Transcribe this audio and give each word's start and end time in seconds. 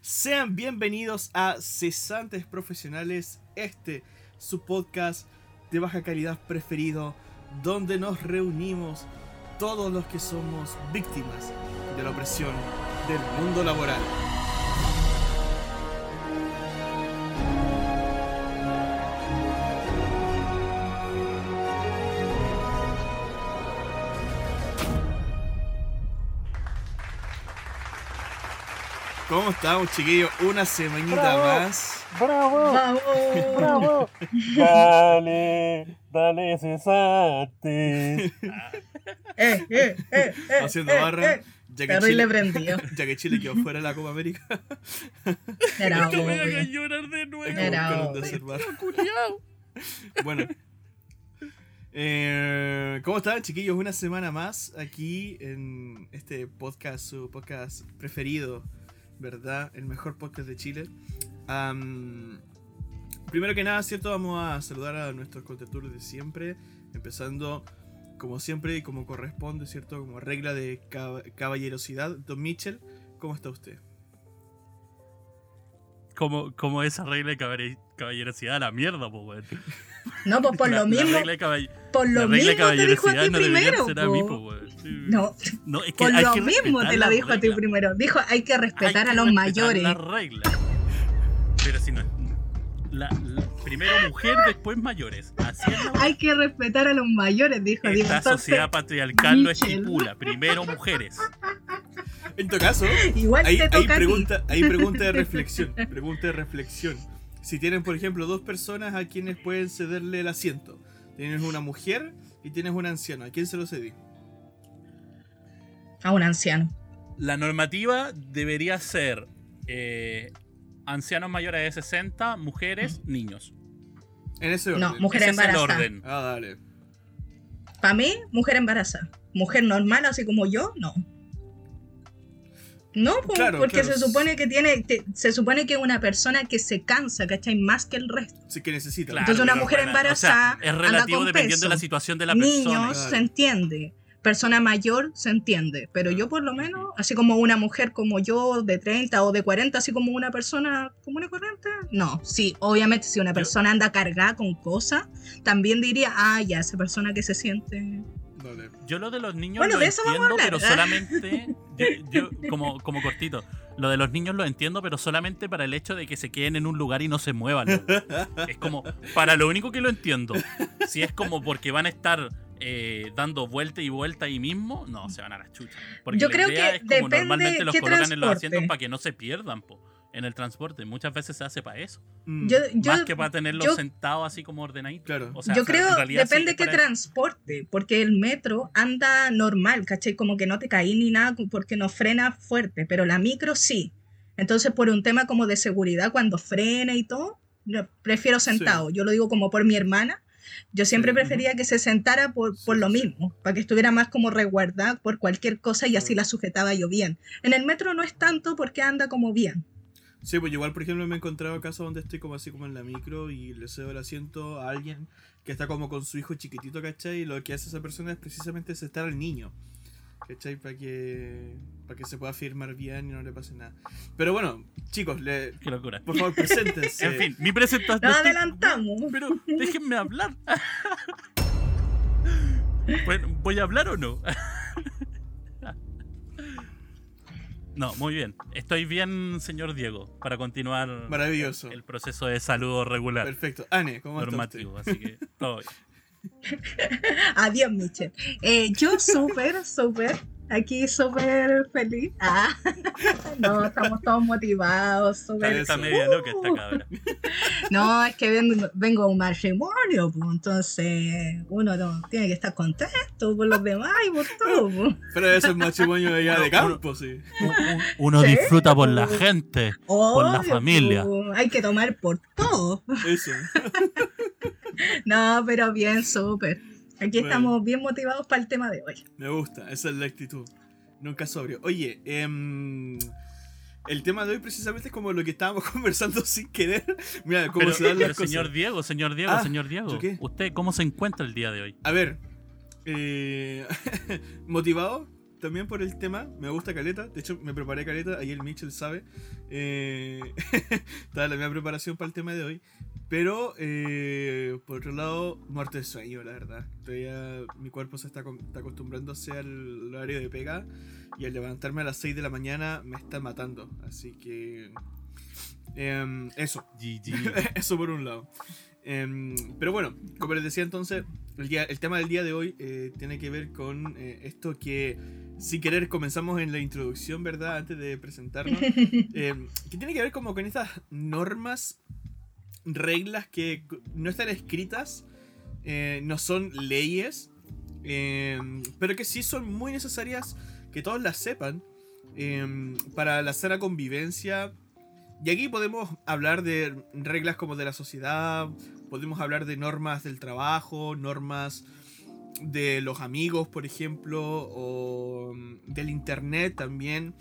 Sean 0.00 0.56
bienvenidos 0.56 1.30
a 1.34 1.56
Cesantes 1.60 2.46
Profesionales, 2.46 3.40
este 3.56 4.02
su 4.38 4.64
podcast 4.64 5.26
de 5.70 5.78
baja 5.78 6.02
calidad 6.02 6.38
preferido, 6.46 7.14
donde 7.62 7.98
nos 7.98 8.22
reunimos 8.22 9.06
todos 9.58 9.92
los 9.92 10.04
que 10.06 10.18
somos 10.18 10.76
víctimas 10.92 11.52
de 11.96 12.02
la 12.02 12.10
opresión 12.10 12.52
del 13.08 13.20
mundo 13.42 13.64
laboral. 13.64 14.00
¿Cómo 29.48 29.56
estamos, 29.56 29.90
chiquillos? 29.96 30.30
Una 30.42 30.66
semanita 30.66 31.38
más. 31.38 32.04
¡Bravo! 32.20 32.70
¡Bravo! 32.70 33.00
¡Bravo! 33.56 34.10
Dale, 34.54 35.96
dale, 36.12 36.58
cesante. 36.58 38.24
¡Eh, 39.38 39.66
eh, 39.66 39.66
eh, 39.70 39.96
eh! 40.10 40.34
Haciendo 40.62 40.92
eh, 40.92 41.00
barra. 41.00 41.32
eh. 41.32 41.42
Ya 41.74 41.86
que, 41.86 41.98
Chile, 42.06 42.28
prendido. 42.28 42.76
ya 42.94 43.06
que 43.06 43.16
Chile 43.16 43.40
quedó 43.40 43.54
fuera 43.54 43.78
de 43.78 43.84
la 43.84 43.94
Copa 43.94 44.10
América. 44.10 44.46
Era 45.78 46.10
me 46.10 46.34
hagas 46.34 46.44
obvio. 46.44 46.62
llorar 46.64 47.08
de 47.08 47.24
nuevo. 47.24 47.46
Era. 47.46 48.10
Bueno. 50.24 50.46
Eh, 51.92 53.00
¿Cómo 53.02 53.16
están, 53.16 53.40
chiquillos? 53.40 53.78
Una 53.78 53.94
semana 53.94 54.30
más 54.30 54.74
aquí 54.76 55.38
en 55.40 56.06
este 56.12 56.46
podcast, 56.46 57.02
su 57.06 57.30
podcast 57.30 57.88
preferido, 57.98 58.62
¿verdad? 59.18 59.70
El 59.74 59.86
mejor 59.86 60.16
podcast 60.16 60.48
de 60.48 60.56
Chile. 60.56 60.88
Primero 63.30 63.54
que 63.54 63.64
nada, 63.64 63.82
¿cierto? 63.82 64.10
Vamos 64.10 64.38
a 64.42 64.60
saludar 64.62 64.96
a 64.96 65.12
nuestros 65.12 65.44
contertulios 65.44 65.92
de 65.92 66.00
siempre, 66.00 66.56
empezando 66.94 67.64
como 68.18 68.40
siempre 68.40 68.76
y 68.76 68.82
como 68.82 69.06
corresponde, 69.06 69.66
¿cierto? 69.66 70.00
Como 70.00 70.18
regla 70.18 70.54
de 70.54 70.80
cab- 70.90 71.32
caballerosidad. 71.34 72.16
Don 72.18 72.40
Mitchell, 72.40 72.80
¿cómo 73.18 73.34
está 73.34 73.50
usted? 73.50 73.78
Como, 76.16 76.52
como 76.56 76.82
esa 76.82 77.04
regla 77.04 77.30
de 77.30 77.36
caballerosidad 77.98 78.56
a 78.56 78.58
la 78.60 78.72
mierda, 78.72 79.10
po, 79.10 79.20
weón. 79.22 79.44
No, 80.24 80.40
pues 80.40 80.56
por 80.56 80.68
La- 80.70 80.78
lo 80.78 80.82
la 80.84 80.88
mismo, 80.88 81.18
regla 81.18 81.32
de 81.32 81.38
caball- 81.38 81.70
por 81.92 82.06
la 82.08 82.22
lo 82.22 82.28
mismo 82.28 82.46
te 82.46 82.86
dijo 82.86 83.08
a 83.10 83.12
ti 83.12 83.30
no 83.30 83.38
primero. 83.38 83.84
a 83.84 84.06
mí, 84.10 84.22
po. 84.22 84.54
Sí. 84.82 84.88
No, 85.08 85.34
No, 85.66 85.80
es 85.84 85.92
que 85.92 86.04
por 86.04 86.14
hay 86.14 86.24
lo 86.24 86.32
que 86.32 86.40
mismo 86.40 86.78
respetar 86.80 86.90
te 86.90 86.96
lo 86.96 87.10
dijo 87.10 87.32
a 87.32 87.40
ti 87.40 87.50
primero. 87.50 87.94
Dijo, 87.96 88.18
hay 88.28 88.42
que 88.42 88.54
Hay 88.54 88.60
respetar 88.60 89.04
que 89.04 89.10
a 89.10 89.14
los 89.14 89.26
respetar 89.26 89.34
mayores. 89.34 89.82
La 89.82 89.94
regla. 89.94 90.42
Pero 91.64 91.78
si 91.80 91.92
no. 91.92 92.02
La, 92.90 93.10
la- 93.26 93.42
primero 93.64 93.92
mujer, 94.08 94.34
después 94.46 94.78
mayores. 94.78 95.34
Así 95.36 95.70
es 95.70 95.84
la 95.84 95.92
Hay 96.00 96.14
que 96.16 96.34
respetar 96.34 96.88
a 96.88 96.94
los 96.94 97.06
mayores, 97.06 97.62
dijo. 97.62 97.86
Digo, 97.88 98.02
Esta 98.02 98.16
entonces, 98.18 98.40
sociedad 98.40 98.70
patriarcal 98.70 99.42
lo 99.42 99.50
estipula. 99.50 100.14
Primero 100.14 100.64
mujeres. 100.64 101.18
En 102.38 102.48
todo 102.48 102.60
caso, 102.60 102.86
igual 103.16 103.44
Ahí, 103.44 103.58
te 103.58 103.68
toca 103.68 103.94
ti. 103.94 104.04
pregunta, 104.04 104.44
ahí 104.48 104.62
pregunta 104.62 105.04
de 105.04 105.12
reflexión. 105.24 105.74
Pregunta 105.74 106.28
de 106.28 106.32
reflexión. 106.32 106.96
Si 107.48 107.58
tienen, 107.58 107.82
por 107.82 107.96
ejemplo, 107.96 108.26
dos 108.26 108.42
personas 108.42 108.94
a 108.94 109.08
quienes 109.08 109.38
pueden 109.38 109.70
cederle 109.70 110.20
el 110.20 110.28
asiento. 110.28 110.78
Tienes 111.16 111.40
una 111.40 111.60
mujer 111.60 112.12
y 112.44 112.50
tienes 112.50 112.74
un 112.74 112.84
anciano. 112.84 113.24
¿A 113.24 113.30
quién 113.30 113.46
se 113.46 113.56
lo 113.56 113.66
cedí? 113.66 113.94
A 116.02 116.12
un 116.12 116.22
anciano. 116.22 116.68
La 117.16 117.38
normativa 117.38 118.12
debería 118.12 118.78
ser 118.78 119.28
eh, 119.66 120.30
ancianos 120.84 121.30
mayores 121.30 121.74
de 121.74 121.80
60, 121.80 122.36
mujeres, 122.36 123.00
niños. 123.06 123.54
En 124.42 124.50
ese 124.52 124.74
orden. 124.74 124.82
No, 124.82 125.00
mujer 125.00 125.22
Ese 125.22 125.30
es 125.30 125.38
el 125.38 125.44
embarazada. 125.46 125.74
orden. 125.78 126.02
Ah, 126.04 126.20
dale. 126.20 126.58
Para 127.80 127.94
mí, 127.94 128.12
mujer 128.30 128.56
embarazada. 128.56 129.08
Mujer 129.32 129.64
normal, 129.64 130.04
así 130.04 130.26
como 130.26 130.44
yo, 130.44 130.74
no. 130.76 130.92
No, 132.94 133.14
Claro, 133.34 133.58
porque 133.58 133.80
claro. 133.80 133.92
se 133.92 133.98
supone 133.98 134.34
que 134.34 134.46
tiene, 134.46 134.82
te- 134.82 135.04
se 135.14 135.32
supone 135.32 135.66
que 135.66 135.74
es 135.74 135.78
una 135.80 136.00
persona 136.00 136.44
que 136.44 136.58
se 136.58 136.82
cansa, 136.82 137.26
¿cachai? 137.26 137.54
Más 137.56 137.86
que 137.86 137.96
el 137.98 138.08
resto. 138.08 138.40
Sí 138.48 138.60
que 138.62 138.72
necesita. 138.72 139.12
Claro, 139.12 139.30
Entonces 139.30 139.42
una 139.42 139.54
mujer 139.54 139.80
embarazada 139.80 140.54
o 140.54 140.58
sea, 140.58 140.68
es 140.68 140.70
anda 140.70 140.82
relativo 140.82 141.18
con 141.18 141.26
dependiendo 141.26 141.64
de 141.66 141.68
la 141.70 141.78
situación 141.78 142.18
de 142.18 142.26
la 142.26 142.34
Niños 142.34 142.64
persona. 142.64 142.92
Claro. 142.92 143.10
se 143.10 143.16
entiende. 143.16 143.94
Persona 144.22 144.58
mayor 144.60 145.12
se 145.14 145.30
entiende. 145.30 145.88
Pero 145.92 146.10
yo 146.10 146.28
por 146.28 146.42
lo 146.42 146.52
menos, 146.54 146.86
así 146.96 147.14
como 147.14 147.36
una 147.36 147.56
mujer 147.56 147.92
como 147.92 148.18
yo 148.18 148.62
de 148.62 148.78
30 148.78 149.22
o 149.22 149.30
de 149.32 149.42
40, 149.42 149.78
así 149.78 149.92
como 149.92 150.10
una 150.10 150.30
persona 150.32 150.92
común 151.04 151.22
y 151.24 151.28
corriente, 151.28 151.68
no. 151.92 152.20
Sí, 152.24 152.56
obviamente 152.58 153.06
si 153.06 153.20
una 153.20 153.32
persona 153.32 153.70
anda 153.70 153.92
cargada 153.92 154.34
con 154.34 154.54
cosas, 154.54 155.06
también 155.44 155.80
diría, 155.80 156.12
ah, 156.16 156.42
ya, 156.42 156.58
esa 156.60 156.76
persona 156.76 157.12
que 157.14 157.22
se 157.22 157.34
siente... 157.34 158.02
Dale. 158.42 158.70
Yo 158.86 158.98
lo 158.98 159.10
de 159.10 159.20
los 159.20 159.34
niños 159.34 159.58
Bueno, 159.58 159.74
lo 159.74 159.80
de 159.80 159.86
eso 159.86 160.02
vamos 160.04 160.20
a 160.20 160.30
entiendo, 160.30 160.34
hablar, 160.34 160.46
pero 160.46 160.56
¿eh? 160.56 160.68
solamente. 160.70 161.54
Yo, 162.10 162.30
yo- 162.42 162.48
como, 162.50 162.78
como 162.80 163.02
cortito. 163.02 163.42
Lo 163.76 163.90
de 163.90 163.96
los 163.96 164.10
niños 164.10 164.34
lo 164.34 164.44
entiendo, 164.44 164.82
pero 164.82 164.98
solamente 164.98 165.48
para 165.48 165.64
el 165.64 165.72
hecho 165.72 165.94
de 165.94 166.06
que 166.08 166.16
se 166.16 166.30
queden 166.30 166.56
en 166.56 166.66
un 166.66 166.76
lugar 166.78 167.00
y 167.02 167.06
no 167.08 167.18
se 167.20 167.32
muevan. 167.32 167.68
Es 168.48 168.56
como. 168.58 168.82
Para 169.14 169.36
lo 169.36 169.46
único 169.48 169.70
que 169.70 169.80
lo 169.80 169.88
entiendo. 169.88 170.34
Si 170.88 171.02
es 171.02 171.12
como 171.12 171.42
porque 171.44 171.70
van 171.70 171.86
a 171.86 171.88
estar 171.88 172.28
eh, 172.58 173.12
dando 173.14 173.46
vuelta 173.46 173.80
y 173.80 173.88
vuelta 173.88 174.24
ahí 174.26 174.40
mismo, 174.40 174.84
no, 174.88 175.08
se 175.08 175.22
van 175.22 175.32
a 175.32 175.38
las 175.38 175.52
chuchas. 175.52 175.76
Porque 176.02 176.18
Yo 176.18 176.26
la 176.28 176.34
creo 176.34 176.48
idea 176.50 176.70
que 176.72 176.76
es 176.76 176.82
como 176.82 177.08
depende 177.08 177.18
normalmente 177.18 177.64
los 177.64 177.72
qué 177.72 177.80
colocan 177.80 178.10
en 178.12 178.18
los 178.20 178.30
asientos 178.30 178.64
para 178.66 178.78
que 178.78 178.88
no 178.88 178.98
se 178.98 179.12
pierdan, 179.12 179.62
po, 179.62 179.80
en 180.12 180.24
el 180.24 180.34
transporte. 180.34 180.84
Muchas 180.84 181.12
veces 181.12 181.36
se 181.36 181.44
hace 181.44 181.62
para 181.62 181.78
eso. 181.78 182.00
Mm, 182.26 182.48
Yo, 182.48 182.56
yo, 182.74 182.92
más 182.92 183.04
que 183.04 183.14
para 183.16 183.30
tenerlos 183.30 183.66
yo- 183.66 183.74
sentados 183.74 184.26
así 184.26 184.42
como 184.42 184.62
ordenaditos. 184.62 185.04
Claro. 185.06 185.30
O 185.34 185.42
sea, 185.42 185.54
yo 185.54 185.62
o 185.62 185.64
sea, 185.64 185.74
creo, 185.74 185.88
en 185.90 185.96
realidad 185.96 186.22
sí, 186.22 186.28
depende 186.30 186.50
es 186.52 186.56
qué 186.56 186.66
transporte, 186.66 187.66
porque 187.70 188.02
el 188.02 188.12
metro 188.18 188.70
anda 188.74 189.30
normal, 189.30 189.84
¿cachai? 189.86 190.14
Como 190.16 190.36
que 190.36 190.46
no 190.46 190.58
te 190.58 190.68
caí 190.68 190.94
ni 190.94 191.10
nada 191.10 191.36
porque 191.50 191.76
no 191.76 191.88
frena 191.88 192.32
fuerte, 192.32 192.86
pero 192.86 193.04
la 193.04 193.18
micro 193.18 193.54
sí. 193.54 193.92
Entonces, 194.36 194.72
por 194.72 194.88
un 194.88 195.02
tema 195.02 195.26
como 195.26 195.46
de 195.46 195.56
seguridad, 195.56 196.12
cuando 196.12 196.38
frena 196.38 196.94
y 196.94 197.04
todo, 197.04 197.38
yo 197.64 197.88
prefiero 198.02 198.40
sentado. 198.40 198.88
Yo 198.90 199.04
lo 199.04 199.10
digo 199.10 199.28
como 199.28 199.50
por 199.50 199.64
mi 199.64 199.74
hermana. 199.76 200.22
Yo 200.72 200.86
siempre 200.86 201.12
Sí, 201.12 201.16
prefería 201.16 201.54
que 201.54 201.64
se 201.64 201.78
sentara 201.78 202.32
por, 202.32 202.56
Sí, 202.56 202.62
por 202.64 202.78
lo 202.78 202.88
sí, 202.88 202.98
sí. 203.00 203.06
mismo, 203.08 203.34
para 203.42 203.52
que 203.54 203.60
estuviera 203.60 203.90
más 203.90 204.08
como 204.08 204.30
resguardada 204.30 204.96
por 204.96 205.18
cualquier 205.18 205.60
cosa 205.60 205.86
y 205.86 205.96
así 205.96 206.14
la 206.14 206.24
sujetaba 206.24 206.72
yo 206.72 206.88
bien. 206.88 207.18
En 207.42 207.52
el 207.52 207.66
metro 207.66 207.92
no 207.92 208.02
es 208.02 208.14
tanto 208.14 208.56
porque 208.56 208.80
anda 208.80 209.08
como 209.08 209.32
bien. 209.34 209.64
Sí, 210.28 210.38
pues 210.40 210.52
igual, 210.52 210.74
por 210.74 210.82
ejemplo, 210.82 211.06
me 211.06 211.14
he 211.14 211.16
encontrado 211.16 211.58
casos 211.62 211.86
donde 211.86 212.00
estoy 212.00 212.18
como 212.18 212.34
así 212.34 212.50
como 212.50 212.66
en 212.66 212.74
la 212.74 212.82
micro 212.82 213.30
y 213.30 213.54
le 213.54 213.66
cedo 213.66 213.92
el 213.92 213.96
asiento 213.96 214.60
a 214.60 214.68
alguien 214.68 215.08
que 215.42 215.52
está 215.52 215.66
como 215.66 215.88
con 215.88 216.04
su 216.04 216.18
hijo 216.18 216.34
chiquitito, 216.34 216.82
¿cachai? 216.82 217.20
Y 217.20 217.24
lo 217.24 217.42
que 217.42 217.54
hace 217.54 217.70
esa 217.70 217.80
persona 217.80 218.12
es 218.12 218.18
precisamente 218.18 218.74
sentar 218.74 219.06
al 219.06 219.18
niño, 219.18 219.50
¿cachai? 220.28 220.56
Para 220.56 220.76
que, 220.76 221.56
para 221.86 221.96
que 221.96 222.04
se 222.04 222.18
pueda 222.18 222.34
firmar 222.34 222.74
bien 222.74 223.08
y 223.08 223.12
no 223.12 223.22
le 223.22 223.32
pase 223.32 223.54
nada. 223.54 223.72
Pero 224.18 224.34
bueno, 224.34 224.66
chicos, 224.90 225.18
le, 225.18 225.54
Qué 225.62 225.70
locura. 225.70 226.02
por 226.04 226.14
favor, 226.14 226.34
preséntense. 226.34 227.06
En 227.06 227.14
fin, 227.14 227.36
mi 227.38 227.50
presentación. 227.50 228.02
Nos 228.02 228.20
adelantamos. 228.20 229.00
Pero 229.10 229.30
déjenme 229.46 229.96
hablar. 229.96 230.36
Bueno, 233.04 233.28
¿Voy 233.42 233.58
a 233.58 233.64
hablar 233.64 233.86
o 233.90 233.98
no? 233.98 234.18
No, 237.78 237.94
muy 237.94 238.12
bien. 238.12 238.34
Estoy 238.54 238.84
bien, 238.86 239.38
señor 239.40 239.72
Diego, 239.72 240.18
para 240.18 240.36
continuar 240.36 240.88
Maravilloso. 241.08 241.70
el 241.70 241.84
proceso 241.84 242.26
de 242.26 242.40
saludo 242.40 242.84
regular, 242.84 243.24
Perfecto. 243.24 243.66
Ane, 243.70 244.00
¿cómo 244.00 244.18
está 244.20 244.26
usted? 244.42 244.60
normativo. 244.64 244.78
Así 244.78 244.98
que 244.98 245.18
todo 245.38 245.60
bien. 245.60 245.68
Adiós, 247.36 247.70
Michelle. 247.70 248.12
Eh, 248.42 248.72
yo 248.76 248.98
súper, 248.98 249.64
súper, 249.64 250.16
aquí 250.50 250.86
súper 250.88 251.68
feliz. 251.72 252.12
Ah, 252.20 252.48
no, 253.38 253.64
estamos 253.64 254.00
todos 254.02 254.22
motivados, 254.22 255.18
súper. 255.18 255.52
Está 255.56 255.76
media 255.76 256.06
loca 256.06 256.30
esta 256.30 256.54
cabra. 256.54 256.86
No, 257.70 258.04
es 258.04 258.16
que 258.16 258.30
vengo, 258.30 258.70
vengo 258.74 259.02
a 259.02 259.06
un 259.08 259.18
matrimonio, 259.18 260.10
pues, 260.10 260.30
entonces 260.32 261.36
uno 261.50 261.76
no, 261.76 262.00
tiene 262.08 262.26
que 262.28 262.32
estar 262.32 262.54
contento 262.54 263.36
por 263.36 263.46
los 263.46 263.62
demás 263.62 263.92
y 264.06 264.10
por 264.10 264.26
todo. 264.38 264.70
pues. 264.70 264.94
Pero 265.12 265.30
eso 265.30 265.48
es 265.48 265.56
matrimonio 265.56 266.12
de 266.12 266.20
allá 266.30 266.40
de 266.40 266.50
campo, 266.50 266.94
sí. 266.94 267.20
Uno 267.98 268.22
Sí, 268.22 268.28
disfruta 268.28 268.74
por 268.74 268.88
la 268.88 269.06
gente. 269.06 269.72
Por 269.86 270.24
la 270.24 270.40
Obvio, 270.40 270.50
familia. 270.50 271.04
pues, 271.04 271.24
hay 271.38 271.48
que 271.50 271.60
tomar 271.60 271.96
por 271.98 272.20
todo. 272.34 272.82
Eso. 273.06 273.32
No, 275.04 275.42
pero 275.46 275.72
bien, 275.72 276.04
súper. 276.04 276.60
Aquí 277.00 277.20
Bueno. 277.20 277.26
estamos 277.28 277.64
bien 277.64 277.80
motivados 277.80 278.26
para 278.26 278.42
el 278.42 278.48
tema 278.48 278.70
de 278.70 278.82
hoy. 278.86 279.04
Me 279.16 279.28
gusta, 279.28 279.70
esa 279.70 279.90
es 279.90 279.94
la 279.96 280.06
actitud. 280.06 280.46
Nunca 281.00 281.26
sobrio. 281.26 281.60
Oye, 281.62 282.00
em, 282.04 282.98
el 283.86 284.02
tema 284.02 284.26
de 284.26 284.32
hoy 284.32 284.38
precisamente 284.40 284.88
es 284.88 284.92
como 284.92 285.12
lo 285.12 285.22
que 285.24 285.30
estábamos 285.30 285.64
conversando 285.70 286.24
sin 286.24 286.48
querer. 286.48 286.84
Mira, 287.24 287.46
cómo 287.48 287.60
Pero, 287.60 287.72
se 287.72 287.84
dan 287.84 287.96
pero 287.96 288.08
las 288.08 288.16
cosas. 288.16 288.30
señor 288.30 288.50
Diego, 288.52 288.82
señor 288.82 289.14
Diego, 289.14 289.32
Ah, 289.32 289.42
señor 289.42 289.68
Diego. 289.68 289.98
¿usted 290.20 290.52
cómo 290.52 290.72
se 290.72 290.82
encuentra 290.82 291.24
el 291.24 291.34
día 291.34 291.52
de 291.52 291.62
hoy? 291.62 291.76
A 291.84 291.92
ver, 291.92 292.18
eh, 292.84 293.66
¿motivado? 294.46 295.08
También 295.40 295.66
por 295.66 295.82
el 295.82 295.98
tema. 295.98 296.28
Me 296.40 296.48
gusta 296.48 296.74
caleta. 296.74 297.06
De 297.08 297.20
hecho, 297.20 297.38
me 297.42 297.54
preparé 297.54 297.84
caleta. 297.84 298.18
Ahí 298.18 298.30
el 298.30 298.42
Mitchell 298.42 298.72
sabe. 298.72 299.04
Eh, 299.50 300.20
estaba 301.04 301.28
la 301.28 301.36
misma 301.36 301.50
preparación 301.50 301.96
para 301.96 302.06
el 302.06 302.12
tema 302.12 302.34
de 302.34 302.44
hoy. 302.44 302.60
Pero, 303.08 303.54
eh, 303.58 304.58
por 304.66 304.78
otro 304.78 304.92
lado, 304.92 305.36
muerto 305.48 305.78
de 305.78 305.84
sueño, 305.84 306.22
la 306.22 306.32
verdad. 306.32 306.66
Todavía 306.84 307.42
mi 307.56 307.70
cuerpo 307.70 307.96
se 307.96 308.06
está, 308.06 308.22
está 308.40 308.60
acostumbrándose 308.60 309.32
al 309.32 309.94
horario 309.94 310.20
de 310.20 310.28
pega. 310.28 310.66
Y 311.18 311.24
al 311.24 311.32
levantarme 311.32 311.80
a 311.80 311.84
las 311.84 311.96
6 311.96 312.14
de 312.14 312.22
la 312.22 312.30
mañana 312.30 312.82
me 312.84 312.96
está 312.96 313.18
matando. 313.18 313.70
Así 313.86 314.12
que... 314.12 314.72
em, 315.74 316.28
eso. 316.36 316.66
GG. 316.80 317.54
Eso 317.56 317.76
por 317.76 317.90
un 317.90 318.04
lado. 318.04 318.30
Em, 318.84 319.34
pero 319.58 319.72
bueno, 319.72 319.96
como 320.18 320.34
les 320.34 320.44
decía 320.44 320.62
entonces, 320.62 321.04
el, 321.38 321.48
día- 321.48 321.64
el 321.64 321.78
tema 321.78 321.98
del 321.98 322.08
día 322.08 322.22
de 322.22 322.32
hoy 322.32 322.54
eh, 322.58 322.92
tiene 322.98 323.18
que 323.18 323.30
ver 323.30 323.52
con 323.52 323.94
eh, 323.98 324.20
esto 324.24 324.58
que 324.58 324.98
sin 325.38 325.60
querer 325.60 325.88
comenzamos 325.88 326.40
en 326.40 326.50
la 326.52 326.58
introducción, 326.58 327.22
¿verdad? 327.22 327.56
Antes 327.58 327.78
de 327.78 327.96
presentarnos. 327.96 328.60
Em, 329.14 329.48
que 329.70 329.76
tiene 329.78 329.94
que 329.94 330.02
ver 330.02 330.12
como 330.12 330.34
con 330.34 330.44
estas 330.46 330.68
normas, 330.90 331.80
reglas 332.64 333.26
que 333.28 333.64
no 333.94 334.10
están 334.10 334.28
escritas, 334.28 335.04
eh, 335.64 336.00
no 336.04 336.18
son 336.18 336.50
leyes, 336.68 337.30
pero 338.78 338.96
que 338.96 339.04
sí 339.04 339.22
son 339.22 339.50
muy 339.52 339.72
necesarias 339.72 340.36
que 340.72 340.82
todos 340.82 341.00
las 341.00 341.16
sepan 341.16 341.62
para 342.94 343.22
la 343.22 343.32
sana 343.32 343.58
convivencia. 343.58 344.52
Y 345.24 345.30
aquí 345.30 345.48
podemos 345.48 345.88
hablar 346.06 346.42
de 346.42 346.74
reglas 346.92 347.36
como 347.36 347.56
de 347.56 347.64
la 347.64 347.72
sociedad, 347.72 348.48
podemos 348.90 349.20
hablar 349.20 349.44
de 349.44 349.56
normas 349.56 350.02
del 350.02 350.18
trabajo, 350.20 350.96
normas 350.96 351.64
de 352.40 352.80
los 352.80 353.00
amigos, 353.00 353.48
por 353.48 353.66
ejemplo, 353.66 354.22
o 354.50 355.32
mm, 355.34 355.56
del 355.66 355.90
internet 355.90 356.54
también, 356.56 357.14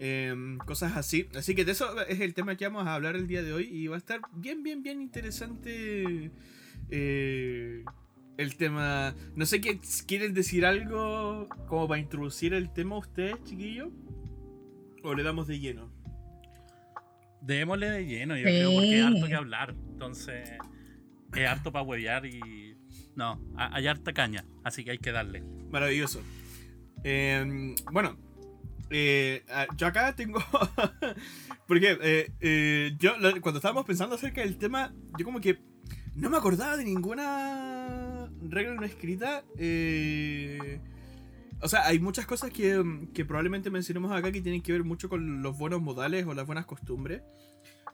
em, 0.00 0.58
cosas 0.58 0.96
así. 0.96 1.28
Así 1.36 1.54
que 1.54 1.64
de 1.64 1.72
eso 1.72 2.00
es 2.06 2.20
el 2.20 2.34
tema 2.34 2.56
que 2.56 2.66
vamos 2.66 2.86
a 2.86 2.94
hablar 2.94 3.14
el 3.16 3.26
día 3.26 3.42
de 3.42 3.52
hoy 3.52 3.64
y 3.64 3.86
va 3.86 3.96
a 3.96 3.98
estar 3.98 4.20
bien, 4.34 4.62
bien, 4.62 4.82
bien 4.82 5.00
interesante 5.00 6.30
eh, 6.90 7.84
el 8.36 8.56
tema. 8.56 9.14
No 9.36 9.46
sé 9.46 9.60
qué 9.60 9.78
quieren 10.06 10.34
decir 10.34 10.64
algo 10.66 11.48
como 11.68 11.86
para 11.88 12.00
introducir 12.00 12.54
el 12.54 12.72
tema 12.72 12.96
ustedes, 12.98 13.36
chiquillos, 13.44 13.88
o 15.02 15.14
le 15.14 15.22
damos 15.22 15.46
de 15.46 15.58
lleno. 15.60 15.90
Démosle 17.40 17.88
de 17.90 18.04
lleno, 18.06 18.36
yo 18.36 18.42
creo, 18.42 18.72
porque 18.72 18.94
hay 18.94 19.00
harto 19.00 19.22
Sí. 19.22 19.28
que 19.28 19.34
hablar. 19.34 19.74
Entonces, 19.92 20.50
es 21.34 21.46
harto 21.48 21.72
para 21.72 21.84
huevear 21.84 22.26
y. 22.26 22.76
No, 23.16 23.40
ha- 23.56 23.74
hay 23.76 23.86
harta 23.86 24.12
caña, 24.12 24.44
así 24.64 24.84
que 24.84 24.92
hay 24.92 24.98
que 24.98 25.12
darle. 25.12 25.42
Maravilloso. 25.70 26.20
Eh, 27.04 27.74
bueno, 27.92 28.16
eh, 28.90 29.42
yo 29.76 29.86
acá 29.86 30.14
tengo. 30.14 30.40
Porque 31.66 31.98
eh, 32.00 32.32
eh, 32.40 32.96
yo 32.98 33.12
cuando 33.42 33.58
estábamos 33.58 33.84
pensando 33.84 34.14
acerca 34.14 34.40
del 34.40 34.56
tema, 34.56 34.94
yo 35.18 35.24
como 35.24 35.40
que 35.40 35.58
no 36.14 36.30
me 36.30 36.36
acordaba 36.36 36.76
de 36.76 36.84
ninguna 36.84 38.28
regla 38.42 38.74
no 38.74 38.84
escrita. 38.84 39.44
eh, 39.58 40.80
o 41.60 41.68
sea, 41.68 41.86
hay 41.86 41.98
muchas 41.98 42.24
cosas 42.24 42.50
que, 42.50 42.82
que 43.12 43.24
probablemente 43.24 43.68
mencionemos 43.68 44.12
acá 44.12 44.30
que 44.30 44.40
tienen 44.40 44.62
que 44.62 44.70
ver 44.72 44.84
mucho 44.84 45.08
con 45.08 45.42
los 45.42 45.58
buenos 45.58 45.80
modales 45.82 46.24
o 46.26 46.32
las 46.32 46.46
buenas 46.46 46.66
costumbres. 46.66 47.22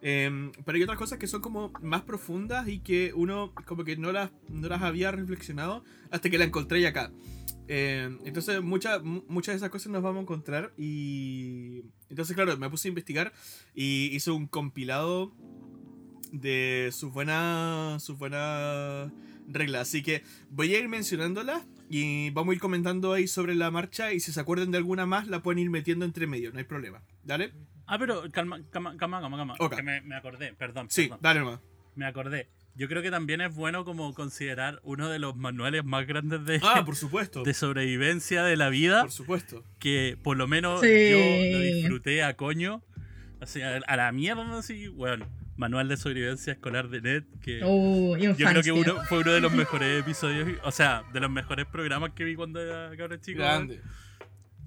Em, 0.02 0.52
pero 0.64 0.76
hay 0.76 0.82
otras 0.82 0.98
cosas 0.98 1.18
que 1.18 1.26
son 1.26 1.40
como 1.40 1.72
más 1.82 2.02
profundas 2.02 2.68
y 2.68 2.80
que 2.80 3.12
uno 3.14 3.52
como 3.66 3.84
que 3.84 3.96
no 3.96 4.12
las, 4.12 4.30
no 4.50 4.68
las 4.68 4.82
había 4.82 5.10
reflexionado 5.10 5.82
hasta 6.10 6.28
que 6.30 6.38
la 6.38 6.44
encontré 6.44 6.86
acá. 6.86 7.10
Em, 7.68 8.18
entonces 8.26 8.62
muchas 8.62 9.02
mu- 9.02 9.24
muchas 9.28 9.54
de 9.54 9.56
esas 9.56 9.70
cosas 9.70 9.90
nos 9.90 10.02
vamos 10.02 10.18
a 10.18 10.22
encontrar 10.22 10.72
y 10.76 11.82
entonces 12.10 12.34
claro, 12.36 12.56
me 12.58 12.68
puse 12.68 12.88
a 12.88 12.90
investigar 12.90 13.32
y 13.74 14.14
hice 14.14 14.30
un 14.30 14.46
compilado 14.46 15.32
de 16.32 16.90
sus 16.92 17.12
buenas 17.12 18.02
sus 18.02 18.18
buenas 18.18 19.10
reglas. 19.48 19.88
Así 19.88 20.02
que 20.02 20.22
voy 20.50 20.74
a 20.74 20.78
ir 20.78 20.88
mencionándolas 20.88 21.66
y 21.88 22.30
vamos 22.30 22.52
a 22.52 22.54
ir 22.56 22.60
comentando 22.60 23.12
ahí 23.12 23.26
sobre 23.28 23.54
la 23.54 23.70
marcha 23.70 24.12
y 24.12 24.20
si 24.20 24.32
se 24.32 24.40
acuerdan 24.40 24.70
de 24.70 24.78
alguna 24.78 25.06
más 25.06 25.28
la 25.28 25.42
pueden 25.42 25.58
ir 25.60 25.70
metiendo 25.70 26.04
entre 26.04 26.26
medio, 26.26 26.52
no 26.52 26.58
hay 26.58 26.64
problema. 26.64 27.02
¿Dale? 27.22 27.52
Ah, 27.86 27.98
pero 27.98 28.22
calma, 28.32 28.60
calma, 28.70 28.96
calma, 28.96 29.20
calma. 29.20 29.36
calma, 29.36 29.54
Ok. 29.58 29.76
que 29.76 29.82
me, 29.82 30.00
me 30.02 30.16
acordé, 30.16 30.54
perdón. 30.54 30.86
Sí, 30.90 31.02
perdón. 31.02 31.18
dale 31.22 31.40
nomás. 31.40 31.60
Me 31.94 32.06
acordé. 32.06 32.48
Yo 32.76 32.88
creo 32.88 33.02
que 33.02 33.10
también 33.12 33.40
es 33.40 33.54
bueno 33.54 33.84
como 33.84 34.12
considerar 34.14 34.80
uno 34.82 35.08
de 35.08 35.20
los 35.20 35.36
manuales 35.36 35.84
más 35.84 36.06
grandes 36.08 36.44
de, 36.44 36.60
Ah, 36.64 36.82
por 36.84 36.96
supuesto. 36.96 37.42
de 37.44 37.54
sobrevivencia 37.54 38.42
de 38.42 38.56
la 38.56 38.68
vida. 38.68 39.02
Por 39.02 39.12
supuesto. 39.12 39.62
que 39.78 40.18
por 40.22 40.36
lo 40.36 40.48
menos 40.48 40.80
Sí. 40.80 40.88
yo 41.10 41.18
lo 41.58 41.60
disfruté 41.64 42.22
a 42.24 42.34
coño. 42.34 42.82
O 43.40 43.46
sea, 43.46 43.76
a 43.86 43.96
la 43.96 44.10
mierda, 44.12 44.58
así, 44.58 44.88
bueno. 44.88 45.26
Manual 45.56 45.86
de 45.88 45.96
sobrevivencia 45.96 46.54
escolar 46.54 46.88
de 46.88 47.00
NET, 47.00 47.24
que 47.40 47.60
Uh, 47.64 48.16
yo 48.16 48.34
creo 48.34 48.60
que 48.62 48.72
uno, 48.72 49.04
fue 49.04 49.18
uno 49.20 49.30
de 49.30 49.40
los 49.40 49.52
mejores 49.52 50.00
episodios, 50.00 50.58
o 50.64 50.72
sea, 50.72 51.04
de 51.12 51.20
los 51.20 51.30
mejores 51.30 51.64
programas 51.66 52.10
que 52.10 52.24
vi 52.24 52.34
cuando 52.34 52.60
era 52.60 52.90
cabrón 52.96 53.20
chico. 53.20 53.38
Grande. 53.38 53.80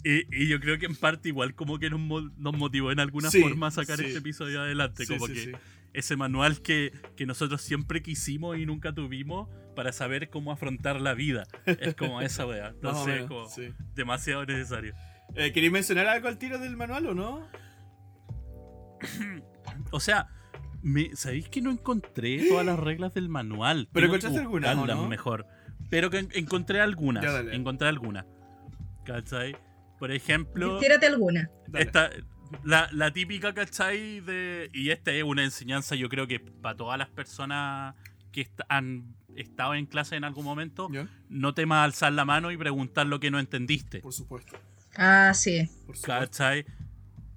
Y, 0.10 0.44
y 0.44 0.48
yo 0.48 0.60
creo 0.60 0.78
que 0.80 0.86
en 0.86 0.96
parte 0.96 1.28
igual 1.30 1.54
como 1.56 1.80
que 1.80 1.90
nos, 1.90 2.00
mo- 2.00 2.32
nos 2.38 2.56
motivó 2.58 2.92
en 2.92 3.00
alguna 3.00 3.30
Sí, 3.30 3.42
forma 3.42 3.68
a 3.68 3.72
sacar 3.72 3.98
sí. 3.98 4.06
este 4.06 4.20
episodio 4.20 4.62
adelante. 4.62 5.06
Sí, 5.06 5.14
como 5.18 5.28
que 5.28 5.56
ese 5.94 6.16
manual 6.16 6.62
que, 6.62 6.94
que 7.16 7.26
nosotros 7.26 7.62
siempre 7.62 8.02
quisimos 8.02 8.58
y 8.58 8.66
nunca 8.66 8.94
tuvimos 8.94 9.50
para 9.76 9.92
saber 9.92 10.30
cómo 10.30 10.52
afrontar 10.52 11.02
la 11.02 11.14
vida. 11.14 11.46
Es 11.66 11.96
como 11.96 12.22
esa 12.22 12.46
wea. 12.46 12.70
Entonces, 12.70 13.24
como 13.26 13.48
demasiado 13.96 14.46
necesario. 14.46 14.94
Eh, 15.36 15.52
¿Queréis 15.52 15.74
mencionar 15.74 16.08
algo 16.08 16.28
al 16.30 16.38
tiro 16.38 16.58
del 16.58 16.78
manual 16.78 17.08
o 17.08 17.14
no? 17.14 17.48
O 19.92 20.00
sea, 20.00 20.28
me, 20.82 21.16
¿sabéis 21.16 21.50
que 21.50 21.62
no 21.62 21.72
encontré 21.72 22.48
todas 22.50 22.66
las 22.66 22.80
reglas 22.80 23.14
del 23.14 23.30
manual? 23.30 23.90
Pero 23.92 24.08
encontraste 24.08 24.40
algunas, 24.40 25.08
mejor. 25.10 25.46
Pero 25.90 26.10
que 26.10 26.20
en- 26.20 26.30
encontré 26.34 26.82
algunas. 26.82 27.24
Encontré 27.52 27.88
algunas. 27.88 28.26
¿Cachai? 29.06 29.56
Por 30.00 30.12
ejemplo, 30.12 30.80
Tírate 30.80 31.08
alguna. 31.08 31.50
Esta, 31.74 32.10
la, 32.64 32.90
la 32.92 33.12
típica, 33.12 33.54
¿cachai? 33.54 34.20
De, 34.22 34.70
y 34.74 34.90
esta 34.92 35.12
es 35.12 35.24
una 35.24 35.44
enseñanza, 35.44 35.96
yo 35.96 36.08
creo 36.10 36.28
que 36.28 36.40
para 36.40 36.76
todas 36.78 36.98
las 36.98 37.10
personas 37.10 37.96
que 38.32 38.42
est- 38.42 38.62
han 38.70 39.16
estado 39.36 39.74
en 39.76 39.86
clase 39.86 40.16
en 40.16 40.24
algún 40.24 40.46
momento, 40.46 40.88
¿Ya? 40.92 41.08
no 41.30 41.54
temas 41.54 41.84
alzar 41.86 42.14
la 42.14 42.26
mano 42.26 42.52
y 42.52 42.58
preguntar 42.58 43.08
lo 43.08 43.20
que 43.20 43.32
no 43.32 43.40
entendiste. 43.40 44.00
Por 44.00 44.14
supuesto. 44.14 44.58
Ah, 44.96 45.34
sí. 45.34 45.68
Por 45.86 45.96
supuesto. 45.98 46.08
¿Cachai? 46.08 46.66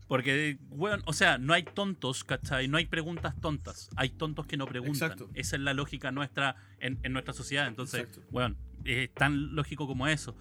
Porque, 0.08 0.58
bueno, 0.70 1.02
o 1.06 1.12
sea, 1.12 1.38
no 1.38 1.52
hay 1.52 1.62
tontos, 1.62 2.24
¿cachai? 2.24 2.66
No 2.66 2.78
hay 2.78 2.86
preguntas 2.86 3.34
tontas. 3.40 3.90
Hay 3.96 4.10
tontos 4.10 4.46
que 4.46 4.56
no 4.56 4.67
preguntan. 4.67 5.12
Exacto. 5.12 5.31
Esa 5.34 5.55
es 5.56 5.62
la 5.62 5.72
lógica 5.72 6.10
nuestra 6.10 6.56
en, 6.81 6.98
en 7.05 7.12
nuestra 7.12 7.32
sociedad. 7.32 7.69
Entonces, 7.69 8.00
Exacto. 8.00 8.22
bueno, 8.32 8.56
es 8.84 9.12
tan 9.14 9.55
lógico 9.55 9.86
como 9.86 10.08
eso. 10.08 10.36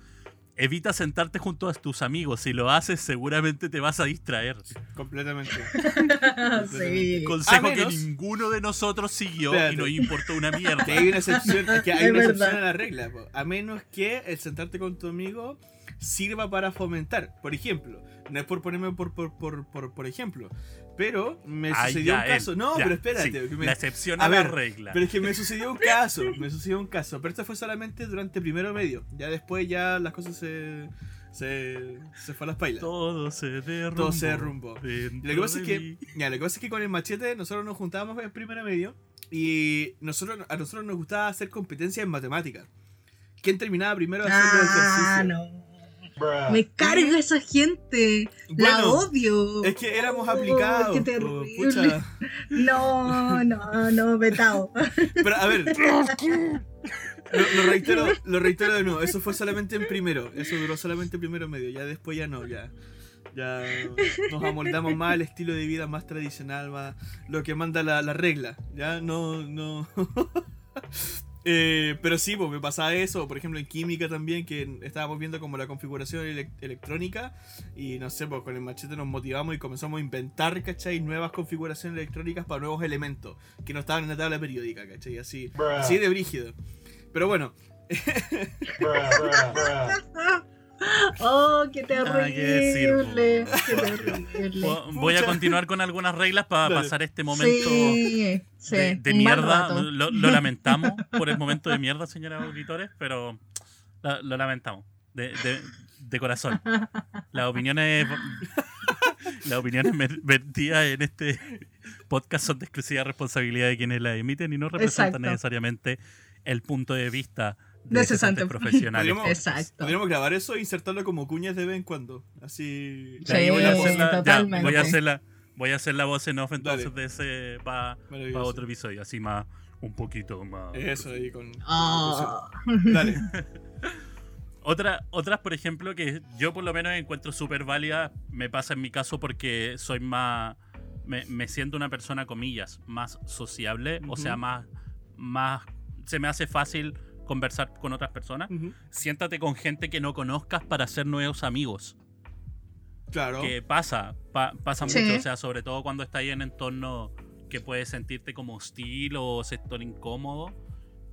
Evita 0.62 0.92
sentarte 0.94 1.40
junto 1.40 1.70
a 1.70 1.74
tus 1.74 2.02
amigos. 2.02 2.42
Si 2.42 2.52
lo 2.54 2.70
haces, 2.70 3.00
seguramente 3.00 3.70
te 3.70 3.80
vas 3.80 4.00
a 4.02 4.04
distraer. 4.06 4.58
Completamente. 4.94 5.52
sí. 6.78 7.24
Consejo 7.24 7.68
A 7.68 7.70
que 7.74 7.78
menos- 7.86 7.94
ninguno 8.04 8.50
de 8.50 8.62
nosotros 8.62 9.12
siguió 9.12 9.54
Espérate. 9.54 9.74
y 9.74 9.78
nos 9.78 9.90
importó 9.90 10.34
una 10.36 10.52
mierda. 10.52 10.84
Que 10.86 10.92
hay 10.94 11.08
una 11.10 11.18
excepción, 11.18 11.70
es 11.70 11.82
que 11.82 11.94
hay 11.94 12.06
Es 12.06 12.12
una 12.12 12.20
excepción 12.24 12.56
a 12.56 12.60
la 12.60 12.74
regla. 12.74 13.10
po. 13.10 13.28
A 13.34 13.44
menos 13.46 13.82
que 13.92 14.18
el 14.28 14.38
sentarte 14.38 14.80
con 14.80 14.98
tu 14.98 15.08
amigo 15.08 15.58
sirva 15.98 16.50
para 16.50 16.72
fomentar. 16.72 17.36
Por 17.42 17.54
ejemplo, 17.56 18.02
no 18.30 18.40
es 18.40 18.46
por 18.46 18.62
ponerme 18.62 18.92
por, 18.94 19.14
por, 19.14 19.38
por, 19.38 19.66
por, 19.68 19.94
por 19.94 20.06
ejemplo, 20.08 20.50
pero 20.98 21.42
me 21.46 21.72
Ay, 21.76 21.94
sucedió 21.94 22.14
ya, 22.14 22.20
un 22.22 22.28
caso. 22.28 22.52
él, 22.52 22.58
No, 22.58 22.78
ya, 22.78 22.84
pero 22.84 22.96
espérate. 22.96 23.24
sí, 23.24 23.32
que 23.50 23.56
me- 23.56 23.66
La 23.66 23.72
excepción 23.74 24.22
A 24.22 24.26
a, 24.26 24.30
la 24.30 24.44
ver, 24.44 24.52
regla. 24.52 24.92
Pero 24.94 25.06
es 25.06 25.12
que 25.12 25.22
me 25.22 25.34
sucedió 25.34 25.72
un 25.72 25.78
caso, 25.86 26.24
me 26.38 26.50
sucedió 26.50 26.80
un 26.80 26.88
caso, 26.88 27.22
pero 27.22 27.30
esto 27.30 27.46
fue 27.46 27.56
solamente 27.56 28.06
durante 28.06 28.42
primero 28.42 28.74
medio. 28.74 29.06
Ya 29.18 29.30
después 29.30 29.68
ya 29.68 30.00
las 30.00 30.14
cosas 30.14 30.36
se, 30.38 30.90
se, 31.32 32.00
se 32.16 32.34
fue 32.34 32.46
a 32.46 32.48
las 32.50 32.56
pailas. 32.58 32.82
Todo 32.82 33.32
se 33.32 33.48
derrumbó. 33.62 33.96
Todo 34.04 34.12
se 34.12 34.28
derrumbó. 34.28 34.76
lo 34.76 34.82
que 34.82 35.38
pasa 35.40 35.60
de 35.60 35.62
es 35.64 35.68
que, 35.68 35.98
ya, 36.18 36.30
lo 36.30 36.36
que 36.38 36.42
pasa 36.42 36.56
es 36.58 36.62
que 36.62 36.70
con 36.70 36.82
el 36.82 36.90
machete 36.90 37.36
nosotros 37.36 37.66
nos 37.66 37.78
juntábamos 37.78 38.22
en 38.24 38.32
primero 38.32 38.64
medio 38.64 38.96
y 39.32 39.94
nosotros, 40.02 40.40
a 40.50 40.58
nosotros 40.58 40.86
nos 40.86 40.96
gustaba 40.96 41.28
hacer 41.28 41.50
competencias 41.50 42.04
en 42.04 42.10
matemáticas. 42.10 42.68
¿Quién 43.42 43.58
terminaba 43.58 43.96
primero 43.96 44.26
haciendo 44.26 44.50
Ah, 44.52 45.22
ejercicio? 45.22 45.24
no. 45.54 45.69
Me 46.52 46.68
carga 46.68 47.18
esa 47.20 47.40
gente. 47.40 48.30
la 48.56 48.86
odio. 48.88 49.64
Es 49.64 49.76
que 49.76 49.98
éramos 49.98 50.28
Oh, 50.28 50.32
aplicados. 50.32 51.00
Qué 51.04 51.20
pucha. 51.58 52.06
No, 52.50 53.44
no, 53.44 53.92
no, 53.92 54.18
vetado. 54.18 54.72
Pero 55.14 55.36
a 55.36 55.48
ver. 55.48 55.66
Lo, 57.32 57.64
lo 57.64 57.70
reitero, 57.70 58.08
lo 58.26 58.40
reitero 58.40 58.74
de 58.74 58.84
nuevo, 58.84 59.02
eso 59.02 59.22
fue 59.22 59.34
solamente 59.36 59.76
en 59.76 59.88
primero, 59.88 60.32
eso 60.36 60.56
duró 60.56 60.76
solamente 60.78 61.18
en 61.18 61.20
primero 61.20 61.48
medio, 61.48 61.70
ya 61.70 61.86
después 61.86 62.18
ya 62.18 62.26
no, 62.26 62.48
ya, 62.48 62.72
ya 63.36 63.62
nos 64.32 64.44
amoldamos 64.44 64.96
más 64.96 65.14
al 65.14 65.22
estilo 65.22 65.54
de 65.54 65.68
vida 65.68 65.86
más 65.86 66.08
tradicional, 66.08 66.72
más 66.72 66.96
lo 67.28 67.44
que 67.44 67.54
manda 67.54 67.84
la, 67.84 68.02
la 68.02 68.14
regla, 68.14 68.58
ya 68.74 69.00
no, 69.00 69.44
no. 69.44 69.88
Eh, 71.46 71.98
pero 72.02 72.18
sí, 72.18 72.36
pues 72.36 72.50
me 72.50 72.60
pasaba 72.60 72.94
eso, 72.94 73.26
por 73.28 73.38
ejemplo 73.38 73.60
en 73.60 73.66
química 73.66 74.10
también, 74.10 74.46
que 74.46 74.80
estábamos 74.82 75.20
viendo 75.20 75.40
como 75.40 75.58
la 75.58 75.68
configuración 75.68 76.26
ele- 76.26 76.52
electrónica 76.60 77.34
y 77.78 77.98
no 77.98 78.10
sé, 78.10 78.28
pues 78.28 78.42
con 78.44 78.56
el 78.56 78.62
machete 78.62 78.98
nos 78.98 79.08
motivamos 79.08 79.56
y 79.56 79.58
comenzamos 79.58 80.00
a 80.00 80.02
inventar, 80.02 80.62
¿cachai? 80.64 81.00
Nuevas 81.00 81.32
configuraciones 81.32 81.98
electrónicas 81.98 82.46
para 82.46 82.60
nuevos 82.60 82.84
elementos 82.84 83.38
que 83.66 83.74
no 83.74 83.80
estaban 83.80 84.04
en 84.04 84.10
la 84.10 84.18
tabla 84.18 84.38
periódica, 84.38 84.86
¿cachai? 84.88 85.18
Así, 85.18 85.50
así 85.78 85.98
de 85.98 86.10
brígido. 86.10 86.54
Pero 87.14 87.28
bueno, 87.28 87.54
Oh, 91.20 91.66
qué 91.74 91.84
Nada 91.84 92.26
que 92.28 92.42
decir, 92.42 92.90
terrible. 92.90 93.46
po. 93.46 93.58
Qué 93.66 93.76
terrible. 93.76 94.62
Vo- 94.62 94.94
Voy 94.94 95.16
a 95.16 95.26
continuar 95.26 95.66
con 95.66 95.82
algunas 95.82 96.16
reglas 96.16 96.46
para 96.46 96.64
Dale. 96.64 96.76
pasar 96.76 97.02
este 97.04 97.24
momento 97.24 97.70
Sí, 97.70 98.42
sí, 98.58 98.76
de, 98.76 99.14
mierda. 99.14 99.70
Lo, 99.82 100.12
lo 100.12 100.32
lamentamos 100.32 100.94
por 101.12 101.30
el 101.30 101.38
momento 101.38 101.70
de 101.70 101.80
mierda, 101.80 102.08
señores 102.08 102.40
auditores, 102.42 102.90
pero 102.98 103.38
lo, 104.04 104.22
lo 104.22 104.38
lamentamos. 104.38 104.86
De, 105.14 105.30
de- 105.44 105.62
de 106.00 106.20
corazón. 106.20 106.62
Las 107.34 107.46
opiniones. 107.48 108.08
Las 109.46 109.60
opiniones 109.60 109.94
vertidas 110.24 110.86
en 110.86 111.02
este 111.02 111.40
podcast 112.08 112.46
son 112.48 112.60
de 112.60 112.66
exclusiva 112.66 113.04
responsabilidad 113.04 113.68
de 113.68 113.78
quienes 113.78 114.02
las 114.02 114.18
emiten 114.18 114.54
y 114.54 114.58
no 114.58 114.70
representan 114.70 115.08
Exacto. 115.08 115.20
necesariamente 115.20 116.00
el 116.46 116.62
punto 116.62 116.94
de 116.94 117.10
vista 117.10 117.58
de 117.86 118.00
cesantes 118.04 118.08
cesante. 118.20 118.46
profesionales. 118.46 119.14
Podríamos- 119.14 119.28
Exacto. 119.30 119.78
podríamos 119.78 120.08
grabar 120.10 120.34
eso 120.34 120.56
e 120.56 120.60
insertarlo 120.60 121.04
como 121.04 121.28
cuñas 121.28 121.56
de 121.56 121.66
vez 121.66 121.76
en 121.78 121.84
cuando. 121.84 122.24
Así. 122.42 123.18
Sí, 123.26 123.34
Ahí 123.34 123.50
voy 123.50 123.64
a 123.64 123.72
hacer 123.72 123.98
la- 124.00 124.12
ya, 124.12 124.18
totalmente. 124.18 124.64
voy 124.66 124.76
a 124.76 124.82
hacer 124.82 125.04
la, 125.04 125.22
voy 125.56 125.70
a 125.72 125.76
hacer 125.76 125.96
la 125.96 126.06
voz 126.06 126.28
en 126.28 126.40
off 126.40 126.52
entonces 126.54 126.86
Dale. 126.86 127.02
de 127.02 127.06
ese 127.06 127.64
para 127.64 127.98
Maravilloso. 128.10 128.44
otro 128.46 128.64
episodio, 128.66 129.02
así 129.02 129.20
más 129.20 129.46
un 129.82 129.94
poquito 129.96 130.44
más. 130.46 130.76
Eso 130.76 131.10
ahí 131.12 131.32
con. 131.32 131.52
Ah. 131.66 132.50
Dale. 132.86 133.16
Otra, 134.62 135.06
otras, 135.10 135.40
por 135.40 135.54
ejemplo, 135.54 135.96
que 135.96 136.22
yo 136.38 136.54
por 136.54 136.64
lo 136.64 136.74
menos 136.74 136.92
encuentro 136.94 137.32
súper 137.32 137.64
válidas, 137.64 138.12
me 138.30 138.50
pasa 138.50 138.74
en 138.74 138.82
mi 138.82 138.92
caso 138.92 139.20
porque 139.20 139.76
soy 139.78 140.00
más, 140.00 140.58
me, 141.06 141.26
me 141.26 141.48
siento 141.48 141.78
una 141.78 141.90
persona, 141.90 142.26
comillas, 142.26 142.80
más 142.86 143.20
sociable, 143.26 144.02
o 144.08 144.16
sea, 144.18 144.36
más, 144.36 144.68
más, 145.16 145.64
se 146.06 146.20
me 146.20 146.28
hace 146.28 146.46
fácil 146.46 146.94
conversar 147.30 147.72
con 147.80 147.94
otras 147.94 148.10
personas. 148.12 148.50
Siéntate 148.90 149.38
con 149.40 149.54
gente 149.56 149.90
que 149.92 150.02
no 150.02 150.14
conozcas 150.16 150.66
para 150.66 150.84
hacer 150.86 151.06
nuevos 151.06 151.44
amigos. 151.44 151.96
Claro. 153.12 153.42
Que 153.42 153.62
pasa, 153.62 154.16
pa- 154.34 154.54
pasa 154.64 154.90
Sí. 154.90 155.00
mucho, 155.00 155.18
o 155.18 155.22
sea, 155.22 155.38
sobre 155.38 155.62
todo 155.64 155.82
cuando 155.84 156.04
estás 156.04 156.24
en 156.24 156.42
entorno 156.42 157.12
que 157.50 157.60
puedes 157.62 157.90
sentirte 157.90 158.34
como 158.34 158.56
hostil 158.56 159.16
o 159.18 159.44
sector 159.44 159.82
incómodo. 159.82 160.54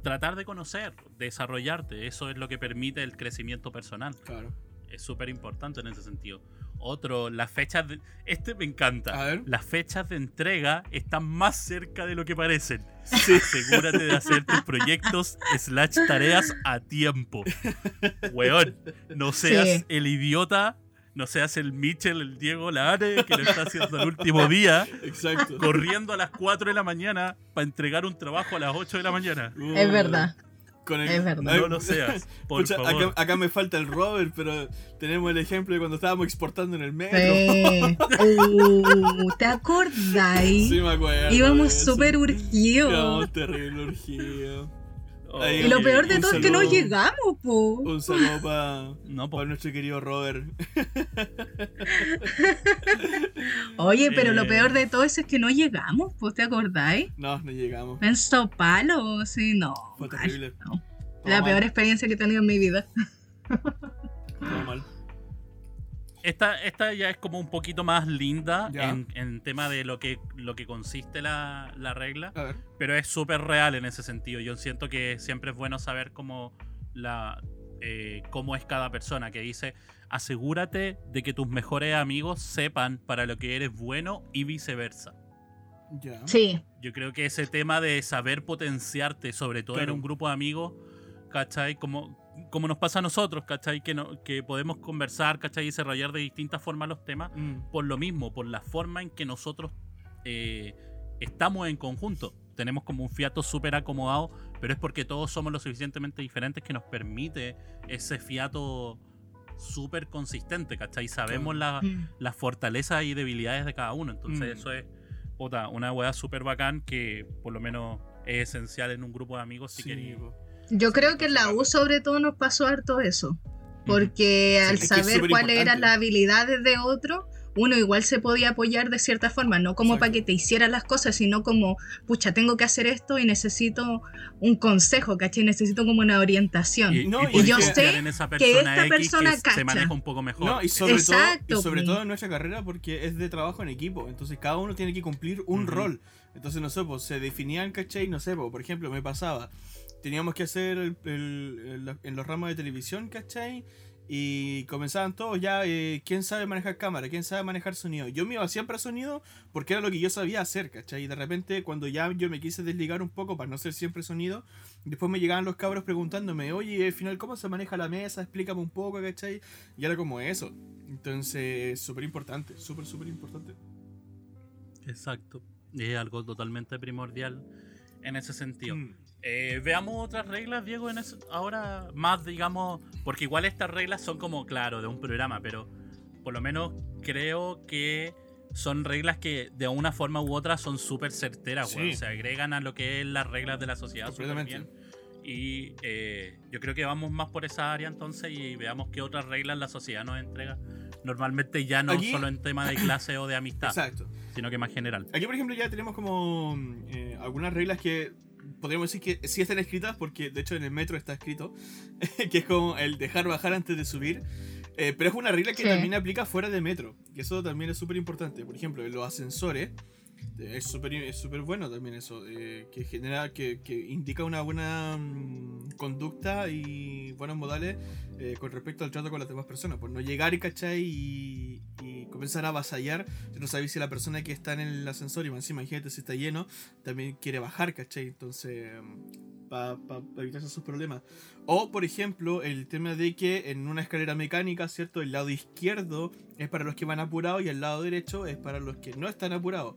Tratar 0.03 0.37
de 0.37 0.45
conocer, 0.45 0.95
desarrollarte, 1.19 2.07
eso 2.07 2.31
es 2.31 2.37
lo 2.39 2.49
que 2.49 2.59
permite 2.59 3.03
el 3.03 3.17
crecimiento 3.17 3.73
personal. 3.73 4.15
Claro. 4.25 4.53
Es 4.91 5.03
súper 5.03 5.29
importante 5.29 5.81
en 5.81 5.89
ese 5.89 6.03
sentido. 6.03 6.41
Otro, 6.79 7.31
las 7.31 7.51
fechas 7.51 7.89
de... 7.89 8.01
Este 8.27 8.55
me 8.55 8.65
encanta. 8.65 9.21
A 9.21 9.25
ver. 9.25 9.43
Las 9.47 9.65
fechas 9.65 10.09
de 10.09 10.17
entrega 10.17 10.83
están 10.91 11.25
más 11.25 11.57
cerca 11.57 12.07
de 12.07 12.15
lo 12.15 12.25
que 12.25 12.37
parecen. 12.37 12.85
Sí. 13.05 13.35
Asegúrate 13.35 14.05
de 14.05 14.15
hacer 14.17 14.45
tus 14.45 14.63
proyectos 14.63 15.39
slash 15.59 15.97
tareas 16.07 16.55
a 16.65 16.81
tiempo. 16.81 17.45
Weón, 18.33 18.77
no 19.15 19.33
seas 19.33 19.67
Sí. 19.69 19.85
el 19.89 20.07
idiota, 20.07 20.77
no 21.15 21.27
seas 21.27 21.57
el 21.57 21.73
Mitchell, 21.73 22.21
el 22.21 22.39
Diego 22.39 22.71
Laare, 22.71 23.25
que 23.25 23.37
lo 23.37 23.43
está 23.43 23.63
haciendo 23.63 24.01
el 24.03 24.09
último 24.09 24.47
día, 24.49 24.87
Exacto. 25.03 25.57
corriendo 25.59 26.13
a 26.13 26.17
las 26.17 26.31
4 26.31 26.69
de 26.69 26.75
la 26.75 26.83
mañana 26.83 27.37
para 27.55 27.65
entregar 27.65 28.05
un 28.05 28.19
trabajo 28.19 28.57
a 28.57 28.59
las 28.59 28.75
8 28.75 28.99
de 28.99 29.03
la 29.03 29.13
mañana. 29.13 29.53
Es 29.75 29.91
verdad. 29.91 30.37
Con 30.87 31.01
el- 31.01 31.09
Es 31.09 31.25
verdad. 31.25 31.43
No 31.57 31.69
lo 31.69 31.81
seas, 31.81 32.27
por 32.49 32.63
pucha, 32.63 32.77
favor. 32.77 33.05
Acá, 33.05 33.21
acá 33.21 33.37
me 33.37 33.49
falta 33.49 33.77
el 33.77 33.87
Robert, 33.89 34.33
pero 34.37 34.69
tenemos 34.99 35.31
el 35.31 35.39
ejemplo 35.39 35.75
de 35.75 35.81
cuando 35.81 35.97
estábamos 35.97 36.25
exportando 36.27 36.77
en 36.77 36.83
el 36.83 36.93
metro. 36.93 37.19
Sí. 37.19 37.97
Uh, 38.49 39.29
¿Te 39.39 39.45
acordáis? 39.45 40.69
Sí, 40.69 40.81
me 40.81 40.91
acuerdo. 40.91 41.35
Íbamos 41.35 41.73
súper 41.73 42.17
urgidos. 42.17 42.93
Íbamos 42.93 43.33
terrible 43.33 43.85
urgidos. 43.85 44.69
Ahí, 45.43 45.61
Y 45.65 45.69
lo 45.69 45.83
peor 45.83 46.07
de 46.09 46.19
todo 46.21 46.33
es 46.33 46.41
que 46.41 46.51
no 46.51 46.63
llegamos, 46.63 47.37
po. 47.43 47.81
Un 47.81 48.01
saludo 48.03 48.41
para 48.43 48.95
No, 49.07 49.29
po. 49.31 49.45
nuestro 49.45 49.73
querido 49.73 50.01
Robert. 50.01 50.45
Oye, 53.77 54.11
pero 54.13 54.33
lo 54.33 54.47
peor 54.47 54.73
de 54.73 54.87
todo 54.87 55.05
es 55.05 55.21
que 55.27 55.39
no 55.39 55.49
llegamos, 55.51 56.15
pues, 56.19 56.35
¿te 56.35 56.43
acordáis? 56.43 57.11
No, 57.17 57.39
no 57.39 57.51
llegamos. 57.51 57.99
Pensó 57.99 58.49
palo, 58.51 59.25
sí, 59.27 59.55
no. 59.57 59.75
Fue 59.99 60.09
mal, 60.09 60.21
terrible. 60.21 60.55
no. 60.65 60.83
La 61.25 61.41
mal, 61.41 61.51
peor 61.51 61.63
experiencia 61.65 62.07
que 62.09 62.15
he 62.15 62.17
tenido 62.17 62.41
en 62.41 62.47
mi 62.47 62.59
vida. 62.59 62.87
todo 63.49 64.65
mal. 64.65 64.83
Esta, 66.27 66.61
esta 66.63 66.93
ya 66.93 67.09
es 67.09 67.17
como 67.19 67.39
un 67.39 67.49
poquito 67.49 67.85
más 67.85 68.07
linda 68.09 68.69
en, 68.75 69.07
en 69.15 69.41
tema 69.41 69.69
de 69.69 69.85
lo 69.85 70.01
que, 70.01 70.19
lo 70.35 70.57
que 70.57 70.67
consiste 70.67 71.23
la, 71.23 71.73
la 71.77 71.95
regla, 71.95 72.33
pero 72.81 72.97
es 72.97 73.07
súper 73.07 73.43
real 73.43 73.77
en 73.77 73.85
ese 73.85 74.03
sentido. 74.03 74.41
Yo 74.41 74.57
siento 74.57 74.89
que 74.89 75.21
siempre 75.21 75.53
es 75.53 75.57
bueno 75.57 75.79
saber 75.79 76.11
cómo, 76.11 76.53
la, 76.95 77.41
eh, 77.81 78.25
cómo 78.31 78.57
es 78.57 78.65
cada 78.65 78.91
persona, 78.91 79.31
que 79.31 79.41
dice, 79.41 79.75
asegúrate 80.11 80.99
de 81.13 81.23
que 81.23 81.33
tus 81.33 81.47
mejores 81.47 81.95
amigos 81.95 82.43
sepan 82.43 82.99
para 82.99 83.25
lo 83.27 83.37
que 83.39 83.55
eres 83.55 83.73
bueno 83.73 84.25
y 84.33 84.43
viceversa. 84.43 85.15
Ya. 86.03 86.27
Sí, 86.27 86.61
Yo 86.83 86.93
creo 86.93 87.13
que 87.13 87.27
ese 87.27 87.47
tema 87.47 87.81
de 87.81 88.03
saber 88.03 88.45
potenciarte, 88.45 89.33
sobre 89.33 89.63
todo 89.63 89.77
Claro. 89.77 89.93
en 89.93 89.99
un 89.99 90.03
grupo 90.03 90.27
de 90.27 90.33
amigos, 90.35 90.73
¿cachai? 91.31 91.77
Como, 91.77 92.19
como 92.51 92.69
nos 92.69 92.79
pasa 92.79 92.99
a 92.99 93.03
nosotros, 93.03 93.45
¿cachai? 93.47 93.83
Que, 93.83 93.95
no, 93.95 94.23
que 94.23 94.43
podemos 94.43 94.79
conversar, 94.79 95.39
¿cachai? 95.39 95.65
Y 95.65 95.67
desarrollar 95.67 96.13
de 96.13 96.21
distintas 96.21 96.63
formas 96.63 96.89
los 96.89 97.05
temas, 97.05 97.31
Mm, 97.35 97.71
por 97.71 97.85
lo 97.85 97.97
mismo, 97.99 98.33
por 98.33 98.47
la 98.47 98.61
forma 98.61 99.03
en 99.03 99.11
que 99.11 99.25
nosotros 99.25 99.73
eh, 100.25 100.75
estamos 101.21 101.69
en 101.69 101.77
conjunto. 101.77 102.35
Tenemos 102.57 102.85
como 102.85 103.03
un 103.05 103.11
fiato 103.11 103.43
súper 103.43 103.75
acomodado, 103.75 104.31
pero 104.61 104.73
es 104.73 104.79
porque 104.79 105.05
todos 105.05 105.31
somos 105.31 105.53
lo 105.53 105.59
suficientemente 105.59 106.21
diferentes 106.23 106.65
que 106.65 106.73
nos 106.73 106.83
permite 106.85 107.57
ese 107.87 108.19
fiato 108.19 108.99
súper 109.59 110.09
consistente, 110.09 110.77
¿cachai? 110.77 111.09
Sabemos 111.09 111.55
la, 111.55 111.81
Mm. 111.83 112.09
las 112.19 112.37
fortalezas 112.37 113.05
y 113.05 113.15
debilidades 113.15 113.65
de 113.65 113.75
cada 113.75 113.93
uno. 113.93 114.13
Entonces, 114.13 114.49
Mm. 114.57 114.59
eso 114.59 114.73
es 114.73 114.85
puta, 115.39 115.69
una 115.69 115.93
weá 115.93 116.13
súper 116.13 116.43
bacán 116.45 116.81
que 116.81 117.27
por 117.43 117.53
lo 117.53 117.61
menos 117.61 118.01
es 118.25 118.49
esencial 118.49 118.91
en 118.91 119.05
un 119.05 119.13
grupo 119.13 119.37
de 119.37 119.43
amigos 119.43 119.73
si 119.73 119.83
sí, 119.83 119.89
queréis. 119.91 120.17
Yo 120.71 120.93
creo 120.93 121.17
que 121.17 121.27
en 121.27 121.35
la 121.35 121.53
U 121.53 121.65
sobre 121.65 122.01
todo 122.01 122.21
nos 122.21 122.37
pasó 122.37 122.67
harto 122.67 123.01
eso. 123.01 123.39
Porque 123.87 124.61
al 124.69 124.79
saber 124.79 125.29
cuáles 125.29 125.59
eran 125.59 125.81
las 125.81 125.97
habilidades 125.97 126.65
de 126.65 126.77
otro, 126.77 127.29
uno 127.57 127.77
igual 127.77 128.03
se 128.03 128.19
podía 128.19 128.51
apoyar 128.51 128.91
de 128.91 128.99
cierta 128.99 129.31
forma, 129.31 129.59
no 129.59 129.75
como 129.75 129.95
para 129.95 130.09
Exacto. 130.09 130.13
que 130.13 130.23
te 130.23 130.33
hicieran 130.33 130.73
las 130.73 130.85
cosas, 130.85 131.17
sino 131.17 131.43
como, 131.43 131.77
pucha, 132.07 132.35
tengo 132.35 132.57
que 132.57 132.65
hacer 132.65 132.87
esto 132.87 133.19
y 133.19 133.25
necesito 133.25 134.03
un 134.41 134.57
consejo, 134.57 135.17
¿cachai? 135.17 135.45
Necesito 135.45 135.87
como 135.87 136.01
una 136.01 136.19
orientación. 136.19 136.95
Y, 136.95 137.07
No, 137.07 137.23
y 137.31 137.41
y 137.41 137.45
yo 137.45 137.61
sé 137.61 137.97
en 137.97 138.07
esa 138.07 138.29
que 138.29 138.39
persona 138.39 138.75
esta 138.75 138.87
X 138.87 138.89
persona 138.89 139.37
que 139.41 139.51
se 139.53 139.65
maneja 139.65 139.93
un 139.93 140.03
poco 140.03 140.23
mejor. 140.23 140.45
No, 140.45 140.63
y 140.63 140.69
sobre, 140.69 140.95
Exacto, 140.95 141.47
todo, 141.47 141.61
y 141.61 141.63
sobre 141.63 141.83
todo 141.83 142.03
en 142.03 142.09
nuestra 142.09 142.29
carrera 142.29 142.63
porque 142.63 143.07
es 143.07 143.17
de 143.17 143.29
trabajo 143.29 143.63
en 143.63 143.69
equipo. 143.69 144.09
Entonces 144.09 144.39
cada 144.39 144.59
uno 144.59 144.75
tiene 144.75 144.93
que 144.93 145.01
cumplir 145.01 145.43
un 145.47 145.67
rol. 145.67 146.01
Entonces, 146.35 146.61
no 146.61 146.69
sé, 146.69 146.85
pues 146.85 147.03
se 147.03 147.19
definían, 147.19 147.73
¿cachai? 147.73 148.09
No 148.09 148.21
sé, 148.21 148.37
pues, 148.37 148.51
por 148.51 148.61
ejemplo, 148.61 148.91
me 148.91 149.01
pasaba. 149.01 149.49
Teníamos 150.07 150.35
que 150.35 150.45
hacer 150.45 150.79
el- 150.79 151.99
en 152.05 152.15
los 152.15 152.25
ramos 152.25 152.49
de 152.49 152.55
televisión, 152.55 153.09
¿cachai? 153.09 153.65
Y 154.09 154.63
comenzaban 154.67 155.17
todos 155.17 155.41
ya, 155.41 155.67
eh, 155.67 156.01
¿quién 156.07 156.23
sabe 156.23 156.47
manejar 156.47 156.77
cámara? 156.77 157.09
¿Quién 157.09 157.25
sabe 157.25 157.43
manejar 157.43 157.75
sonido? 157.75 158.07
Yo 158.07 158.25
me 158.25 158.35
iba 158.35 158.47
siempre 158.47 158.77
a 158.77 158.79
sonido 158.79 159.21
porque 159.51 159.73
era 159.73 159.83
lo 159.83 159.91
que 159.91 159.99
yo 159.99 160.09
sabía 160.09 160.41
hacer, 160.43 160.71
¿cachai? 160.71 161.03
Y 161.03 161.07
de 161.09 161.17
repente 161.17 161.65
cuando 161.65 161.89
ya 161.89 162.13
yo 162.13 162.31
me 162.31 162.39
quise 162.39 162.63
desligar 162.63 163.03
un 163.03 163.09
poco 163.09 163.37
para 163.37 163.51
no 163.51 163.59
ser 163.59 163.73
siempre 163.73 164.05
sonido, 164.05 164.45
después 164.85 165.11
me 165.11 165.19
llegaban 165.19 165.45
los 165.45 165.57
cabros 165.57 165.83
preguntándome, 165.83 166.53
oye, 166.53 166.87
al 166.87 166.93
final, 166.93 167.19
¿cómo 167.19 167.35
se 167.35 167.49
maneja 167.49 167.77
la 167.77 167.89
mesa? 167.89 168.23
Explícame 168.23 168.61
un 168.61 168.71
poco, 168.71 169.03
¿cachai? 169.03 169.41
Y 169.77 169.87
era 169.87 169.97
como 169.97 170.21
eso. 170.21 170.53
Entonces, 170.89 171.81
súper 171.81 172.05
importante, 172.05 172.57
súper, 172.59 172.87
súper 172.87 173.09
importante. 173.09 173.55
Exacto. 174.87 175.43
Es 175.77 175.97
algo 175.97 176.25
totalmente 176.25 176.79
primordial 176.79 177.43
en 178.03 178.15
ese 178.15 178.33
sentido. 178.33 178.77
Mm. 178.77 179.06
Eh, 179.29 179.61
veamos 179.65 180.05
otras 180.05 180.29
reglas, 180.29 180.65
Diego, 180.65 180.89
en 180.89 180.99
ese- 180.99 181.17
ahora 181.33 181.89
más, 181.95 182.25
digamos, 182.25 182.81
porque 183.03 183.25
igual 183.25 183.45
estas 183.45 183.69
reglas 183.69 184.01
son 184.01 184.19
como, 184.19 184.47
claro, 184.47 184.81
de 184.81 184.87
un 184.87 185.01
programa, 185.01 185.41
pero 185.41 185.69
por 186.23 186.33
lo 186.33 186.41
menos 186.41 186.73
creo 187.03 187.67
que 187.67 188.15
son 188.55 188.85
reglas 188.85 189.17
que 189.19 189.51
de 189.57 189.67
una 189.67 189.91
forma 189.91 190.21
u 190.23 190.33
otra 190.33 190.57
son 190.57 190.79
súper 190.79 191.11
certeras, 191.11 191.71
Sí. 191.71 191.95
se 191.95 192.07
agregan 192.07 192.53
a 192.53 192.61
lo 192.61 192.73
que 192.75 193.01
es 193.01 193.07
las 193.07 193.27
reglas 193.27 193.59
de 193.59 193.67
la 193.67 193.75
sociedad 193.75 194.13
súper 194.13 194.45
bien. 194.45 194.69
Y 195.25 195.73
eh, 195.83 196.39
yo 196.53 196.61
creo 196.61 196.77
que 196.77 196.85
vamos 196.85 197.11
más 197.11 197.29
por 197.31 197.45
esa 197.45 197.73
área 197.73 197.89
entonces 197.89 198.31
y 198.31 198.55
veamos 198.55 198.91
qué 198.93 199.03
otras 199.03 199.25
reglas 199.25 199.59
la 199.59 199.67
sociedad 199.67 200.05
nos 200.05 200.21
entrega. 200.21 200.57
Normalmente 201.03 201.67
ya 201.67 201.83
no 201.83 201.93
Aquí- 201.95 202.13
solo 202.13 202.29
en 202.29 202.41
tema 202.41 202.65
de 202.69 202.77
clase 202.77 203.19
o 203.19 203.27
de 203.27 203.35
amistad, 203.35 203.71
Exacto. 203.71 204.07
sino 204.37 204.51
que 204.51 204.59
más 204.59 204.73
general. 204.73 205.09
Aquí, 205.13 205.27
por 205.27 205.35
ejemplo, 205.35 205.57
ya 205.57 205.69
tenemos 205.69 205.97
como 205.97 206.57
eh, 206.91 207.19
algunas 207.21 207.53
reglas 207.53 207.81
que 207.81 208.13
podríamos 208.67 208.93
decir 208.93 209.19
que 209.21 209.27
sí 209.29 209.43
están 209.43 209.59
escritas, 209.59 209.97
porque 209.97 210.31
de 210.31 210.41
hecho 210.43 210.55
en 210.57 210.63
el 210.65 210.71
metro 210.71 210.97
está 210.97 211.15
escrito, 211.15 211.55
que 212.31 212.39
es 212.39 212.45
como 212.45 212.77
el 212.79 212.99
dejar 212.99 213.27
bajar 213.27 213.53
antes 213.55 213.77
de 213.77 213.85
subir. 213.85 214.23
Eh, 214.79 214.95
pero 214.97 215.09
es 215.09 215.17
una 215.17 215.33
regla 215.33 215.53
que 215.55 215.63
Sí. 215.63 215.69
también 215.69 215.95
aplica 215.95 216.27
fuera 216.27 216.51
de 216.51 216.61
metro. 216.61 216.95
Y 217.15 217.21
eso 217.21 217.43
también 217.43 217.71
es 217.71 217.79
súper 217.79 217.97
importante. 217.97 218.45
Por 218.45 218.55
ejemplo, 218.55 218.85
en 218.85 218.93
los 218.93 219.07
ascensores. 219.07 219.71
Es 220.39 220.65
súper 220.65 220.93
es 220.95 221.17
súper 221.17 221.41
bueno 221.43 221.71
también 221.71 221.95
eso. 221.95 222.27
eh, 222.29 222.69
que 222.71 222.85
genera, 222.85 223.33
que, 223.33 223.61
que 223.63 223.75
indica 223.79 224.25
una 224.25 224.43
buena 224.43 224.97
mm, 224.99 225.71
conducta 225.77 226.49
y 226.49 227.13
buenos 227.13 227.37
modales 227.37 227.77
eh, 228.19 228.35
con 228.39 228.53
respecto 228.53 228.85
al 228.85 228.91
trato 228.91 229.11
con 229.11 229.19
las 229.19 229.29
demás 229.29 229.47
personas. 229.47 229.79
Por 229.79 229.91
no 229.91 230.01
llegar, 230.01 230.39
¿cachai? 230.39 230.83
Y, 230.83 231.63
y 231.83 232.07
comenzar 232.07 232.45
a 232.45 232.49
avasallar. 232.49 233.07
No 233.39 233.47
sabéis 233.47 233.73
si 233.73 233.79
la 233.79 233.89
persona 233.89 234.23
que 234.23 234.33
está 234.33 234.53
en 234.53 234.61
el 234.61 234.89
ascensor 234.89 235.27
y 235.27 235.31
más 235.31 235.39
encima, 235.39 235.63
imagínate 235.63 235.91
si 235.91 236.01
está 236.01 236.15
lleno, 236.15 236.47
también 236.83 237.17
quiere 237.17 237.39
bajar, 237.39 237.75
¿cachai? 237.75 238.09
Entonces, 238.09 238.71
para 239.49 239.77
evitar 240.19 240.43
esos 240.43 240.63
problemas. 240.63 241.03
O, 241.47 241.71
por 241.71 241.85
ejemplo, 241.85 242.43
el 242.43 242.67
tema 242.67 242.95
de 242.95 243.15
que 243.15 243.51
en 243.51 243.69
una 243.69 243.83
escalera 243.83 244.15
mecánica, 244.15 244.69
¿cierto? 244.69 245.01
El 245.03 245.13
lado 245.13 245.31
izquierdo 245.31 246.13
es 246.39 246.49
para 246.49 246.65
los 246.65 246.75
que 246.75 246.85
van 246.85 247.01
apurados 247.01 247.43
y 247.43 247.49
el 247.49 247.61
lado 247.61 247.83
derecho 247.83 248.27
es 248.27 248.37
para 248.37 248.59
los 248.61 248.77
que 248.79 248.93
no 248.97 249.09
están 249.09 249.33
apurados. 249.33 249.75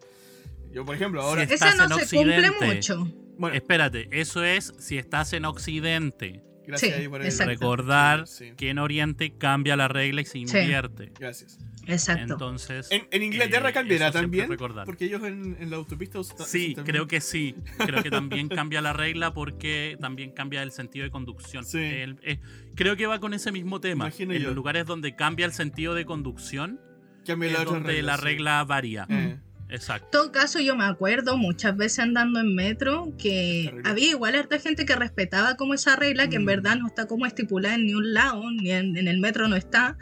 Yo, 0.71 0.85
por 0.85 0.95
ejemplo, 0.95 1.21
ahora... 1.21 1.41
Sí. 1.47 1.53
Ese 1.53 1.65
Estás 1.65 1.77
no 1.89 1.99
en 1.99 2.05
se 2.07 2.15
cumple 2.17 2.49
Occidente. 2.49 2.75
mucho. 2.75 3.07
Bueno, 3.37 3.55
Espérate, 3.55 4.07
eso 4.11 4.43
es 4.43 4.73
si 4.79 4.97
estás 4.97 5.33
en 5.33 5.45
Occidente. 5.45 6.43
gracias 6.67 6.95
Sí, 6.95 7.01
ahí 7.01 7.07
por 7.07 7.21
el-. 7.23 7.37
Recordar 7.39 8.27
Sí, 8.27 8.51
que 8.57 8.69
en 8.69 8.79
Oriente 8.79 9.33
cambia 9.37 9.75
la 9.75 9.87
regla 9.87 10.21
y 10.21 10.25
se 10.25 10.39
invierte. 10.39 11.11
gracias. 11.19 11.57
Exacto. 11.87 12.33
Entonces. 12.33 12.87
En, 12.91 13.07
en 13.11 13.23
Inglaterra 13.23 13.69
eh, 13.69 13.73
cambiará 13.73 14.11
también, 14.11 14.49
recordar. 14.49 14.85
porque 14.85 15.05
ellos 15.05 15.23
en, 15.23 15.57
en 15.59 15.69
la 15.69 15.77
autopista... 15.77 16.19
Sí, 16.23 16.73
también- 16.75 16.85
creo 16.85 17.07
que 17.07 17.21
sí. 17.21 17.55
Creo 17.77 18.03
que 18.03 18.09
también 18.11 18.47
cambia 18.49 18.81
la 18.81 18.93
regla 18.93 19.33
porque 19.33 19.97
también 19.99 20.31
cambia 20.31 20.61
el 20.63 20.71
sentido 20.71 21.03
de 21.05 21.11
conducción. 21.11 21.65
Sí. 21.65 21.79
El- 21.79 22.19
eh, 22.23 22.39
creo 22.75 22.95
que 22.95 23.07
va 23.07 23.19
con 23.19 23.33
ese 23.33 23.51
mismo 23.51 23.79
tema. 23.79 24.05
Imagino 24.05 24.33
en 24.33 24.41
yo. 24.41 24.47
los 24.47 24.55
lugares 24.55 24.85
donde 24.85 25.15
cambia 25.15 25.45
el 25.45 25.51
sentido 25.53 25.93
de 25.95 26.05
conducción 26.05 26.79
Cambia 27.25 27.47
es 27.51 27.57
la 27.59 27.65
donde 27.65 28.01
la 28.01 28.17
sí. 28.17 28.23
regla 28.23 28.63
varía. 28.63 29.05
Eh, 29.09 29.37
Exacto. 29.71 30.05
En 30.05 30.11
todo 30.11 30.31
caso, 30.31 30.59
yo 30.59 30.75
me 30.75 30.83
acuerdo 30.85 31.37
muchas 31.37 31.77
veces 31.77 31.99
andando 31.99 32.39
en 32.39 32.55
metro 32.55 33.13
que 33.19 33.69
regla. 33.71 33.89
había 33.91 34.09
igual 34.09 34.33
harta 34.33 34.57
gente 34.57 34.83
que 34.83 34.95
respetaba 34.95 35.57
como 35.57 35.75
esa 35.75 35.95
regla, 35.95 36.27
que 36.27 36.37
en 36.37 36.41
Mm. 36.41 36.47
verdad 36.47 36.75
no 36.77 36.87
está 36.87 37.05
como 37.05 37.27
estipulada 37.27 37.75
en 37.75 37.85
ni 37.85 37.93
un 37.93 38.11
lado, 38.15 38.41
ni 38.49 38.71
en, 38.71 38.97
en 38.97 39.07
el 39.07 39.19
metro 39.19 39.47
no 39.47 39.55
está, 39.55 39.95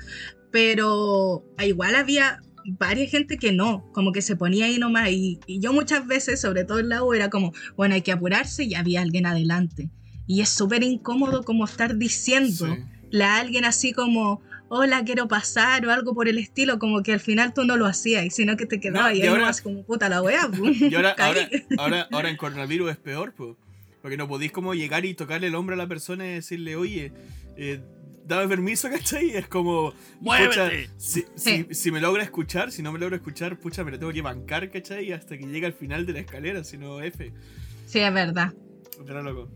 pero 0.52 1.44
igual 1.64 1.96
había 1.96 2.42
varias 2.80 3.10
gente 3.10 3.38
que 3.38 3.52
no, 3.52 3.90
como 3.94 4.12
que 4.12 4.22
se 4.22 4.36
ponía 4.36 4.66
ahí 4.66 4.78
nomás, 4.78 5.10
y, 5.10 5.40
y 5.48 5.60
yo 5.60 5.74
muchas 5.74 6.06
veces, 6.06 6.42
sobre 6.42 6.66
todo 6.66 6.80
en 6.80 6.90
la 6.90 7.04
U, 7.04 7.14
era 7.14 7.30
como, 7.30 7.54
bueno, 7.76 7.96
hay 7.96 8.02
que 8.02 8.12
apurarse 8.12 8.64
y 8.66 8.76
había 8.76 9.02
alguien 9.02 9.26
adelante. 9.26 9.90
Y 10.26 10.42
es 10.42 10.50
súper 10.50 10.84
incómodo 10.84 11.44
como 11.44 11.64
estar 11.64 11.96
diciendo 11.98 12.76
sí. 13.12 13.22
a 13.22 13.40
alguien 13.40 13.64
así 13.64 13.94
como, 13.94 14.42
hola, 14.68 15.04
quiero 15.06 15.30
pasar 15.30 15.86
o 15.86 15.92
algo 15.92 16.14
por 16.14 16.28
el 16.28 16.38
estilo, 16.38 16.78
como 16.80 17.02
que 17.04 17.14
al 17.14 17.22
final 17.22 17.54
tú 17.54 17.64
no 17.64 17.78
lo 17.78 17.86
hacías, 17.86 18.26
y 18.26 18.30
sino 18.30 18.58
que 18.58 18.66
te 18.66 18.82
quedabas 18.82 19.14
y 19.14 19.20
y 19.20 19.22
ahí 19.22 19.28
ahora- 19.30 19.52
como 19.64 19.84
puta 19.84 20.10
la 20.10 20.22
wea. 20.22 20.48
pu". 20.52 20.68
Y 20.68 20.94
ahora, 20.96 21.16
ahora, 21.18 21.50
ahora, 21.78 22.08
ahora 22.12 22.30
en 22.30 22.36
coronavirus 22.38 22.92
es 22.92 22.98
peor, 22.98 23.34
pues. 23.36 23.56
Porque 24.02 24.18
no 24.18 24.28
podéis 24.28 24.52
como 24.52 24.74
llegar 24.74 25.06
y 25.06 25.14
tocarle 25.14 25.48
el 25.48 25.56
hombro 25.56 25.74
a 25.76 25.78
la 25.78 25.88
persona 25.88 26.26
y 26.28 26.34
decirle, 26.36 26.76
oye, 26.76 27.12
eh, 27.58 27.82
dame 28.28 28.48
permiso, 28.48 28.90
¿cachai? 28.90 29.32
Y 29.32 29.36
es 29.36 29.48
como, 29.48 29.94
¡Muévete! 30.20 30.50
pucha, 30.50 30.70
si, 30.98 31.22
Sí. 31.36 31.66
si, 31.70 31.74
si 31.74 31.92
me 31.92 32.00
logra 32.02 32.24
escuchar, 32.24 32.72
si 32.72 32.82
no 32.84 32.92
me 32.92 33.00
logra 33.00 33.16
escuchar, 33.18 33.60
pucha, 33.60 33.84
me 33.84 33.92
lo 33.92 34.00
tengo 34.00 34.12
que 34.12 34.22
bancar, 34.22 34.70
¿cachai? 34.72 35.12
Hasta 35.14 35.38
que 35.38 35.46
llegue 35.46 35.66
al 35.66 35.74
final 35.74 36.06
de 36.06 36.14
la 36.14 36.20
escalera, 36.20 36.64
si 36.64 36.78
no, 36.78 37.02
F. 37.02 37.32
Sí, 37.86 38.00
es 38.00 38.14
verdad. 38.14 38.54
Era 39.08 39.22
loco. 39.22 39.50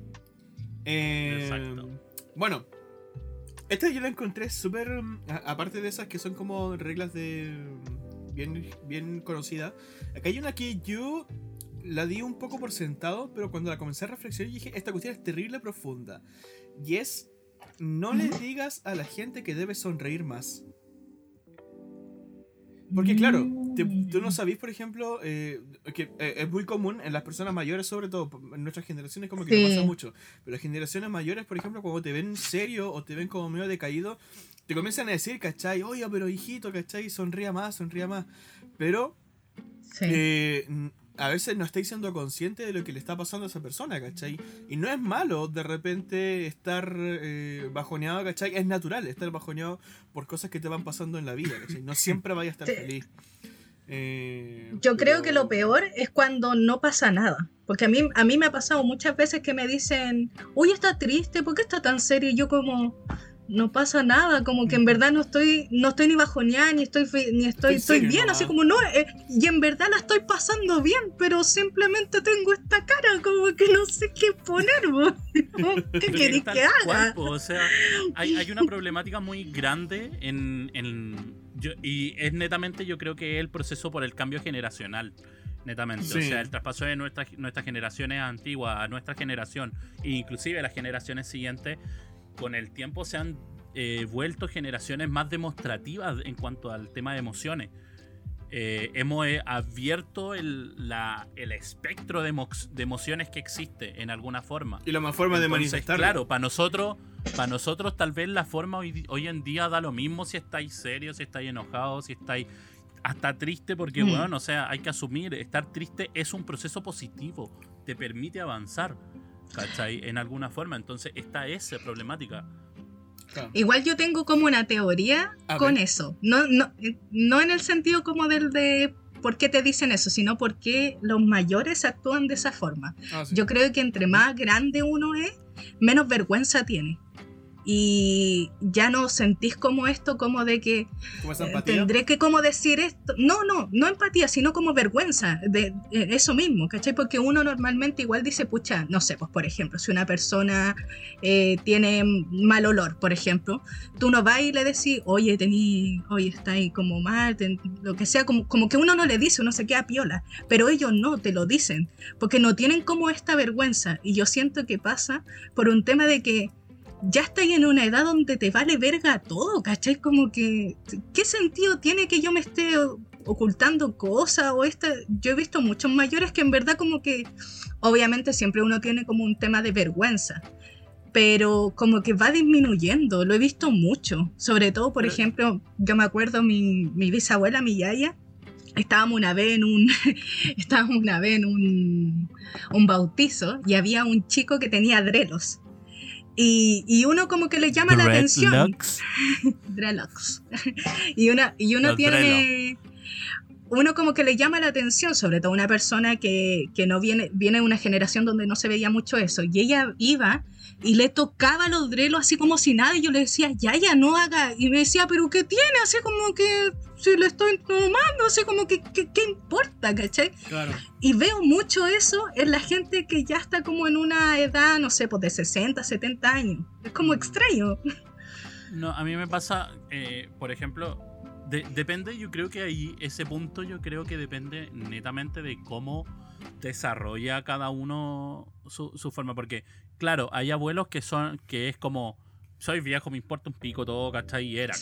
Eh, 0.85 1.39
Exacto. 1.41 1.89
Bueno, 2.35 2.65
esta 3.69 3.89
yo 3.89 4.01
la 4.01 4.07
encontré 4.07 4.49
súper. 4.49 4.89
Aparte 5.45 5.81
de 5.81 5.87
esas 5.89 6.07
que 6.07 6.19
son 6.19 6.33
como 6.33 6.75
reglas 6.77 7.13
de. 7.13 7.53
bien, 8.33 8.69
bien 8.87 9.19
conocidas. 9.21 9.73
Acá 10.15 10.29
hay 10.29 10.39
una 10.39 10.53
que 10.53 10.79
yo 10.79 11.27
la 11.83 12.05
di 12.05 12.21
un 12.21 12.37
poco 12.37 12.59
por 12.59 12.71
sentado, 12.71 13.31
pero 13.33 13.49
cuando 13.51 13.69
la 13.69 13.77
comencé 13.77 14.05
a 14.05 14.09
reflexionar 14.09 14.53
dije: 14.53 14.71
Esta 14.75 14.91
cuestión 14.91 15.13
es 15.15 15.23
terrible 15.23 15.59
profunda. 15.59 16.21
Y 16.83 16.95
es. 16.95 17.30
No 17.83 18.13
le 18.13 18.29
digas 18.29 18.81
a 18.85 18.93
la 18.93 19.03
gente 19.03 19.41
que 19.43 19.55
debe 19.55 19.73
sonreír 19.73 20.23
más. 20.23 20.63
Porque 22.93 23.15
claro, 23.15 23.47
te- 23.75 23.85
tú 23.85 24.21
no 24.21 24.31
sabís, 24.31 24.57
por 24.57 24.69
ejemplo, 24.69 25.19
eh, 25.23 25.61
que 25.95 26.11
eh, 26.19 26.35
es 26.37 26.51
muy 26.51 26.65
común 26.65 26.99
en 27.03 27.11
las 27.11 27.23
personas 27.23 27.53
mayores, 27.55 27.87
sobre 27.87 28.07
todo 28.07 28.29
en 28.53 28.61
nuestras 28.63 28.85
generaciones, 28.85 29.29
como 29.31 29.45
que 29.45 29.53
no 29.55 29.57
Sí. 29.67 29.73
pasa 29.75 29.81
mucho. 29.81 30.13
Pero 30.43 30.51
las 30.53 30.61
generaciones 30.61 31.09
mayores, 31.09 31.45
por 31.45 31.57
ejemplo, 31.57 31.81
cuando 31.81 32.01
te 32.03 32.11
ven 32.11 32.35
serio 32.37 32.91
o 32.93 33.03
te 33.03 33.15
ven 33.15 33.27
como 33.27 33.49
medio 33.49 33.67
decaído, 33.67 34.19
te 34.67 34.75
comienzan 34.75 35.07
a 35.07 35.11
decir, 35.13 35.39
¿cachai? 35.39 35.81
Oye, 35.81 36.07
pero 36.11 36.29
hijito, 36.29 36.71
¿cachai? 36.71 37.09
Sonría 37.09 37.51
más, 37.51 37.75
sonría 37.75 38.07
más. 38.07 38.25
Pero 38.77 39.15
Sí. 39.81 40.05
eh, 40.07 40.91
a 41.17 41.29
veces 41.29 41.57
no 41.57 41.65
estáis 41.65 41.87
siendo 41.87 42.11
consciente 42.13 42.65
de 42.65 42.73
lo 42.73 42.83
que 42.83 42.91
le 42.93 42.99
está 42.99 43.15
pasando 43.17 43.45
a 43.45 43.49
esa 43.49 43.59
persona, 43.61 43.99
¿cachai? 44.01 44.39
Y 44.69 44.77
no 44.77 44.89
es 44.89 44.99
malo 44.99 45.47
de 45.47 45.63
repente 45.63 46.47
estar 46.47 46.95
eh, 46.97 47.69
bajoneado, 47.71 48.23
¿cachai? 48.23 48.55
Es 48.55 48.65
natural 48.65 49.07
estar 49.07 49.29
bajoneado 49.31 49.79
por 50.13 50.25
cosas 50.27 50.49
que 50.49 50.59
te 50.59 50.67
van 50.67 50.83
pasando 50.83 51.17
en 51.19 51.25
la 51.25 51.33
vida, 51.35 51.53
¿cachai? 51.59 51.81
No 51.81 51.95
siempre 51.95 52.33
vayas 52.33 52.59
a 52.59 52.63
estar 52.63 52.67
Sí. 52.75 52.81
feliz. 52.81 53.09
Eh, 53.87 54.71
Yo 54.81 54.95
creo 54.95 55.21
que 55.21 55.31
lo 55.33 55.49
peor 55.49 55.83
es 55.95 56.09
cuando 56.09 56.55
no 56.55 56.79
pasa 56.79 57.11
nada. 57.11 57.49
Porque 57.65 57.85
a 57.85 57.87
mí, 57.89 57.99
a 58.15 58.23
mí 58.23 58.37
me 58.37 58.45
ha 58.47 58.51
pasado 58.51 58.83
muchas 58.83 59.15
veces 59.17 59.41
que 59.41 59.53
me 59.53 59.67
dicen, 59.67 60.31
uy, 60.55 60.71
está 60.71 60.97
triste, 60.97 61.43
¿por 61.43 61.55
qué 61.55 61.61
está 61.61 61.81
tan 61.81 61.99
serio? 61.99 62.29
Y 62.29 62.35
yo 62.35 62.47
como, 62.47 62.95
no 63.51 63.71
pasa 63.71 64.01
nada, 64.01 64.43
como 64.43 64.67
que 64.67 64.75
en 64.75 64.85
verdad 64.85 65.11
no 65.11 65.21
estoy, 65.21 65.67
no 65.71 65.89
estoy 65.89 66.07
ni 66.07 66.15
bajoneada, 66.15 66.71
ni 66.73 66.83
estoy, 66.83 67.05
fe- 67.05 67.31
ni 67.33 67.45
estoy, 67.45 67.75
Estoy 67.75 67.99
bien, 67.99 68.21
nomás. 68.21 68.37
así 68.37 68.45
como 68.45 68.63
no, 68.63 68.75
eh, 68.93 69.05
y 69.29 69.45
en 69.45 69.59
verdad 69.59 69.87
la 69.91 69.97
estoy 69.97 70.21
pasando 70.27 70.81
bien, 70.81 71.01
pero 71.19 71.43
simplemente 71.43 72.21
tengo 72.21 72.53
esta 72.53 72.85
cara, 72.85 73.21
como 73.21 73.55
que 73.55 73.67
no 73.73 73.85
sé 73.85 74.11
qué 74.19 74.31
poner. 74.45 74.81
¿qué 75.91 76.41
tal 76.43 76.53
que 76.53 76.63
haga? 76.63 77.13
o 77.15 77.37
sea, 77.39 77.61
hay, 78.15 78.35
hay 78.37 78.51
una 78.51 78.63
problemática 78.63 79.19
muy 79.19 79.43
grande 79.51 80.11
en, 80.21 80.71
en- 80.73 81.35
yo- 81.55 81.73
y 81.83 82.15
es 82.17 82.33
netamente 82.33 82.85
yo 82.85 82.97
creo 82.97 83.15
que 83.15 83.35
es 83.35 83.39
el 83.41 83.49
proceso 83.49 83.91
por 83.91 84.03
el 84.03 84.15
cambio 84.15 84.41
generacional. 84.41 85.13
Netamente, 85.63 86.05
o 86.17 86.21
sea, 86.21 86.41
el 86.41 86.49
traspaso 86.49 86.85
de 86.85 86.95
nuestras, 86.95 87.27
nuestras 87.37 87.63
generaciones 87.63 88.19
antiguas 88.19 88.77
a 88.79 88.87
nuestra 88.87 89.13
generación, 89.13 89.73
e 90.03 90.09
inclusive 90.09 90.59
las 90.59 90.73
generaciones 90.73 91.27
siguientes, 91.27 91.77
con 92.37 92.55
el 92.55 92.71
tiempo 92.71 93.05
se 93.05 93.17
han 93.17 93.37
eh, 93.73 94.05
vuelto 94.11 94.47
generaciones 94.47 95.09
más 95.09 95.29
demostrativas 95.29 96.17
en 96.25 96.35
cuanto 96.35 96.71
al 96.71 96.89
tema 96.89 97.13
de 97.13 97.19
emociones. 97.19 97.69
Eh, 98.53 98.91
hemos 98.95 99.25
eh, 99.27 99.41
abierto 99.45 100.33
el, 100.35 100.89
la- 100.89 101.27
el 101.37 101.53
espectro 101.53 102.21
de, 102.21 102.33
emo- 102.33 102.49
de 102.71 102.83
emociones 102.83 103.29
que 103.29 103.39
existe 103.39 104.01
en 104.01 104.09
alguna 104.09 104.41
forma. 104.41 104.79
Y 104.85 104.91
la 104.91 104.99
más 104.99 105.15
forma 105.15 105.39
de 105.39 105.45
Entonces, 105.45 105.71
manifestarlo. 105.71 106.03
Claro, 106.03 106.27
para 106.27 106.39
nosotros, 106.39 106.97
para 107.37 107.47
nosotros 107.47 107.95
tal 107.95 108.11
vez 108.11 108.27
la 108.27 108.43
forma 108.43 108.79
hoy, 108.79 109.05
hoy 109.07 109.29
en 109.29 109.43
día 109.43 109.69
da 109.69 109.79
lo 109.79 109.93
mismo 109.93 110.25
si 110.25 110.35
estáis 110.35 110.73
serios, 110.75 111.17
si 111.17 111.23
estáis 111.23 111.49
enojados, 111.49 112.05
si 112.07 112.13
estáis 112.13 112.45
hasta 113.03 113.37
triste, 113.37 113.77
porque 113.77 114.03
Mm. 114.03 114.09
bueno, 114.09 114.35
o 114.35 114.39
sea, 114.41 114.69
hay 114.69 114.79
que 114.79 114.89
asumir, 114.89 115.33
estar 115.33 115.71
triste 115.71 116.11
es 116.13 116.33
un 116.33 116.43
proceso 116.43 116.83
positivo, 116.83 117.57
te 117.85 117.95
permite 117.95 118.41
avanzar, 118.41 118.97
¿cachai? 119.53 120.01
En 120.03 120.17
alguna 120.17 120.49
forma, 120.49 120.75
entonces 120.75 121.11
esta 121.15 121.47
es 121.47 121.71
la 121.71 121.79
problemática. 121.79 122.45
Claro. 123.33 123.49
Igual 123.53 123.83
yo 123.83 123.95
tengo 123.95 124.25
como 124.25 124.45
una 124.45 124.65
teoría 124.65 125.37
A 125.47 125.57
con 125.57 125.75
ver. 125.75 125.83
eso. 125.83 126.17
No, 126.21 126.47
no, 126.47 126.73
eh, 126.79 126.97
no 127.11 127.41
en 127.41 127.51
el 127.51 127.61
sentido 127.61 128.03
como 128.03 128.27
del 128.27 128.49
de 128.51 128.93
por 129.21 129.37
qué 129.37 129.47
te 129.47 129.61
dicen 129.61 129.91
eso, 129.91 130.09
sino 130.09 130.37
por 130.37 130.55
qué 130.59 130.97
los 131.01 131.21
mayores 131.21 131.85
actúan 131.85 132.27
de 132.27 132.33
esa 132.33 132.51
forma. 132.51 132.95
Ah, 133.13 133.23
sí. 133.25 133.35
Yo 133.35 133.45
creo 133.45 133.71
que 133.71 133.79
entre 133.79 134.07
más 134.07 134.35
grande 134.35 134.83
uno 134.83 135.15
es, 135.15 135.31
menos 135.79 136.07
vergüenza 136.07 136.65
tiene. 136.65 136.99
Y 137.63 138.51
ya 138.59 138.89
no 138.89 139.07
sentís 139.09 139.55
como 139.55 139.87
esto, 139.87 140.17
como 140.17 140.45
de 140.45 140.59
que 140.59 140.87
Como 141.21 141.33
eh, 141.33 141.61
tendré 141.63 142.05
que 142.05 142.17
como 142.17 142.41
decir 142.41 142.79
esto. 142.79 143.13
No, 143.17 143.43
no, 143.43 143.69
no 143.71 143.87
empatía, 143.87 144.27
sino 144.27 144.51
como 144.53 144.73
vergüenza 144.73 145.39
de, 145.47 145.67
eh, 145.91 146.07
eso 146.11 146.33
mismo, 146.33 146.67
¿cachai? 146.67 146.93
Porque 146.93 147.19
uno 147.19 147.43
normalmente 147.43 148.01
igual 148.01 148.23
dice, 148.23 148.45
pucha, 148.45 148.85
no 148.89 148.99
sé, 149.01 149.17
pues 149.17 149.29
por 149.31 149.45
ejemplo, 149.45 149.77
si 149.79 149.91
una 149.91 150.05
persona 150.05 150.75
eh, 151.21 151.57
tiene 151.63 152.03
mal 152.31 152.65
olor, 152.65 152.97
por 152.99 153.13
ejemplo, 153.13 153.61
tú 153.99 154.09
no 154.11 154.23
vas 154.23 154.41
y 154.41 154.51
le 154.51 154.63
decís, 154.63 155.01
oye, 155.05 155.37
tení, 155.37 156.01
oye, 156.09 156.29
está 156.29 156.51
ahí 156.53 156.71
como 156.71 156.99
mal, 157.01 157.35
ten- 157.37 157.59
lo 157.83 157.95
que 157.95 158.05
sea, 158.05 158.25
como, 158.25 158.47
como 158.47 158.69
que 158.69 158.77
uno 158.77 158.95
no 158.95 159.05
le 159.05 159.17
dice, 159.17 159.41
uno 159.41 159.51
se 159.51 159.65
queda 159.67 159.85
piola, 159.87 160.23
pero 160.47 160.69
ellos 160.69 160.91
no, 160.93 161.19
te 161.19 161.31
lo 161.31 161.45
dicen, 161.45 161.89
porque 162.19 162.39
no 162.39 162.55
tienen 162.55 162.81
como 162.81 163.09
esta 163.09 163.35
vergüenza. 163.35 163.99
Y 164.03 164.13
yo 164.13 164.25
siento 164.25 164.65
que 164.65 164.77
pasa 164.79 165.23
por 165.55 165.69
un 165.69 165.83
tema 165.83 166.05
de 166.05 166.21
que 166.23 166.49
ya 167.03 167.21
estás 167.21 167.45
en 167.45 167.65
una 167.65 167.85
edad 167.85 168.05
donde 168.05 168.37
te 168.37 168.51
vale 168.51 168.77
verga 168.77 169.19
todo, 169.19 169.61
¿cachai? 169.63 169.95
Como 169.95 170.31
que, 170.31 170.75
¿qué 171.13 171.25
sentido 171.25 171.79
tiene 171.79 172.07
que 172.07 172.21
yo 172.21 172.31
me 172.31 172.39
esté 172.39 172.75
ocultando 173.25 173.97
cosas 173.97 174.51
o 174.55 174.63
este, 174.63 175.05
yo 175.07 175.31
he 175.31 175.35
visto 175.35 175.61
muchos 175.61 175.91
mayores 175.91 176.31
que 176.31 176.41
en 176.41 176.51
verdad 176.51 176.75
como 176.77 177.01
que, 177.01 177.23
obviamente 177.79 178.33
siempre 178.33 178.61
uno 178.61 178.81
tiene 178.81 179.05
como 179.05 179.23
un 179.23 179.37
tema 179.37 179.61
de 179.61 179.71
vergüenza, 179.71 180.41
pero 181.11 181.73
como 181.75 182.01
que 182.01 182.13
va 182.13 182.31
disminuyendo, 182.31 183.25
lo 183.25 183.33
he 183.33 183.39
visto 183.39 183.71
mucho, 183.71 184.31
sobre 184.37 184.71
todo, 184.71 184.93
por 184.93 185.05
ejemplo, 185.05 185.61
yo 185.77 185.95
me 185.95 186.03
acuerdo 186.03 186.41
mi, 186.41 186.85
mi 186.85 187.11
bisabuela, 187.11 187.61
mi 187.61 187.77
yaya, 187.77 188.15
estábamos 188.75 189.17
una 189.17 189.33
vez 189.33 189.55
en 189.55 189.63
un 189.63 189.89
estábamos 190.57 190.97
una 190.97 191.19
vez 191.19 191.37
en 191.37 191.45
un, 191.45 192.29
un 192.73 192.87
bautizo 192.87 193.59
y 193.65 193.73
había 193.73 194.05
un 194.05 194.25
chico 194.27 194.59
que 194.59 194.69
tenía 194.69 195.01
drelos 195.01 195.60
y, 196.35 196.83
y, 196.87 197.05
uno 197.05 197.27
como 197.27 197.49
que 197.49 197.59
le 197.59 197.71
llama 197.71 197.95
la 197.95 198.05
atención. 198.05 198.75
Dreadlocks. 199.67 200.43
y, 201.15 201.29
una, 201.29 201.55
y 201.57 201.75
uno 201.75 201.95
tiene... 201.95 202.77
Uno 203.69 203.93
como 203.93 204.13
que 204.13 204.25
le 204.25 204.35
llama 204.35 204.59
la 204.59 204.67
atención, 204.67 205.15
sobre 205.15 205.39
todo 205.39 205.53
una 205.53 205.65
persona 205.65 206.17
que, 206.17 206.65
que 206.75 206.87
no 206.87 206.99
viene, 206.99 207.31
viene 207.33 207.59
de 207.59 207.63
una 207.63 207.77
generación 207.77 208.25
donde 208.25 208.45
no 208.45 208.57
se 208.57 208.67
veía 208.67 208.89
mucho 208.89 209.15
eso. 209.15 209.43
Y 209.43 209.61
ella 209.61 209.93
iba 209.97 210.43
y 210.83 210.95
le 210.95 211.09
tocaba 211.09 211.69
los 211.69 211.89
drelos 211.89 212.21
así 212.21 212.37
como 212.37 212.57
si 212.57 212.73
nada 212.73 212.95
y 212.97 213.01
yo 213.01 213.11
le 213.11 213.19
decía, 213.19 213.51
ya, 213.55 213.75
ya, 213.75 213.95
no 213.95 214.17
haga. 214.17 214.53
Y 214.57 214.69
me 214.69 214.79
decía, 214.79 215.05
pero 215.07 215.29
¿qué 215.29 215.43
tiene? 215.43 215.63
Así 215.83 215.97
como 216.01 216.33
que 216.33 216.71
si 216.95 217.15
le 217.17 217.27
estoy 217.27 217.59
tomando, 217.59 218.25
así 218.25 218.43
como 218.43 218.67
que, 218.67 218.81
¿qué 218.81 219.23
importa? 219.27 219.93
¿Cachai? 219.93 220.31
Claro. 220.47 220.71
Y 220.99 221.13
veo 221.13 221.41
mucho 221.43 221.85
eso 221.85 222.25
en 222.35 222.51
la 222.51 222.59
gente 222.59 223.05
que 223.05 223.23
ya 223.23 223.37
está 223.37 223.63
como 223.63 223.87
en 223.87 223.97
una 223.97 224.39
edad, 224.39 224.79
no 224.79 224.89
sé, 224.89 225.07
pues 225.07 225.21
de 225.21 225.29
60, 225.29 225.83
70 225.83 226.29
años. 226.31 226.65
Es 226.83 226.91
como 226.91 227.13
extraño. 227.13 227.77
No, 228.71 228.91
a 228.91 229.03
mí 229.03 229.15
me 229.15 229.27
pasa, 229.27 229.71
eh, 229.89 230.29
por 230.39 230.51
ejemplo, 230.51 230.99
depende, 231.49 232.17
yo 232.17 232.31
creo 232.31 232.49
que 232.49 232.61
ahí 232.61 232.95
ese 233.01 233.25
punto 233.25 233.63
yo 233.63 233.81
creo 233.81 234.05
que 234.05 234.17
depende 234.17 234.69
netamente 234.71 235.41
de 235.41 235.57
cómo 235.63 236.05
desarrolla 236.61 237.43
cada 237.43 237.69
uno 237.69 238.47
su, 238.67 238.91
su 238.95 239.11
forma, 239.11 239.35
porque 239.35 239.65
claro, 240.01 240.29
hay 240.33 240.49
abuelos 240.49 240.87
que 240.87 240.99
son, 240.99 241.39
que 241.45 241.69
es 241.69 241.77
como, 241.77 242.17
soy 242.57 242.79
viejo, 242.79 243.11
me 243.11 243.17
importa 243.17 243.51
un 243.51 243.53
pico 243.53 243.85
todo, 243.85 244.11
¿cachai? 244.11 244.47
Y 244.47 244.57
era, 244.57 244.73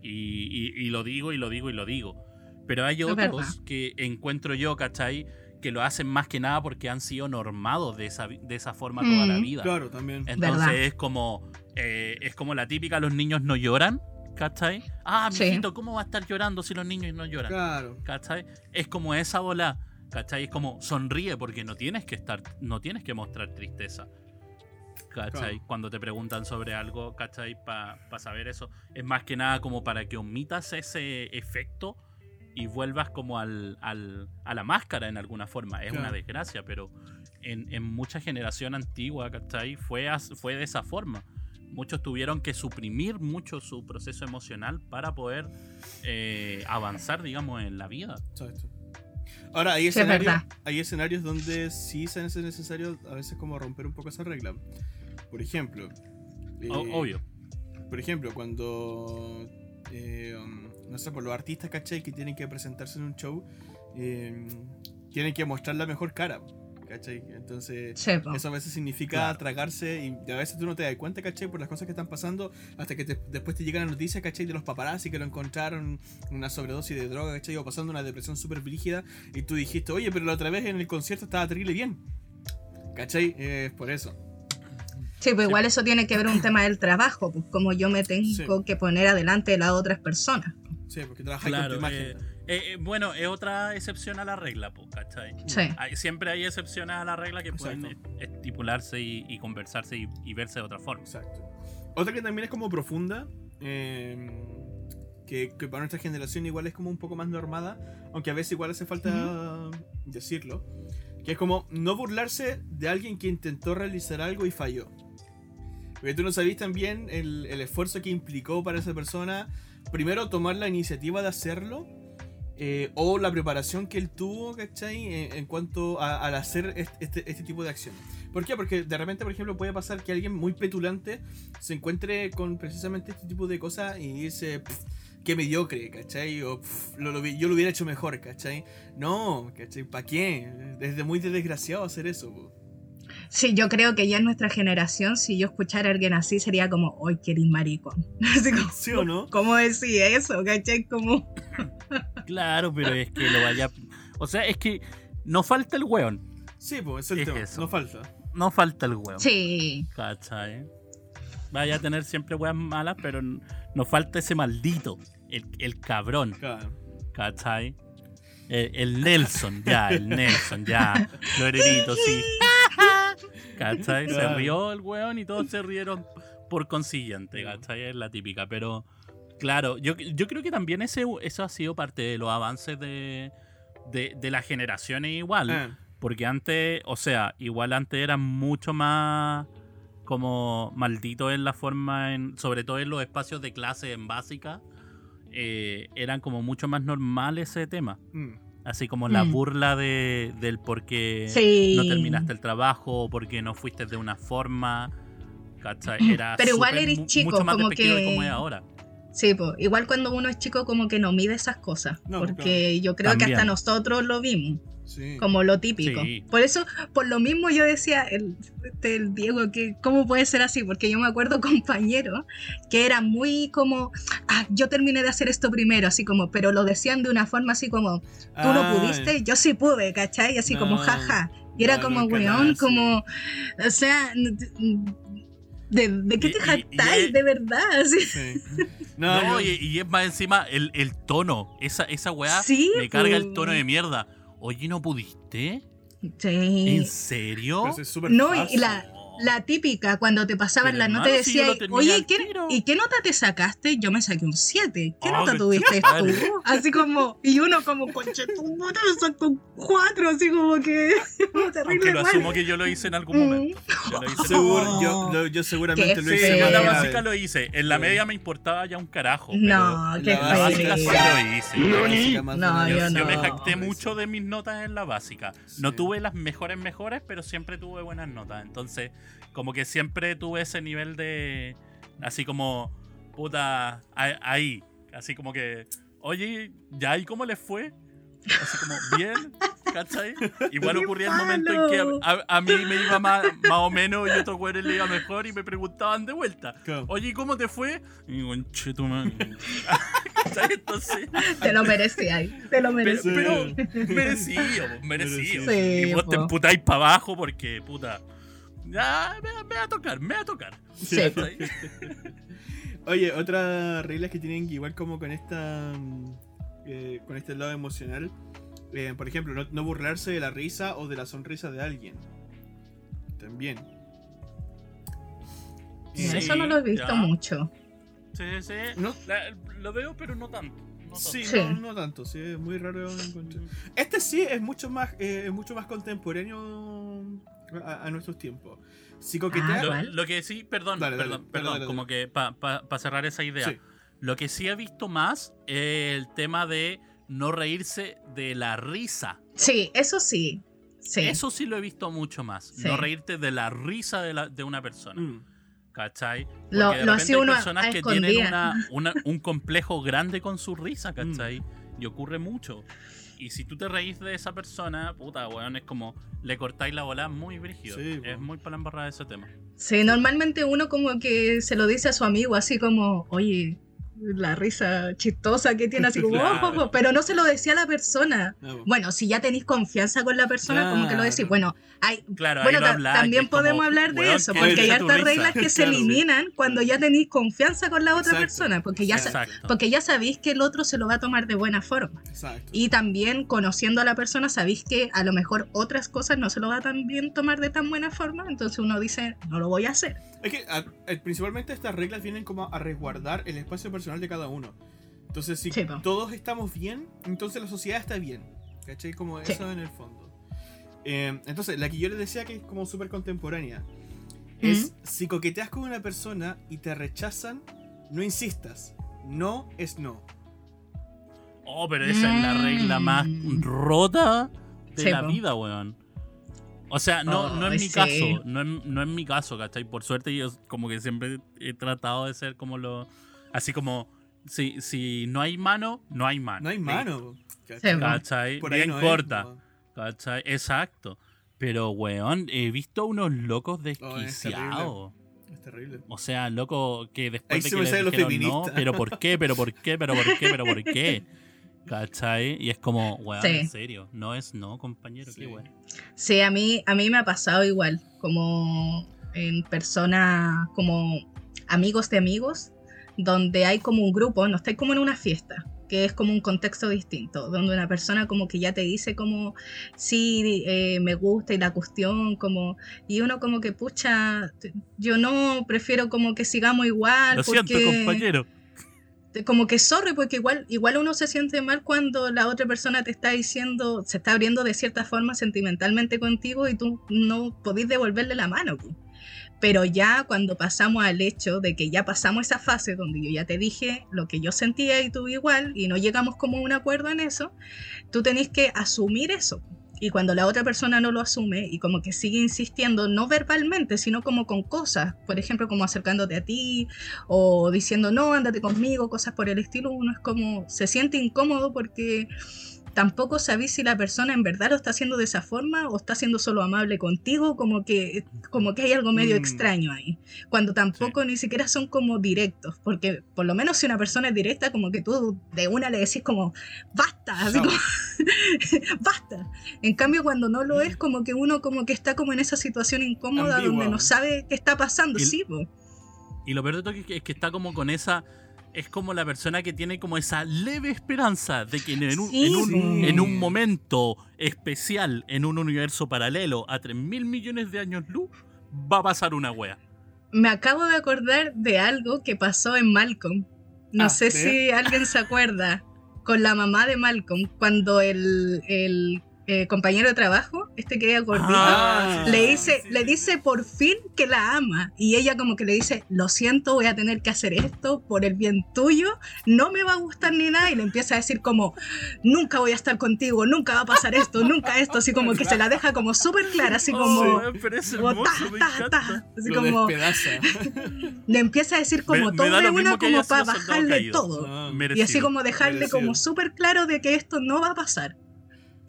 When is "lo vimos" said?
214.04-214.60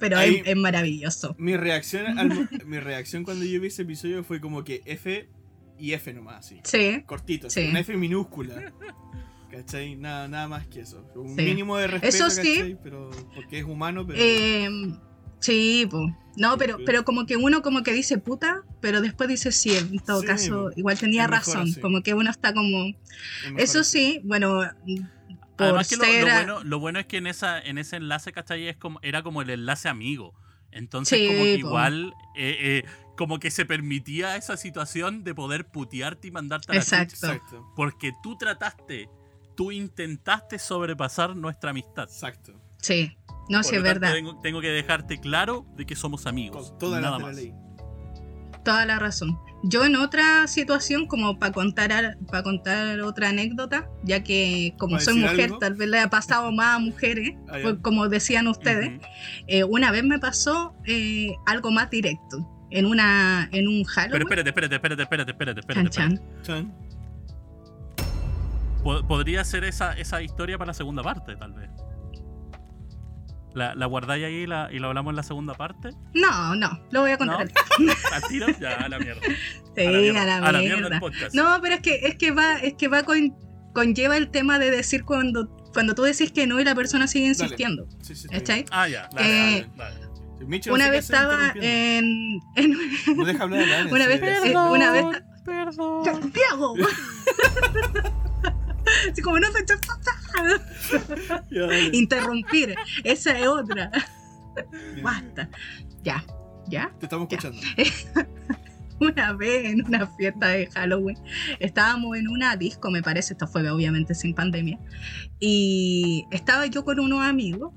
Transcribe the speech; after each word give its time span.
Pero 0.01 0.17
Ahí- 0.17 0.41
es, 0.43 0.47
es 0.47 0.55
maravilloso. 0.57 1.35
Mi 1.39 1.55
reacción, 1.55 2.19
al- 2.19 2.49
mi 2.65 2.79
reacción 2.79 3.23
cuando 3.23 3.45
yo 3.45 3.61
vi 3.61 3.67
ese 3.67 3.83
episodio 3.83 4.23
fue 4.25 4.41
como 4.41 4.63
que 4.65 4.81
F 4.85 5.29
y 5.79 5.93
F 5.93 6.13
nomás, 6.13 6.39
así. 6.45 6.59
Sí. 6.65 7.03
Cortito, 7.05 7.49
Sí. 7.49 7.67
una 7.69 7.79
F 7.79 7.95
minúscula. 7.95 8.73
¿Cachai? 9.49 9.95
Nada, 9.95 10.27
nada 10.27 10.47
más 10.47 10.67
que 10.67 10.81
eso. 10.81 11.05
Un 11.15 11.35
Sí. 11.35 11.41
mínimo 11.43 11.77
de 11.77 11.87
respeto, 11.87 12.15
Eso 12.15 12.29
sí. 12.29 12.55
¿cachai? 12.57 12.77
Pero, 12.83 13.09
porque 13.35 13.59
es 13.59 13.65
humano, 13.65 14.05
pero... 14.07 14.17
Eh, 14.21 14.69
sí, 15.39 15.87
po. 15.89 15.99
No, 16.37 16.57
pero, 16.57 16.77
pero 16.85 17.03
como 17.03 17.25
que 17.25 17.35
uno 17.35 17.61
como 17.61 17.83
que 17.83 17.91
dice 17.91 18.17
puta, 18.17 18.63
pero 18.79 19.01
después 19.01 19.27
dice 19.27 19.51
sí, 19.51 19.71
en 19.75 19.99
todo 19.99 20.21
Sí, 20.21 20.27
caso, 20.27 20.69
po. 20.73 20.79
igual 20.79 20.97
tenía 20.97 21.25
Es 21.25 21.29
razón. 21.29 21.73
Como 21.81 22.01
que 22.01 22.13
uno 22.13 22.29
está 22.31 22.53
como... 22.53 22.85
es 22.87 22.95
Eso 23.57 23.83
sí, 23.83 24.21
bueno, 24.23 24.61
por 25.61 25.69
Además 25.69 25.87
que 25.89 25.95
lo, 25.97 26.33
bueno, 26.33 26.63
lo 26.63 26.79
bueno 26.79 26.99
es 26.99 27.05
que 27.05 27.17
en 27.17 27.27
esa 27.27 27.59
en 27.59 27.77
ese 27.77 27.97
enlace, 27.97 28.31
¿cachai? 28.31 28.67
Es 28.67 28.77
como, 28.77 28.99
era 29.01 29.23
como 29.23 29.41
el 29.41 29.49
enlace 29.49 29.89
amigo. 29.89 30.33
Entonces 30.71 31.19
Sí, 31.19 31.27
como 31.27 31.43
que 31.43 31.55
igual 31.55 32.13
eh, 32.35 32.57
eh, 32.59 32.85
como 33.17 33.39
que 33.39 33.51
se 33.51 33.65
permitía 33.65 34.35
esa 34.37 34.55
situación 34.57 35.23
de 35.23 35.35
poder 35.35 35.65
putearte 35.67 36.29
y 36.29 36.31
mandarte 36.31 36.71
a 36.71 36.75
la 36.75 36.81
Exacto. 36.81 37.13
chucha. 37.15 37.33
Exacto, 37.33 37.71
Porque 37.75 38.13
tú 38.23 38.37
trataste, 38.37 39.09
tú 39.55 39.71
intentaste 39.71 40.57
sobrepasar 40.59 41.35
nuestra 41.35 41.71
amistad. 41.71 42.03
exacto. 42.03 42.53
Sí, 42.81 43.15
no, 43.49 43.57
Por 43.59 43.65
sí, 43.65 43.75
es 43.75 43.83
verdad. 43.83 44.13
Tengo, 44.13 44.39
tengo 44.39 44.61
que 44.61 44.69
dejarte 44.69 45.19
claro 45.19 45.65
de 45.75 45.85
que 45.85 45.95
somos 45.95 46.25
amigos. 46.25 46.69
Con 46.69 46.79
toda 46.79 47.01
nada 47.01 47.17
la, 47.19 47.25
más. 47.25 47.35
ley. 47.35 47.53
Toda 48.63 48.85
la 48.85 48.97
razón. 48.97 49.37
Yo 49.63 49.85
en 49.85 49.95
otra 49.95 50.47
situación, 50.47 51.05
como 51.05 51.37
para 51.37 51.51
contar, 51.51 52.17
para 52.31 52.41
contar 52.43 52.99
otra 53.01 53.29
anécdota, 53.29 53.87
ya 54.03 54.23
que 54.23 54.73
como 54.79 54.93
¿Para 54.93 55.05
soy 55.05 55.19
mujer, 55.19 55.41
algo? 55.45 55.59
tal 55.59 55.75
vez 55.75 55.87
le 55.87 55.99
ha 55.99 56.09
pasado 56.09 56.51
más 56.51 56.75
a 56.77 56.79
mujeres, 56.79 57.35
Ah, 57.47 57.57
pues, 57.61 57.75
como 57.81 58.07
decían 58.09 58.47
ustedes, 58.47 58.99
eh, 59.47 59.63
una 59.63 59.91
vez 59.91 60.03
me 60.03 60.17
pasó 60.19 60.73
eh, 60.85 61.33
algo 61.45 61.69
más 61.71 61.89
directo. 61.91 62.47
En, 62.73 62.85
una, 62.85 63.49
en 63.51 63.67
un 63.67 63.83
Pero 63.83 63.89
Halloween. 63.93 64.21
espérate, 64.21 64.49
espérate, 64.49 64.75
espérate, 64.75 65.01
espérate, 65.03 65.31
espérate, 65.31 65.59
espérate. 65.59 65.89
chan, 65.89 66.11
espérate. 66.13 66.41
chan. 66.43 66.73
Chan. 66.73 66.91
Po- 68.83 69.05
Podría 69.07 69.43
ser 69.43 69.63
esa, 69.65 69.93
esa 69.93 70.21
historia 70.21 70.57
para 70.57 70.69
la 70.69 70.73
segunda 70.73 71.03
parte, 71.03 71.35
tal 71.35 71.53
vez. 71.53 71.69
¿La, 73.53 73.75
la 73.75 73.85
guardáis 73.85 74.23
ahí 74.25 74.33
y 74.35 74.47
la, 74.47 74.69
y 74.71 74.79
la 74.79 74.87
hablamos 74.87 75.11
en 75.11 75.15
la 75.17 75.23
segunda 75.23 75.53
parte? 75.53 75.89
No, 76.13 76.55
no, 76.55 76.69
lo 76.91 77.01
voy 77.01 77.11
a 77.11 77.17
contar. 77.17 77.49
¿No? 77.79 77.91
¿Al 78.13 78.21
tiro? 78.29 78.47
Ya, 78.59 78.73
a 78.75 78.89
la 78.89 78.97
mierda. 78.99 79.21
Sí, 79.75 79.85
a 79.85 79.91
la 79.91 79.99
mierda, 79.99 80.21
a 80.21 80.25
la 80.25 80.35
a 80.37 80.51
la 80.51 80.59
mierda 80.59 80.77
mierda. 80.77 80.95
el 80.95 80.99
podcast. 81.01 81.33
No, 81.35 81.59
pero 81.61 81.75
es 81.75 81.81
que, 81.81 81.95
es 82.03 82.15
que 82.15 82.31
va, 82.31 82.55
es 82.55 82.73
que 82.75 82.87
va 82.89 83.03
con, 83.03 83.33
conlleva 83.73 84.17
el 84.17 84.29
tema 84.31 84.59
de 84.59 84.69
decir 84.71 85.03
cuando, 85.05 85.47
cuando 85.73 85.95
tú 85.95 86.03
decís 86.03 86.31
que 86.31 86.45
no 86.47 86.59
y 86.59 86.63
la 86.65 86.75
persona 86.75 87.07
sigue 87.07 87.25
Dale. 87.31 87.43
insistiendo. 87.43 87.87
Sí, 88.01 88.15
sí, 88.15 88.27
está 88.29 88.37
¿Cachai? 88.39 88.65
Ah, 88.71 88.87
ya, 88.89 89.07
dale, 89.13 89.57
Eh, 89.59 89.67
dale, 89.77 89.95
dale. 89.99 90.11
Sí, 90.39 90.45
Micho 90.45 90.73
Una 90.73 90.89
vez 90.89 91.05
estaba 91.05 91.53
en, 91.55 92.39
en 92.55 92.77
No 93.15 93.25
deja 93.25 93.43
hablar 93.43 93.61
a 93.63 93.67
Dani, 93.67 93.91
una 93.93 94.03
sí, 94.05 94.09
vez- 94.09 94.41
sí. 94.43 94.49
eh, 94.49 94.57
una 94.57 94.91
vez- 94.91 95.23
Perdón. 95.45 96.05
Santiago. 96.05 96.75
Así 99.11 99.21
como 99.21 99.39
no 99.39 99.47
interrumpir. 101.91 102.75
Esa 103.03 103.37
es 103.39 103.47
otra. 103.47 103.91
Basta. 105.03 105.49
Ya, 106.03 106.23
ya. 106.67 106.91
Te 106.99 107.05
estamos 107.05 107.27
Ya. 107.29 107.37
escuchando. 107.37 107.61
Una 108.99 109.33
vez 109.33 109.65
en 109.65 109.83
una 109.83 110.05
fiesta 110.05 110.49
de 110.49 110.67
Halloween 110.67 111.17
estábamos 111.59 112.17
en 112.17 112.27
una 112.27 112.55
disco, 112.55 112.91
me 112.91 113.01
parece, 113.01 113.33
esto 113.33 113.47
fue 113.47 113.67
obviamente 113.71 114.13
sin 114.13 114.35
pandemia, 114.35 114.77
y 115.39 116.25
estaba 116.29 116.67
yo 116.67 116.85
con 116.85 116.99
unos 116.99 117.25
amigos 117.25 117.73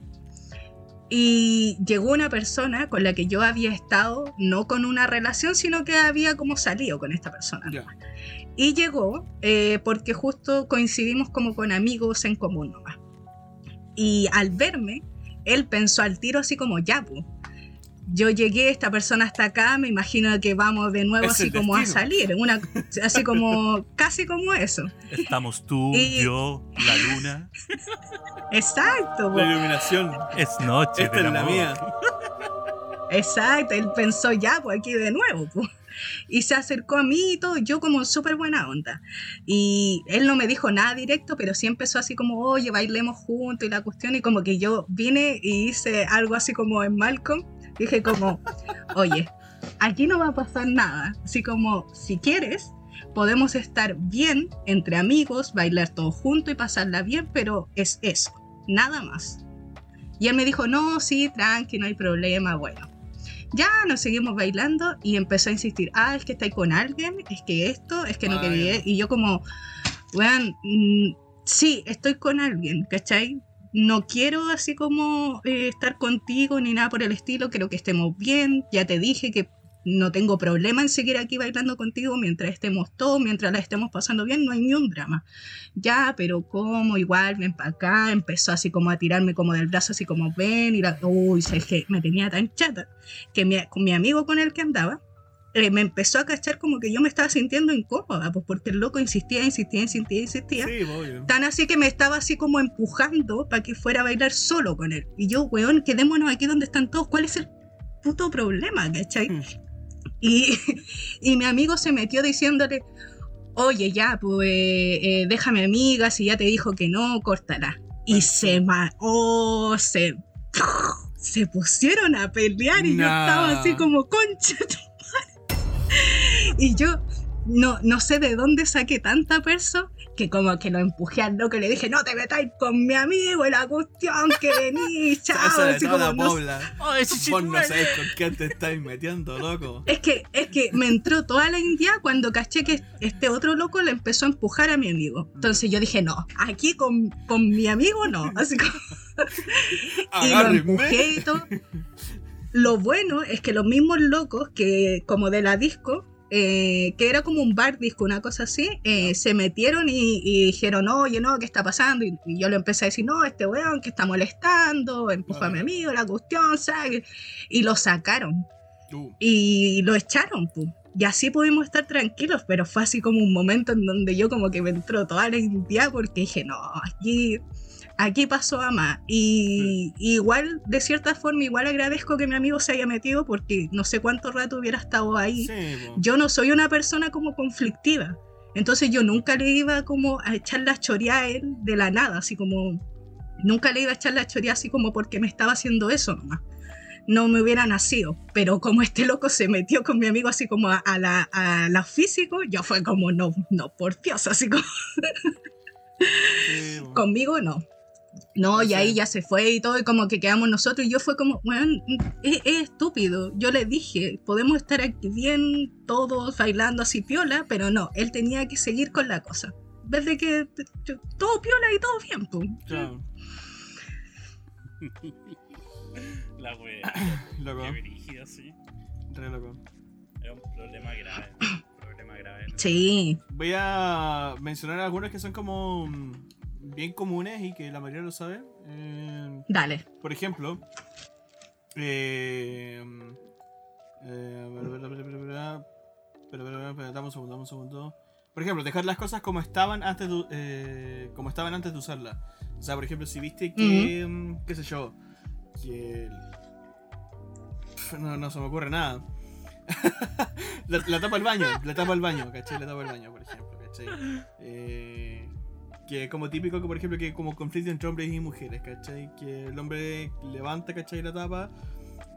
y 1.09 1.79
llegó 1.87 2.13
una 2.13 2.29
persona 2.29 2.91
con 2.91 3.05
la 3.05 3.15
que 3.15 3.27
yo 3.27 3.41
había 3.41 3.73
estado, 3.73 4.35
no 4.39 4.67
con 4.67 4.85
una 4.85 5.07
relación, 5.07 5.55
sino 5.55 5.85
que 5.85 5.97
había 5.97 6.37
como 6.37 6.59
salido 6.59 6.99
con 6.99 7.11
esta 7.13 7.31
persona. 7.31 7.71
Ya. 7.73 7.87
Y 8.57 8.75
llegó 8.75 9.27
eh, 9.43 9.79
porque 9.85 10.13
justo 10.15 10.69
coincidimos 10.69 11.29
como 11.31 11.55
con 11.55 11.73
amigos 11.73 12.25
en 12.25 12.37
común 12.37 12.71
nomás. 12.73 12.99
Y 13.97 14.29
al 14.33 14.51
verme, 14.51 15.03
él 15.45 15.67
pensó 15.67 16.03
al 16.03 16.19
tiro 16.21 16.41
así 16.41 16.57
como, 16.57 16.79
ya, 16.79 17.05
pues, 17.05 17.25
yo 18.13 18.29
llegué, 18.29 18.69
esta 18.69 18.91
persona 18.91 19.25
está 19.25 19.45
acá, 19.45 19.79
me 19.79 19.89
imagino 19.89 20.39
que 20.41 20.55
vamos 20.55 20.93
de 20.93 21.05
nuevo 21.05 21.25
Es 21.27 21.33
así 21.33 21.51
como 21.51 21.75
a 21.75 21.87
salir, 21.87 22.35
una, 22.37 22.61
así 23.03 23.25
como, 23.25 23.87
casi 23.97 24.27
como 24.27 24.53
eso. 24.53 24.85
Estamos 25.11 25.65
tú, 25.65 25.93
Y- 25.95 26.23
yo, 26.23 26.63
la 26.87 26.97
luna. 27.15 27.51
Exacto, 28.53 29.33
po. 29.33 29.39
La 29.39 29.51
iluminación. 29.51 30.13
Es 30.37 30.49
noche 30.61 31.05
Esta 31.05 31.17
del 31.17 31.27
es 31.27 31.33
la 31.33 31.41
amor. 31.41 31.53
mía. 31.53 31.75
exacto, 33.11 33.75
él 33.75 33.89
pensó 33.97 34.33
ya, 34.33 34.61
pues 34.63 34.79
aquí 34.79 34.93
de 34.93 35.11
nuevo, 35.11 35.49
po. 35.53 35.63
Y 36.29 36.43
se 36.43 36.55
acercó 36.55 36.97
a 36.97 37.03
mí 37.03 37.33
y 37.33 37.39
todo, 37.39 37.57
yo 37.59 37.81
como 37.81 38.05
súper 38.05 38.37
buena 38.37 38.69
onda. 38.69 39.01
Y 39.47 40.03
él 40.09 40.27
no 40.27 40.37
me 40.37 40.47
dijo 40.47 40.71
nada 40.71 40.95
directo, 40.95 41.37
pero 41.37 41.55
sí 41.55 41.67
empezó 41.67 41.99
así 41.99 42.15
como, 42.15 42.41
oye, 42.41 42.71
bailemos 42.71 43.17
juntos 43.19 43.67
y 43.67 43.71
la 43.71 43.83
cuestión. 43.83 44.15
Y 44.15 44.21
como 44.21 44.43
que 44.43 44.59
yo 44.59 44.87
vine 44.89 45.39
y 45.43 45.69
hice 45.69 46.05
algo 46.05 46.35
así 46.35 46.53
como 46.53 46.83
en 46.83 46.97
Malcolm. 46.97 47.45
Dije 47.79 48.03
como, 48.03 48.41
oye, 48.95 49.29
aquí 49.81 50.07
no 50.07 50.19
va 50.19 50.29
a 50.29 50.35
pasar 50.35 50.67
nada. 50.67 51.15
Así 51.25 51.43
como, 51.43 51.87
si 51.95 52.19
quieres, 52.19 52.73
podemos 53.15 53.55
estar 53.55 53.97
bien 53.99 54.49
entre 54.67 54.97
amigos, 54.97 55.55
bailar 55.55 55.89
todos 55.91 56.15
juntos 56.17 56.53
y 56.53 56.57
pasarla 56.57 57.03
bien, 57.03 57.29
pero 57.33 57.69
es 57.75 57.99
eso, 58.03 58.33
nada 58.69 59.03
más. 59.03 59.45
Y 60.19 60.29
él 60.29 60.37
me 60.37 60.45
dijo, 60.45 60.67
no, 60.67 61.01
sí, 61.01 61.31
tranqui, 61.35 61.79
no 61.79 61.87
hay 61.87 61.95
problema, 61.95 62.57
bueno. 62.57 62.94
Ya 63.55 63.69
nos 63.87 64.01
seguimos 64.01 64.35
bailando 64.35 64.97
y 65.05 65.17
empezó 65.17 65.49
a 65.49 65.53
insistir, 65.53 65.89
ah, 65.95 66.17
es 66.17 66.25
que 66.25 66.33
estáis 66.33 66.53
con 66.53 66.73
alguien, 66.73 67.15
es 67.31 67.41
que 67.47 67.71
esto, 67.71 68.05
es 68.05 68.19
que 68.19 68.29
no 68.29 68.41
quería. 68.41 68.81
Y 68.85 68.97
yo 68.97 69.07
como, 69.07 69.43
bueno, 70.13 70.53
sí, 71.45 71.85
estoy 71.87 72.17
con 72.17 72.41
alguien, 72.41 72.85
¿cachai? 72.91 73.41
No 73.73 74.09
quiero 74.09 74.49
así 74.51 74.75
como 74.75 75.41
eh, 75.45 75.69
estar 75.69 75.99
contigo 75.99 76.61
ni 76.61 76.75
nada 76.75 76.89
por 76.89 77.05
el 77.05 77.13
estilo, 77.13 77.49
quiero 77.49 77.69
que 77.69 77.77
estemos 77.77 78.17
bien, 78.19 78.65
ya 78.73 78.85
te 78.87 78.99
dije 78.99 79.31
que 79.31 79.49
no 79.85 80.13
tengo 80.13 80.39
problema 80.39 80.83
en 80.83 80.89
seguir 80.89 81.17
aquí 81.19 81.39
bailando 81.39 81.77
contigo 81.77 82.17
mientras 82.17 82.53
estemos 82.53 82.95
todos, 82.97 83.21
mientras 83.21 83.53
la 83.53 83.59
estemos 83.59 83.91
pasando 83.93 84.25
bien, 84.25 84.45
no 84.45 84.53
hay 84.53 84.61
ni 84.61 84.75
un 84.75 84.89
drama. 84.89 85.25
Ya, 85.75 86.15
pero 86.17 86.43
como 86.43 86.97
igual, 86.97 87.37
ven 87.37 87.53
para 87.53 87.71
acá, 87.71 88.13
empezó 88.13 88.53
así 88.53 88.71
como 88.71 88.91
a 88.91 88.99
tirarme 88.99 89.35
como 89.35 89.53
del 89.53 89.67
brazo, 89.67 89.93
así 89.93 90.05
como 90.05 90.33
ven, 90.37 90.75
y 90.75 90.83
la, 90.83 90.99
uy, 91.03 91.41
es 91.53 91.65
que 91.67 91.85
me 91.89 92.01
tenía 92.01 92.31
tan 92.31 92.53
chata, 92.55 92.89
que 93.33 93.45
mi, 93.45 93.57
con 93.67 93.85
mi 93.85 93.93
amigo 93.93 94.27
con 94.27 94.39
el 94.39 94.53
que 94.53 94.63
andaba, 94.63 95.01
eh, 95.55 95.71
me 95.71 95.83
empezó 95.83 96.19
a 96.19 96.27
cachar 96.27 96.59
como 96.59 96.81
que 96.81 96.93
yo 96.93 97.01
me 97.01 97.09
estaba 97.09 97.29
sintiendo 97.29 97.73
incómoda, 97.73 98.33
pues 98.33 98.45
porque 98.45 98.71
el 98.71 98.79
loco 98.79 98.99
insistía, 98.99 99.45
insistía, 99.45 99.83
insistía, 99.83 100.21
insistía. 100.21 100.67
Sí. 100.67 100.81
Tan 101.29 101.45
así 101.45 101.69
que 101.69 101.77
me 101.77 101.87
estaba 101.87 102.17
así 102.17 102.37
como 102.37 102.59
empujando 102.59 103.49
para 103.49 103.63
que 103.63 103.77
fuera 103.77 104.01
a 104.01 104.05
bailar 104.05 104.33
solo 104.33 104.77
con 104.77 104.91
él. 104.91 105.07
Y 105.17 105.29
yo, 105.29 105.45
weón, 105.45 105.83
quedémonos 105.83 106.29
aquí 106.29 106.47
donde 106.47 106.65
están 106.65 106.91
todos. 106.91 107.07
¿Cuál 107.07 107.27
es 107.27 107.37
el 107.37 107.49
puto 108.03 108.33
problema, 108.33 108.91
cachai? 108.91 109.29
Mm. 109.29 109.43
Y, 110.27 110.59
y 111.21 111.37
mi 111.37 111.45
amigo 111.45 111.77
se 111.77 111.93
metió 111.93 112.23
diciéndole, 112.23 112.83
oye, 113.55 113.93
ya, 113.93 114.19
pues 114.19 114.49
eh, 114.49 115.27
déjame 115.29 115.65
amiga, 115.65 116.11
si 116.11 116.25
ya 116.25 116.39
te 116.39 116.45
dijo 116.45 116.73
que 116.73 116.89
no, 116.89 117.21
córtala. 117.21 117.79
Y 118.07 118.23
se 118.23 118.63
ma 118.63 118.91
oh, 119.01 119.77
se, 119.79 120.15
se 121.19 121.47
pusieron 121.47 122.17
a 122.17 122.33
pelear 122.33 122.87
y 122.87 122.97
yo 122.97 123.03
estaba 123.03 123.61
así 123.61 123.75
como, 123.75 124.09
concha 124.09 124.57
tu 124.59 124.79
madre". 125.13 126.55
Y 126.59 126.75
yo 126.75 127.03
no, 127.45 127.79
no 127.83 128.01
sé 128.01 128.19
de 128.19 128.35
dónde 128.35 128.65
saqué 128.65 129.01
tanta 129.01 129.43
perso 129.43 129.91
que 130.17 130.31
como 130.31 130.59
que 130.59 130.71
lo 130.71 130.79
empujé 130.79 131.23
al 131.23 131.37
loco 131.37 131.57
y 131.57 131.61
le 131.61 131.69
dije, 131.69 131.89
no 131.89 132.03
te 132.05 132.15
metáis 132.15 132.51
con 132.59 132.87
mi 132.87 132.95
amigo 132.95 133.45
y 133.47 133.51
la 133.51 133.67
cuestión 133.67 134.31
que 134.41 134.51
venís, 134.53 135.23
chao. 135.25 135.37
Esa 135.47 135.65
de 135.67 135.75
así 135.75 135.85
toda 135.87 135.99
la 135.99 136.07
como, 136.11 136.25
no 136.25 136.31
pobla. 136.31 136.75
Ese 137.01 137.31
Vos 137.31 137.43
no 137.45 137.53
chico- 137.53 137.69
sabés 137.69 137.89
con 137.97 138.05
quién 138.17 138.37
te 138.37 138.45
estáis 138.47 138.81
metiendo, 138.81 139.39
loco. 139.39 139.83
Es 139.87 139.99
que, 140.01 140.23
es 140.33 140.49
que 140.49 140.71
me 140.73 140.87
entró 140.89 141.25
toda 141.27 141.51
la 141.51 141.59
india 141.59 141.93
cuando 142.03 142.33
caché 142.33 142.65
que 142.65 142.83
este 143.01 143.29
otro 143.29 143.55
loco 143.57 143.83
le 143.83 143.91
empezó 143.91 144.27
a 144.27 144.29
empujar 144.29 144.71
a 144.71 144.77
mi 144.77 144.91
amigo. 144.91 145.31
Entonces 145.35 145.71
yo 145.71 145.81
dije, 145.81 146.03
no, 146.03 146.27
aquí 146.39 146.75
con, 146.75 147.11
con 147.27 147.49
mi 147.51 147.67
amigo 147.67 148.07
no. 148.09 148.33
Así 148.37 148.57
como, 148.57 148.73
y 150.25 150.31
lo 150.31 150.49
empujé 150.49 151.15
y 151.17 151.21
todo. 151.21 151.43
Lo 152.53 152.79
bueno 152.79 153.23
es 153.23 153.41
que 153.41 153.53
los 153.53 153.65
mismos 153.65 153.99
locos 154.01 154.49
que, 154.55 155.03
como 155.07 155.31
de 155.31 155.43
la 155.43 155.57
disco, 155.57 156.05
eh, 156.31 156.95
que 156.97 157.09
era 157.11 157.23
como 157.23 157.43
un 157.43 157.55
bar 157.55 157.79
disco, 157.79 158.05
una 158.05 158.21
cosa 158.21 158.45
así, 158.45 158.81
eh, 158.85 159.15
se 159.15 159.35
metieron 159.35 159.89
y, 159.89 160.21
y 160.25 160.47
dijeron, 160.47 160.89
oye, 160.89 161.21
no, 161.21 161.39
¿qué 161.39 161.45
está 161.45 161.63
pasando? 161.63 162.05
Y, 162.05 162.19
y 162.27 162.41
yo 162.41 162.49
le 162.49 162.57
empecé 162.57 162.85
a 162.85 162.89
decir, 162.89 163.05
no, 163.05 163.25
este 163.25 163.47
weón 163.47 163.81
que 163.81 163.91
está 163.91 164.07
molestando, 164.07 165.11
empujó 165.11 165.45
a 165.45 165.51
mi 165.51 165.61
amigo, 165.61 165.93
la 165.93 166.05
cuestión, 166.05 166.59
¿sabes? 166.59 167.03
Y 167.49 167.63
lo 167.63 167.77
sacaron 167.77 168.47
Uh, 168.95 169.13
y 169.19 169.83
lo 169.83 169.95
echaron, 169.95 170.47
pu. 170.49 170.73
Y 170.97 171.05
así 171.05 171.31
pudimos 171.31 171.65
estar 171.65 171.87
tranquilos, 171.87 172.45
pero 172.47 172.65
fue 172.65 172.85
así 172.85 173.01
como 173.01 173.19
un 173.19 173.33
momento 173.33 173.73
en 173.73 173.85
donde 173.85 174.15
yo 174.15 174.29
como 174.29 174.51
que 174.51 174.63
me 174.63 174.71
entró 174.71 175.07
toda 175.07 175.29
la 175.29 175.37
india 175.37 175.91
porque 175.91 176.21
dije, 176.21 176.45
no, 176.45 176.55
aquí, 176.85 177.41
aquí 177.99 178.27
pasó 178.27 178.61
a 178.61 178.71
más. 178.71 179.01
Y 179.07 179.93
y 179.99 180.15
igual, 180.15 180.63
de 180.67 180.81
cierta 180.81 181.15
forma, 181.15 181.45
igual 181.45 181.67
agradezco 181.67 182.17
que 182.17 182.27
mi 182.27 182.35
amigo 182.35 182.61
se 182.61 182.73
haya 182.73 182.87
metido 182.87 183.25
porque 183.25 183.69
no 183.73 183.85
sé 183.85 184.01
cuánto 184.01 184.33
rato 184.33 184.59
hubiera 184.59 184.79
estado 184.79 185.17
ahí. 185.17 185.47
sí. 185.47 185.77
Yo 185.97 186.17
no 186.17 186.29
soy 186.29 186.51
una 186.53 186.69
persona 186.69 187.11
como 187.11 187.35
conflictiva. 187.35 188.17
Entonces 188.55 188.91
yo 188.91 189.03
nunca 189.03 189.37
le 189.37 189.51
iba 189.51 189.85
como 189.85 190.21
a 190.21 190.35
echar 190.35 190.61
la 190.61 190.79
choría 190.79 191.19
a 191.19 191.29
él 191.29 191.43
de 191.63 191.77
la 191.77 191.91
nada, 191.91 192.19
así 192.19 192.37
como... 192.37 192.81
Nunca 193.43 193.73
le 193.73 193.81
iba 193.81 193.91
a 193.91 193.95
echar 193.95 194.15
la 194.15 194.27
choría 194.27 194.53
así 194.53 194.71
como 194.71 194.93
porque 194.93 195.19
me 195.19 195.27
estaba 195.27 195.53
haciendo 195.53 195.91
eso 195.91 196.15
nomás. 196.15 196.41
No 197.07 197.29
me 197.29 197.43
hubiera 197.43 197.67
nacido. 197.67 198.17
Pero 198.33 198.61
como 198.61 198.81
este 198.81 199.05
loco 199.05 199.29
se 199.29 199.49
metió 199.49 199.83
con 199.83 199.99
mi 199.99 200.07
amigo 200.07 200.29
así 200.29 200.47
como 200.47 200.69
a, 200.69 200.77
a 200.77 200.99
la, 200.99 201.29
a 201.33 201.69
la 201.69 201.83
físico, 201.83 202.39
yo 202.49 202.63
fue 202.63 202.83
como, 202.83 203.11
no, 203.11 203.33
no, 203.51 203.75
por 203.77 204.01
Dios, 204.01 204.27
así 204.29 204.49
como 204.49 204.63
Sí, 205.99 206.81
conmigo 206.95 207.41
no. 207.41 207.63
No, 208.37 208.63
y 208.63 208.75
ahí 208.75 208.95
ya 208.95 209.07
se 209.07 209.23
fue 209.23 209.51
y 209.51 209.61
todo, 209.61 209.79
y 209.79 209.85
como 209.85 210.09
que 210.09 210.19
quedamos 210.19 210.49
nosotros, 210.49 210.87
y 210.87 210.91
yo 210.91 210.99
fue 210.99 211.17
como, 211.17 211.41
bueno, 211.45 211.81
es, 212.23 212.41
es 212.45 212.63
estúpido. 212.65 213.33
Yo 213.37 213.51
le 213.53 213.65
dije, 213.65 214.21
podemos 214.27 214.57
estar 214.57 214.81
aquí 214.81 215.09
bien, 215.11 215.73
todos 215.87 216.37
bailando 216.37 216.83
así 216.83 217.01
piola, 217.03 217.47
pero 217.49 217.71
no, 217.71 217.91
él 217.95 218.11
tenía 218.11 218.47
que 218.49 218.57
seguir 218.57 218.91
con 218.91 219.07
la 219.09 219.23
cosa. 219.23 219.53
Ves 219.87 220.05
de 220.07 220.17
que 220.17 220.49
todo 221.19 221.41
piola 221.43 221.67
y 221.77 221.79
todo 221.79 221.99
bien, 222.01 222.27
pum. 222.27 222.59
Claro. 222.67 223.01
La 226.39 226.57
wea. 226.57 226.93
Loco, 227.41 227.63
Qué 227.63 227.71
brígido, 227.71 228.27
sí. 228.27 228.53
re 229.13 229.31
loco. 229.31 229.57
Es 230.23 230.31
un 230.31 230.53
problema 230.55 230.95
grave. 230.95 231.33
un 231.41 231.81
problema 231.81 232.17
grave. 232.17 232.47
Sí, 232.57 233.19
Voy 233.31 233.53
a 233.57 234.35
mencionar 234.41 234.81
algunos 234.81 235.11
que 235.11 235.19
son 235.19 235.33
como 235.33 235.87
mm, 235.87 236.24
bien 236.65 236.93
comunes 236.93 237.41
y 237.43 237.53
que 237.53 237.71
la 237.71 237.81
mayoría 237.81 238.03
lo 238.03 238.11
sabe. 238.11 238.43
Eh, 238.67 239.43
dale. 239.49 239.85
por 240.01 240.13
ejemplo, 240.13 240.59
eh, 241.77 242.83
eh, 244.05 244.49
dame 246.93 247.07
un 247.07 247.13
segundo, 247.13 247.33
dame 247.33 247.41
un 247.43 247.47
segundo. 247.47 247.95
Por 248.33 248.43
ejemplo, 248.43 248.65
dejar 248.65 248.85
las 248.85 248.97
cosas 248.97 249.21
como 249.21 249.39
estaban 249.39 249.83
antes 249.85 250.09
de, 250.09 250.25
eh, 250.31 251.11
como 251.15 251.29
estaban 251.29 251.55
antes 251.55 251.73
de 251.73 251.79
usarlas. 251.79 252.17
O 252.59 252.63
sea, 252.63 252.75
por 252.75 252.85
ejemplo, 252.85 253.07
si 253.07 253.21
viste 253.21 253.55
que, 253.55 254.05
mm, 254.07 254.45
qué 254.45 254.55
sé 254.57 254.65
yo, 254.65 254.93
que 255.63 256.09
no, 257.99 258.17
no 258.17 258.31
se 258.31 258.41
me 258.41 258.47
ocurre 258.47 258.71
nada. 258.71 259.05
la, 260.69 260.79
la 260.87 261.01
tapa 261.01 261.17
del 261.17 261.23
baño, 261.25 261.47
la 261.63 261.75
tapa 261.75 261.93
del 261.93 262.01
baño, 262.01 262.31
¿cachai? 262.33 262.59
La 262.59 262.67
tapa 262.67 262.81
del 262.81 262.89
baño, 262.89 263.13
por 263.13 263.23
ejemplo, 263.23 263.59
¿cachai? 263.59 263.87
Eh, 264.41 265.14
que 265.87 266.09
como 266.09 266.31
típico 266.31 266.61
que 266.61 266.67
por 266.67 266.77
ejemplo 266.77 266.99
que 266.99 267.13
como 267.13 267.35
conflicto 267.37 267.71
entre 267.71 267.89
hombres 267.89 268.13
y 268.13 268.21
mujeres, 268.21 268.63
¿cachai? 268.63 269.15
Que 269.17 269.47
el 269.47 269.59
hombre 269.59 270.11
levanta, 270.33 270.75
¿cachai? 270.75 271.03
La 271.03 271.13
tapa 271.13 271.51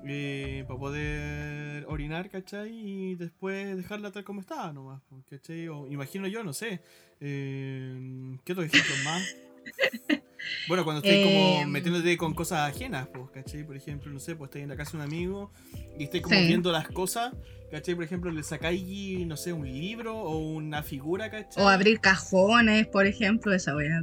eh, 0.05 0.63
para 0.67 0.79
poder 0.79 1.85
orinar, 1.87 2.29
¿cachai? 2.29 2.71
Y 2.71 3.15
después 3.15 3.75
dejarla 3.75 4.11
tal 4.11 4.23
como 4.23 4.41
está 4.41 4.71
nomás, 4.73 5.01
¿cachai? 5.29 5.67
O 5.67 5.87
imagino 5.87 6.27
yo, 6.27 6.43
no 6.43 6.53
sé. 6.53 6.81
Eh, 7.19 8.37
¿Qué 8.43 8.53
otros 8.53 8.67
ejemplos 8.67 9.03
más? 9.03 9.35
Bueno, 10.67 10.83
cuando 10.83 11.01
estáis 11.01 11.23
como 11.23 11.61
Em. 11.61 11.69
metiéndote 11.69 12.17
con 12.17 12.33
cosas 12.33 12.69
ajenas, 12.73 13.07
pues, 13.13 13.29
¿cachai? 13.31 13.63
Por 13.63 13.77
ejemplo, 13.77 14.11
no 14.11 14.19
sé, 14.19 14.35
pues 14.35 14.49
estáis 14.49 14.63
en 14.63 14.69
la 14.69 14.75
casa 14.75 14.91
de 14.91 14.97
un 14.97 15.03
amigo 15.03 15.51
y 15.97 16.03
estáis 16.03 16.23
como 16.23 16.35
Sí. 16.39 16.47
viendo 16.47 16.71
las 16.73 16.87
cosas, 16.89 17.33
¿cachai? 17.71 17.95
Por 17.95 18.03
ejemplo, 18.03 18.31
le 18.31 18.43
sacáis, 18.43 19.25
no 19.25 19.37
sé, 19.37 19.53
un 19.53 19.65
libro 19.65 20.17
o 20.17 20.37
una 20.37 20.83
figura, 20.83 21.29
¿cachai? 21.31 21.63
O 21.63 21.69
abrir 21.69 21.99
cajones, 22.01 22.85
por 22.87 23.05
ejemplo, 23.07 23.53
esa 23.53 23.75
wea. 23.75 24.01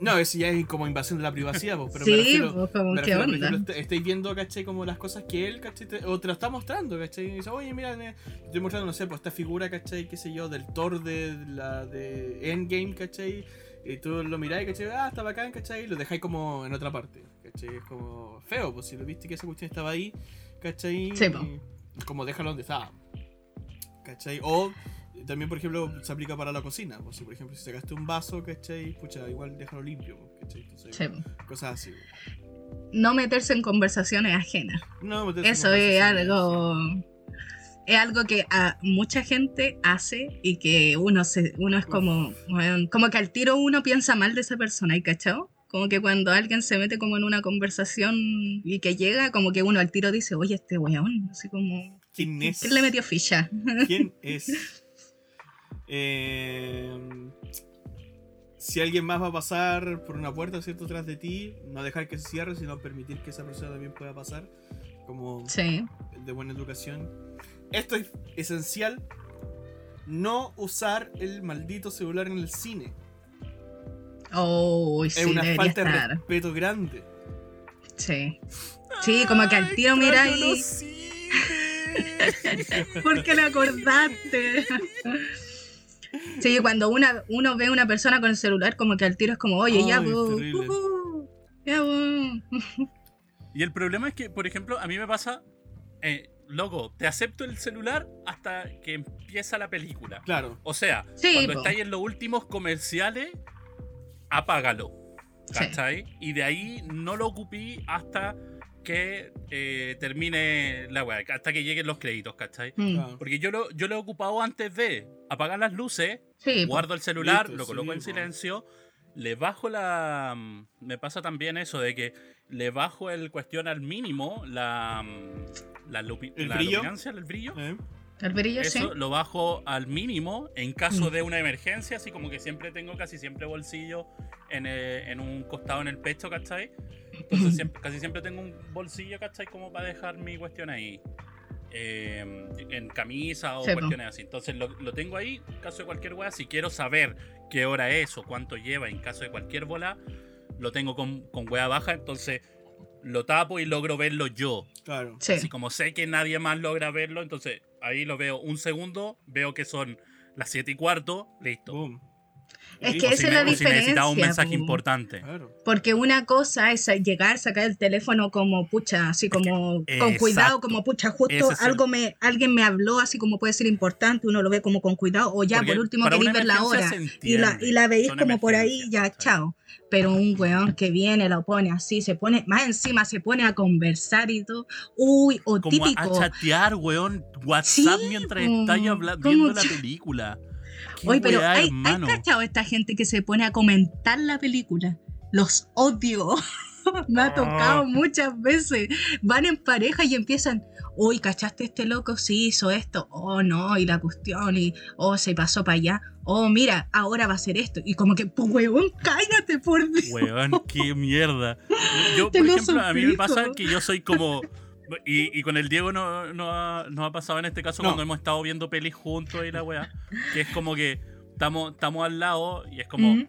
No, 0.00 0.16
eso 0.18 0.38
ya 0.38 0.48
es 0.48 0.64
como 0.66 0.86
invasión 0.86 1.18
de 1.18 1.24
la 1.24 1.32
privacidad, 1.32 1.76
pues, 1.76 1.90
pero 1.92 2.06
me 2.06 2.12
sí, 2.12 2.18
refiero... 2.18 2.54
pues 2.54 2.70
como 2.70 2.92
me 2.92 3.02
qué 3.02 3.14
refiero, 3.16 3.20
por 3.24 3.34
onda. 3.34 3.46
ejemplo, 3.48 3.72
est- 3.74 3.80
estáis 3.80 4.02
viendo, 4.04 4.34
¿cachai? 4.34 4.64
Como 4.64 4.84
las 4.84 4.98
cosas 4.98 5.24
que 5.24 5.48
él, 5.48 5.60
¿cachai? 5.60 5.88
Te- 5.88 6.04
o 6.04 6.20
te 6.20 6.28
lo 6.28 6.32
está 6.34 6.48
mostrando, 6.50 6.96
¿cachai? 6.98 7.26
Y 7.26 7.30
dice, 7.36 7.50
oye, 7.50 7.74
mira, 7.74 7.92
eh, 7.94 8.14
te 8.24 8.44
estoy 8.46 8.60
mostrando, 8.60 8.86
no 8.86 8.92
sé, 8.92 9.06
pues 9.08 9.18
esta 9.18 9.32
figura, 9.32 9.68
¿cachai? 9.70 10.08
Qué 10.08 10.16
sé 10.16 10.32
yo, 10.32 10.48
del 10.48 10.66
Thor 10.72 11.02
de 11.02 11.36
la 11.48 11.84
de 11.84 12.52
Endgame, 12.52 12.94
¿cachai? 12.94 13.44
Y 13.88 13.98
tú 13.98 14.22
lo 14.24 14.38
miráis, 14.38 14.66
¿cachai? 14.66 14.86
Ah, 14.90 15.08
está 15.08 15.22
bacán, 15.22 15.52
¿cachai? 15.52 15.84
Y 15.84 15.86
lo 15.86 15.96
dejáis 15.96 16.20
como 16.20 16.66
en 16.66 16.72
otra 16.72 16.90
parte, 16.90 17.22
¿cachai? 17.42 17.76
Es 17.76 17.84
como 17.84 18.40
feo, 18.40 18.72
pues 18.74 18.86
si 18.86 18.96
lo 18.96 19.04
viste 19.04 19.28
que 19.28 19.34
esa 19.34 19.46
cuestión 19.46 19.70
estaba 19.70 19.90
ahí, 19.90 20.12
¿cachai? 20.60 21.12
Sí. 21.14 21.26
Y 21.98 22.04
como 22.04 22.24
déjalo 22.24 22.50
donde 22.50 22.62
estaba, 22.62 22.90
¿cachai? 24.04 24.40
O 24.42 24.72
también, 25.26 25.48
por 25.48 25.58
ejemplo, 25.58 25.92
se 26.04 26.12
aplica 26.12 26.36
para 26.36 26.52
la 26.52 26.62
cocina, 26.62 26.98
pues 27.02 27.16
si 27.16 27.24
por 27.24 27.34
ejemplo 27.34 27.56
si 27.56 27.64
sacaste 27.64 27.94
un 27.94 28.06
vaso, 28.06 28.42
¿cachai? 28.42 28.92
Pucha, 29.00 29.28
igual 29.28 29.56
déjalo 29.56 29.82
limpio, 29.82 30.18
¿cachai? 30.40 30.62
Entonces, 30.62 30.94
Sí. 30.96 31.08
cosas 31.46 31.74
así. 31.74 31.94
No 32.92 33.14
meterse 33.14 33.52
en 33.52 33.62
conversaciones 33.62 34.34
ajenas. 34.34 34.80
No, 35.02 35.26
meterse 35.26 35.48
en 35.48 35.52
Eso 35.52 35.72
es 35.74 36.00
conversaciones. 36.00 36.20
algo. 36.30 36.74
Es 37.86 37.96
algo 37.96 38.24
que 38.24 38.46
a 38.50 38.78
mucha 38.82 39.22
gente 39.22 39.78
hace 39.82 40.40
y 40.42 40.56
que 40.58 40.96
uno 40.96 41.24
se, 41.24 41.54
uno 41.58 41.78
es 41.78 41.86
como, 41.86 42.32
como 42.90 43.10
que 43.10 43.18
al 43.18 43.30
tiro 43.30 43.56
uno 43.56 43.82
piensa 43.82 44.16
mal 44.16 44.34
de 44.34 44.40
esa 44.40 44.56
persona, 44.56 44.96
¿y 44.96 45.02
cachao? 45.02 45.50
Como 45.68 45.88
que 45.88 46.00
cuando 46.00 46.32
alguien 46.32 46.62
se 46.62 46.78
mete 46.78 46.98
como 46.98 47.16
en 47.16 47.24
una 47.24 47.42
conversación 47.42 48.14
y 48.64 48.78
que 48.80 48.96
llega, 48.96 49.30
como 49.30 49.52
que 49.52 49.62
uno 49.62 49.78
al 49.80 49.90
tiro 49.90 50.10
dice, 50.10 50.34
oye, 50.34 50.54
este 50.56 50.78
weón, 50.78 51.28
así 51.30 51.48
como, 51.48 52.00
¿Quién 52.12 52.42
es? 52.42 52.60
¿quién 52.60 52.74
le 52.74 52.82
metió 52.82 53.02
ficha? 53.02 53.50
¿Quién 53.86 54.14
es? 54.22 54.84
Eh, 55.88 56.90
si 58.58 58.80
alguien 58.80 59.04
más 59.04 59.20
va 59.22 59.28
a 59.28 59.32
pasar 59.32 60.04
por 60.04 60.16
una 60.16 60.32
puerta, 60.32 60.60
¿cierto? 60.60 60.86
Tras 60.86 61.06
de 61.06 61.16
ti, 61.16 61.54
no 61.68 61.82
dejar 61.84 62.08
que 62.08 62.18
se 62.18 62.28
cierre, 62.28 62.56
sino 62.56 62.80
permitir 62.80 63.18
que 63.18 63.30
esa 63.30 63.44
persona 63.44 63.70
también 63.70 63.92
pueda 63.94 64.12
pasar. 64.14 64.48
Como 65.06 65.48
Sí. 65.48 65.84
de 66.24 66.32
buena 66.32 66.52
educación. 66.52 67.08
Esto 67.72 67.96
es 67.96 68.10
esencial. 68.36 69.02
No 70.06 70.52
usar 70.56 71.10
el 71.18 71.42
maldito 71.42 71.90
celular 71.90 72.28
en 72.28 72.38
el 72.38 72.48
cine. 72.48 72.94
Oh, 74.32 75.04
sí, 75.08 75.20
es 75.20 75.26
una 75.26 75.42
falta 75.54 75.84
de 75.84 76.08
respeto 76.08 76.52
grande. 76.52 77.02
Sí. 77.96 78.38
Sí, 79.02 79.24
como 79.26 79.48
que 79.48 79.56
al 79.56 79.74
tiro 79.74 79.96
mira 79.96 80.28
y... 80.28 80.40
no 80.40 80.56
sirve. 80.56 80.96
¿Por 83.02 83.22
qué 83.22 83.34
le 83.34 83.42
acordaste? 83.42 84.66
Sí, 86.40 86.58
cuando 86.60 86.88
una, 86.88 87.24
uno 87.28 87.56
ve 87.56 87.66
a 87.66 87.72
una 87.72 87.86
persona 87.86 88.20
con 88.20 88.30
el 88.30 88.36
celular, 88.36 88.76
como 88.76 88.96
que 88.96 89.04
al 89.04 89.16
tiro 89.16 89.32
es 89.32 89.38
como, 89.38 89.58
oye, 89.58 89.86
ya, 89.86 89.98
Ay, 89.98 90.04
terrible. 90.04 90.68
ujú, 90.68 91.28
ya. 91.64 91.82
Y 93.54 93.62
el 93.62 93.72
problema 93.72 94.08
es 94.08 94.14
que, 94.14 94.30
por 94.30 94.46
ejemplo, 94.46 94.78
a 94.78 94.86
mí 94.86 94.98
me 94.98 95.06
pasa, 95.06 95.42
eh, 96.02 96.30
loco, 96.48 96.94
te 96.96 97.06
acepto 97.06 97.44
el 97.44 97.56
celular 97.58 98.06
hasta 98.26 98.70
que 98.80 98.94
empieza 98.94 99.58
la 99.58 99.68
película. 99.68 100.20
Claro. 100.24 100.58
O 100.62 100.74
sea, 100.74 101.04
Sí, 101.14 101.32
cuando 101.34 101.52
po. 101.54 101.58
estáis 101.60 101.80
en 101.80 101.90
los 101.90 102.00
últimos 102.00 102.44
comerciales, 102.46 103.30
apágalo. 104.30 104.90
Sí. 105.46 105.58
¿Cachai? 105.58 106.04
Y 106.20 106.32
de 106.32 106.42
ahí 106.42 106.82
no 106.92 107.16
lo 107.16 107.26
ocupé 107.28 107.82
hasta 107.86 108.34
que 108.82 109.32
eh, 109.50 109.96
termine 110.00 110.86
la 110.90 111.02
weá, 111.04 111.22
hasta 111.28 111.52
que 111.52 111.62
lleguen 111.64 111.86
los 111.86 111.98
créditos, 111.98 112.34
¿cachai? 112.36 112.72
Mm. 112.76 113.16
Porque 113.18 113.38
yo 113.38 113.50
lo, 113.50 113.68
yo 113.70 113.88
lo 113.88 113.96
he 113.96 113.98
ocupado 113.98 114.40
antes 114.42 114.74
de 114.74 115.08
apagar 115.28 115.58
las 115.58 115.72
luces, 115.72 116.20
Sí, 116.38 116.62
po. 116.66 116.72
guardo 116.72 116.94
el 116.94 117.00
celular, 117.00 117.46
Listo, 117.48 117.56
lo 117.58 117.66
coloco 117.66 117.86
sí, 117.86 117.92
en 117.92 117.98
po. 117.98 118.04
silencio, 118.04 118.66
le 119.16 119.34
bajo 119.34 119.68
la... 119.68 120.34
mm, 120.36 120.66
Me 120.80 120.98
pasa 120.98 121.20
también 121.22 121.56
eso 121.58 121.80
de 121.80 121.94
que 121.96 122.12
le 122.48 122.70
bajo 122.70 123.10
el 123.10 123.30
cuestión 123.32 123.66
al 123.66 123.80
mínimo, 123.80 124.44
la... 124.46 125.04
La, 125.88 126.00
¿El 126.00 126.06
la 126.48 126.56
brillo? 126.56 126.78
luminancia, 126.78 127.10
el 127.10 127.24
brillo. 127.24 127.54
¿Eh? 127.58 127.76
el 128.22 128.32
brillo, 128.32 128.64
sí. 128.64 128.78
Eso 128.78 128.94
lo 128.94 129.10
bajo 129.10 129.62
al 129.66 129.86
mínimo 129.86 130.48
en 130.56 130.72
caso 130.72 131.10
Mm. 131.10 131.12
de 131.12 131.22
una 131.22 131.38
emergencia, 131.38 131.98
así 131.98 132.10
como 132.10 132.30
que 132.30 132.38
siempre 132.38 132.72
tengo 132.72 132.96
casi 132.96 133.18
siempre 133.18 133.46
bolsillo 133.46 134.06
en, 134.50 134.64
eh, 134.66 135.10
en 135.10 135.20
un 135.20 135.42
costado 135.44 135.82
en 135.82 135.88
el 135.88 135.98
pecho, 135.98 136.30
¿cachai? 136.30 136.70
Entonces 137.12 137.56
siempre- 137.56 137.82
casi 137.82 138.00
siempre 138.00 138.22
tengo 138.22 138.40
un 138.40 138.54
bolsillo, 138.72 139.18
¿cachai? 139.18 139.44
Como 139.46 139.70
para 139.72 139.86
dejar 139.88 140.16
mi 140.18 140.36
cuestión 140.38 140.70
ahí. 140.70 141.00
eh, 141.72 142.20
en 142.70 142.88
camisa 142.88 143.58
o 143.58 143.64
Sí, 143.64 143.72
cuestiones 143.74 144.06
así. 144.06 144.22
Entonces 144.22 144.54
lo, 144.54 144.68
lo 144.80 144.92
tengo 144.92 145.16
ahí 145.16 145.42
en 145.48 145.56
caso 145.60 145.78
de 145.78 145.84
cualquier 145.84 146.14
wea. 146.14 146.30
Si 146.30 146.46
quiero 146.46 146.70
saber 146.70 147.16
qué 147.50 147.66
hora 147.66 147.90
es 147.90 148.16
o 148.16 148.22
cuánto 148.22 148.56
lleva 148.56 148.88
en 148.88 148.98
caso 148.98 149.24
de 149.24 149.30
cualquier 149.30 149.66
bola, 149.66 149.98
lo 150.58 150.72
tengo 150.72 150.94
con, 150.96 151.22
con 151.32 151.50
wea 151.52 151.66
baja. 151.68 151.92
Entonces 151.92 152.40
lo 153.06 153.24
tapo 153.24 153.58
y 153.60 153.64
logro 153.64 153.96
verlo 153.96 154.26
yo. 154.26 154.66
Claro. 154.84 155.16
Sí. 155.20 155.34
Así 155.34 155.48
como 155.48 155.70
sé 155.70 155.94
que 155.94 156.06
nadie 156.06 156.38
más 156.38 156.58
logra 156.58 156.90
verlo, 156.90 157.22
entonces 157.22 157.62
ahí 157.80 158.04
lo 158.04 158.16
veo 158.16 158.38
un 158.40 158.58
segundo, 158.58 159.18
veo 159.26 159.54
que 159.54 159.64
son 159.64 159.98
las 160.36 160.50
7 160.50 160.72
y 160.72 160.74
cuarto, 160.74 161.28
listo. 161.40 161.72
Boom. 161.72 162.00
Es 162.80 162.92
que 162.96 163.06
o 163.06 163.10
si, 163.10 163.14
esa 163.14 163.28
es 163.28 163.32
la 163.34 163.40
o 163.42 163.54
si 163.54 163.64
necesitaba 163.64 164.08
un 164.08 164.16
diferencia, 164.16 164.26
mensaje 164.26 164.48
po. 164.48 164.54
importante. 164.54 165.20
Claro. 165.20 165.50
Porque 165.64 165.94
una 165.94 166.26
cosa 166.26 166.72
es 166.72 166.86
llegar, 167.02 167.38
sacar 167.38 167.64
el 167.64 167.78
teléfono 167.78 168.30
como 168.30 168.68
pucha, 168.68 169.08
así 169.08 169.28
como 169.30 169.82
con 169.98 170.14
cuidado, 170.16 170.60
como 170.60 170.84
pucha, 170.84 171.10
justo 171.10 171.50
el- 171.50 171.56
algo 171.60 171.86
me, 171.86 172.16
alguien 172.20 172.52
me 172.54 172.62
habló, 172.62 172.98
así 172.98 173.16
como 173.18 173.38
puede 173.38 173.52
ser 173.54 173.66
importante, 173.66 174.26
uno 174.26 174.42
lo 174.42 174.50
ve 174.50 174.60
como 174.60 174.82
con 174.82 174.94
cuidado, 174.96 175.32
o 175.32 175.42
ya 175.44 175.58
Porque 175.58 175.72
por 175.72 175.80
último 175.80 176.04
queréis 176.10 176.32
ver 176.32 176.44
la 176.44 176.62
hora 176.64 176.90
y 177.22 177.38
la, 177.38 177.56
y 177.62 177.72
la 177.72 177.88
veis 177.88 178.08
son 178.08 178.18
como 178.18 178.38
por 178.40 178.54
ahí, 178.54 178.82
ya, 178.90 179.10
chao. 179.16 179.54
Pero 179.90 180.12
un 180.14 180.34
weón 180.38 180.74
que 180.74 180.90
viene, 180.90 181.28
lo 181.28 181.44
pone 181.44 181.70
así, 181.70 182.02
se 182.02 182.16
pone, 182.16 182.42
más 182.48 182.66
encima 182.66 183.04
se 183.04 183.20
pone 183.20 183.44
a 183.44 183.54
conversar 183.54 184.30
y 184.30 184.44
todo, 184.44 184.66
uy, 184.96 185.40
o 185.44 185.60
Como 185.60 185.70
típico. 185.70 186.00
a 186.02 186.10
chatear, 186.30 186.74
weón, 186.74 187.24
WhatsApp 187.44 188.00
Sí, 188.00 188.08
mientras 188.08 188.42
estáis 188.44 188.88
habla- 188.88 189.16
¿Cómo 189.16 189.34
viendo 189.34 189.52
la 189.52 189.62
película. 189.62 190.38
Oye, 191.04 191.20
pero 191.20 191.38
weá, 191.38 191.52
hay, 191.52 191.70
hay 191.84 192.00
cachado 192.00 192.40
esta 192.42 192.64
gente 192.64 192.96
que 192.96 193.04
se 193.04 193.22
pone 193.22 193.44
a 193.44 193.52
comentar 193.52 194.18
la 194.18 194.38
película. 194.38 194.98
Los 195.32 195.68
odio. 195.74 196.34
Me 197.08 197.20
ha 197.22 197.34
tocado 197.34 197.82
Ah. 197.82 197.84
muchas 197.86 198.40
veces. 198.40 198.88
Van 199.22 199.44
en 199.44 199.56
pareja 199.56 200.04
y 200.04 200.14
empiezan, 200.14 200.62
uy, 200.96 201.18
¿cachaste 201.20 201.64
este 201.64 201.84
loco? 201.86 202.16
Sí, 202.16 202.48
hizo 202.48 202.70
esto. 202.70 203.06
Oh, 203.10 203.42
no, 203.42 203.76
y 203.78 203.86
la 203.86 203.98
cuestión, 204.00 204.56
y 204.56 204.74
oh, 204.96 205.16
se 205.16 205.34
pasó 205.34 205.64
para 205.64 205.76
allá. 205.76 206.02
Oh, 206.24 206.48
mira, 206.48 206.88
ahora 206.92 207.26
va 207.26 207.34
a 207.34 207.38
ser 207.38 207.56
esto. 207.56 207.80
Y 207.84 207.94
como 207.94 208.14
que, 208.14 208.26
pues, 208.26 208.48
weón, 208.50 208.90
cállate, 209.02 209.58
por 209.58 209.88
Dios. 209.90 210.08
Weón, 210.10 210.50
qué 210.66 210.94
mierda. 210.94 211.56
Yo, 212.16 212.30
Te 212.32 212.38
por 212.38 212.48
lo 212.48 212.54
ejemplo, 212.54 212.80
a 212.80 212.92
mí 212.92 213.06
me 213.06 213.14
pasa 213.14 213.46
que 213.54 213.64
yo 213.64 213.80
soy 213.80 214.00
como. 214.00 214.40
Y, 215.04 215.36
y 215.36 215.42
con 215.42 215.56
el 215.56 215.68
Diego 215.68 215.92
no, 215.92 216.32
no, 216.32 216.52
ha, 216.52 216.86
no 216.90 217.04
ha 217.04 217.10
pasado 217.10 217.40
en 217.40 217.44
este 217.44 217.60
caso 217.62 217.82
No. 217.82 217.88
cuando 217.88 218.02
hemos 218.04 218.18
estado 218.18 218.40
viendo 218.42 218.70
pelis 218.70 218.94
juntos 218.94 219.44
y 219.44 219.50
la 219.50 219.62
weá. 219.62 219.90
Que 220.32 220.42
es 220.42 220.48
como 220.48 220.74
que 220.76 221.00
estamos, 221.32 221.72
estamos 221.72 222.04
al 222.04 222.18
lado 222.18 222.64
y 222.70 222.80
es 222.80 222.88
como. 222.88 223.14
Mm. 223.14 223.28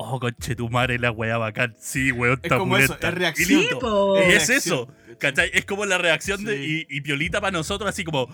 Oh, 0.00 0.20
conche 0.20 0.54
tu 0.54 0.70
madre, 0.70 0.96
la 0.98 1.10
weá 1.10 1.38
bacán. 1.38 1.74
Sí, 1.78 2.12
weón, 2.12 2.34
Es 2.38 2.44
está 2.44 2.58
como 2.58 2.76
eso, 2.78 2.94
es 2.94 3.00
Y 3.00 3.10
reacción. 3.10 3.48
Sí, 3.48 3.54
listo. 3.56 3.78
po. 3.80 4.16
Y 4.18 4.32
es 4.32 4.48
eso, 4.48 4.88
¿cachai? 5.18 5.50
Es 5.52 5.64
como 5.64 5.84
la 5.86 5.98
reacción 5.98 6.44
de. 6.44 6.56
Sí. 6.56 6.86
Y, 6.88 6.96
y 6.98 7.00
Piolita 7.00 7.40
para 7.40 7.50
nosotros, 7.50 7.88
así 7.90 8.04
como. 8.04 8.28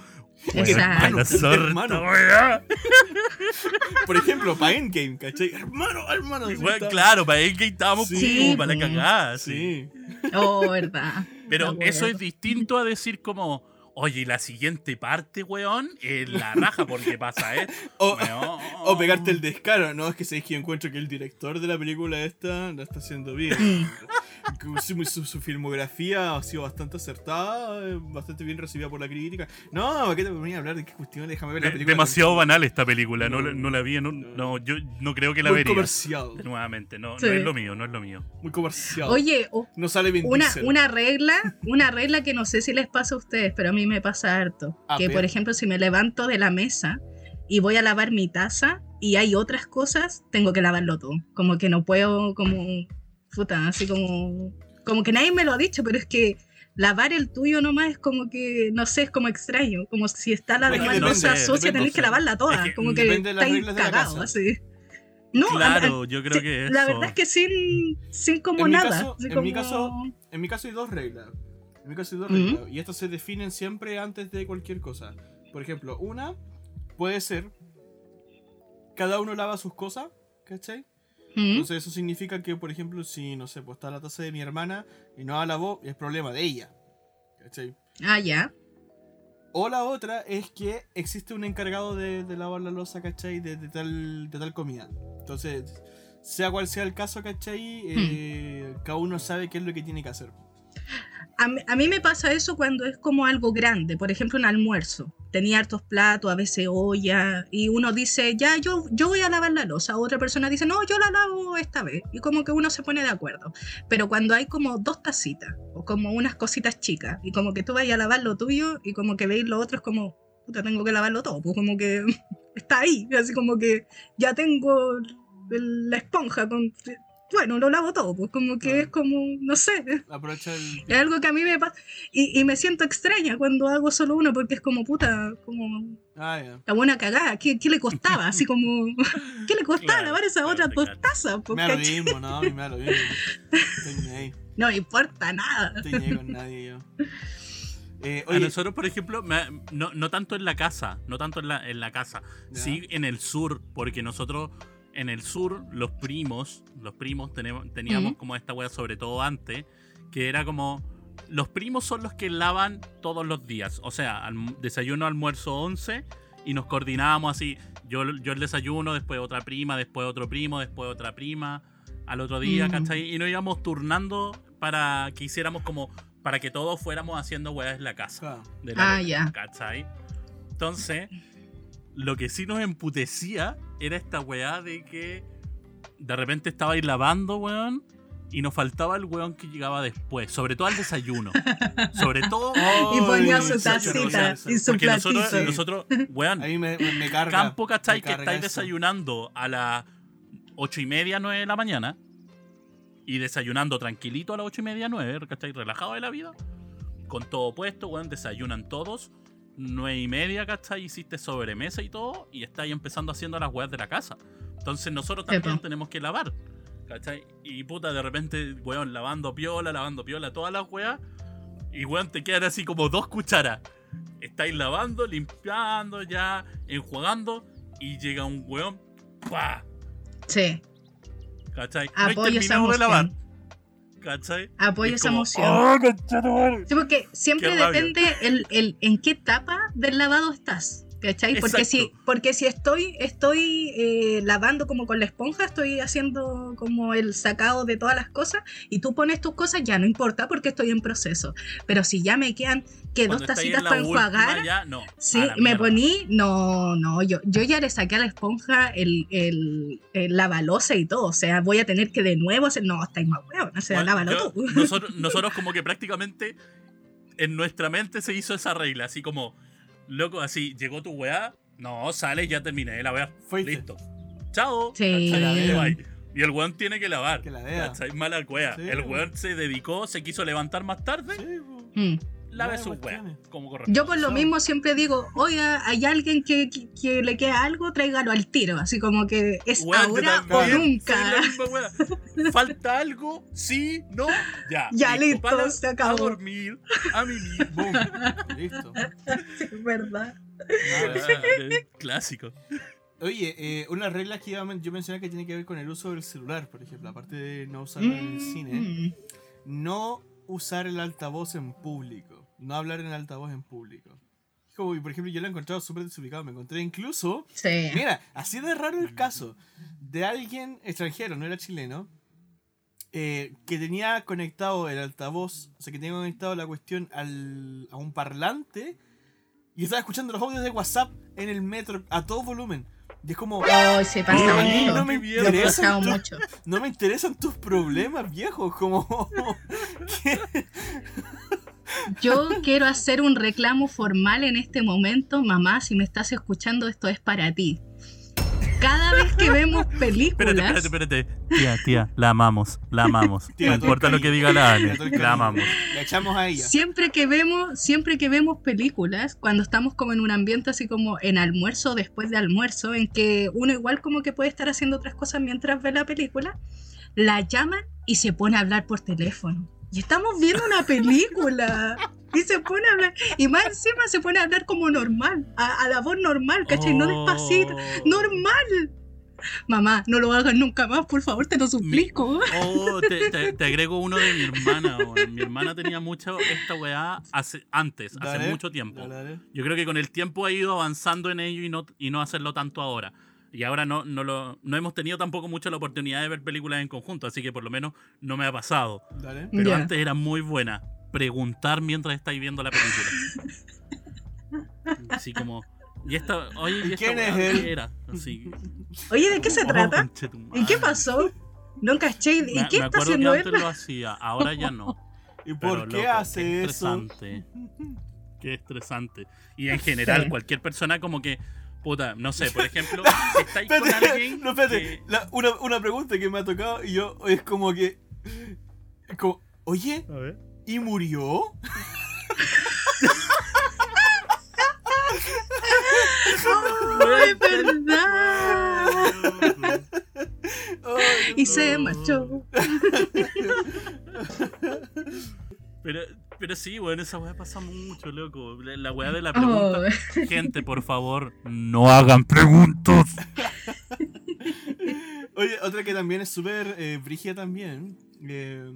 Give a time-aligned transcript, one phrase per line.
[0.53, 1.05] Exacto.
[1.05, 2.03] "Weón, la sorta, Hermano.
[2.03, 2.63] weá".
[4.07, 5.53] Por ejemplo, para Endgame, ¿cachai?
[5.55, 6.49] Hermano, hermano.
[6.51, 6.89] está.
[6.89, 9.39] claro, para que estábamos Sí, como para la cagada.
[9.39, 9.89] sí.
[10.23, 10.31] Sí.
[10.35, 11.25] Oh, verdad.
[11.49, 13.63] Pero eso es distinto a decir como,
[13.95, 17.73] oye, y la siguiente parte, weón, es la raja porque pasa esto.
[17.99, 18.61] O, weón.
[18.85, 19.95] o pegarte el descaro.
[19.95, 22.83] No, es que sabéis que yo encuentro que el director de la película esta la
[22.83, 23.57] está haciendo bien.
[24.83, 29.49] Su, su- su filmografía ha sido bastante acertada, eh, bastante bien recibida por la crítica.
[29.73, 31.27] No, ¿para qué te ponía a hablar de qué cuestión?
[31.29, 31.93] Déjame ver la Es película.
[31.95, 35.43] demasiado banal esta película, no, No, la- no la vi, no, yo no creo que
[35.43, 35.73] la Muy vería.
[35.75, 36.33] comercial.
[36.45, 37.25] Nuevamente, no, Sí.
[37.27, 38.23] no es lo mío, no es lo mío.
[38.43, 39.09] Muy comercial.
[39.09, 42.87] Oye, o- no sale bien una, una regla, una regla que no sé si les
[42.87, 44.77] pasa a ustedes, pero a mí me pasa harto.
[44.89, 45.17] A que ver.
[45.17, 47.01] por ejemplo, si me levanto de la mesa
[47.49, 51.13] y voy a lavar mi taza y hay otras cosas, tengo que lavarlo todo.
[51.35, 52.87] Como que no puedo, como,
[53.35, 54.53] puta, así como,
[54.85, 56.37] como que nadie me lo ha dicho, pero es que
[56.77, 59.85] lavar el tuyo nomás es como que, no sé, es como extraño.
[59.91, 62.57] Como si está la Es que demás losa sucia, tenéis que lavarla toda.
[62.57, 64.59] es que como que estáis la cagados, así.
[65.33, 68.61] No, a- a- claro, yo creo que La eso- verdad es que sin, sin como
[68.61, 68.91] En mi nada.
[68.91, 69.93] caso- en mi como- caso-
[70.31, 71.27] En mi caso hay dos reglas.
[71.85, 72.69] En mi caso hay dos.
[72.71, 75.15] Y estas se definen siempre antes de cualquier cosa.
[75.53, 76.35] Por ejemplo, una
[76.97, 77.53] puede ser.
[78.97, 80.07] Cada uno lava sus cosas,
[80.45, 80.87] ¿cachai?
[81.37, 84.41] Entonces eso significa que, por ejemplo, si, no sé, pues está la taza de mi
[84.41, 86.71] hermana y no la lavó, es problema de ella.
[87.41, 87.77] ¿Cachai?
[88.03, 88.53] Ah, ya.
[89.53, 93.41] O la otra es que existe un encargado de, de lavar la losa, ¿cachai?
[93.41, 94.89] De, de tal, de tal comida.
[95.21, 95.83] Entonces,
[96.23, 97.83] sea cual sea el caso, ¿cachai?
[97.87, 100.31] Eh, Cada uno sabe qué es lo que tiene que hacer.
[101.39, 105.13] A a mí me pasa eso cuando es como algo grande, por ejemplo un almuerzo.
[105.33, 109.53] Tenía hartos platos, a veces olla, y uno dice, ya, yo, yo voy a lavar
[109.53, 109.99] la losa.
[109.99, 112.03] Otra persona dice, no, yo la lavo esta vez.
[112.13, 113.53] Y como que uno se pone de acuerdo.
[113.89, 117.75] Pero cuando hay como dos tacitas, o como unas cositas chicas, y como que tú
[117.75, 120.17] vayas a lavar lo tuyo, y como que veis lo otro, es como,
[120.47, 121.43] puta, tengo que lavarlo todo.
[121.43, 122.05] Pues como que
[122.55, 125.01] está ahí, así como que ya tengo
[125.51, 126.73] la esponja con...
[127.33, 129.73] Bueno, lo lavo todo, pues como que es como, no sé,
[130.09, 130.83] Aprovecha el.
[130.87, 131.75] es algo que a mí me pasa.
[132.13, 136.41] Y, y me siento extraña cuando hago solo uno porque es como puta, como Ah,
[136.41, 136.61] ya.
[136.65, 137.37] la buena cagada.
[137.39, 138.29] ¿Qué, qué le costaba?
[138.29, 138.87] Así como,
[139.49, 141.01] ¿qué le costaba Claro, lavar claro, dos cacho.
[141.01, 141.43] tazas?
[141.43, 142.93] po, Me da lo mismo, no, a mí me lo mismo.
[143.53, 144.33] Estoy.
[144.57, 145.73] No me importa nada.
[145.75, 146.79] Estoy ni ahí con nadie yo.
[148.05, 151.41] Eh, A oye, nosotros, por ejemplo, me- no, no tanto en la casa, no tanto
[151.41, 152.23] en la, en la casa,
[152.53, 154.51] sí en el sur, porque nosotros
[154.95, 158.15] en el sur, los primos, los primos tenemos, teníamos Mm.
[158.17, 159.65] como esta wea, sobre todo antes,
[160.13, 160.83] que era como,
[161.29, 166.05] los primos son los que lavan todos los días, o sea, alm- desayuno, almuerzo, once,
[166.45, 167.57] y nos coordinábamos así,
[167.89, 171.63] yo, yo el desayuno, después otra prima, después otro primo, después otra prima,
[172.07, 172.71] al otro día, Mm.
[172.71, 173.15] ¿cachai?
[173.15, 175.91] Y nos íbamos turnando para que hiciéramos como,
[176.23, 178.43] para que todos fuéramos haciendo weas en la casa claro.
[178.63, 179.33] de la Ah, ya.
[179.33, 179.87] ¿cachai?
[180.51, 181.09] Entonces,
[181.95, 185.25] lo que sí nos emputecía era esta weá de que
[185.99, 187.83] de repente estabais lavando, weón,
[188.31, 191.31] y nos faltaba el weón que llegaba después, sobre todo al desayuno.
[191.95, 192.53] sobre todo.
[192.95, 195.51] Y ponía su tacita y su Porque nosotros, platito.
[195.51, 197.31] nosotros, weón, A mí me, me, me carga.
[197.31, 197.99] campo, ¿cachai?
[197.99, 198.61] me Que estáis eso.
[198.61, 199.85] desayunando a las
[200.57, 201.97] ocho y media, nueve de la mañana.
[203.07, 205.53] Y desayunando tranquilito a las ocho y media, nueve, ¿cachai?
[205.53, 206.33] Relajado de la vida.
[207.07, 209.13] Con todo puesto, weón, desayunan todos.
[209.57, 210.85] Nueve y media, ¿cachai?
[210.85, 212.29] Hiciste sobremesa y todo.
[212.33, 214.17] Y estáis empezando haciendo las weas de la casa.
[214.59, 216.33] Entonces nosotros también tenemos que lavar.
[216.87, 217.25] ¿Cachai?
[217.43, 221.01] Y puta, de repente, weón, lavando piola, lavando piola, todas las weas.
[221.73, 223.61] Y weón, te quedan así como dos cucharas.
[224.21, 227.45] Estáis lavando, limpiando, ya, enjuagando.
[227.81, 228.81] Y llega un weón,
[229.29, 229.65] ¡pa!
[230.27, 230.63] Sí,
[231.55, 231.89] ¿Cachai?
[231.97, 233.11] No he apoyo terminado de lavar.
[234.05, 234.51] ¿Cachai?
[234.59, 235.47] Apoyo es esa como, emoción.
[235.49, 236.65] ¡Oh, conchetumare!
[236.69, 240.84] Sí, porque siempre Qué depende el, el- en qué etapa del lavado estás.
[241.05, 241.39] ¿Cachai?
[241.39, 246.95] Porque si, porque si estoy, estoy eh, lavando como con la esponja, estoy haciendo como
[246.95, 250.49] el sacado de todas las cosas y tú pones tus cosas, ya no importa porque
[250.49, 251.35] estoy en proceso.
[251.67, 255.21] Pero si ya me quedan que dos Cuando tacitas en para enjuagar, ya, no, sí,
[255.37, 260.17] me poní, no, no, yo, yo ya le saqué a la esponja el, el, el
[260.17, 261.05] lavalosa y todo.
[261.05, 263.77] O sea, voy a tener que de nuevo hacer, no, estáis más huevos, o sea,
[263.79, 264.47] Bueno, lávalo yo- tú.
[264.55, 266.37] nosotros, nosotros como que prácticamente
[267.19, 269.37] en nuestra mente se hizo esa regla, así como,
[269.89, 273.53] loco, así, llegó tu weá, no, sale, ya terminé la weá, Fuiste.
[273.53, 273.77] listo.
[274.33, 274.73] Chao.
[274.75, 275.13] Sí.
[276.17, 277.23] Y el weón tiene que lavar.
[277.23, 277.73] Que la vea.
[277.95, 278.55] Mala weá.
[278.57, 281.81] Sí, el weón se dedicó, se quiso levantar más tarde, Sí.
[281.81, 281.99] Mm.
[282.35, 282.79] Lave su
[283.31, 283.77] como corresponde.
[283.79, 287.73] Yo por lo mismo siempre digo, oiga, hay alguien que, que- que le queda algo,
[287.73, 288.59] tráigalo al tiro.
[288.59, 290.95] Así como que es yo ahora o nunca.
[292.33, 293.25] ¿Falta algo?
[293.33, 294.07] Sí, no,
[294.51, 294.69] ya.
[294.73, 295.95] Ya, listo, para- se acabó.
[295.95, 296.59] A dormir,
[296.93, 297.51] a mimir.
[297.55, 297.75] Boom.
[298.37, 298.73] Listo.
[299.41, 300.15] Es verdad.
[301.79, 302.33] Clásico.
[303.01, 305.59] Oye, eh, una regla que iba a men- yo mencioné que tiene que ver con
[305.59, 308.95] el uso del celular, por ejemplo, aparte de no usarlo en el cine, Mm.
[309.65, 312.14] no usar el altavoz en público,
[312.45, 313.99] no hablar en altavoz en público.
[314.57, 317.71] Como, por ejemplo, yo lo he encontrado súper desubicado, me encontré incluso, Sí.
[317.75, 319.37] mira, así de raro el caso,
[319.81, 321.89] de alguien extranjero, no era chileno,
[322.93, 327.77] eh, que tenía conectado el altavoz, o sea, que tenía conectado la cuestión al, a
[327.77, 328.79] un parlante
[329.57, 332.65] y estaba escuchando los audios de WhatsApp en el metro a todo volumen.
[333.07, 334.75] Y es como, Ay, se pasa mucho.
[334.77, 336.17] no me interesan tus- mucho.
[336.47, 338.51] no me interesan tus problemas, viejo.
[338.55, 338.87] Como.
[342.01, 345.23] Yo quiero hacer un reclamo formal en este momento.
[345.23, 347.61] Mamá, si me estás escuchando, esto es para ti.
[348.61, 350.35] Cada vez que vemos películas.
[350.37, 351.37] Espérate, espérate, espérate.
[351.37, 353.29] Tía, tía, la amamos, la amamos.
[353.37, 355.43] Tía, no importa lo que diga la Tía, el la amamos.
[355.75, 356.47] La echamos a ella.
[356.47, 360.97] Siempre que vemos, siempre que vemos películas, cuando estamos como en un ambiente así como
[361.03, 364.79] en almuerzo o después de almuerzo, en que uno igual como que puede estar haciendo
[364.79, 366.39] otras cosas mientras ve la película,
[366.95, 369.54] la llaman y se pone a hablar por teléfono.
[369.75, 371.77] Y estamos viendo una película.
[372.15, 372.95] Y se pone a hablar.
[373.19, 375.27] Y más encima se pone a hablar como normal.
[375.37, 376.73] A, a la voz normal, ¿cachai?
[376.73, 377.55] No despacito.
[377.57, 377.83] Oh.
[377.85, 378.71] Normal.
[379.49, 382.21] Mamá, no lo hagas nunca más, por favor, te lo suplico.
[382.43, 384.77] Oh, te, te- te agrego uno de mi hermana.
[384.77, 385.15] weón.
[385.15, 388.81] Mi hermana tenía mucho esta weá hace, antes, hace mucho tiempo.
[388.81, 389.21] dale, dale.
[389.33, 392.03] Yo creo que con el tiempo ha ido avanzando en ello y no, y no
[392.03, 392.93] hacerlo tanto ahora.
[393.35, 396.63] Y ahora no, no, lo, no hemos tenido tampoco mucho la oportunidad de ver películas
[396.63, 398.83] en conjunto, así que por lo menos no me ha pasado.
[399.03, 399.29] Dale.
[399.33, 400.63] Pero antes era muy buena.
[400.93, 403.35] Preguntar mientras estáis viendo la película.
[404.91, 405.43] Así como.
[405.89, 406.29] Y esta.
[406.37, 407.45] Oye, ¿y esta ¿Quién es él?
[407.47, 407.73] era?
[407.93, 408.31] Así.
[408.91, 409.91] Oye, ¿de qué se oh, trata?
[410.35, 411.11] ¿Y qué pasó?
[411.61, 412.19] No caché.
[412.19, 413.27] ¿Y Me, qué me está acuerdo haciendo que él?
[413.27, 414.77] antes lo hacía, ahora ya no.
[415.25, 416.75] ¿Y Pero, por qué loco, hace qué eso?
[416.77, 417.25] estresante.
[418.21, 419.07] Qué estresante.
[419.37, 420.09] Y en general, Sí.
[420.09, 421.19] cualquier persona como que.
[421.65, 422.83] Puta, no sé, por ejemplo,
[423.17, 424.21] si estáis con alguien.
[424.21, 424.61] no, espérate.
[424.61, 427.79] que- La- una, una pregunta que me ha tocado y yo es como que.
[428.89, 429.85] es como, Oye,
[430.47, 431.23] ¿y murió?
[436.87, 438.67] ¡Ay, es verdad!
[440.65, 441.59] Ay, Y se no.
[441.65, 442.27] marchó.
[445.63, 445.81] Pero,
[446.25, 448.43] Pero sí, bueno, esa weá pasa mucho, loco.
[448.43, 449.61] La, la weá de la pregunta.
[449.61, 452.97] Oh, Gente, por favor, no hagan preguntas.
[455.17, 457.77] Oye, otra que también es súper eh, brígida también,
[458.09, 458.51] eh,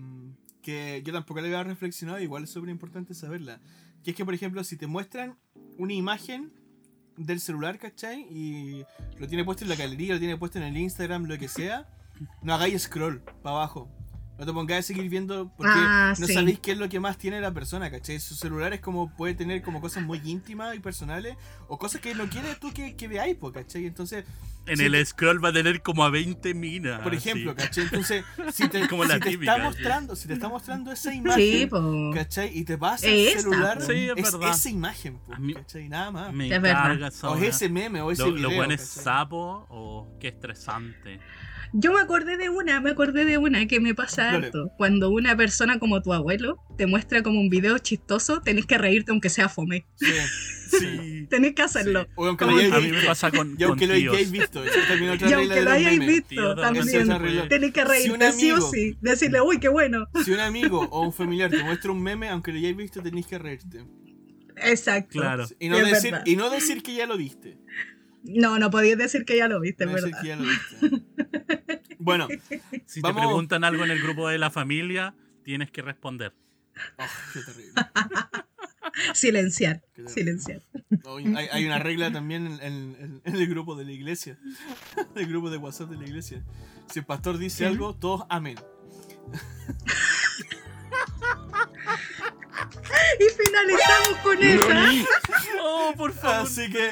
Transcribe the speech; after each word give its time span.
que 0.62 1.03
yo 1.05 1.12
tampoco 1.12 1.43
la 1.43 1.49
había 1.49 1.62
reflexionado, 1.62 2.19
igual 2.21 2.45
es 2.45 2.51
súper 2.51 2.71
importante 2.71 3.12
saberla. 3.12 3.61
Que 4.03 4.12
es 4.12 4.16
que, 4.16 4.25
por 4.25 4.33
ejemplo, 4.33 4.64
si 4.64 4.79
te 4.79 4.87
muestran 4.87 5.37
una 5.77 5.93
imagen 5.93 6.51
del 7.19 7.39
celular, 7.39 7.79
¿cachai? 7.79 8.23
Y 8.31 8.83
lo 9.19 9.29
tiene 9.29 9.45
puesto 9.45 9.64
en 9.64 9.69
la 9.69 9.77
galería, 9.77 10.14
lo 10.14 10.19
tiene 10.19 10.39
puesto 10.39 10.57
en 10.57 10.64
el 10.64 10.77
Instagram, 10.79 11.27
lo 11.27 11.37
que 11.37 11.49
sea, 11.49 11.87
no 12.41 12.55
hagáis 12.55 12.85
scroll 12.85 13.21
para 13.43 13.57
abajo. 13.57 13.91
No 14.39 14.47
te 14.47 14.53
pongáis 14.53 14.84
a 14.84 14.86
seguir 14.86 15.09
viendo 15.11 15.51
porque 15.57 15.72
Ah, 15.74 16.14
no 16.16 16.26
sí. 16.28 16.32
sabéis 16.32 16.61
qué 16.61 16.70
es 16.72 16.78
lo 16.78 16.89
que 16.89 17.01
más 17.01 17.18
tiene 17.18 17.41
la 17.41 17.53
persona, 17.53 17.91
¿cachai? 17.91 18.20
Su 18.20 18.36
celular 18.36 18.72
es 18.72 18.80
como, 18.80 19.12
puede 19.16 19.34
tener 19.34 19.62
como 19.62 19.80
cosas 19.80 20.05
muy 20.05 20.20
íntimas 20.24 20.76
y 20.76 20.78
personales 20.78 21.36
o 21.66 21.76
cosas 21.76 22.01
que 22.01 22.14
no 22.14 22.28
quieres 22.30 22.61
tú 22.61 22.72
que, 22.72 22.95
que 22.95 23.09
veáis, 23.09 23.36
¿cachai? 23.53 23.86
Entonces, 23.86 24.24
En 24.66 24.76
Sí, 24.76 24.84
el 24.84 24.93
te- 24.93 25.05
scroll 25.07 25.43
va 25.45 25.49
a 25.49 25.53
tener 25.53 25.82
como 25.82 26.05
a 26.05 26.11
20 26.11 26.55
minas. 26.55 27.01
por 27.01 27.14
ejemplo, 27.14 27.51
así. 27.51 27.61
¿cachai? 27.66 27.84
Entonces, 27.84 28.24
si 28.53 28.68
te, 28.68 28.86
Como 28.89 29.03
si 29.05 29.09
la 29.09 29.18
te 29.18 29.30
típica, 29.30 29.53
está 29.57 29.57
sí. 29.57 29.66
mostrando, 29.74 30.14
si 30.16 30.28
te 30.28 30.34
está 30.34 30.49
mostrando 30.49 30.93
esa 30.93 31.11
sí, 31.11 31.16
imagen. 31.16 32.12
¿cachai? 32.14 32.57
Y 32.57 32.64
te 32.64 32.78
pasa 32.78 33.07
el 33.09 33.41
celular. 33.41 33.82
Sí, 33.82 34.09
es 34.14 34.24
es 34.28 34.34
esa 34.34 34.70
imagen, 34.70 35.18
¿cachai? 35.55 35.89
Nada 35.89 36.11
más. 36.12 36.32
Me 36.32 36.45
Es 36.55 36.62
verdad. 36.62 36.82
carga 36.84 37.09
esa 37.09 37.30
O 37.30 37.36
es 37.36 37.57
ese 37.57 37.68
meme, 37.68 38.03
o 38.03 38.11
ese 38.12 38.22
Lo, 38.22 38.32
video. 38.34 38.51
lo 38.51 38.57
bueno 38.57 38.74
es 38.74 38.82
sapo 38.86 39.66
o 39.70 40.07
qué 40.20 40.28
estresante. 40.28 41.18
Yo 41.73 41.93
me 41.93 42.01
acordé 42.01 42.37
de 42.37 42.49
una, 42.49 42.81
me 42.81 42.91
acordé 42.91 43.25
de 43.25 43.39
una 43.39 43.66
que 43.66 43.81
me 43.81 43.95
pasa 43.95 44.25
Dale. 44.25 44.47
harto. 44.47 44.71
Cuando 44.77 45.11
una 45.11 45.37
persona 45.37 45.79
como 45.79 46.03
tu 46.03 46.12
abuelo 46.12 46.59
te 46.77 46.87
muestra 46.87 47.23
como 47.23 47.41
un 47.41 47.49
video 47.51 47.79
chistoso, 47.79 48.41
tenés 48.41 48.66
que 48.66 48.79
reírte 48.79 49.11
aunque 49.11 49.29
sea 49.31 49.49
fome. 49.49 49.87
Sí, 49.97 50.07
sí. 50.79 51.27
Tenés 51.29 51.55
que 51.55 51.62
hacerlo. 51.62 52.07
O 52.14 52.27
aunque 52.27 52.45
lo 52.47 52.57
hayáis 52.57 52.73
A 52.73 52.81
mí 52.81 52.91
me 52.91 53.03
pasa 53.03 53.31
con, 53.31 53.57
Y 53.59 53.62
aunque 53.64 53.87
con 53.87 53.97
lo 53.97 54.12
hayáis 54.12 54.31
visto. 54.31 54.62
Y 54.64 55.33
aunque 55.33 55.61
lo 55.62 55.71
hayáis 55.71 55.99
visto, 56.01 56.29
Tío, 56.29 56.55
también. 56.57 56.87
Tenés 57.49 57.73
que 57.73 57.81
Si 58.01 58.11
un 58.11 58.21
reírte 58.21 58.33
sí 58.33 58.51
o 58.51 58.55
amigo- 58.57 58.71
sí. 58.71 58.99
Decirle, 59.01 59.41
uy, 59.41 59.59
qué 59.61 59.69
bueno. 59.69 60.07
Si 60.25 60.31
un 60.33 60.41
amigo 60.41 60.87
o 60.91 61.03
un 61.03 61.12
familiar 61.12 61.51
te 61.51 61.62
muestra 61.62 61.91
un 61.91 62.03
meme, 62.03 62.29
aunque 62.29 62.53
lo 62.53 62.59
hayáis 62.59 62.77
visto, 62.77 63.03
tenéis 63.03 63.27
que 63.27 63.39
reírte. 63.39 63.85
Exacto. 64.57 65.21
Claro. 65.21 65.47
Y 65.59 65.69
no, 65.69 65.79
decir, 65.79 66.14
y 66.25 66.37
no 66.37 66.51
decir 66.51 66.83
que 66.83 66.95
ya 66.95 67.07
lo 67.07 67.16
viste. 67.16 67.59
No, 68.25 68.59
no 68.59 68.71
podías 68.71 68.99
decir 68.99 69.25
que 69.25 69.37
ya 69.37 69.49
lo 69.49 69.61
viste, 69.61 69.87
No 69.87 69.93
verdad. 69.93 70.21
que 70.21 70.29
ya 70.29 70.37
lo 70.37 70.45
viste. 70.45 70.79
Bueno, 72.01 72.29
Si 72.87 73.01
Vamos- 73.01 73.21
te 73.23 73.27
preguntan 73.27 73.64
algo 73.64 73.85
en 73.85 73.91
el 73.91 74.01
grupo 74.01 74.29
de 74.29 74.39
la 74.39 74.51
familia, 74.51 75.14
tienes 75.43 75.71
que 75.71 75.83
responder. 75.83 76.33
oh, 76.97 77.05
qué 77.33 77.41
terrible. 77.41 77.73
Silenciar, 79.14 79.81
Qué 79.95 80.03
terrible. 80.05 80.14
silenciar. 80.14 80.62
Hay, 81.37 81.49
hay 81.53 81.66
una 81.66 81.79
regla 81.81 82.11
también 82.12 82.47
en, 82.47 82.61
en- 82.62 83.21
en 83.25 83.37
el 83.37 83.47
grupo 83.49 83.75
de 83.77 83.85
la 83.85 83.93
iglesia. 83.93 84.39
El 85.16 85.27
grupo 85.27 85.51
de 85.51 85.57
WhatsApp 85.59 85.91
de 85.91 85.97
la 85.97 86.05
iglesia. 86.07 86.43
Si 86.91 87.01
el 87.01 87.05
pastor 87.05 87.37
dice 87.39 87.59
¿Sí? 87.59 87.64
algo, 87.64 87.95
todos 87.97 88.25
amén. 88.31 88.57
Y 93.20 93.44
finalizamos 93.44 94.18
con 94.22 94.42
esa. 94.42 95.06
Oh, 95.61 95.92
por 95.96 96.12
favor. 96.12 96.46
Así 96.46 96.70
que, 96.70 96.90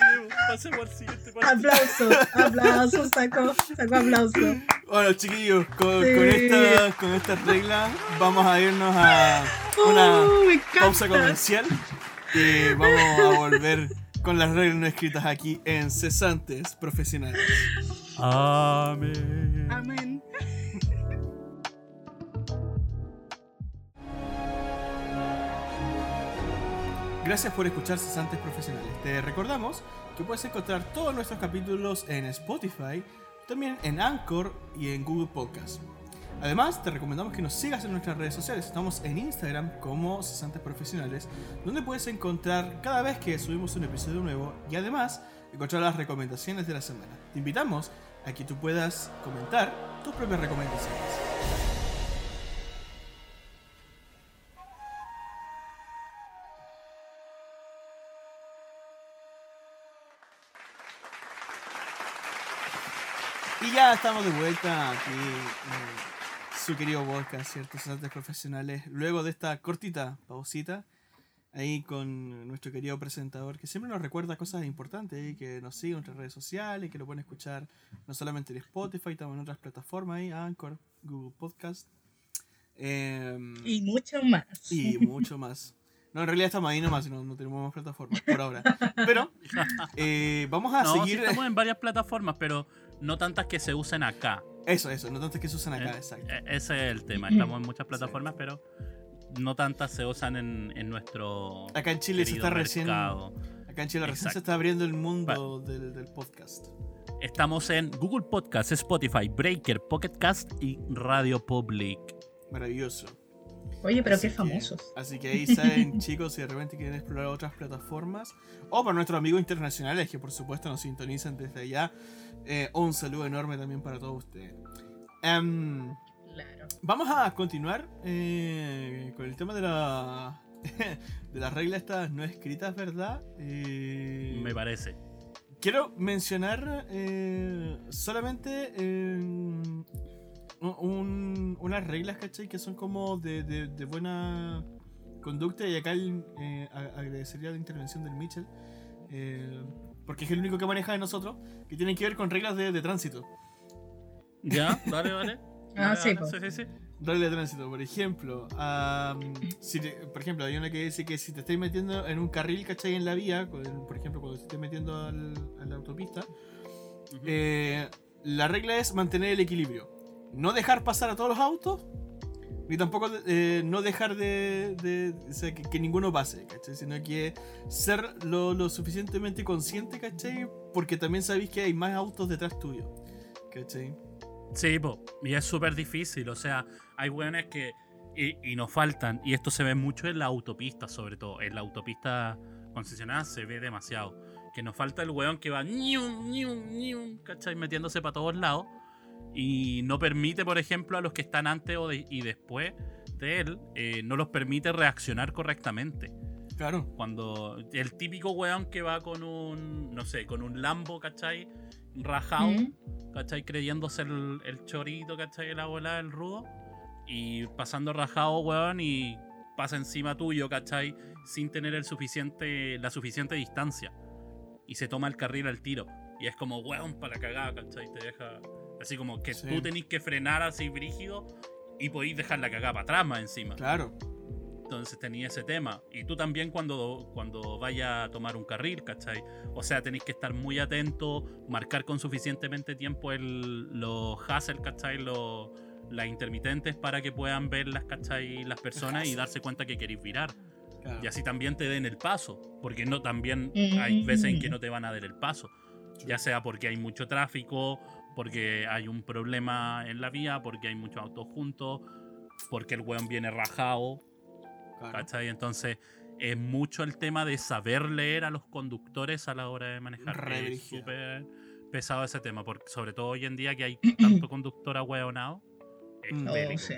Pasemos 0.48 0.80
al 0.80 0.96
siguiente 0.96 1.32
partido. 1.32 1.70
Aplauso, 1.70 2.10
aplauso, 2.34 3.08
sacó, 3.08 3.54
sacó 3.76 3.96
aplauso. 3.96 4.56
bueno, 4.86 5.12
chiquillos, 5.14 5.66
con, 5.76 6.04
Sí. 6.04 6.14
con 6.14 6.24
esta, 6.28 6.92
con 6.96 7.14
esta 7.14 7.34
regla 7.46 7.88
vamos 8.18 8.46
a 8.46 8.60
irnos 8.60 8.94
a 8.96 9.44
una 9.86 10.20
Oh, 10.20 10.42
pausa 10.78 11.08
comercial 11.08 11.64
y 12.34 12.74
vamos 12.74 13.00
a 13.20 13.38
volver 13.38 13.88
con 14.22 14.38
las 14.38 14.50
reglas 14.50 14.76
no 14.76 14.86
escritas 14.86 15.24
aquí 15.24 15.60
en 15.64 15.90
Cesantes 15.90 16.74
Profesionales. 16.76 17.40
Amén. 18.18 19.68
Amén. 19.70 20.22
Gracias 27.27 27.53
por 27.55 27.66
escuchar 27.66 27.99
Cesantes 27.99 28.39
Profesionales. 28.39 28.89
Te 29.03 29.20
recordamos 29.20 29.83
que 30.16 30.22
puedes 30.22 30.45
encontrar 30.45 30.93
todos 30.93 31.12
nuestros 31.12 31.41
capítulos 31.41 32.05
en 32.07 32.24
Spotify, 32.27 33.03
también 33.49 33.77
en 33.83 34.01
Anchor 34.01 34.55
y 34.79 34.91
en 34.91 35.05
Google 35.05 35.27
Podcast. 35.27 35.81
Además, 36.41 36.81
te 36.85 36.91
recomendamos 36.93 37.33
que 37.33 37.43
nos 37.43 37.53
sigas 37.53 37.85
en 37.85 37.91
nuestras 37.91 38.16
redes 38.16 38.33
sociales. 38.33 38.66
Estamos 38.66 39.03
en 39.03 39.18
Instagram 39.18 39.81
como 39.81 40.22
Cesantes 40.22 40.62
Profesionales, 40.62 41.29
donde 41.64 41.83
puedes 41.83 42.07
encontrar 42.07 42.81
cada 42.81 43.03
vez 43.03 43.18
que 43.18 43.37
subimos 43.41 43.74
un 43.74 43.83
episodio 43.83 44.20
nuevo 44.20 44.53
y 44.70 44.77
además 44.77 45.20
encontrar 45.53 45.83
las 45.83 45.97
recomendaciones 45.97 46.68
de 46.68 46.74
la 46.74 46.81
semana. 46.81 47.18
Te 47.33 47.41
invitamos 47.41 47.91
a 48.24 48.33
que 48.33 48.45
tú 48.45 48.55
puedas 48.55 49.11
comentar 49.24 49.74
tus 50.05 50.14
propias 50.14 50.39
recomendaciones. 50.39 51.76
Ya 63.77 63.93
estamos 63.95 64.24
de 64.24 64.31
vuelta 64.33 64.91
aquí 64.91 65.11
en 65.11 66.59
su 66.66 66.77
querido 66.77 67.05
podcast, 67.05 67.53
¿cierto? 67.53 67.79
Cesantes 67.79 68.11
Profesionales. 68.11 68.83
Luego 68.87 69.22
de 69.22 69.31
esta 69.31 69.61
cortita 69.61 70.18
pausita, 70.27 70.85
ahí 71.53 71.83
con 71.83 72.49
nuestro 72.49 72.72
querido 72.72 72.99
presentador, 72.99 73.59
que 73.59 73.66
siempre 73.66 73.91
nos 73.91 74.01
recuerda 74.01 74.37
cosas 74.37 74.64
importantes, 74.64 75.33
y 75.33 75.37
que 75.37 75.61
nos 75.61 75.77
sigue 75.77 75.91
en 75.93 75.97
nuestras 75.99 76.16
redes 76.16 76.33
sociales, 76.33 76.91
que 76.91 76.99
lo 76.99 77.05
pueden 77.07 77.20
escuchar 77.20 77.68
no 78.07 78.14
solamente 78.14 78.53
en 78.53 78.59
Spotify, 78.61 79.14
también 79.14 79.35
en 79.39 79.43
otras 79.43 79.59
plataformas, 79.59 80.18
ahí, 80.18 80.31
Anchor, 80.31 80.79
Google 81.03 81.35
Podcast. 81.39 81.87
em, 82.79 83.55
Y 83.64 83.83
mucho 83.83 84.22
más. 84.22 84.45
y 84.72 84.99
mucho 84.99 85.37
más. 85.39 85.74
No, 86.12 86.22
en 86.22 86.29
realidad 86.29 86.47
estamos 86.47 86.70
ahí 86.70 86.81
nomás, 86.81 87.07
no, 87.11 87.22
no 87.24 87.37
tenemos 87.37 87.62
más 87.62 87.72
plataformas 87.74 88.22
por 88.22 88.41
ahora. 88.41 88.62
Pero 89.05 89.31
eh, 89.97 90.47
vamos 90.51 90.72
a 90.72 90.83
No, 90.83 90.95
sí 90.95 91.01
seguir. 91.01 91.20
estamos 91.20 91.45
en 91.45 91.55
varias 91.55 91.77
plataformas, 91.77 92.37
pero 92.39 92.66
no 93.01 93.18
tantas 93.18 93.47
que 93.47 93.59
se 93.61 93.74
usen 93.74 94.03
acá. 94.03 94.42
Eso, 94.66 94.90
eso, 94.90 95.11
no 95.11 95.20
tantas 95.20 95.40
que 95.40 95.49
se 95.49 95.57
usan 95.57 95.74
acá, 95.74 95.92
Eh, 95.92 95.97
exacto. 95.97 96.26
eh, 96.32 96.42
Ese 96.47 96.86
es 96.86 96.92
el 96.92 97.05
tema. 97.05 97.28
Estamos 97.30 97.61
en 97.61 97.66
muchas 97.66 97.86
plataformas, 97.86 98.34
pero 98.36 98.61
no 99.40 99.55
tantas 99.55 99.90
se 99.92 100.05
usan 100.07 100.36
en, 100.36 100.72
en 100.76 100.88
nuestro 100.88 101.66
Acá 101.74 101.90
en 101.92 101.99
Chile 102.01 102.24
se 102.24 102.32
está 102.36 102.51
recién. 102.51 102.86
mercado. 102.86 103.34
Acá 103.68 103.82
en 103.82 103.88
Chile 103.88 104.07
recién 104.07 104.32
se 104.32 104.38
está 104.38 104.55
abriendo 104.55 104.84
el 104.84 104.94
mundo 104.94 105.61
del, 105.61 105.92
del 105.92 106.07
podcast. 106.07 106.68
Estamos 107.20 107.70
en 107.70 107.90
Google 107.92 108.26
Podcast, 108.30 108.72
Spotify, 108.72 109.28
Breaker, 109.28 109.80
Pocket 109.80 110.12
Cast 110.18 110.53
y 110.62 110.78
Radio 110.90 111.44
Public. 111.44 111.99
Maravilloso. 112.53 113.07
Oye, 113.87 114.03
pero 114.03 114.16
Así 114.16 114.22
qué 114.28 114.32
que- 114.32 114.37
famosos. 114.37 114.93
así 114.97 115.18
que 115.18 115.28
ahí 115.28 115.47
saben, 115.47 115.99
chicos, 116.01 116.34
si 116.34 116.43
de 116.43 116.49
repente 116.49 116.76
quieren 116.76 116.95
explorar 116.95 117.26
otras 117.26 117.55
plataformas. 117.55 118.34
O 118.70 118.82
para 118.84 118.95
nuestros 118.95 119.16
amigos 119.18 119.41
internacionales 119.41 120.11
que 120.11 120.18
por 120.18 120.30
supuesto 120.32 120.68
nos 120.68 120.80
sintonizan 120.80 121.37
desde 121.37 121.61
allá. 121.61 121.93
eh, 122.45 122.68
un 122.74 122.93
saludo 122.93 123.26
enorme 123.26 123.57
también 123.59 123.80
para 123.82 123.99
todos 123.99 124.24
ustedes. 124.24 124.55
Em, 125.22 125.95
Claro. 126.34 126.66
Vamos 126.82 127.09
a 127.11 127.32
continuar 127.34 127.89
eh, 128.05 129.14
con 129.16 129.24
el 129.24 129.37
tema 129.37 129.55
de 129.55 129.62
la 129.62 130.43
de 131.32 131.41
las 131.41 131.53
reglas 131.55 131.78
estas 131.80 132.11
no 132.11 132.24
escritas, 132.24 132.74
¿verdad? 132.74 133.22
Eh, 133.39 134.39
Me 134.43 134.53
parece. 134.55 134.97
quiero 135.61 135.95
mencionar 135.97 136.87
eh, 136.91 137.78
solamente 137.91 138.72
eh, 138.76 139.62
un- 140.61 140.76
un- 140.78 141.57
unas 141.61 141.86
reglas, 141.86 142.16
¿cachai? 142.18 142.48
Que 142.48 142.59
son 142.59 142.74
como 142.74 143.16
de, 143.18 143.42
de- 143.42 143.68
de 143.68 143.84
buena 143.84 144.64
conducta 145.22 145.66
y 145.66 145.76
acá 145.76 145.92
el, 145.92 146.24
eh, 146.40 146.68
agradecería 146.72 147.50
la 147.50 147.57
intervención 147.57 148.04
del 148.04 148.14
Mitchell. 148.14 148.46
eh, 149.11 149.62
porque 150.04 150.24
es 150.24 150.30
el 150.32 150.38
único 150.40 150.57
que 150.59 150.66
maneja 150.66 150.92
de 150.92 150.98
nosotros, 150.98 151.36
que 151.68 151.76
tienen 151.76 151.94
que 151.96 152.04
ver 152.04 152.16
con 152.16 152.28
reglas 152.30 152.57
de, 152.57 152.70
de 152.72 152.82
tránsito. 152.82 153.22
¿Ya? 154.42 154.80
Dale, 154.86 155.11
dale. 155.11 155.38
Ah, 155.78 155.94
sí, 155.94 156.11
sí, 156.30 156.38
sí, 156.40 156.50
sí. 156.50 156.62
Regla 157.02 157.26
de 157.26 157.32
tránsito, 157.32 157.68
por 157.68 157.82
ejemplo, 157.82 158.48
am, 158.57 159.20
si 159.61 159.78
te- 159.78 159.90
por 160.07 160.22
ejemplo, 160.22 160.46
hay 160.46 160.57
una 160.57 160.70
que 160.70 160.84
dice 160.84 161.04
que 161.04 161.18
si 161.18 161.32
te 161.32 161.40
estáis 161.40 161.59
metiendo 161.59 162.07
en 162.07 162.18
un 162.18 162.28
carril, 162.28 162.64
¿cachai? 162.66 162.94
En 162.94 163.04
la 163.04 163.14
vía, 163.14 163.46
con- 163.50 163.86
por 163.86 163.94
ejemplo, 163.98 164.22
cuando 164.22 164.38
te 164.38 164.44
estés 164.44 164.59
metiendo 164.59 164.96
al- 164.96 165.34
a 165.61 165.66
la 165.66 165.74
autopista, 165.76 166.22
eh, 167.26 167.88
la 168.24 168.48
regla 168.48 168.78
es 168.78 168.94
mantener 168.94 169.30
el 169.32 169.40
equilibrio. 169.40 169.88
No 170.35 170.53
dejar 170.53 170.85
pasar 170.85 171.11
a 171.11 171.16
todos 171.16 171.31
los 171.31 171.39
autos, 171.39 171.87
ni 172.68 172.77
tampoco 172.77 173.09
eh, 173.27 173.62
no 173.64 173.81
dejar 173.83 174.16
de, 174.16 174.77
de- 174.83 175.14
o 175.29 175.33
sea, 175.33 175.55
que, 175.55 175.62
que 175.62 175.79
ninguno 175.81 176.12
pase, 176.12 176.47
¿cachai? 176.47 176.74
Sino 176.74 177.01
que 177.03 177.33
ser 177.68 178.22
lo, 178.24 178.55
lo 178.55 178.68
suficientemente 178.68 179.45
consciente, 179.45 179.99
¿cachai? 180.01 180.49
Porque 180.74 180.97
también 180.97 181.22
sabéis 181.22 181.51
que 181.51 181.62
hay 181.62 181.72
más 181.74 181.95
autos 181.95 182.29
detrás 182.29 182.59
tuyo, 182.59 182.93
¿cachai? 183.53 183.95
Sí, 184.55 184.79
po, 184.79 185.03
y 185.22 185.35
es 185.35 185.45
súper 185.45 185.74
difícil. 185.74 186.29
O 186.29 186.35
sea, 186.37 186.66
hay 186.97 187.09
weones 187.09 187.47
que 187.47 187.72
Y, 188.18 188.39
y 188.53 188.57
nos 188.57 188.72
faltan, 188.72 189.20
y 189.24 189.35
esto 189.35 189.51
se 189.51 189.62
ve 189.62 189.74
mucho 189.74 190.09
en 190.09 190.18
la 190.18 190.24
autopista, 190.24 190.89
sobre 190.89 191.18
todo. 191.18 191.43
En 191.43 191.55
la 191.55 191.61
autopista 191.61 192.39
concesionada 192.72 193.24
se 193.27 193.45
ve 193.45 193.61
demasiado. 193.61 194.16
Que 194.55 194.62
nos 194.62 194.74
falta 194.74 195.03
el 195.03 195.11
weón 195.11 195.37
que 195.39 195.51
va 195.51 195.62
ñum, 195.62 196.31
ñum, 196.31 196.68
ñum, 196.70 197.18
¿cachai? 197.22 197.55
Metiéndose 197.57 198.01
para 198.01 198.14
todos 198.14 198.35
lados. 198.35 198.64
Y 199.39 199.82
no 199.84 199.99
permite, 199.99 200.45
por 200.47 200.57
ejemplo, 200.59 200.97
a 200.97 201.03
los 201.03 201.12
que 201.12 201.20
están 201.20 201.47
antes 201.47 201.76
o 201.76 201.89
de- 201.89 202.07
y 202.11 202.22
después 202.22 202.72
de 203.18 203.41
él, 203.41 203.59
eh, 203.74 204.03
no 204.03 204.16
los 204.16 204.28
permite 204.28 204.72
reaccionar 204.72 205.32
correctamente. 205.34 206.11
Claro. 206.57 206.87
Cuando 206.97 207.59
el 207.74 207.95
típico 207.99 208.30
weón 208.30 208.70
que 208.70 208.80
va 208.80 209.03
con 209.03 209.22
un, 209.22 209.95
no 209.95 210.05
sé, 210.07 210.24
con 210.24 210.43
un 210.43 210.62
Lambo, 210.62 210.99
¿cachai? 210.99 211.47
Rajado, 211.97 212.51
Mm. 212.51 213.12
¿cachai? 213.12 213.43
Creyéndose 213.45 214.03
el, 214.03 214.41
el 214.47 214.64
chorito, 214.64 215.18
¿cachai? 215.18 215.55
La 215.55 215.66
bola 215.66 215.97
del 215.99 216.11
rudo. 216.11 216.45
Y 217.07 217.47
pasando 217.49 217.93
rajado, 217.93 218.39
weón, 218.41 218.80
y 218.80 219.18
pasa 219.57 219.76
encima 219.76 220.16
tuyo, 220.16 220.49
¿cachai? 220.49 220.97
Sin 221.26 221.51
tener 221.51 221.74
el 221.74 221.84
suficiente, 221.84 222.78
la 222.78 222.89
suficiente 222.91 223.34
distancia. 223.34 223.93
Y 224.66 224.76
se 224.76 224.89
toma 224.89 225.09
el 225.09 225.16
carril 225.16 225.47
al 225.49 225.61
tiro. 225.61 225.87
Y 226.20 226.26
es 226.26 226.37
como, 226.37 226.61
weón, 226.61 226.99
para 226.99 227.14
la 227.16 227.20
cagada, 227.20 227.55
¿cachai? 227.55 227.87
Te 227.93 228.07
deja. 228.07 228.41
Así 228.81 228.97
como 228.97 229.22
que 229.22 229.35
Sí. 229.35 229.47
tú 229.49 229.61
tenés 229.62 229.87
que 229.87 230.01
frenar 230.01 230.43
así 230.43 230.68
brígido 230.68 231.27
y 231.79 231.89
podéis 231.91 232.16
dejar 232.16 232.39
la 232.39 232.51
cagada 232.51 232.72
para 232.72 232.83
atrás 232.85 233.07
más 233.07 233.20
encima. 233.20 233.57
Claro. 233.57 233.93
Entonces 234.64 234.99
tenía 234.99 235.29
ese 235.29 235.45
tema. 235.45 235.81
Y 235.93 236.05
tú 236.05 236.16
también 236.16 236.51
cuando, 236.51 237.11
cuando 237.14 237.59
vaya 237.59 238.05
a 238.05 238.11
tomar 238.11 238.37
un 238.37 238.45
carril, 238.45 238.83
¿cachai? 238.83 239.22
O 239.55 239.62
sea, 239.62 239.81
tenéis 239.81 240.03
que 240.03 240.11
estar 240.12 240.35
muy 240.35 240.59
atento, 240.59 241.24
marcar 241.49 241.85
con 241.85 241.99
suficientemente 242.01 242.74
tiempo 242.74 243.12
el, 243.12 243.68
los 243.79 244.18
hassle, 244.29 244.61
¿cachai? 244.61 244.99
Los, 244.99 245.51
las 245.91 246.07
intermitentes 246.07 246.74
para 246.74 247.01
que 247.01 247.12
puedan 247.12 247.49
ver 247.49 247.68
las, 247.68 247.85
¿cachai? 247.85 248.45
Las 248.45 248.61
personas 248.61 249.07
y 249.07 249.14
darse 249.14 249.41
cuenta 249.41 249.64
que 249.66 249.79
queréis 249.79 250.03
virar. 250.03 250.31
claro. 250.83 250.99
Y 251.01 251.07
así 251.07 251.22
también 251.22 251.57
te 251.57 251.68
den 251.68 251.87
el 251.87 251.97
paso. 251.97 252.41
Porque 252.61 252.85
no 252.87 253.01
también 253.03 253.53
hay 253.81 254.03
veces 254.05 254.24
en 254.35 254.41
que 254.41 254.49
no 254.51 254.59
te 254.59 254.68
van 254.68 254.85
a 254.85 254.91
dar 254.93 255.05
el 255.05 255.14
paso. 255.14 255.49
Ya 256.05 256.18
sea 256.18 256.43
porque 256.43 256.66
hay 256.68 256.77
mucho 256.77 257.07
tráfico, 257.07 257.79
porque 258.16 258.66
hay 258.66 258.88
un 258.88 259.02
problema 259.02 259.84
en 259.86 260.00
la 260.00 260.08
vía, 260.08 260.42
porque 260.42 260.68
hay 260.68 260.74
muchos 260.74 261.02
autos 261.02 261.26
juntos, 261.34 261.82
porque 262.50 262.74
el 262.74 262.80
weón 262.80 263.06
viene 263.06 263.30
rajado, 263.30 264.02
Claro. 264.78 264.92
¿Cachai? 264.92 265.28
Entonces, 265.28 265.78
es 266.18 266.36
mucho 266.36 266.82
el 266.82 266.98
tema 266.98 267.24
de 267.24 267.38
saber 267.38 267.90
leer 267.90 268.24
a 268.24 268.30
los 268.30 268.44
conductores 268.44 269.28
a 269.28 269.34
la 269.34 269.48
hora 269.48 269.68
de 269.68 269.80
manejar. 269.80 270.22
Re 270.22 270.52
Es 270.52 270.68
súper 270.68 271.26
pesado 271.72 272.04
ese 272.04 272.20
tema, 272.20 272.44
porque 272.44 272.64
sobre 272.68 272.92
todo 272.92 273.08
hoy 273.08 273.24
en 273.24 273.36
día 273.36 273.54
que 273.54 273.64
hay 273.64 273.78
tanto 273.98 274.28
conductor 274.28 274.76
ahueonado. 274.76 275.42
Es 276.02 276.12
Mm. 276.12 276.28
Oh, 276.28 276.58
sí. 276.58 276.74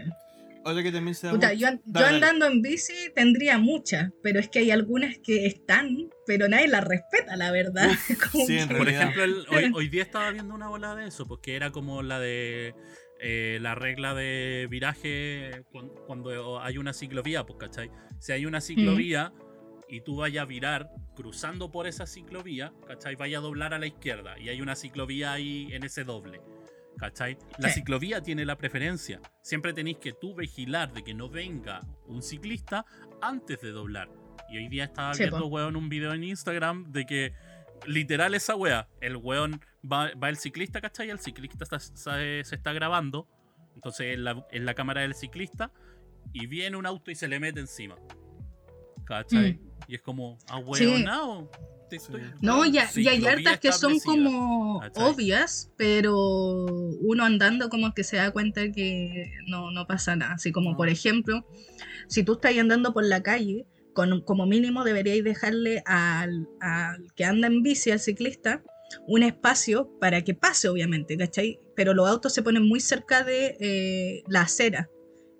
Otra 0.65 0.83
que 0.83 0.93
también 0.93 1.15
se 1.15 1.27
da 1.29 1.33
Puta, 1.33 1.49
mucho- 1.49 1.59
yo, 1.61 1.69
an- 1.69 1.77
yo 1.79 1.83
Dale, 1.93 2.05
dale. 2.05 2.17
andando 2.17 2.47
en 2.47 2.63
bici 2.63 2.93
tendría 3.15 3.59
muchas, 3.59 4.11
pero 4.23 4.39
es 4.41 4.49
que 4.49 4.59
hay 4.59 4.71
algunas 4.71 5.17
que 5.19 5.47
están, 5.47 6.11
pero 6.27 6.49
nadie 6.49 6.69
las 6.69 6.85
respeta, 6.85 7.37
la 7.37 7.51
verdad. 7.51 7.89
Sí, 8.47 8.59
en 8.59 8.69
Por 8.69 8.89
ejemplo, 8.89 9.25
el- 9.25 9.47
hoy, 9.51 9.73
hoy 9.75 9.89
día 9.89 10.03
estaba 10.03 10.31
viendo 10.31 10.55
una 10.55 10.69
bola 10.69 10.95
de 10.95 11.07
eso, 11.09 11.27
porque 11.27 11.57
era 11.57 11.71
como 11.71 12.03
la 12.03 12.19
de 12.21 12.75
eh, 13.21 13.59
la 13.61 13.75
regla 13.75 14.15
de 14.15 14.69
viraje 14.71 15.63
cuan- 15.73 15.91
cuando 16.07 16.61
hay 16.61 16.79
una 16.79 16.93
ciclovía, 16.93 17.45
pues, 17.45 17.59
¿cachai? 17.59 17.91
Si 18.21 18.33
hay 18.33 18.47
una 18.47 18.61
ciclovía 18.61 19.33
y 19.89 20.03
tú 20.03 20.17
vayas 20.17 20.43
a 20.43 20.47
virar 20.47 20.91
cruzando 21.17 21.73
por 21.73 21.87
esa 21.89 22.07
ciclovía, 22.07 22.73
¿cachai? 22.87 23.17
Vaya 23.17 23.39
a 23.39 23.41
doblar 23.41 23.75
a 23.75 23.79
la 23.79 23.87
izquierda 23.87 24.39
y 24.39 24.51
hay 24.51 24.61
una 24.61 24.77
ciclovía 24.77 25.33
ahí 25.33 25.67
en 25.73 25.83
ese 25.83 26.05
doble. 26.05 26.41
¿Cachai? 26.99 27.39
La 27.59 27.69
ciclovía 27.69 28.21
tiene 28.23 28.45
la 28.45 28.57
preferencia. 28.57 29.21
Siempre 29.41 29.73
tenéis 29.73 29.99
que 29.99 30.13
tú 30.13 30.35
vigilar 30.35 30.93
de 30.93 31.05
que 31.05 31.15
no 31.15 31.29
venga 31.29 31.81
un 32.07 32.23
ciclista 32.23 32.85
antes 33.23 33.61
de 33.61 33.71
doblar. 33.71 34.09
Y 34.51 34.57
hoy 34.59 34.69
día 34.69 34.85
estaba 34.85 35.15
Sí, 35.15 35.23
viendo, 35.23 35.47
weón, 35.47 35.77
un 35.77 35.89
video 35.89 36.13
en 36.13 36.25
Instagram 36.25 36.91
de 36.91 37.07
que 37.07 37.33
literal 37.87 38.35
esa 38.35 38.57
wea, 38.57 38.89
el 39.01 39.17
weón 39.17 39.61
va, 39.85 40.11
va 40.15 40.29
el 40.29 40.37
ciclista, 40.37 40.81
¿cachai? 40.81 41.11
El 41.11 41.21
ciclista 41.21 41.63
está- 41.65 41.79
se, 41.79 42.43
se 42.45 42.55
está 42.57 42.73
grabando, 42.73 43.29
entonces 43.77 44.15
en 44.15 44.25
la, 44.25 44.45
en 44.51 44.65
la 44.67 44.75
cámara 44.75 45.03
del 45.03 45.15
ciclista, 45.15 45.71
y 46.33 46.47
viene 46.47 46.77
un 46.77 46.87
auto 46.87 47.11
y 47.13 47.15
se 47.15 47.29
le 47.29 47.39
mete 47.39 47.61
encima. 47.61 47.95
¿Cachai? 49.05 49.55
Mm. 49.55 49.61
Y 49.87 49.95
es 49.95 50.03
como, 50.03 50.39
ah, 50.49 50.59
weón, 50.59 51.05
no. 51.05 51.51
Te 51.89 51.99
Sí. 51.99 52.07
estoy- 52.07 52.23
No, 52.41 52.65
y, 52.65 52.79
a- 52.79 52.89
y 52.95 53.09
hay 53.09 53.25
hartas 53.27 53.59
que 53.61 53.73
son 53.73 53.99
como 54.01 54.81
obvias, 54.97 55.71
pero 55.77 56.15
uno 57.01 57.25
andando 57.25 57.69
como 57.69 57.93
que 57.95 58.05
se 58.05 58.17
da 58.17 58.31
cuenta 58.31 58.71
que 58.73 59.33
no, 59.47 59.71
no 59.71 59.87
pasa 59.87 60.17
nada. 60.17 60.35
Así 60.35 60.53
como, 60.53 60.73
No. 60.73 60.77
por 60.77 60.89
ejemplo, 60.89 61.47
si 62.09 62.23
tú 62.23 62.35
estás 62.35 62.57
andando 62.59 62.93
por 62.93 63.05
la 63.05 63.23
calle, 63.23 63.67
con, 63.95 64.21
como 64.23 64.47
mínimo 64.47 64.85
deberíais 64.85 65.25
dejarle 65.25 65.83
al, 65.87 66.49
al 66.61 67.13
que 67.17 67.25
anda 67.25 67.49
en 67.49 67.63
bici, 67.63 67.91
al 67.91 67.99
ciclista, 68.01 68.63
un 69.07 69.23
espacio 69.23 69.91
para 70.01 70.23
que 70.23 70.35
pase, 70.35 70.69
obviamente, 70.69 71.17
¿cachai? 71.17 71.59
Pero 71.75 71.95
los 71.95 72.09
autos 72.09 72.33
se 72.33 72.43
ponen 72.43 72.67
muy 72.67 72.81
cerca 72.81 73.25
de 73.25 73.57
eh, 73.61 74.23
la 74.29 74.43
acera. 74.43 74.89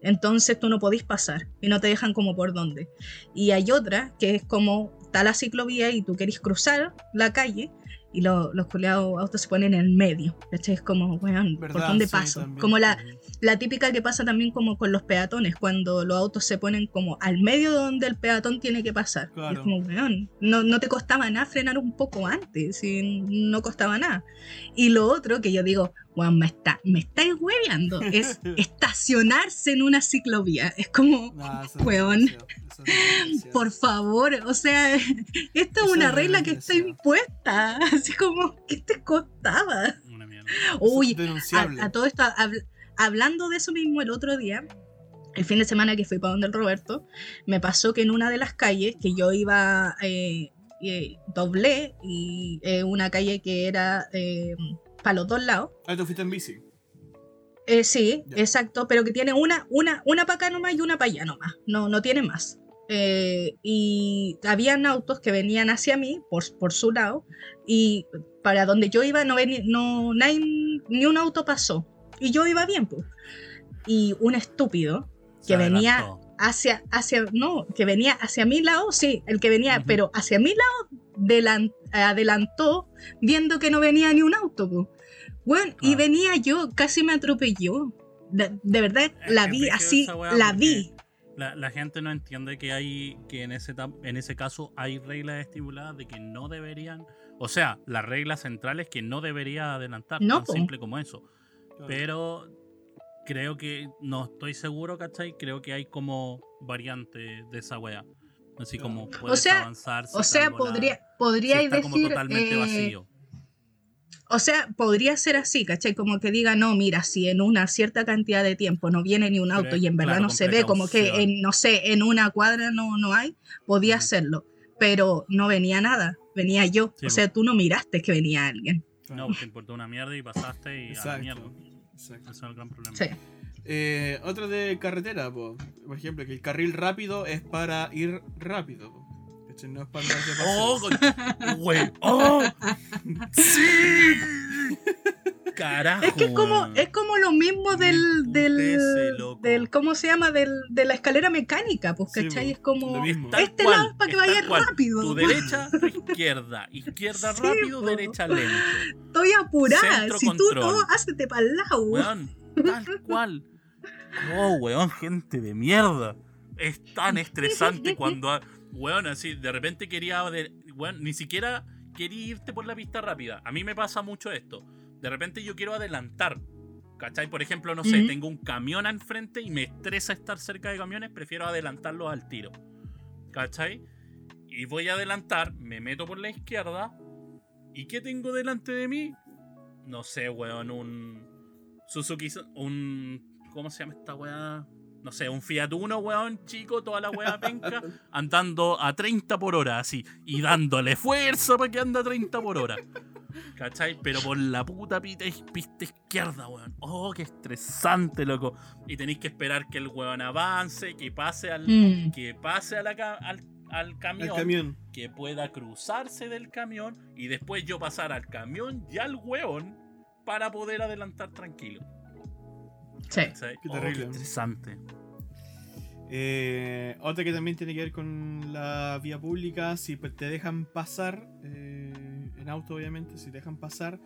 Entonces 0.03 0.59
tú 0.61 0.69
no 0.69 0.79
podís 0.79 1.03
pasar 1.03 1.49
y 1.61 1.69
no 1.69 1.81
te 1.81 1.87
dejan 1.89 2.13
como 2.13 2.37
por 2.37 2.53
dónde. 2.53 2.89
Y 3.35 3.51
hay 3.53 3.71
otra 3.71 4.15
que 4.19 4.35
es 4.35 4.45
como 4.45 4.98
está 5.09 5.25
la 5.25 5.35
ciclovía 5.35 5.91
y 5.91 6.03
tú 6.03 6.15
querés 6.17 6.39
cruzar 6.39 6.93
la 7.15 7.33
calle 7.33 7.71
y 8.13 8.21
lo- 8.21 8.53
los 8.55 8.67
culiados 8.67 9.19
autos 9.19 9.41
se 9.43 9.49
ponen 9.49 9.75
en 9.75 9.81
el 9.81 9.91
medio. 9.91 10.37
¿cachai? 10.51 10.75
Es 10.75 10.83
como, 10.83 11.15
weón, 11.17 11.57
¿por 11.59 11.73
¿Verdad? 11.73 11.89
dónde 11.89 12.07
Sí, 12.07 12.13
paso? 12.13 12.41
también. 12.41 12.61
Como 12.61 12.79
la, 12.79 12.99
la 13.41 13.59
típica 13.59 13.93
que 13.93 14.03
pasa 14.03 14.25
también 14.25 14.51
como 14.51 14.77
con 14.79 14.93
los 14.93 15.03
peatones, 15.03 15.55
cuando 15.55 16.05
los 16.05 16.17
autos 16.17 16.45
se 16.45 16.59
ponen 16.59 16.87
como 16.87 17.19
al 17.21 17.41
medio 17.41 17.71
de 17.71 17.79
donde 17.79 18.07
el 18.07 18.17
peatón 18.17 18.61
tiene 18.61 18.83
que 18.83 18.93
pasar. 18.93 19.31
Claro. 19.33 19.55
es 19.55 19.61
como, 19.61 19.79
weón, 19.79 20.31
no, 20.41 20.63
no 20.63 20.81
te 20.81 20.89
costaba 20.89 21.31
nada 21.31 21.47
frenar 21.47 21.79
un 21.79 21.97
poco 21.97 22.27
antes, 22.27 22.83
y 22.83 23.21
no 23.23 23.63
costaba 23.63 23.99
nada. 23.99 24.25
Y 24.75 24.89
lo 24.89 25.07
otro 25.07 25.41
que 25.41 25.53
yo 25.53 25.63
digo, 25.63 25.93
weón, 26.17 26.39
me 26.39 26.47
está, 26.47 26.81
me 26.85 26.99
estáis 26.99 27.35
hueveando, 27.39 28.01
es 28.13 28.41
estacionarse 28.57 29.73
en 29.73 29.83
una 29.83 30.01
ciclovía. 30.01 30.75
Es 30.77 30.89
como, 30.89 31.33
es 31.65 31.77
Weón. 31.85 32.29
es 32.87 33.45
por 33.53 33.71
favor, 33.71 34.35
o 34.47 34.55
sea, 34.55 34.97
esto 35.55 35.85
es 35.85 35.91
una 35.91 36.11
regla 36.11 36.43
que 36.43 36.53
está 36.53 36.75
impuesta. 36.75 37.77
Así 37.93 38.13
como, 38.15 38.57
¿qué 38.67 38.79
te 38.79 39.03
costaba? 39.03 39.95
Una 40.09 40.27
mierda. 40.27 40.51
Uy, 40.81 41.17
a, 41.53 41.85
a 41.85 41.91
todo 41.91 42.05
esto, 42.07 42.25
hablando 42.99 43.49
de 43.49 43.57
eso 43.57 43.73
mismo 43.73 44.03
el 44.03 44.11
otro 44.11 44.37
día, 44.37 44.67
el 45.35 45.45
fin 45.45 45.59
de 45.59 45.65
semana 45.65 45.97
que 45.97 46.05
fui 46.05 46.19
para 46.19 46.33
donde 46.33 46.49
el 46.49 46.53
Roberto, 46.53 47.07
me 47.47 47.61
pasó 47.61 47.95
que 47.95 48.03
en 48.03 48.11
una 48.11 48.29
de 48.29 48.39
las 48.39 48.55
calles 48.55 48.97
que 49.01 49.15
yo 49.15 49.33
iba, 49.33 49.95
eh, 50.03 50.51
eh, 50.81 51.17
doblé, 51.35 51.95
y 52.03 52.61
eh, 52.63 52.85
una 52.85 53.11
calle 53.11 53.41
que 53.41 53.67
era 53.67 54.07
eh, 54.13 54.55
para 55.03 55.15
los 55.15 55.27
dos 55.27 55.43
lados. 55.43 55.71
Ah, 55.87 55.97
tú 55.97 56.05
fuiste 56.05 56.23
en 56.23 56.31
bici. 56.31 56.57
Sí, 57.83 58.25
exacto, 58.35 58.89
pero 58.89 59.05
que 59.05 59.13
tiene 59.13 59.35
una, 59.35 59.67
una, 59.69 60.03
una 60.07 60.25
para 60.25 60.37
acá 60.37 60.51
nomás 60.51 60.73
y 60.73 60.81
una 60.81 60.97
para 60.97 61.11
allá 61.11 61.27
nomás, 61.27 61.53
no, 61.67 61.91
no 61.91 62.01
tiene 62.01 62.23
más. 62.23 62.59
Y 63.63 64.39
habían 64.43 64.87
autos 64.87 65.21
que 65.21 65.33
venían 65.33 65.69
hacia 65.69 65.99
mí 65.99 66.23
por, 66.31 66.45
por 66.59 66.73
su 66.73 66.93
lado 66.93 67.27
y 67.67 68.07
para 68.43 68.65
donde 68.65 68.89
yo 68.89 69.03
iba 69.03 69.23
no 69.27 69.35
venía, 69.35 69.61
no, 69.67 70.15
ni 70.15 71.05
un 71.05 71.19
auto 71.19 71.45
pasó 71.45 71.87
y 72.21 72.31
yo 72.31 72.47
iba 72.47 72.67
bien 72.67 72.87
pues. 72.87 73.05
Y 73.87 74.15
un 74.21 74.35
estúpido 74.35 75.09
que 75.47 75.57
venía 75.57 76.05
hacia, 76.39 76.83
hacia, 76.91 77.25
no, 77.33 77.67
que 77.75 77.85
venía 77.85 78.13
hacia 78.13 78.45
mi 78.45 78.61
lado, 78.61 78.93
sí, 78.93 79.23
el 79.27 79.41
que 79.41 79.49
venía, 79.49 79.83
pero 79.87 80.11
hacia 80.15 80.39
mi 80.39 80.51
lado 80.55 81.03
delan- 81.17 81.73
adelantó 81.93 82.89
viendo 83.23 83.59
que 83.59 83.71
no 83.71 83.81
venía 83.81 84.13
ni 84.13 84.23
un 84.23 84.35
auto. 84.35 84.69
po. 84.69 84.91
Bueno, 85.45 85.75
y 85.81 85.95
venía 85.95 86.37
yo, 86.37 86.69
casi 86.75 87.03
me 87.03 87.15
atropelló. 87.15 87.93
De, 88.31 88.59
de 88.63 88.81
verdad, 88.83 89.11
la 89.27 89.45
es 89.47 89.51
vi 89.51 89.69
así, 89.71 90.07
la 90.37 90.53
vi. 90.53 90.93
La, 91.37 91.55
la 91.55 91.71
gente 91.71 92.03
no 92.03 92.11
entiende 92.11 92.59
que 92.59 92.73
hay 92.73 93.17
que 93.29 93.43
en 93.45 93.53
ese 93.53 93.73
en 94.03 94.17
ese 94.17 94.37
caso 94.37 94.73
hay 94.77 94.99
reglas 94.99 95.41
estipuladas 95.41 95.97
de 95.97 96.07
que 96.07 96.19
no 96.21 96.49
deberían, 96.49 97.07
o 97.39 97.49
sea, 97.49 97.79
la 97.87 98.03
regla 98.03 98.37
central 98.37 98.81
es 98.81 98.89
que 98.91 99.01
no 99.03 99.21
debería 99.23 99.75
adelantar, 99.77 100.21
No, 100.21 100.39
tan 100.39 100.45
po. 100.45 100.53
simple 100.53 100.79
como 100.79 100.99
eso. 100.99 101.23
Pero 101.87 102.49
creo 103.27 103.57
que 103.57 103.89
no 104.01 104.25
estoy 104.25 104.55
seguro, 104.55 104.99
¿cachai? 104.99 105.35
Creo 105.39 105.61
que 105.63 105.73
hay 105.73 105.85
como 105.87 106.41
variante 106.61 107.19
de 107.51 107.59
esa 107.59 107.79
wea. 107.79 108.05
Así 108.59 108.79
como 108.79 109.09
puedes 109.09 109.41
sea- 109.41 109.61
avanzar. 109.61 110.05
O 110.13 110.23
sea, 110.23 110.45
sacando 110.47 110.65
la- 110.65 110.73
podría, 110.73 110.95
si 110.97 111.01
podría 111.19 111.61
está 111.61 111.81
como 111.83 111.95
decir. 111.97 112.09
totalmente 112.09 112.55
eh, 112.55 112.59
vacío. 112.59 113.07
O 114.31 114.39
sea, 114.39 114.69
podría 114.77 115.17
ser 115.17 115.37
así, 115.37 115.65
¿cachai? 115.65 115.95
Como 115.95 116.21
que 116.21 116.31
diga, 116.31 116.55
no, 116.55 116.75
mira, 116.75 117.03
si 117.03 117.29
en 117.29 117.41
una 117.41 117.67
cierta 117.67 118.05
cantidad 118.05 118.45
de 118.45 118.57
tiempo 118.57 118.91
no 118.91 119.03
viene 119.03 119.31
ni 119.31 119.39
un 119.39 119.53
auto 119.53 119.77
y 119.77 119.87
en 119.87 119.97
verdad 119.97 120.15
claro, 120.15 120.23
no 120.25 120.31
se 120.31 120.49
ve, 120.49 120.65
como 120.65 120.87
que, 120.87 121.23
en, 121.23 121.41
no 121.41 121.53
sé, 121.53 121.93
en 121.93 122.03
una 122.03 122.29
cuadra 122.31 122.71
no, 122.71 122.99
no 122.99 123.15
hay, 123.15 123.37
podía 123.65 123.97
hacerlo. 123.97 124.45
Pero 124.79 125.25
no 125.29 125.49
venía 125.49 125.81
nada, 125.81 126.19
venía 126.35 126.67
yo. 126.67 126.93
Sí, 126.99 127.07
o 127.07 127.11
sea, 127.11 127.33
tú 127.33 127.43
no 127.43 127.55
miraste 127.55 128.03
que 128.03 128.13
venía 128.13 128.47
alguien. 128.49 128.85
No, 129.09 129.29
te 129.29 129.45
importó 129.47 129.73
una 129.73 129.89
mierda 129.89 130.15
y 130.15 130.23
pasaste 130.23 130.91
y 130.91 130.95
a 130.95 131.05
la 131.07 131.19
mierda. 131.19 131.43
Exacto. 131.99 132.31
Ese 132.31 132.39
es 132.39 132.43
el 132.51 132.55
gran 132.55 132.69
problema. 132.69 132.97
Sí. 132.97 133.05
Eh, 133.65 134.21
otro 134.25 134.49
de 134.49 134.79
carretera, 134.81 135.31
po. 135.33 135.57
por 135.87 135.97
ejemplo, 135.99 136.25
que 136.25 136.33
el 136.33 136.41
carril 136.41 136.73
rápido 136.73 137.27
es 137.27 137.41
para 137.41 137.91
ir 137.93 138.23
rápido. 138.39 138.93
po. 138.93 139.05
No 139.67 139.83
es 139.83 139.89
para 139.89 140.05
andar 140.05 140.19
de 140.25 140.33
paseo. 140.33 140.47
¡Oh, 140.57 140.81
con- 140.81 141.57
güey! 141.59 141.93
¡Oh! 142.01 142.43
¡Sí! 143.33 144.15
Carajo. 145.59 146.05
Es 146.05 146.13
que 146.15 146.25
es 146.27 146.31
como, 146.33 146.67
es 146.75 146.89
como 146.91 147.17
lo 147.19 147.33
mismo 147.33 147.77
del, 147.77 147.99
del, 148.33 148.79
del 149.43 149.71
¿cómo 149.71 149.95
se 149.95 150.07
llama? 150.07 150.31
Del, 150.31 150.53
de 150.71 150.85
la 150.85 150.95
escalera 150.95 151.31
mecánica, 151.31 151.95
pues, 151.95 152.13
Sí, 152.13 152.23
¿cachai? 152.25 152.47
po, 152.47 152.51
es 152.53 152.59
como, 152.61 153.05
este 153.05 153.65
cual, 153.65 153.77
lado 153.77 153.89
es 153.91 153.95
para 153.97 154.11
que 154.11 154.17
vayas 154.17 154.47
cual. 154.47 154.65
rápido. 154.69 155.01
Tu 155.03 155.15
derecha, 155.15 155.69
tu 155.71 155.87
izquierda. 156.11 156.69
Izquierda 156.71 157.35
Sí, 157.35 157.43
rápido, 157.43 157.81
po. 157.81 157.87
derecha 157.87 158.29
lento. 158.29 158.53
Estoy 159.07 159.33
apurada, 159.33 159.99
Centro 160.01 160.19
si 160.19 160.27
tú 160.37 160.45
no, 160.55 160.81
házete 160.91 161.27
para 161.27 161.43
el 161.43 161.57
lado. 161.57 161.83
Weón, 161.85 162.31
tal 162.65 163.03
cual. 163.03 163.45
Oh, 164.37 164.55
weón, 164.61 164.91
gente 164.91 165.41
de 165.41 165.55
mierda. 165.55 166.17
Es 166.57 166.83
tan 166.95 167.19
estresante 167.19 167.95
cuando. 167.97 168.41
Weón, 168.73 169.07
así, 169.07 169.35
de 169.35 169.51
repente 169.53 169.89
quería. 169.89 170.23
de- 170.31 170.53
weón, 170.75 171.03
ni 171.03 171.13
siquiera 171.15 171.65
quería 171.97 172.27
irte 172.29 172.53
por 172.53 172.65
la 172.67 172.77
pista 172.77 173.01
rápida. 173.01 173.43
A 173.45 173.51
mí 173.51 173.65
me 173.65 173.75
pasa 173.75 174.03
mucho 174.03 174.31
esto. 174.31 174.65
De 175.01 175.11
repente 175.11 175.43
yo 175.43 175.55
quiero 175.55 175.75
adelantar. 175.75 176.41
¿Cachai? 176.99 177.31
Por 177.31 177.43
ejemplo, 177.43 177.77
no 177.77 177.85
sé, 177.85 178.03
tengo 178.09 178.27
un 178.27 178.39
camión 178.39 178.85
al 178.85 178.99
frente 179.01 179.41
y 179.41 179.51
me 179.51 179.63
estresa 179.63 180.13
estar 180.13 180.39
cerca 180.39 180.73
de 180.73 180.79
camiones, 180.79 181.11
prefiero 181.11 181.47
adelantarlos 181.47 182.11
al 182.13 182.29
tiro. 182.29 182.51
¿Cachai? 183.31 183.85
Y 184.49 184.65
voy 184.65 184.89
a 184.89 184.95
adelantar, 184.95 185.55
me 185.55 185.81
meto 185.81 186.07
por 186.07 186.19
la 186.19 186.31
izquierda. 186.31 186.93
¿Y 187.73 187.87
qué 187.87 188.01
tengo 188.01 188.33
delante 188.33 188.73
de 188.73 188.89
mí? 188.89 189.15
No 189.87 190.03
sé, 190.03 190.29
weón, 190.29 190.73
un 190.73 191.29
Suzuki, 191.87 192.29
un... 192.57 193.39
¿Cómo 193.53 193.71
se 193.71 193.85
llama 193.85 193.95
esta 193.95 194.15
weá? 194.15 194.67
No 195.03 195.13
sé, 195.13 195.29
un 195.29 195.41
Fiat 195.41 195.73
Uno, 195.73 195.99
weón, 195.99 196.45
chico, 196.45 196.83
toda 196.83 197.01
la 197.01 197.11
weá 197.11 197.39
penca, 197.39 197.83
andando 198.11 198.81
a 198.81 198.95
30 198.95 199.39
por 199.39 199.55
hora, 199.55 199.79
así, 199.79 200.05
y 200.25 200.41
dándole 200.41 200.97
fuerza 200.97 201.57
para 201.57 201.71
que 201.71 201.79
anda 201.79 202.01
a 202.01 202.05
30 202.05 202.43
por 202.43 202.59
hora. 202.59 202.77
¿Cachai? 203.57 203.99
Pero 204.03 204.21
por 204.21 204.37
la 204.39 204.65
puta 204.65 205.01
pita, 205.01 205.25
pista 205.53 205.85
izquierda, 205.85 206.49
weón. 206.49 206.75
Oh, 206.81 207.13
qué 207.13 207.23
estresante, 207.23 208.25
loco. 208.25 208.55
Y 208.87 208.97
tenéis 208.97 209.19
que 209.19 209.29
esperar 209.29 209.69
que 209.69 209.79
el 209.79 209.89
weón 209.89 210.21
avance, 210.21 210.95
que 210.97 211.11
pase 211.13 211.51
al, 211.51 211.67
Mm. 211.69 212.11
que 212.13 212.35
pase 212.35 212.77
a 212.79 212.83
la 212.83 212.91
al, 212.91 213.43
al 213.71 213.99
camión, 213.99 214.37
camión. 214.37 214.77
que 214.93 215.09
pueda 215.11 215.51
cruzarse 215.53 216.29
del 216.29 216.51
camión 216.51 216.97
y 217.17 217.29
después 217.29 217.65
yo 217.65 217.79
pasar 217.79 218.13
al 218.13 218.27
camión 218.27 218.87
y 218.91 218.99
al 218.99 219.15
weón 219.17 219.77
para 220.25 220.51
poder 220.51 220.83
adelantar 220.83 221.31
tranquilo. 221.33 221.81
Sí. 223.11 223.23
¿cachai? 223.27 223.57
Qué 223.63 223.69
Oh, 223.69 223.73
terrible. 223.73 224.05
estresante. 224.07 224.77
Eh, 226.11 226.97
otra 227.01 227.23
que 227.23 227.33
también 227.33 227.57
tiene 227.57 227.75
que 227.75 227.81
ver 227.81 227.93
con 227.93 228.53
la 228.53 228.99
vía 229.03 229.19
pública, 229.19 229.77
si 229.77 229.97
te 229.97 230.25
dejan 230.31 230.65
pasar, 230.65 231.29
eh, 231.45 231.93
en 232.49 232.53
auto 232.53 232.75
obviamente, 232.77 233.19
si 233.19 233.27
te 233.27 233.33
dejan 233.39 233.59
pasar, 233.59 234.01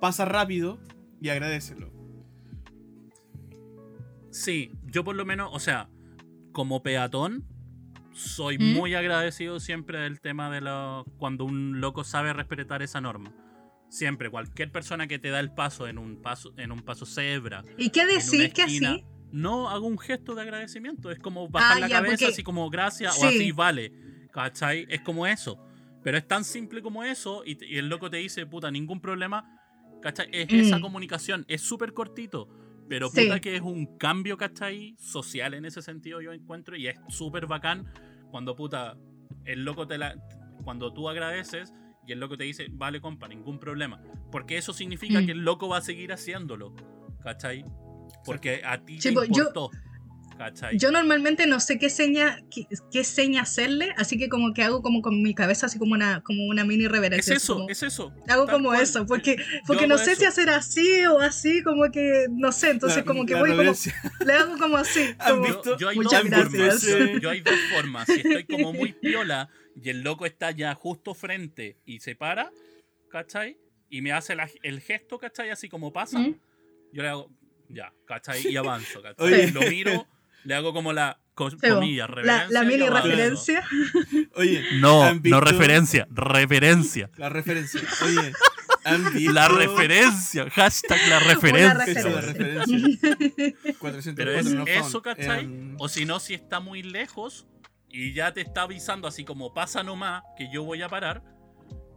pasa 0.00 0.24
rápido 0.24 0.78
y 1.20 1.28
agradecelo. 1.28 1.90
Sí, 4.30 4.72
yo 4.84 5.02
por 5.02 5.16
lo 5.16 5.26
menos, 5.26 5.50
o 5.52 5.58
sea, 5.58 5.88
como 6.52 6.82
peatón, 6.84 7.44
soy 8.12 8.58
¿Mm? 8.58 8.74
muy 8.74 8.94
agradecido 8.94 9.58
siempre 9.58 9.98
del 9.98 10.20
tema 10.20 10.50
de 10.50 10.60
lo, 10.60 11.04
cuando 11.18 11.44
un 11.44 11.80
loco 11.80 12.04
sabe 12.04 12.32
respetar 12.32 12.80
esa 12.82 13.00
norma. 13.00 13.34
Siempre, 13.88 14.30
cualquier 14.30 14.70
persona 14.70 15.08
que 15.08 15.18
te 15.18 15.30
da 15.30 15.40
el 15.40 15.52
paso 15.52 15.88
en 15.88 15.98
un 15.98 16.22
paso, 16.22 16.52
en 16.58 16.70
un 16.70 16.82
paso 16.82 17.06
cebra, 17.06 17.64
¿Y 17.76 17.90
qué 17.90 18.06
decís 18.06 18.52
que 18.54 18.62
así? 18.62 19.04
no 19.32 19.68
hago 19.68 19.86
un 19.88 19.98
gesto 19.98 20.36
de 20.36 20.42
agradecimiento. 20.42 21.10
Es 21.10 21.18
como 21.18 21.48
bajar 21.48 21.78
Ah, 21.78 21.80
la 21.80 21.88
ya, 21.88 21.96
cabeza, 21.96 22.12
porque- 22.18 22.26
así 22.26 22.42
como 22.44 22.70
gracias, 22.70 23.16
Sí. 23.16 23.24
o 23.24 23.28
así 23.28 23.50
vale. 23.52 23.92
¿Cachai? 24.32 24.86
Es 24.88 25.00
como 25.00 25.26
eso. 25.26 25.58
Pero 26.02 26.16
es 26.18 26.26
tan 26.26 26.44
simple 26.44 26.82
como 26.82 27.04
eso, 27.04 27.42
y, 27.44 27.58
el 27.76 27.88
loco 27.88 28.08
te 28.10 28.16
dice, 28.18 28.46
puta, 28.46 28.70
ningún 28.70 29.00
problema. 29.00 29.56
¿Cachai? 30.02 30.28
Es 30.32 30.50
esa 30.50 30.78
Mm. 30.78 30.82
comunicación, 30.82 31.44
es 31.48 31.60
súper 31.60 31.92
cortito. 31.92 32.48
Pero 32.88 33.08
Sí. 33.10 33.22
puta 33.24 33.38
que 33.40 33.54
es 33.56 33.60
un 33.62 33.98
cambio, 33.98 34.36
¿cachai? 34.38 34.96
Social 34.98 35.52
en 35.54 35.64
ese 35.66 35.82
sentido 35.82 36.20
yo 36.22 36.32
encuentro, 36.32 36.74
y 36.76 36.86
es 36.88 36.96
súper 37.08 37.46
bacán 37.46 37.86
cuando 38.30 38.56
puta, 38.56 38.96
el 39.44 39.64
loco 39.64 39.86
te 39.86 39.98
la. 39.98 40.14
Cuando 40.64 40.92
tú 40.92 41.08
agradeces 41.08 41.72
y 42.06 42.12
el 42.12 42.20
loco 42.20 42.36
te 42.36 42.44
dice, 42.44 42.66
vale, 42.70 43.00
compa, 43.00 43.28
ningún 43.28 43.58
problema. 43.58 44.02
Porque 44.32 44.56
eso 44.56 44.72
significa 44.72 45.20
Mm. 45.20 45.26
que 45.26 45.32
el 45.32 45.44
loco 45.44 45.68
va 45.68 45.78
a 45.78 45.82
seguir 45.82 46.12
haciéndolo. 46.12 46.74
¿Cachai? 47.22 47.64
Porque 48.24 48.62
a 48.64 48.82
ti 48.84 49.00
Sí, 49.00 49.08
te 49.10 49.14
yo- 49.14 49.24
importó. 49.24 49.70
¿Cachai? 50.40 50.78
Yo 50.78 50.90
normalmente 50.90 51.46
no 51.46 51.60
sé 51.60 51.78
qué 51.78 51.90
seña, 51.90 52.42
qué, 52.50 52.66
qué 52.90 53.04
seña 53.04 53.42
hacerle, 53.42 53.92
así 53.98 54.16
que 54.16 54.30
como 54.30 54.54
que 54.54 54.62
hago 54.62 54.80
como 54.80 55.02
con 55.02 55.22
mi 55.22 55.34
cabeza 55.34 55.66
así 55.66 55.78
como 55.78 55.92
una, 55.92 56.22
como 56.22 56.46
una 56.46 56.64
mini 56.64 56.86
es 56.86 56.90
reverencia. 56.90 57.34
así 57.36 57.44
eso, 57.44 57.54
como- 57.56 57.68
es 57.68 57.82
eso. 57.82 58.10
Hago 58.26 58.46
como 58.46 58.70
cual. 58.70 58.80
eso, 58.82 59.04
porque, 59.04 59.36
porque 59.66 59.86
no 59.86 59.98
sé 59.98 60.12
eso. 60.12 60.20
si 60.20 60.26
hacer 60.26 60.48
así 60.48 61.04
o 61.04 61.18
así, 61.18 61.62
como 61.62 61.90
que, 61.92 62.24
no 62.30 62.52
sé, 62.52 62.70
entonces 62.70 63.00
La- 63.00 63.04
como 63.04 63.26
que 63.26 63.34
voy 63.34 63.50
como, 63.50 63.52
reverencia. 63.62 63.94
le 64.26 64.32
hago 64.32 64.56
como 64.56 64.78
así, 64.78 65.14
¿Han 65.18 65.30
como, 65.30 65.42
visto? 65.42 65.70
Yo, 65.72 65.76
yo 65.78 65.88
hay 65.90 65.96
Muchas 65.96 66.22
dos 66.22 66.30
gracias. 66.30 66.84
formas. 66.90 67.20
Yo 67.20 67.30
hay 67.30 67.40
dos 67.42 67.60
formas. 67.74 68.06
Si 68.06 68.14
estoy 68.14 68.44
como 68.44 68.72
muy 68.72 68.92
piola 68.94 69.50
y 69.76 69.90
el 69.90 70.00
loco 70.00 70.24
está 70.24 70.52
ya 70.52 70.74
justo 70.74 71.12
frente 71.12 71.76
y 71.84 72.00
se 72.00 72.14
para, 72.14 72.50
¿cachai? 73.10 73.58
Y 73.90 74.00
me 74.00 74.12
hace 74.12 74.34
la- 74.34 74.48
el 74.62 74.80
gesto, 74.80 75.18
¿cachai? 75.18 75.50
Así 75.50 75.68
como 75.68 75.92
pasa, 75.92 76.18
¿Mm? 76.18 76.34
yo 76.94 77.02
le 77.02 77.08
hago, 77.10 77.30
ya, 77.68 77.92
¿cachai? 78.06 78.46
Y 78.48 78.56
avanzo, 78.56 79.02
¿cachai? 79.02 79.26
Oye. 79.26 79.50
Lo 79.52 79.60
miro, 79.62 80.06
le 80.44 80.54
hago 80.54 80.72
como 80.72 80.92
la 80.92 81.18
co- 81.34 81.50
comilla, 81.60 82.06
la, 82.06 82.14
reverencia. 82.14 82.48
la 82.50 82.62
mini 82.64 82.88
referencia. 82.88 83.64
Oye, 84.36 84.64
No, 84.80 85.14
no 85.14 85.40
referencia, 85.40 86.06
referencia. 86.10 87.10
la 87.16 87.28
referencia. 87.28 87.80
Oye, 88.04 88.32
¿han 88.84 89.12
visto? 89.12 89.32
La 89.32 89.48
referencia, 89.48 90.48
hashtag 90.50 90.98
la 91.08 91.18
referencia. 91.20 91.74
La 91.74 92.20
referencia. 92.20 92.20
referencia. 93.00 93.54
404 93.78 94.14
Pero 94.14 94.32
es 94.32 94.46
no 94.54 94.64
eso, 94.66 95.02
¿cachai? 95.02 95.44
Em, 95.44 95.76
O 95.78 95.88
si 95.88 96.04
no, 96.04 96.20
si 96.20 96.34
está 96.34 96.60
muy 96.60 96.82
lejos 96.82 97.46
y 97.88 98.12
ya 98.12 98.32
te 98.32 98.40
está 98.40 98.62
avisando 98.62 99.08
así 99.08 99.24
como 99.24 99.52
pasa 99.52 99.82
nomás 99.82 100.22
que 100.36 100.48
yo 100.52 100.62
voy 100.64 100.82
a 100.82 100.88
parar, 100.88 101.22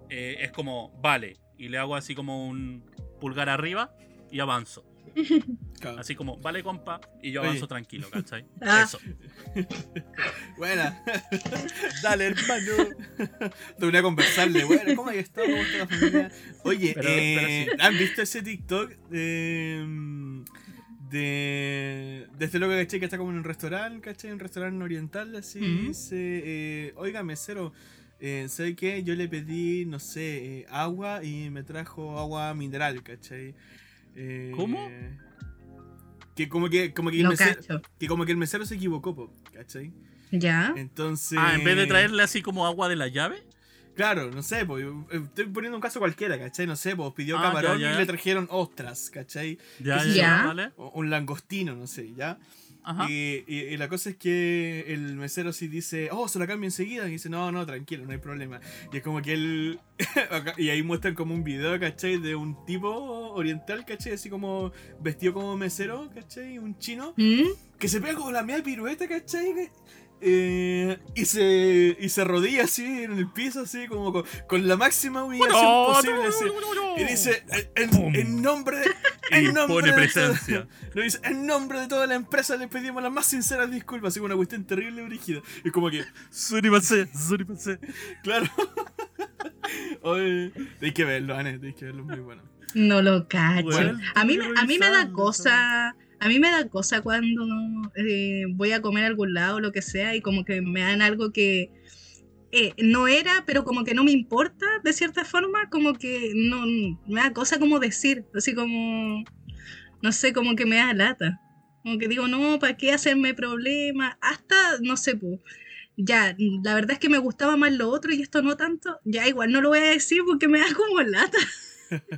eh, 0.09 0.37
es 0.41 0.51
como, 0.51 0.91
vale. 1.01 1.37
Y 1.57 1.69
le 1.69 1.77
hago 1.77 1.95
así 1.95 2.15
como 2.15 2.47
un 2.47 2.83
pulgar 3.21 3.47
arriba 3.49 3.95
y 4.31 4.39
avanzo. 4.39 4.83
claro. 5.79 5.99
Así 5.99 6.15
como, 6.15 6.37
vale, 6.37 6.63
compa, 6.63 6.99
y 7.21 7.31
yo 7.31 7.41
Oye. 7.41 7.49
avanzo 7.49 7.67
tranquilo, 7.67 8.09
¿cachai? 8.09 8.45
Ah. 8.61 8.83
Eso. 8.83 8.99
Buena. 10.57 11.03
Dale, 12.01 12.25
hermano. 12.27 12.71
Debería 13.77 14.01
conversarle. 14.01 14.63
Bueno, 14.65 14.95
¿cómo 14.95 15.09
hay 15.09 15.19
estado? 15.19 15.47
¿Cómo 15.47 15.61
está 15.61 15.77
la 15.79 15.87
familia? 15.87 16.31
Oye, 16.63 16.91
Pero- 16.95 17.09
eh, 17.09 17.35
pero 17.67 17.77
sí. 17.77 17.81
¿han 17.83 17.97
visto 17.97 18.21
ese 18.21 18.41
TikTok 18.41 18.91
de, 19.09 19.83
mm, 19.85 20.43
de, 21.09 22.27
de 22.37 22.45
este 22.45 22.59
loco 22.59 22.73
¿cachai? 22.73 22.99
que 22.99 23.05
está 23.05 23.17
como 23.17 23.31
en 23.31 23.37
un 23.37 23.43
restaurante, 23.43 24.01
¿cachai? 24.01 24.31
Un 24.31 24.39
restaurante 24.39 24.83
oriental, 24.83 25.35
así. 25.35 25.59
Ujú. 25.59 25.87
Dice, 25.89 26.15
eh, 26.45 26.93
oiga, 26.95 27.23
mesero, 27.23 27.73
eh, 28.19 28.45
¿sabe 28.49 28.75
qué? 28.75 29.03
Yo 29.03 29.15
le 29.15 29.27
pedí, 29.27 29.85
no 29.85 29.99
sé, 29.99 30.59
eh, 30.61 30.65
agua 30.69 31.23
y 31.23 31.49
me 31.49 31.63
trajo 31.63 32.17
agua 32.19 32.53
mineral, 32.53 33.03
¿cachai? 33.03 33.53
Eh, 34.15 34.51
¿Cómo? 34.55 34.89
Que 36.35 36.49
como 36.49 36.69
que, 36.69 36.93
como 36.93 37.11
que, 37.11 37.21
el 37.21 37.27
mesero, 37.27 37.81
que 37.99 38.07
como 38.07 38.25
que 38.25 38.31
el 38.31 38.37
mesero 38.37 38.65
se 38.65 38.75
equivocó, 38.75 39.15
po, 39.15 39.33
¿cachai? 39.53 39.93
Ya. 40.31 40.73
Entonces. 40.75 41.37
Ah, 41.39 41.53
en 41.55 41.63
vez 41.63 41.75
de 41.77 41.85
traerle 41.85 42.23
así 42.23 42.41
como 42.41 42.65
agua 42.65 42.89
de 42.89 42.95
la 42.95 43.07
llave. 43.07 43.43
Claro, 43.95 44.31
no 44.31 44.41
sé, 44.41 44.65
pues, 44.65 44.83
estoy 45.11 45.45
poniendo 45.45 45.77
un 45.77 45.81
caso 45.81 45.99
cualquiera, 45.99 46.39
¿cachai? 46.39 46.65
No 46.65 46.75
sé, 46.75 46.95
pues 46.95 47.13
pidió 47.13 47.37
Ah, 47.37 47.43
camarón 47.43 47.79
ya, 47.79 47.89
ya. 47.91 47.95
y 47.95 47.99
le 47.99 48.05
trajeron 48.07 48.47
ostras, 48.49 49.11
¿cachai? 49.11 49.59
Ya, 49.79 49.99
¿Qué 50.01 50.09
ya, 50.09 50.39
ya, 50.39 50.45
vale. 50.47 50.71
O 50.77 50.89
un 50.95 51.11
langostino, 51.11 51.75
no 51.75 51.85
sé, 51.85 52.11
¿ya? 52.15 52.39
Ajá. 52.83 53.09
Y, 53.09 53.43
y- 53.47 53.59
y 53.73 53.77
la 53.77 53.87
cosa 53.89 54.09
es 54.11 54.17
que 54.17 54.85
el 54.89 55.15
mesero 55.15 55.53
sí 55.53 55.67
dice, 55.67 56.09
oh, 56.11 56.27
se 56.27 56.39
la 56.39 56.47
cambio 56.47 56.67
enseguida. 56.67 57.07
Y 57.07 57.11
dice, 57.11 57.29
no, 57.29 57.51
no, 57.51 57.65
tranquilo, 57.65 58.05
no 58.05 58.11
hay 58.11 58.17
problema. 58.17 58.59
Y 58.91 58.97
es 58.97 59.03
como 59.03 59.21
que 59.21 59.33
él. 59.33 59.79
y 60.57 60.69
ahí 60.69 60.83
muestran 60.83 61.15
como 61.15 61.33
un 61.33 61.43
video, 61.43 61.79
¿cachai? 61.79 62.17
De 62.17 62.35
un 62.35 62.65
tipo 62.65 62.89
oriental, 63.33 63.85
¿cachai? 63.85 64.13
Así 64.13 64.29
como 64.29 64.71
vestido 64.99 65.33
como 65.33 65.55
mesero, 65.57 66.09
¿cachai? 66.13 66.57
Un 66.57 66.77
chino. 66.77 67.13
¿Mm? 67.17 67.43
que 67.79 67.89
se 67.89 67.99
pega 67.99 68.15
como 68.15 68.31
la 68.31 68.43
media 68.43 68.63
pirueta, 68.63 69.07
¿cachai? 69.09 69.69
Eh, 70.25 70.97
y 71.15 71.25
se 71.25 71.97
y 71.99 72.07
se 72.07 72.21
arrodilla 72.21 72.63
así 72.63 72.85
en 72.85 73.11
el 73.17 73.29
piso, 73.29 73.61
así 73.61 73.87
como 73.87 74.13
con, 74.13 74.23
con 74.47 74.65
la 74.69 74.77
máxima 74.77 75.21
humillación 75.25 75.61
No, 75.61 75.87
posible. 75.87 76.23
no, 76.47 76.75
no. 76.75 76.97
Y 76.97 77.03
dice, 77.03 77.43
en, 77.75 78.15
en 78.15 78.41
nombre 78.41 78.77
de. 78.79 78.85
Y 79.31 79.35
En 79.35 79.45
nombre 79.53 79.67
pone 79.67 79.87
de 79.89 79.93
presencia. 79.93 80.61
todo- 80.67 80.69
no, 80.95 81.01
dice, 81.01 81.19
en 81.23 81.45
nombre 81.45 81.79
de 81.79 81.87
toda 81.87 82.07
la 82.07 82.15
empresa 82.15 82.55
les 82.57 82.67
pedimos 82.67 83.01
las 83.01 83.11
más 83.11 83.25
sinceras 83.25 83.71
disculpas. 83.71 84.09
Así 84.09 84.19
como 84.19 84.27
una 84.27 84.35
cuestión 84.35 84.65
terrible 84.65 85.01
y 85.01 85.05
brígida. 85.05 85.41
Y 85.63 85.69
como 85.71 85.89
que, 85.89 86.03
Suripase, 86.29 87.07
suripase. 87.15 87.79
claro. 88.23 88.45
Oye, 90.01 90.51
tenéis 90.79 90.93
que 90.93 91.05
verlo, 91.05 91.35
Anne, 91.35 91.53
tenéis 91.57 91.75
que 91.75 91.85
verlo, 91.85 92.01
es 92.03 92.07
muy 92.09 92.19
bueno. 92.19 92.41
No 92.75 93.01
lo 93.01 93.27
cacho. 93.27 93.63
Bueno, 93.65 93.99
a 94.15 94.25
mí, 94.25 94.37
me- 94.37 94.45
a 94.59 94.65
mí 94.65 94.77
me 94.79 94.89
da 94.89 95.09
cosa. 95.11 95.95
A 96.19 96.27
mí 96.29 96.39
me 96.39 96.49
da 96.49 96.67
cosa 96.69 97.01
cuando 97.01 97.45
eh, 97.95 98.43
voy 98.49 98.71
a 98.71 98.81
comer 98.81 99.03
a 99.03 99.07
algún 99.07 99.33
lado 99.33 99.57
o 99.57 99.59
lo 99.59 99.73
que 99.73 99.81
sea 99.81 100.15
y 100.15 100.21
como 100.21 100.45
que 100.45 100.61
me 100.61 100.79
dan 100.81 101.01
algo 101.01 101.31
que 101.33 101.69
eh, 102.55 102.73
no 102.77 103.07
era, 103.07 103.43
pero 103.47 103.63
como 103.63 103.83
que 103.83 103.95
no 103.95 104.03
me 104.03 104.11
importa 104.11 104.67
de 104.83 104.93
cierta 104.93 105.25
forma, 105.25 105.71
como 105.71 105.93
que 105.93 106.33
no 106.35 106.67
me 107.07 107.19
da 107.19 107.33
cosa 107.33 107.57
como 107.57 107.79
decir, 107.79 108.25
así 108.35 108.53
como, 108.53 109.23
no 110.03 110.11
sé, 110.11 110.33
como 110.33 110.55
que 110.55 110.67
me 110.67 110.75
da 110.75 110.93
lata. 110.93 111.41
Como 111.81 111.97
que 111.97 112.07
digo, 112.07 112.27
no, 112.27 112.59
¿para 112.59 112.77
qué 112.77 112.91
hacerme 112.91 113.33
problema? 113.33 114.19
Hasta, 114.21 114.55
no 114.81 114.97
sé, 114.97 115.15
pues 115.15 115.39
ya, 115.97 116.35
la 116.63 116.75
verdad 116.75 116.91
es 116.91 116.99
que 116.99 117.09
me 117.09 117.17
gustaba 117.17 117.57
más 117.57 117.71
lo 117.73 117.89
otro 117.89 118.13
y 118.13 118.21
esto 118.21 118.43
no 118.43 118.55
tanto, 118.55 118.99
ya 119.03 119.27
igual 119.27 119.51
no 119.51 119.59
lo 119.59 119.69
voy 119.69 119.79
a 119.79 119.91
decir 119.91 120.21
porque 120.23 120.47
me 120.47 120.59
da 120.59 120.73
como 120.75 121.01
lata. 121.01 121.39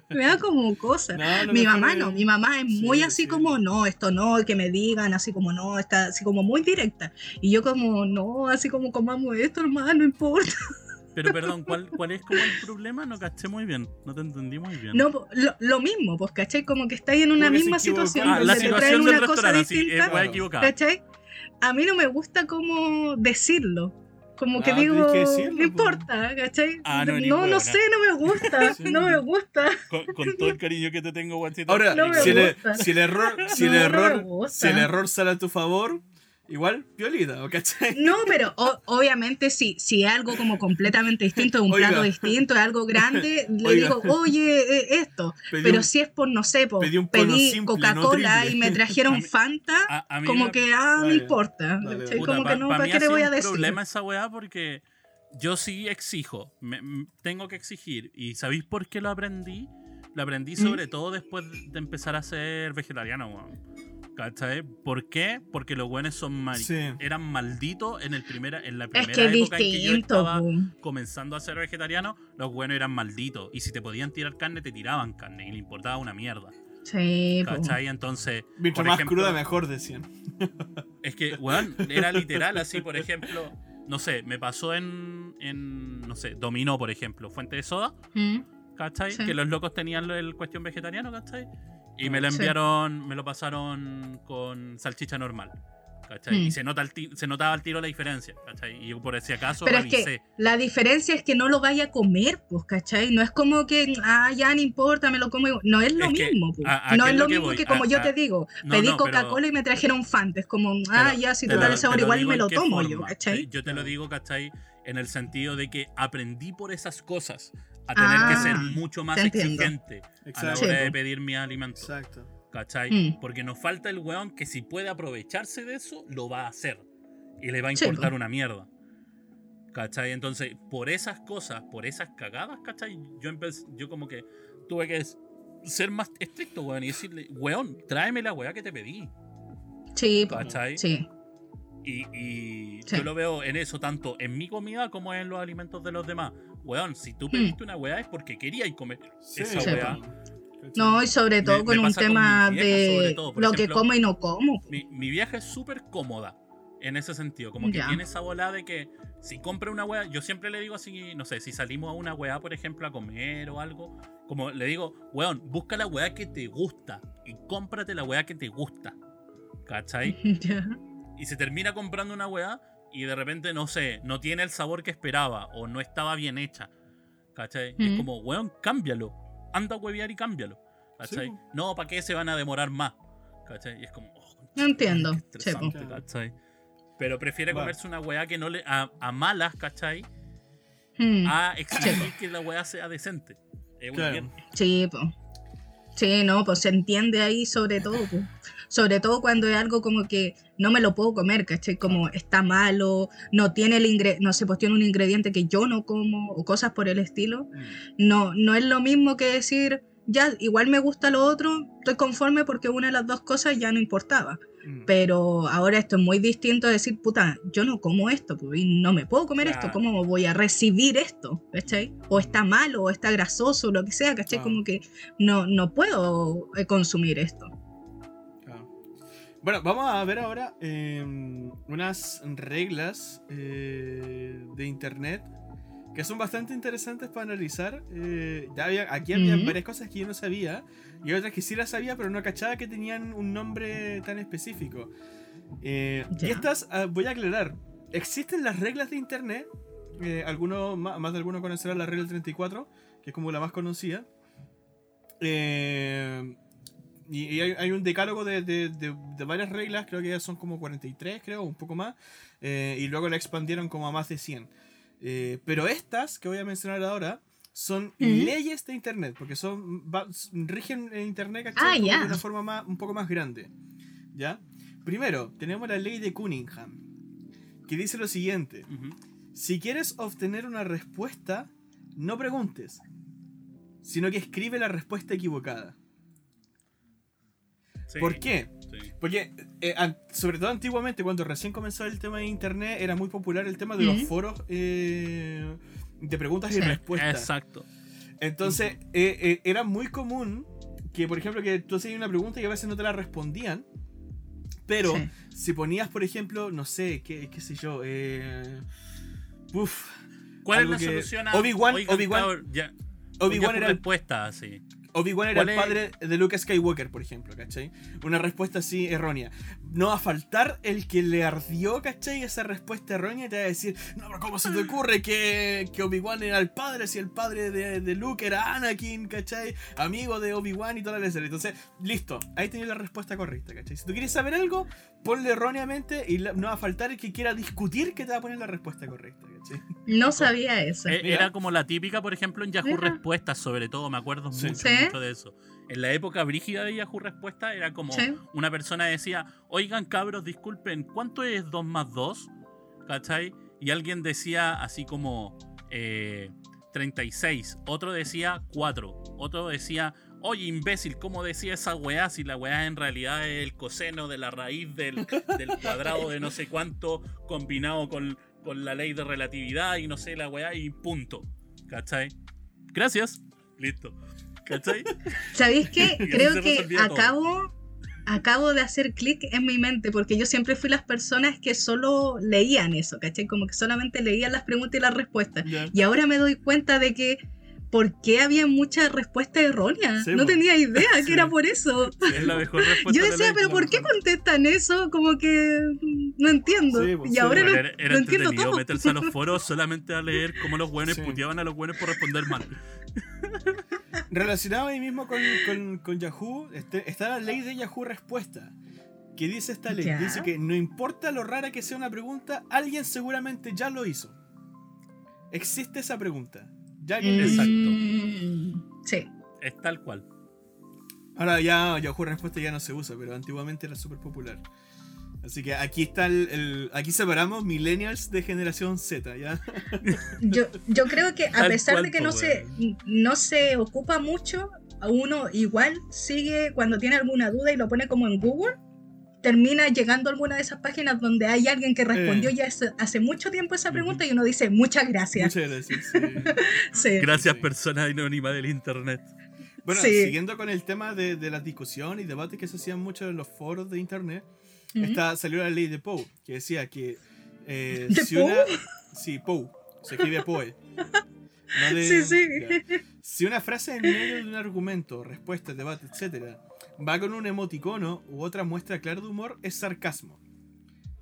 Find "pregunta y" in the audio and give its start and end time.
302.08-302.46, 443.72-444.12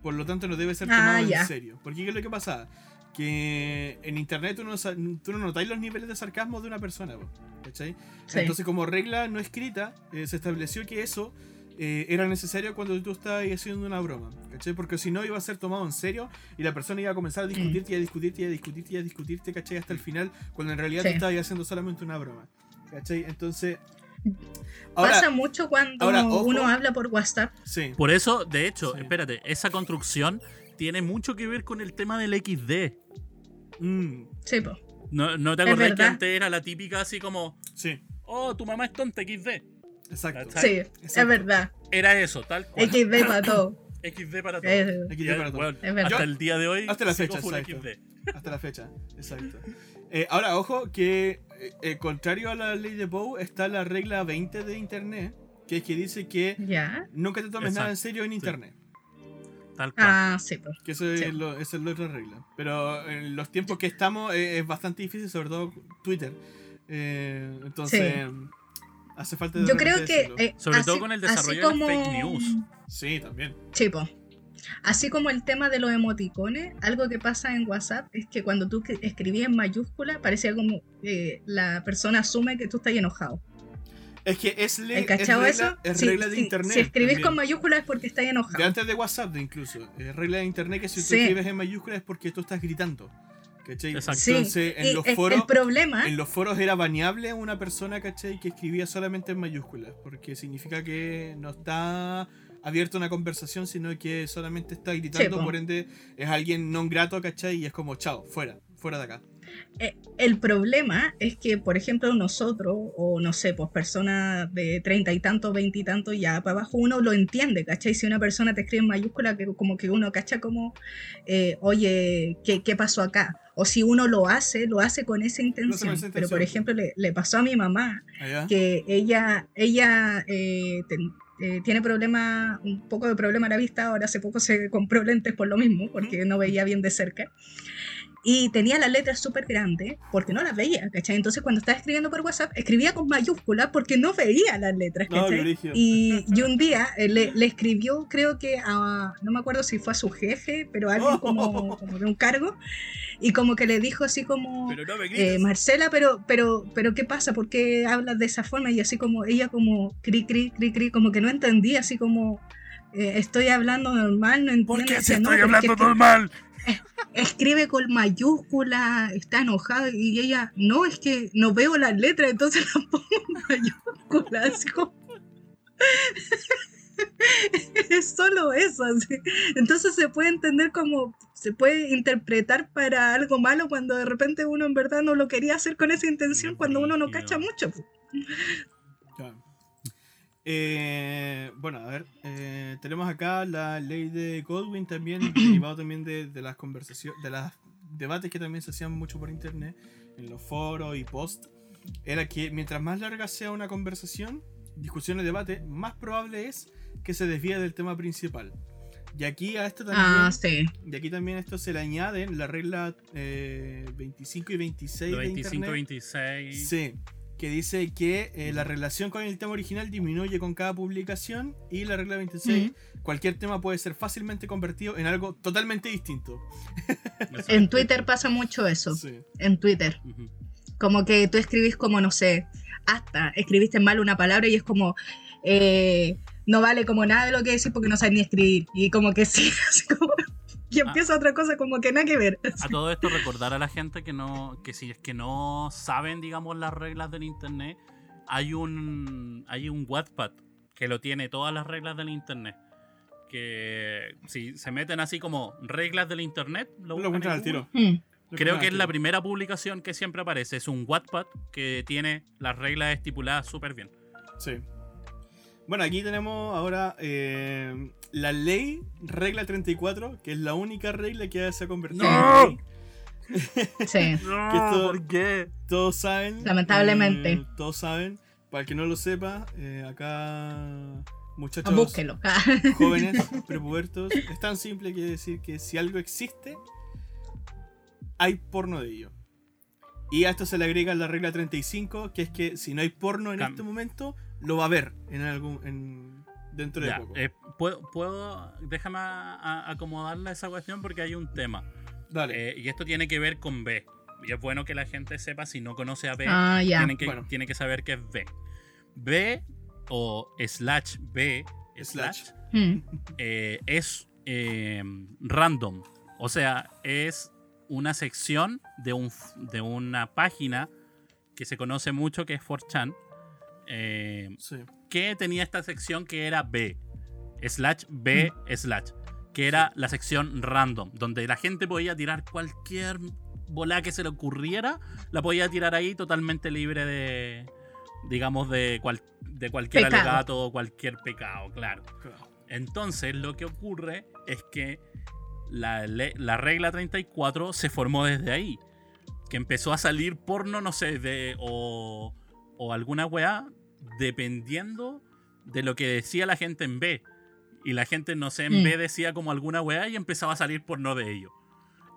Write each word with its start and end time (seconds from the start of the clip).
Por 0.02 0.14
lo 0.14 0.26
tanto, 0.26 0.48
no 0.48 0.56
debe 0.58 0.76
ser 0.76 0.90
Ah, 0.92 0.98
tomado 0.98 1.34
en 1.34 1.48
serio. 1.48 1.80
Porque 1.84 2.04
¿qué 2.04 2.10
es 2.10 2.16
lo 2.16 2.22
que 2.22 2.30
pasa? 2.30 2.68
Que 3.14 4.00
en 4.04 4.18
internet 4.18 4.58
tú 4.58 4.64
no, 4.64 4.76
tú 5.20 5.32
no 5.32 5.38
notáis 5.38 5.68
los 5.70 5.80
niveles 5.80 6.10
de 6.10 6.16
sarcasmo 6.16 6.60
de 6.62 6.68
una 6.68 6.80
persona, 6.80 7.16
¿cachai? 7.64 7.96
Sí. 8.26 8.40
Entonces, 8.40 8.66
como 8.66 8.86
regla 8.86 9.28
no 9.28 9.40
escrita, 9.40 9.94
eh, 10.12 10.28
se 10.28 10.36
estableció 10.36 10.86
que 10.86 11.04
eso 11.04 11.34
eh, 11.80 12.06
era 12.10 12.28
necesario 12.28 12.76
cuando 12.76 13.02
tú 13.02 13.12
estabas 13.12 13.46
haciendo 13.52 13.86
una 13.86 14.00
broma, 14.02 14.30
¿cachai? 14.52 14.74
Porque 14.74 14.98
si 14.98 15.10
no 15.10 15.24
iba 15.24 15.38
a 15.38 15.42
ser 15.42 15.58
tomado 15.58 15.86
en 15.86 15.92
serio 15.92 16.30
y 16.58 16.64
la 16.64 16.74
persona 16.74 17.02
iba 17.02 17.12
a 17.12 17.16
comenzar 17.16 17.46
a 17.46 17.48
discutirte 17.48 17.94
y 17.94 17.96
a 17.96 18.00
discutirte 18.00 18.42
y 18.42 18.46
a 18.46 18.50
discutirte 18.50 18.94
y 18.94 18.98
a 18.98 19.04
discutirte, 19.04 19.54
¿cachai? 19.54 19.78
Hasta 19.78 19.94
el 19.94 20.00
final, 20.00 20.32
cuando 20.54 20.74
en 20.74 20.80
realidad 20.80 21.04
Sí. 21.04 21.10
tú 21.10 21.14
estabas 21.16 21.36
haciendo 21.38 21.64
solamente 21.66 22.04
una 22.04 22.18
broma, 22.18 22.48
¿cachai? 22.92 23.24
Entonces, 23.28 23.78
ahora, 24.96 25.12
Pasa 25.12 25.30
mucho 25.30 25.70
cuando 25.70 26.06
ahora, 26.06 26.24
uno 26.26 26.68
habla 26.68 26.94
por 26.94 27.08
WhatsApp. 27.08 27.54
sí, 27.66 27.92
Por 27.98 28.12
eso, 28.12 28.46
de 28.46 28.68
hecho, 28.68 28.94
Sí. 28.94 29.02
espérate, 29.02 29.42
esa 29.46 29.70
construcción 29.70 30.42
tiene 30.78 31.02
mucho 31.02 31.36
que 31.36 31.48
ver 31.48 31.64
con 31.64 31.82
el 31.82 31.94
tema 31.94 32.20
del 32.20 32.34
XD. 32.34 32.94
mm, 33.80 34.24
Sí, 34.46 34.62
po. 34.62 34.78
¿No, 35.12 35.38
no 35.38 35.56
te 35.56 35.64
acordás 35.64 35.94
que 35.94 36.04
antes 36.04 36.30
era 36.36 36.50
la 36.50 36.62
típica 36.62 37.02
así 37.02 37.20
como, 37.20 37.60
sí, 37.76 38.02
oh, 38.26 38.56
tu 38.56 38.66
mamá 38.66 38.86
es 38.86 38.94
tonta 38.94 39.22
XD? 39.22 39.62
exacto. 40.10 40.50
¿Cachai? 40.54 40.90
Sí, 41.02 41.18
es 41.20 41.28
verdad. 41.28 41.72
Era 41.92 42.20
eso, 42.20 42.42
tal 42.44 42.66
cual. 42.68 42.90
XD 42.90 43.20
para 43.28 43.42
todo. 43.42 43.84
XD 44.04 44.42
para 44.44 44.60
todo. 44.62 44.72
Te 45.02 45.34
para 45.34 45.52
todo. 45.52 45.70
hasta 46.06 46.24
el 46.24 46.38
día 46.38 46.58
de 46.58 46.68
hoy, 46.68 46.86
Hasta 46.90 47.06
la 47.06 47.14
fecha, 47.14 47.38
exacto. 47.40 47.72
XD. 47.80 47.88
Hasta 48.36 48.52
la 48.52 48.60
fecha, 48.60 48.90
exacto. 49.18 49.60
Eh, 50.16 50.28
ahora, 50.30 50.58
ojo, 50.58 50.92
que 50.92 51.42
eh, 51.60 51.74
eh, 51.82 51.98
contrario 51.98 52.50
a 52.52 52.56
la 52.56 52.76
ley 52.76 52.94
de 52.94 53.08
Poe, 53.08 53.42
está 53.42 53.68
la 53.68 53.84
regla 53.84 54.24
20 54.24 54.64
de 54.64 54.78
Internet, 54.78 55.34
que 55.68 55.78
es 55.78 55.84
que 55.84 55.96
dice 55.96 56.28
que 56.28 56.56
Ya. 56.60 57.08
nunca 57.14 57.42
te 57.42 57.50
tomes 57.50 57.74
nada 57.74 57.90
en 57.90 57.98
serio 57.98 58.24
en 58.24 58.30
sí. 58.30 58.36
Internet. 58.36 58.74
Tal 59.76 59.92
cual. 59.92 60.08
Ah, 60.08 60.38
sí, 60.40 60.58
po. 60.58 60.70
Que 60.86 60.92
eso 60.92 61.12
es, 61.12 61.34
lo- 61.34 61.58
esa 61.58 61.78
es 61.78 61.84
la 61.84 61.92
otra 61.92 62.08
regla. 62.08 62.46
Pero 62.56 63.10
en 63.10 63.36
los 63.36 63.52
tiempos 63.52 63.80
que 63.80 63.88
estamos 63.88 64.32
eh, 64.36 64.60
es 64.60 64.68
bastante 64.68 65.02
difícil, 65.02 65.30
sobre 65.32 65.50
todo 65.50 65.74
Twitter. 66.04 66.32
Eh, 66.88 67.60
entonces, 67.66 68.28
hace 69.18 69.36
falta 69.36 69.58
de 69.58 69.68
Yo 69.68 69.76
creo 69.76 70.06
que. 70.06 70.32
eh, 70.38 70.54
Sobre 70.58 70.78
así- 70.78 70.86
todo 70.86 71.00
con 71.00 71.12
el 71.12 71.22
desarrollo 71.22 71.70
de 71.70 71.76
las 71.76 71.88
fake 71.88 72.12
news. 72.24 72.44
Sí, 72.88 73.20
también. 73.20 73.56
Sí, 73.72 73.90
po. 73.90 74.08
Así 74.84 75.10
como 75.10 75.30
el 75.30 75.44
tema 75.44 75.70
de 75.70 75.80
los 75.80 75.92
emoticones, 75.92 76.74
algo 76.82 77.10
que 77.10 77.20
pasa 77.20 77.56
en 77.56 77.68
WhatsApp 77.68 78.08
es 78.14 78.28
que 78.28 78.44
cuando 78.44 78.68
tú 78.70 78.84
escribías 79.02 79.48
en 79.50 79.56
mayúscula, 79.56 80.20
parecía 80.22 80.56
como 80.56 80.82
que 81.02 81.42
la 81.46 81.84
persona 81.84 82.20
asume 82.20 82.58
que 82.58 82.68
tú 82.68 82.78
estás 82.78 82.94
enojado. 82.94 83.42
Es 84.26 84.38
que 84.38 84.56
es, 84.58 84.80
le- 84.80 84.96
¿Hay 84.96 85.04
es 85.04 85.28
regla, 85.28 85.48
eso? 85.50 85.78
es 85.84 86.02
regla 86.02 86.28
de 86.28 86.36
si- 86.36 86.42
Internet. 86.44 86.72
Si 86.74 86.80
escribís 86.80 87.10
también. 87.16 87.22
con 87.28 87.36
mayúsculas 87.36 87.80
es 87.80 87.86
porque 87.86 88.08
estás 88.08 88.24
De 88.24 88.30
enojado. 88.32 88.64
antes 88.64 88.88
de 88.88 88.94
WhatsApp, 88.94 89.34
de 89.34 89.42
incluso. 89.42 89.80
Es 90.00 90.16
regla 90.16 90.38
de 90.38 90.46
Internet 90.46 90.80
que 90.82 90.88
si 90.88 91.02
tú 91.02 91.08
Sí. 91.08 91.20
escribes 91.20 91.46
en 91.46 91.58
mayúsculas 91.58 91.98
es 91.98 92.04
porque 92.04 92.32
tú 92.32 92.40
estás 92.42 92.62
gritando. 92.62 93.10
¿Cachai? 93.66 93.92
Exacto. 93.92 94.20
Sí, 94.20 94.32
Entonces, 94.32 94.74
en 94.78 94.86
y 94.88 94.94
los 94.94 95.06
foros. 95.16 95.40
el 95.40 95.46
problema, 95.46 96.06
En 96.08 96.18
los 96.18 96.28
foros 96.28 96.60
era 96.60 96.76
baneable 96.76 97.34
una 97.34 97.58
persona, 97.60 98.02
¿cachai? 98.02 98.38
Que 98.40 98.50
escribía 98.50 98.86
solamente 98.86 99.32
en 99.34 99.40
mayúsculas, 99.40 99.94
porque 100.04 100.36
significa 100.36 100.84
que 100.84 101.36
no 101.38 101.50
está 101.50 102.28
abierto 102.64 102.98
una 102.98 103.10
conversación, 103.10 103.68
sino 103.68 103.98
que 104.00 104.28
solamente 104.28 104.74
está 104.74 104.94
gritando, 104.94 105.38
po. 105.38 105.44
por 105.44 105.56
ende 105.56 105.88
es 106.18 106.28
alguien 106.30 106.72
no 106.72 106.88
grato, 106.88 107.22
¿cachai? 107.22 107.58
Y 107.58 107.66
es 107.66 107.72
como, 107.74 107.96
chao, 107.96 108.26
fuera, 108.26 108.58
fuera 108.76 108.98
de 108.98 109.04
acá. 109.04 109.22
Eh, 109.80 109.96
el 110.18 110.40
problema 110.40 111.14
es 111.20 111.36
que, 111.38 111.58
por 111.58 111.76
ejemplo, 111.78 112.14
nosotros, 112.16 112.76
o 112.96 113.20
no 113.20 113.34
sé, 113.34 113.54
pues 113.54 113.70
personas 113.72 114.52
de 114.54 114.80
treinta 114.82 115.12
y 115.12 115.20
tantos, 115.20 115.54
veinte 115.54 115.80
y 115.80 115.84
tantos, 115.84 116.18
ya 116.18 116.42
para 116.42 116.60
abajo, 116.60 116.78
uno 116.78 117.02
lo 117.02 117.12
entiende, 117.14 117.66
¿cachai? 117.66 117.94
Si 117.94 118.08
una 118.08 118.20
persona 118.20 118.54
te 118.56 118.62
escribe 118.62 118.84
en 118.84 118.88
mayúscula, 118.88 119.36
que 119.38 119.46
como 119.56 119.76
que 119.78 119.90
uno 119.92 120.12
cacha 120.12 120.40
como, 120.40 120.74
eh, 121.28 121.58
oye, 121.62 122.38
¿qué, 122.44 122.64
¿qué 122.64 122.76
pasó 122.76 123.02
acá? 123.02 123.36
O 123.56 123.66
si 123.66 123.84
uno 123.84 124.08
lo 124.08 124.28
hace, 124.28 124.66
lo 124.66 124.80
hace 124.80 125.06
con 125.06 125.22
esa 125.22 125.42
intención. 125.44 125.94
esa 125.94 126.10
Pero, 126.12 126.28
por 126.30 126.42
intención. 126.42 126.42
ejemplo, 126.42 126.74
le, 126.74 126.94
le 126.96 127.12
pasó 127.14 127.38
a 127.40 127.44
mi 127.44 127.56
mamá, 127.56 128.04
Allá. 128.22 128.48
que 128.48 128.84
ella, 128.88 129.48
ella 129.56 130.26
eh, 130.28 130.82
ten- 130.90 131.12
eh, 131.44 131.60
tiene 131.62 131.82
problema, 131.82 132.62
un 132.64 132.88
poco 132.88 133.06
de 133.06 133.18
problema 133.18 133.48
a 133.48 133.50
la 133.50 133.58
vista, 133.58 133.88
ahora 133.88 134.06
hace 134.06 134.22
poco 134.22 134.40
se 134.40 134.70
compró 134.70 135.04
lentes 135.04 135.34
por 135.34 135.50
lo 135.50 135.58
mismo, 135.58 135.92
porque 135.92 136.24
no 136.24 136.38
veía 136.38 136.64
bien 136.64 136.82
de 136.82 136.90
cerca. 136.90 137.34
Y 138.26 138.50
tenía 138.50 138.80
las 138.80 138.90
letras 138.90 139.20
súper 139.20 139.46
grandes 139.46 139.98
porque 140.12 140.32
no 140.32 140.42
las 140.42 140.56
veía, 140.56 140.90
¿cachai? 140.92 141.18
Entonces 141.18 141.44
cuando 141.44 141.60
estaba 141.60 141.78
escribiendo 141.78 142.10
por 142.10 142.22
WhatsApp, 142.22 142.52
escribía 142.56 142.94
con 142.94 143.08
mayúsculas 143.10 143.68
porque 143.74 143.98
no 143.98 144.14
veía 144.14 144.58
las 144.58 144.76
letras, 144.78 145.10
No, 145.10 145.24
¿cachai? 145.24 145.42
brígido. 145.42 145.74
y, 145.76 146.24
y 146.34 146.42
un 146.42 146.58
día 146.58 146.88
eh, 146.98 147.10
le, 147.10 147.34
le 147.34 147.46
escribió, 147.46 148.08
creo 148.10 148.40
que 148.40 148.60
a, 148.64 149.14
no 149.22 149.32
me 149.32 149.40
acuerdo 149.40 149.62
si 149.62 149.78
fue 149.78 149.92
a 149.92 149.96
su 149.96 150.10
jefe, 150.10 150.70
pero 150.72 150.90
a 150.90 150.96
alguien 150.96 151.18
como, 151.18 151.78
como 151.78 152.00
de 152.00 152.06
un 152.06 152.16
cargo, 152.16 152.56
y 153.20 153.32
como 153.34 153.56
que 153.58 153.68
le 153.68 153.80
dijo 153.82 154.06
así 154.06 154.24
como... 154.24 154.70
Pero 154.70 154.86
no 154.86 155.04
Eh. 155.04 155.38
Marcela, 155.40 155.90
pero, 155.90 156.24
pero, 156.26 156.66
pero 156.74 156.94
¿qué 156.94 157.04
pasa? 157.04 157.34
¿Por 157.34 157.50
qué 157.50 157.86
hablas 157.86 158.20
de 158.20 158.26
esa 158.26 158.44
forma? 158.44 158.72
Y 158.72 158.80
así 158.80 158.98
como 158.98 159.26
ella 159.26 159.50
como 159.50 159.96
cri, 160.02 160.26
cri, 160.26 160.52
cri, 160.52 160.72
cri, 160.72 160.92
como 160.92 161.12
que 161.12 161.20
no 161.20 161.30
entendía, 161.30 161.82
así 161.82 161.98
como 161.98 162.40
eh, 162.94 163.14
estoy 163.18 163.48
hablando 163.50 163.94
normal, 163.94 164.46
no 164.46 164.52
entiendo. 164.52 164.68
¿Por 164.68 164.86
qué 164.86 165.02
si 165.02 165.12
"No, 165.14 165.18
estoy 165.32 165.36
que 165.38 165.42
hablando 165.44 165.76
normal? 165.76 166.32
Escribe 167.14 167.68
con 167.68 167.94
mayúscula, 167.94 169.12
está 169.14 169.42
enojada 169.42 169.90
y 169.92 170.20
ella, 170.20 170.52
no, 170.56 170.86
es 170.86 171.00
que 171.00 171.30
no 171.34 171.54
veo 171.54 171.78
las 171.78 171.96
letras, 171.96 172.32
entonces 172.32 172.66
las 172.74 172.86
pongo 172.86 173.06
en 173.12 173.44
mayúscula, 173.50 174.44
así 174.44 174.70
como... 174.70 174.94
es 177.90 178.16
solo 178.16 178.54
eso. 178.54 178.84
Entonces 179.56 179.96
se 179.96 180.10
puede 180.10 180.30
entender 180.30 180.72
como, 180.72 181.16
se 181.34 181.54
puede 181.54 181.94
interpretar 181.94 182.70
para 182.72 183.14
algo 183.14 183.40
malo 183.40 183.68
cuando 183.68 183.96
de 183.96 184.06
repente 184.06 184.46
uno 184.46 184.66
en 184.66 184.74
verdad 184.74 185.02
no 185.02 185.16
lo 185.16 185.28
quería 185.28 185.56
hacer 185.56 185.78
con 185.78 185.92
esa 185.92 186.08
intención, 186.08 186.56
cuando 186.56 186.80
uno 186.80 186.98
no 186.98 187.12
cacha 187.12 187.38
mucho. 187.38 187.72
Eh, 190.46 191.52
bueno, 191.58 191.80
a 191.80 191.88
ver, 191.88 192.06
eh, 192.24 192.78
tenemos 192.82 193.08
acá 193.08 193.46
la 193.46 193.80
ley 193.80 194.10
de 194.10 194.42
Godwin 194.42 194.86
también, 194.86 195.22
derivado 195.34 195.78
también 195.78 196.04
de, 196.04 196.28
de 196.28 196.42
las 196.42 196.56
conversaciones, 196.58 197.22
de 197.24 197.30
los 197.30 197.52
debates 197.92 198.30
que 198.30 198.40
también 198.40 198.62
se 198.62 198.72
hacían 198.72 198.92
mucho 198.92 199.20
por 199.20 199.30
internet, 199.30 199.76
en 200.18 200.30
los 200.30 200.42
foros 200.42 200.98
y 200.98 201.04
post, 201.06 201.46
era 202.04 202.28
que 202.28 202.52
mientras 202.52 202.82
más 202.82 203.00
larga 203.00 203.28
sea 203.28 203.52
una 203.52 203.68
conversación, 203.68 204.44
discusión 204.76 205.20
o 205.20 205.24
debate, 205.24 205.62
más 205.68 205.94
probable 205.96 206.48
es 206.48 206.72
que 207.04 207.14
se 207.14 207.26
desvíe 207.28 207.58
del 207.60 207.74
tema 207.74 207.96
principal. 207.96 208.54
Y 209.18 209.26
aquí 209.26 209.58
a 209.58 209.66
esto 209.68 209.86
también, 209.86 210.06
Ah, 210.08 210.32
sí. 210.32 210.66
y 210.86 210.96
aquí 210.96 211.10
también 211.12 211.38
a 211.38 211.42
esto 211.42 211.58
se 211.60 211.72
le 211.72 211.80
añaden 211.80 212.38
la 212.38 212.48
regla 212.48 212.96
eh, 213.14 213.86
25 213.96 214.54
y 214.54 214.58
26 214.58 215.12
Lo 215.12 215.18
de 215.20 215.24
25, 215.26 215.56
internet. 215.56 215.72
26. 215.74 216.70
Sí, 216.70 216.94
que 217.44 217.50
dice 217.50 217.94
que 217.94 218.32
eh, 218.36 218.54
la 218.54 218.64
relación 218.64 219.10
con 219.10 219.22
el 219.22 219.38
tema 219.38 219.52
original 219.52 219.92
disminuye 219.92 220.40
con 220.40 220.54
cada 220.54 220.74
publicación 220.74 221.58
y 221.70 221.84
la 221.84 221.98
regla 221.98 222.16
26, 222.16 222.72
cualquier 223.02 223.38
tema 223.38 223.60
puede 223.60 223.78
ser 223.80 223.96
fácilmente 223.96 224.48
convertido 224.48 224.98
en 224.98 225.08
algo 225.08 225.36
totalmente 225.36 225.90
distinto. 225.90 226.40
En 227.50 227.68
Twitter 227.70 228.06
pasa 228.06 228.30
mucho 228.30 228.66
eso, 228.66 228.96
Sí. 228.96 229.20
en 229.40 229.60
Twitter. 229.60 230.00
Como 230.80 231.04
que 231.04 231.28
tú 231.28 231.38
escribís 231.38 231.76
como, 231.76 232.00
no 232.00 232.12
sé, 232.12 232.48
hasta 232.86 233.34
escribiste 233.36 233.82
mal 233.82 234.00
una 234.00 234.16
palabra 234.16 234.48
y 234.48 234.56
es 234.56 234.64
como, 234.64 234.96
eh, 235.44 236.16
no 236.48 236.62
vale 236.62 236.86
como 236.86 237.06
nada 237.06 237.26
de 237.26 237.34
lo 237.34 237.44
que 237.44 237.52
decís 237.52 237.72
porque 237.74 237.90
no 237.90 237.98
sabes 237.98 238.14
ni 238.14 238.22
escribir. 238.22 238.68
Y 238.74 238.90
como 238.90 239.12
que 239.12 239.26
sí, 239.26 239.52
así 239.70 239.86
como, 239.86 240.14
y 240.74 240.80
empieza 240.80 241.16
otra 241.16 241.34
cosa 241.34 241.58
como 241.58 241.80
que 241.80 241.92
nada 241.92 242.06
que 242.06 242.18
ver. 242.18 242.40
A 242.64 242.70
todo 242.70 242.92
esto 242.92 243.10
recordar 243.10 243.54
a 243.54 243.60
la 243.60 243.68
gente 243.68 244.04
que 244.04 244.14
no 244.14 244.62
que 244.64 244.74
si 244.74 244.92
es 244.92 244.98
que 244.98 245.14
no 245.14 245.70
saben 245.72 246.22
digamos 246.22 246.58
las 246.58 246.74
reglas 246.74 247.12
del 247.12 247.24
internet 247.24 247.78
hay 248.28 248.54
un 248.54 249.46
hay 249.48 249.70
un 249.70 249.86
Wattpad 249.88 250.32
que 250.76 250.88
lo 250.88 251.00
tiene 251.00 251.30
todas 251.30 251.54
las 251.54 251.68
reglas 251.68 251.96
del 251.98 252.10
internet 252.10 252.56
que 253.30 254.16
si 254.28 254.58
se 254.58 254.72
meten 254.72 255.00
así 255.00 255.20
como 255.20 255.54
reglas 255.62 256.08
del 256.08 256.22
internet 256.22 256.70
Lo 256.80 257.00
lo, 257.00 257.12
buscan 257.12 257.32
al 257.32 257.42
tiro. 257.42 257.68
Mm. 257.74 257.96
Lo 258.30 258.38
creo 258.38 258.60
que 258.60 258.68
es 258.68 258.74
la 258.74 258.88
primera 258.88 259.22
publicación 259.22 259.82
que 259.82 259.94
siempre 259.94 260.22
aparece 260.22 260.58
es 260.58 260.68
un 260.68 260.86
Wattpad 260.88 261.26
que 261.52 261.84
tiene 261.86 262.24
las 262.40 262.58
reglas 262.58 262.96
estipuladas 262.96 263.48
súper 263.48 263.74
bien 263.74 263.90
Sí. 264.40 264.58
Bueno, 265.68 265.84
aquí 265.86 266.04
tenemos 266.04 266.56
ahora 266.56 266.96
eh, 267.00 267.92
la 268.14 268.32
ley, 268.32 268.82
regla 269.02 269.46
34, 269.46 270.18
que 270.24 270.32
es 270.32 270.38
la 270.38 270.54
única 270.54 270.92
regla 270.94 271.28
que 271.28 271.52
se 271.52 271.66
ha 271.66 271.68
convertido 271.68 272.06
¡No! 272.06 272.44
en 272.44 272.48
ley. 272.50 272.58
Sí. 273.88 273.98
esto- 273.98 274.88
¿por 274.92 275.08
qué? 275.08 275.50
Todos 275.68 275.96
saben. 275.98 276.44
Lamentablemente. 276.46 277.34
eh, 277.34 277.46
todos 277.58 277.76
saben. 277.78 278.18
Para 278.52 278.62
el 278.62 278.68
que 278.68 278.76
no 278.76 278.86
lo 278.86 278.96
sepa, 278.96 279.46
eh, 279.58 279.84
acá 279.90 281.04
muchachos 281.38 281.74
Búsquelo. 281.76 282.20
jóvenes, 282.78 283.28
prepubertos, 283.48 284.14
es 284.14 284.40
tan 284.40 284.58
simple 284.58 284.94
que 284.94 285.02
decir 285.02 285.42
que 285.42 285.58
si 285.58 285.78
algo 285.80 285.98
existe, 285.98 286.56
hay 288.20 288.36
porno 288.36 288.80
de 288.82 288.90
ello. 288.92 289.12
Y 290.12 290.26
a 290.26 290.30
esto 290.30 290.46
se 290.46 290.60
le 290.60 290.66
agrega 290.66 290.94
la 290.94 291.08
regla 291.08 291.32
35, 291.32 292.14
que 292.14 292.22
es 292.22 292.30
que 292.30 292.56
si 292.58 292.76
no 292.76 292.82
hay 292.82 292.90
porno 292.90 293.34
en 293.34 293.40
Cam- 293.40 293.50
este 293.50 293.64
momento, 293.64 294.16
lo 294.40 294.58
va 294.58 294.66
a 294.66 294.68
ver 294.68 294.94
en 295.10 295.22
algún 295.22 295.60
en, 295.66 296.23
dentro 296.56 296.82
de 296.84 296.90
Ya, 296.90 297.00
poco. 297.00 297.14
eh, 297.16 297.30
puedo, 297.58 297.82
puedo 297.92 298.54
déjame 298.62 299.00
a- 299.00 299.36
a- 299.36 299.72
acomodarle 299.72 300.32
esa 300.32 300.50
cuestión 300.50 300.82
porque 300.82 301.02
hay 301.02 301.16
un 301.16 301.32
tema 301.34 301.64
Dale. 302.10 302.50
Eh, 302.50 302.56
y 302.60 302.70
esto 302.70 302.86
tiene 302.86 303.08
que 303.08 303.18
ver 303.20 303.40
con 303.40 303.64
B. 303.64 303.86
Y 304.28 304.32
es 304.32 304.40
bueno 304.40 304.64
que 304.66 304.76
la 304.76 304.86
gente 304.86 305.18
sepa, 305.18 305.46
si 305.48 305.60
no 305.62 305.76
conoce 305.76 306.08
a 306.10 306.16
B, 306.16 306.26
Ah, 306.30 306.62
ya. 306.64 306.78
tiene, 306.80 306.96
que, 306.96 307.06
Bueno. 307.08 307.26
tiene 307.28 307.48
que 307.48 307.56
saber 307.56 307.84
qué 307.84 307.94
es 307.94 308.12
B. 308.12 308.26
B 308.96 309.44
o 309.90 310.30
slash 310.48 310.98
B 311.00 311.44
Slash. 311.82 312.26
slash, 312.26 312.36
Mm. 312.54 312.78
eh, 313.18 313.60
es 313.66 314.08
eh, 314.26 314.82
random. 315.22 315.84
O 316.20 316.30
sea, 316.30 316.70
es 316.84 317.32
una 317.68 317.94
sección 317.94 318.62
de, 318.78 318.94
un, 318.94 319.10
de 319.52 319.60
una 319.62 320.14
página 320.14 320.70
que 321.36 321.44
se 321.46 321.58
conoce 321.58 321.92
mucho 321.92 322.26
que 322.26 322.36
es 322.36 322.42
4chan. 322.42 322.94
Eh, 323.68 324.30
Sí. 324.40 324.58
que 324.90 325.16
tenía 325.16 325.44
esta 325.44 325.64
sección 325.64 326.06
que 326.06 326.28
era 326.28 326.44
B, 326.44 326.78
slash 327.48 327.84
B, 327.90 328.32
slash, 328.56 328.92
que 329.34 329.48
era 329.48 329.72
la 329.76 329.90
sección 329.90 330.42
random, 330.42 330.92
donde 330.94 331.28
la 331.28 331.36
gente 331.36 331.68
podía 331.68 331.96
tirar 331.96 332.24
cualquier 332.30 332.98
bola 333.48 333.82
que 333.82 333.92
se 333.92 334.04
le 334.04 334.10
ocurriera, 334.10 334.80
la 335.12 335.22
podía 335.22 335.50
tirar 335.50 335.76
ahí 335.76 335.96
totalmente 335.96 336.50
libre 336.52 336.86
de, 336.86 337.46
digamos, 338.10 338.50
de, 338.50 338.80
cual- 338.82 339.04
de 339.22 339.50
cualquier 339.50 339.86
Pecado. 339.86 340.02
alegato 340.02 340.40
o 340.40 340.52
cualquier 340.52 340.98
pecado, 341.04 341.50
claro. 341.52 341.84
Entonces 342.48 343.16
lo 343.16 343.36
que 343.36 343.46
ocurre 343.46 344.06
es 344.28 344.44
que 344.52 344.80
la, 345.50 345.86
la 345.88 346.38
regla 346.38 346.72
34 346.72 347.54
se 347.54 347.70
formó 347.70 348.06
desde 348.06 348.32
ahí. 348.32 348.58
Que 349.30 349.38
empezó 349.38 349.74
a 349.74 349.78
salir 349.78 350.16
porno, 350.18 350.62
no 350.62 350.72
sé, 350.72 351.00
de, 351.00 351.36
o, 351.40 352.14
o 352.58 352.74
alguna 352.74 353.06
weá, 353.06 353.48
dependiendo 354.00 355.02
de 355.46 355.64
lo 355.64 355.76
que 355.76 355.88
decía 355.88 356.26
la 356.26 356.36
gente 356.36 356.64
en 356.64 356.80
B. 356.80 357.02
Y 357.66 357.74
la 357.74 357.86
gente, 357.86 358.16
no 358.16 358.30
sé, 358.30 358.46
en 358.46 358.62
Mm. 358.62 358.64
B 358.64 358.78
decía 358.78 359.14
como 359.14 359.32
alguna 359.32 359.62
weá 359.62 359.88
y 359.88 359.96
empezaba 359.96 360.34
a 360.34 360.36
salir 360.38 360.64
porno 360.64 360.96
de 360.96 361.12
ello. 361.12 361.32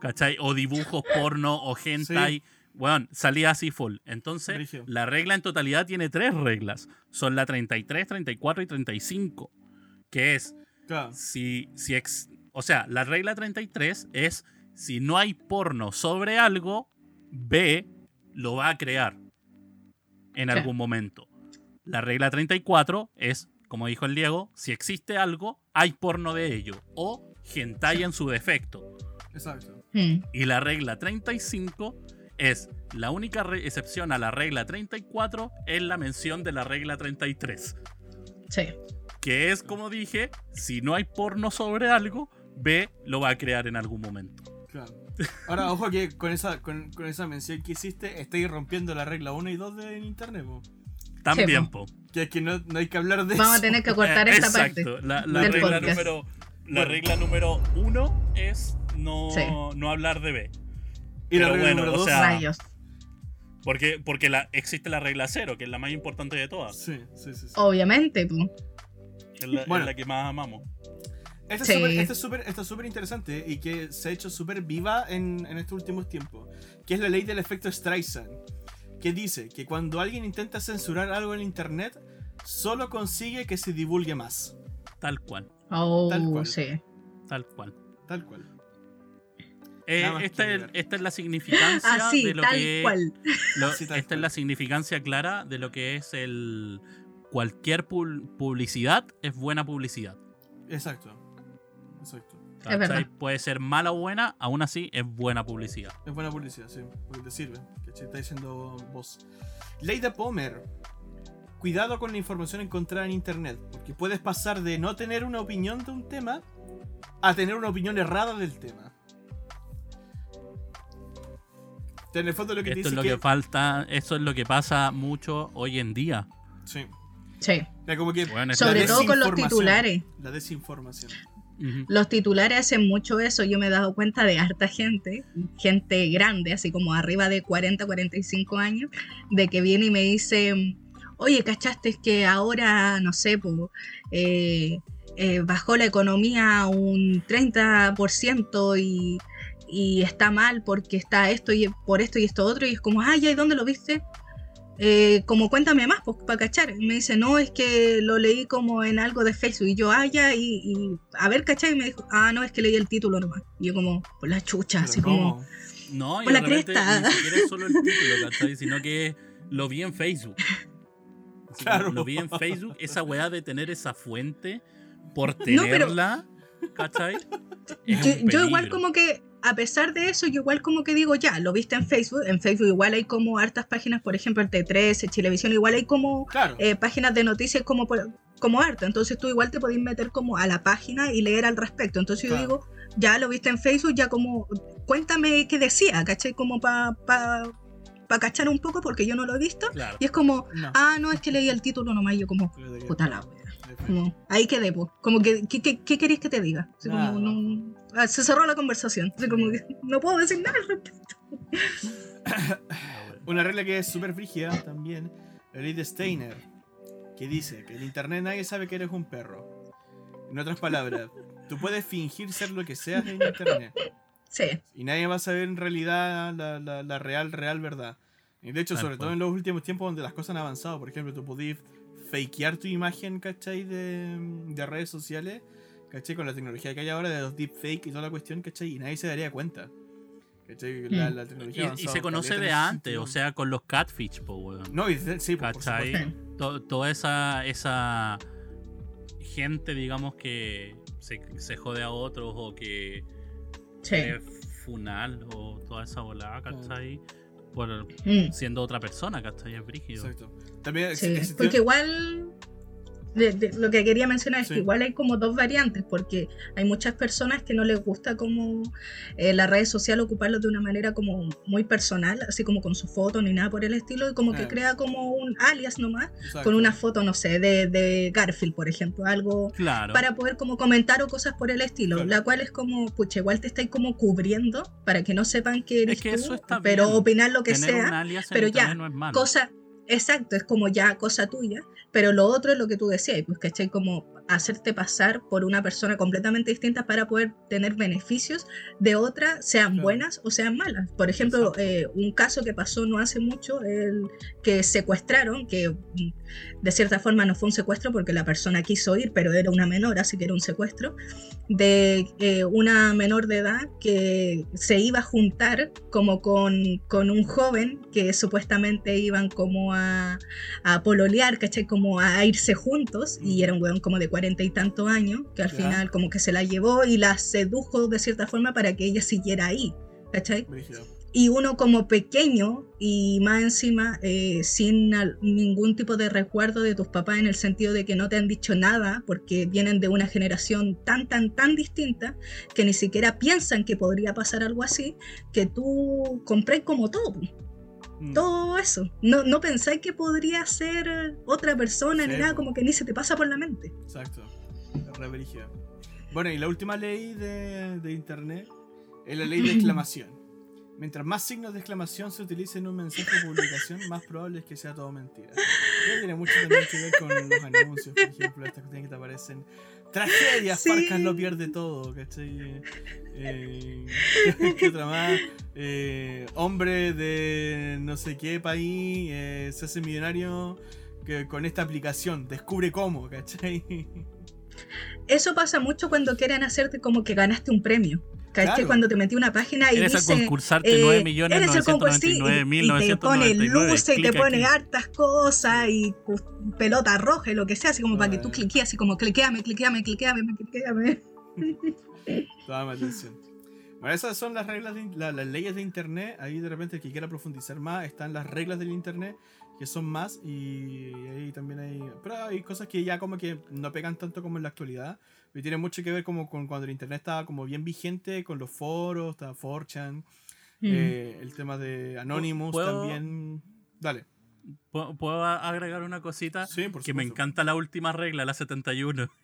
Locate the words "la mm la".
240.90-241.26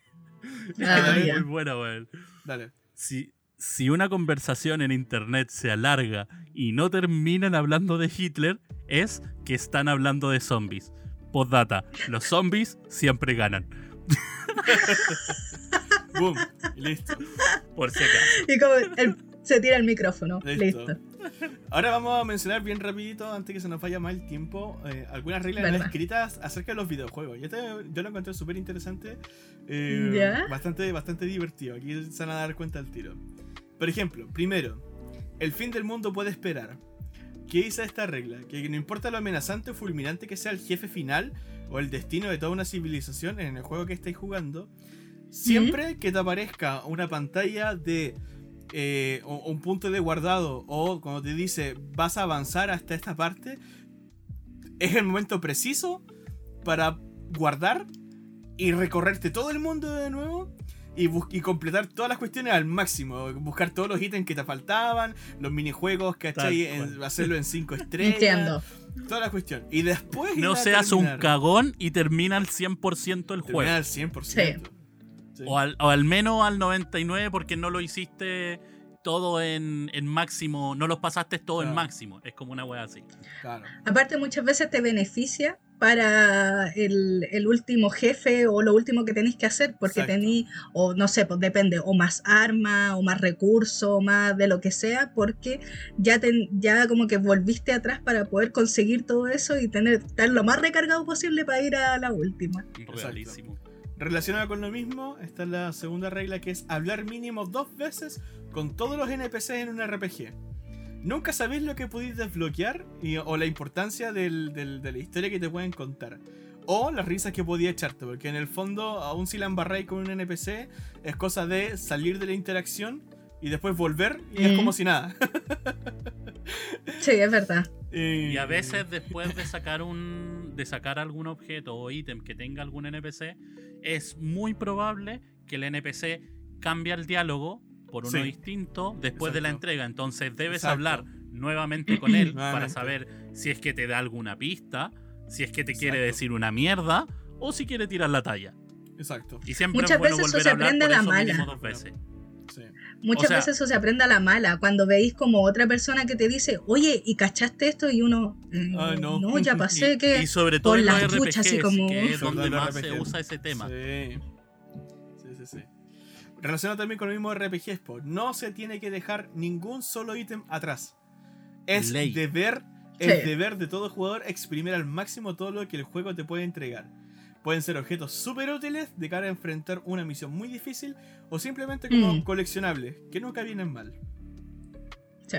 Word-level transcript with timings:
Ah, 0.85 1.15
es 1.17 1.33
muy 1.35 1.43
buena, 1.43 1.77
weón. 1.77 2.09
Dale. 2.43 2.73
Si, 2.93 3.33
si 3.57 3.89
una 3.89 4.09
conversación 4.09 4.81
en 4.81 4.91
internet 4.91 5.49
se 5.49 5.71
alarga 5.71 6.27
y 6.53 6.73
no 6.73 6.89
terminan 6.89 7.55
hablando 7.55 7.97
de 7.97 8.11
Hitler, 8.15 8.59
es 8.87 9.21
que 9.45 9.53
están 9.55 9.87
hablando 9.87 10.29
de 10.29 10.41
zombies. 10.41 10.91
Postdata, 11.31 11.85
los 12.09 12.25
zombies 12.25 12.77
siempre 12.89 13.35
ganan. 13.35 13.67
Boom. 16.19 16.35
listo. 16.75 17.15
Por 17.75 17.91
si 17.91 17.99
acaso. 18.03 18.45
Y 18.47 18.59
como 18.59 18.73
el- 18.97 19.15
se 19.43 19.59
tira 19.59 19.75
el 19.75 19.83
micrófono. 19.83 20.39
Listo. 20.45 20.85
Listo. 20.87 20.97
Ahora 21.69 21.91
vamos 21.91 22.21
a 22.21 22.23
mencionar 22.23 22.63
bien 22.63 22.79
rapidito, 22.79 23.31
antes 23.31 23.53
que 23.53 23.59
se 23.59 23.67
nos 23.67 23.81
vaya 23.81 23.99
mal 23.99 24.15
el 24.21 24.25
tiempo, 24.27 24.81
eh, 24.85 25.05
algunas 25.11 25.43
reglas 25.43 25.81
escritas 25.81 26.39
acerca 26.41 26.71
de 26.71 26.75
los 26.77 26.87
videojuegos. 26.87 27.39
Yo, 27.41 27.49
te- 27.49 27.57
yo 27.91 28.03
lo 28.03 28.09
encontré 28.09 28.33
súper 28.33 28.55
interesante, 28.57 29.17
eh, 29.67 30.43
bastante, 30.49 30.89
bastante 30.91 31.25
divertido. 31.25 31.75
Aquí 31.75 32.05
se 32.11 32.25
van 32.25 32.29
a 32.35 32.39
dar 32.39 32.55
cuenta 32.55 32.79
al 32.79 32.89
tiro. 32.91 33.15
Por 33.79 33.89
ejemplo, 33.89 34.27
primero, 34.31 34.81
el 35.39 35.51
fin 35.51 35.71
del 35.71 35.83
mundo 35.83 36.13
puede 36.13 36.29
esperar. 36.29 36.77
¿Qué 37.49 37.63
dice 37.63 37.83
esta 37.83 38.05
regla? 38.05 38.39
Que 38.47 38.67
no 38.69 38.75
importa 38.77 39.11
lo 39.11 39.17
amenazante 39.17 39.71
o 39.71 39.73
fulminante 39.73 40.25
que 40.27 40.37
sea 40.37 40.51
el 40.53 40.59
jefe 40.59 40.87
final 40.87 41.33
o 41.69 41.79
el 41.79 41.89
destino 41.89 42.29
de 42.29 42.37
toda 42.37 42.51
una 42.51 42.63
civilización 42.65 43.39
en 43.41 43.57
el 43.57 43.63
juego 43.63 43.85
que 43.85 43.93
estáis 43.93 44.15
jugando, 44.15 44.69
siempre 45.33 45.97
que 45.97 46.11
te 46.11 46.19
aparezca 46.19 46.83
una 46.85 47.07
pantalla 47.07 47.75
de 47.75 48.15
eh, 48.75 49.21
o- 49.25 49.35
o 49.35 49.51
un 49.51 49.59
punto 49.61 49.91
de 49.91 49.99
guardado 49.99 50.63
o 50.67 50.99
cuando 50.99 51.21
te 51.21 51.33
dice 51.35 51.75
vas 51.95 52.17
a 52.17 52.23
avanzar 52.23 52.69
hasta 52.71 52.95
esta 52.95 53.15
parte, 53.15 53.59
es 54.79 54.95
el 54.95 55.03
momento 55.05 55.39
preciso 55.41 56.01
para 56.63 56.97
guardar 57.37 57.85
y 58.57 58.71
recorrerte 58.71 59.29
todo 59.31 59.49
el 59.51 59.59
mundo 59.59 59.93
de 59.95 60.09
nuevo 60.09 60.51
y, 60.95 61.09
y 61.35 61.41
completar 61.41 61.87
todas 61.87 62.09
las 62.09 62.17
cuestiones 62.19 62.53
al 62.53 62.65
máximo. 62.65 63.31
Buscar 63.33 63.71
todos 63.71 63.89
los 63.89 64.01
ítems 64.01 64.25
que 64.27 64.35
te 64.35 64.43
faltaban, 64.43 65.15
los 65.39 65.51
minijuegos, 65.51 66.17
¿cachai? 66.17 66.65
En- 66.67 67.03
hacerlo 67.03 67.35
en 67.35 67.43
5 67.43 67.75
estrellas. 67.81 68.13
Entiendo. 68.13 68.63
Toda 69.07 69.19
la 69.21 69.31
cuestión. 69.31 69.63
Y 69.71 69.81
después. 69.81 70.37
No 70.37 70.55
seas 70.55 70.91
un 70.91 71.05
cagón 71.19 71.75
y 71.79 71.91
termina 71.91 72.37
al 72.37 72.45
100% 72.47 73.33
el 73.33 73.41
juego. 73.41 73.59
Terminar 73.59 73.77
al 73.77 73.83
100%. 73.85 74.23
Sí. 74.23 74.69
O 75.47 75.57
al, 75.59 75.75
o 75.79 75.89
al 75.89 76.03
menos 76.03 76.43
al 76.45 76.59
99% 76.59 77.31
porque 77.31 77.57
no 77.57 77.69
lo 77.69 77.81
hiciste 77.81 78.59
todo 79.03 79.41
en, 79.41 79.89
en 79.93 80.07
máximo, 80.07 80.75
no 80.75 80.87
los 80.87 80.99
pasaste 80.99 81.37
todo 81.37 81.61
en 81.61 81.69
Claro. 81.69 81.75
máximo. 81.75 82.21
Es 82.23 82.33
como 82.33 82.53
una 82.53 82.63
wea 82.65 82.83
así. 82.83 83.03
Claro. 83.41 83.65
Aparte, 83.85 84.17
muchas 84.17 84.45
veces 84.45 84.69
te 84.69 84.79
beneficia 84.81 85.59
para 85.77 86.69
el, 86.71 87.27
el 87.31 87.45
último 87.47 87.89
jefe 87.89 88.47
o 88.47 88.61
lo 88.61 88.73
último 88.73 89.03
que 89.03 89.13
tenéis 89.13 89.35
que 89.35 89.45
hacer, 89.45 89.75
porque 89.77 90.03
tenéis, 90.03 90.45
o 90.71 90.93
no 90.93 91.09
sé, 91.09 91.25
pues 91.25 91.41
depende, 91.41 91.81
o 91.83 91.93
más 91.93 92.21
armas, 92.23 92.93
o 92.93 93.01
más 93.01 93.19
recursos, 93.19 93.83
o 93.89 93.99
más 93.99 94.37
de 94.37 94.47
lo 94.47 94.61
que 94.61 94.71
sea, 94.71 95.11
porque 95.13 95.59
ya, 95.97 96.19
te, 96.21 96.47
ya 96.53 96.87
como 96.87 97.07
que 97.07 97.17
volviste 97.17 97.73
atrás 97.73 97.99
para 97.99 98.23
poder 98.23 98.53
conseguir 98.53 99.05
todo 99.05 99.27
eso 99.27 99.59
y 99.59 99.67
tener 99.67 99.95
estar 99.95 100.29
lo 100.29 100.45
más 100.45 100.61
recargado 100.61 101.05
posible 101.05 101.43
para 101.43 101.61
ir 101.61 101.75
a 101.75 101.97
la 101.97 102.13
última. 102.13 102.65
Realísimo. 102.95 103.57
Relacionado 104.03 104.47
con 104.49 104.59
lo 104.59 104.69
mismo, 104.69 105.17
está 105.19 105.45
la 105.45 105.71
segunda 105.71 106.09
regla 106.09 106.39
que 106.41 106.51
es 106.51 106.65
hablar 106.67 107.05
mínimo 107.05 107.45
dos 107.45 107.75
veces 107.77 108.21
con 108.51 108.75
todos 108.75 108.97
los 108.97 109.09
NPCs 109.09 109.49
en 109.51 109.69
un 109.69 109.79
RPG. 109.81 110.33
Nunca 111.03 111.31
sabéis 111.31 111.63
lo 111.63 111.75
que 111.75 111.87
podéis 111.87 112.17
desbloquear 112.17 112.85
y- 113.01 113.15
o 113.17 113.37
la 113.37 113.45
importancia 113.45 114.11
del- 114.11 114.51
del- 114.53 114.81
de 114.81 114.91
la 114.91 114.97
historia 114.97 115.29
que 115.29 115.39
te 115.39 115.49
pueden 115.49 115.71
contar. 115.71 116.19
O 116.65 116.91
las 116.91 117.05
risas 117.05 117.31
que 117.33 117.43
podía 117.43 117.69
echarte, 117.69 118.05
porque 118.05 118.29
en 118.29 118.35
el 118.35 118.47
fondo, 118.47 118.83
aún 119.01 119.25
si 119.27 119.37
la 119.37 119.45
embarráis 119.45 119.85
con 119.85 119.99
un 119.99 120.09
NPC, 120.09 120.67
es 121.03 121.15
cosa 121.15 121.45
de 121.45 121.77
salir 121.77 122.19
de 122.19 122.25
la 122.25 122.33
interacción 122.33 123.01
y 123.41 123.49
después 123.49 123.75
volver 123.75 124.21
y 124.33 124.43
es 124.45 124.51
Mm. 124.53 124.55
como 124.57 124.73
si 124.73 124.83
nada. 124.83 125.15
Sí, 126.99 127.11
es 127.11 127.31
verdad. 127.31 127.69
Y 127.93 128.37
a 128.37 128.45
veces 128.45 128.89
después 128.89 129.35
de 129.35 129.45
sacar 129.45 129.81
un. 129.81 130.53
de 130.55 130.65
sacar 130.65 130.99
algún 130.99 131.27
objeto 131.27 131.75
o 131.75 131.91
ítem 131.91 132.21
que 132.21 132.33
tenga 132.35 132.61
algún 132.63 132.85
NPC, 132.85 133.35
es 133.81 134.17
muy 134.17 134.53
probable 134.53 135.21
que 135.47 135.55
el 135.57 135.63
NPC 135.63 136.21
cambie 136.59 136.93
el 136.93 137.05
diálogo 137.05 137.61
por 137.91 138.05
uno 138.07 138.17
Sí. 138.17 138.23
distinto 138.23 138.97
después 138.99 139.33
de 139.33 139.41
la 139.41 139.49
entrega. 139.49 139.85
Entonces 139.85 140.35
debes 140.35 140.57
Exacto. 140.63 140.73
hablar 140.73 141.03
nuevamente 141.31 141.99
con 141.99 142.15
él 142.15 142.33
para 142.33 142.69
saber 142.69 143.07
si 143.33 143.49
es 143.51 143.59
que 143.59 143.73
te 143.73 143.85
da 143.87 143.99
alguna 143.99 144.37
pista, 144.37 144.89
si 145.27 145.43
es 145.43 145.51
que 145.51 145.63
te 145.63 145.71
Exacto. 145.73 145.79
quiere 145.79 145.99
decir 145.99 146.31
una 146.31 146.51
mierda 146.51 147.05
o 147.39 147.51
si 147.51 147.65
quiere 147.65 147.87
tirar 147.87 148.09
la 148.09 148.21
talla. 148.23 148.53
Exacto. 148.97 149.39
Y 149.45 149.53
siempre 149.55 149.81
Muchas 149.81 149.91
es 149.95 149.99
bueno 149.99 150.17
veces 150.17 150.27
eso 150.27 150.31
volver 150.37 150.43
se 150.43 150.49
a 150.49 150.51
hablar 150.53 150.67
aprende 150.67 150.85
por 150.85 150.91
la 150.91 150.97
eso 151.01 151.09
mala. 151.09 151.23
mínimo 151.25 151.45
dos 151.45 151.61
veces. 151.61 151.93
Sí. 152.53 152.61
Muchas 153.03 153.25
O 153.25 153.27
sea- 153.27 153.37
veces 153.37 153.55
eso 153.57 153.67
se 153.67 153.73
aprende 153.75 154.03
a 154.03 154.07
la 154.07 154.19
mala, 154.19 154.57
cuando 154.57 154.87
veis 154.87 155.13
como 155.13 155.41
otra 155.43 155.67
persona 155.67 156.05
que 156.05 156.15
te 156.15 156.27
dice, 156.29 156.59
oye, 156.67 157.03
¿y 157.05 157.15
cachaste 157.15 157.67
esto? 157.67 157.89
Y 157.91 158.01
uno, 158.01 158.37
eh, 158.53 158.71
Ay, 158.79 158.97
no. 158.99 159.19
no. 159.19 159.37
ya 159.39 159.55
pasé 159.57 159.97
que... 159.97 160.21
y 160.23 160.27
sobre 160.27 160.59
todo 160.59 160.73
por 160.73 160.79
en 160.79 160.85
las 160.85 161.03
RPGs, 161.03 161.37
así 161.37 161.59
como- 161.59 161.87
que 161.89 162.13
es 162.13 162.19
donde 162.21 162.49
más 162.49 162.73
se 162.73 162.81
RPG. 162.81 163.01
usa 163.01 163.19
ese 163.19 163.37
tema. 163.37 163.67
Sí. 163.67 164.19
Sí, 165.21 165.35
sí, 165.37 165.45
sí. 165.45 165.63
Relacionado 166.41 166.77
también 166.77 166.97
con 166.97 167.07
lo 167.09 167.13
mismo 167.13 167.33
po, 167.85 167.99
no 168.01 168.33
se 168.33 168.51
tiene 168.51 168.79
que 168.79 168.89
dejar 168.89 169.29
ningún 169.35 169.81
solo 169.83 170.15
ítem 170.15 170.43
atrás. 170.49 170.95
Es 171.67 171.91
Ley. 171.91 172.11
deber, 172.13 172.63
Sí. 172.99 173.07
deber 173.07 173.57
de 173.57 173.67
todo 173.67 173.89
jugador 173.89 174.23
exprimir 174.27 174.73
al 174.73 174.85
máximo 174.85 175.35
todo 175.35 175.51
lo 175.51 175.67
que 175.67 175.77
el 175.77 175.83
juego 175.83 176.13
te 176.15 176.23
puede 176.23 176.43
entregar. 176.43 176.85
Pueden 177.43 177.61
ser 177.61 177.77
objetos 177.77 178.11
súper 178.13 178.49
útiles 178.51 178.89
de 178.97 179.09
cara 179.09 179.25
a 179.25 179.29
enfrentar 179.29 179.81
una 179.85 180.05
misión 180.05 180.31
muy 180.31 180.47
difícil 180.47 180.95
o 181.29 181.39
simplemente 181.39 181.89
como 181.89 182.13
Mm. 182.13 182.23
coleccionables, 182.23 182.95
que 183.11 183.19
nunca 183.19 183.43
vienen 183.43 183.71
mal. 183.71 183.93
Sí. 185.27 185.37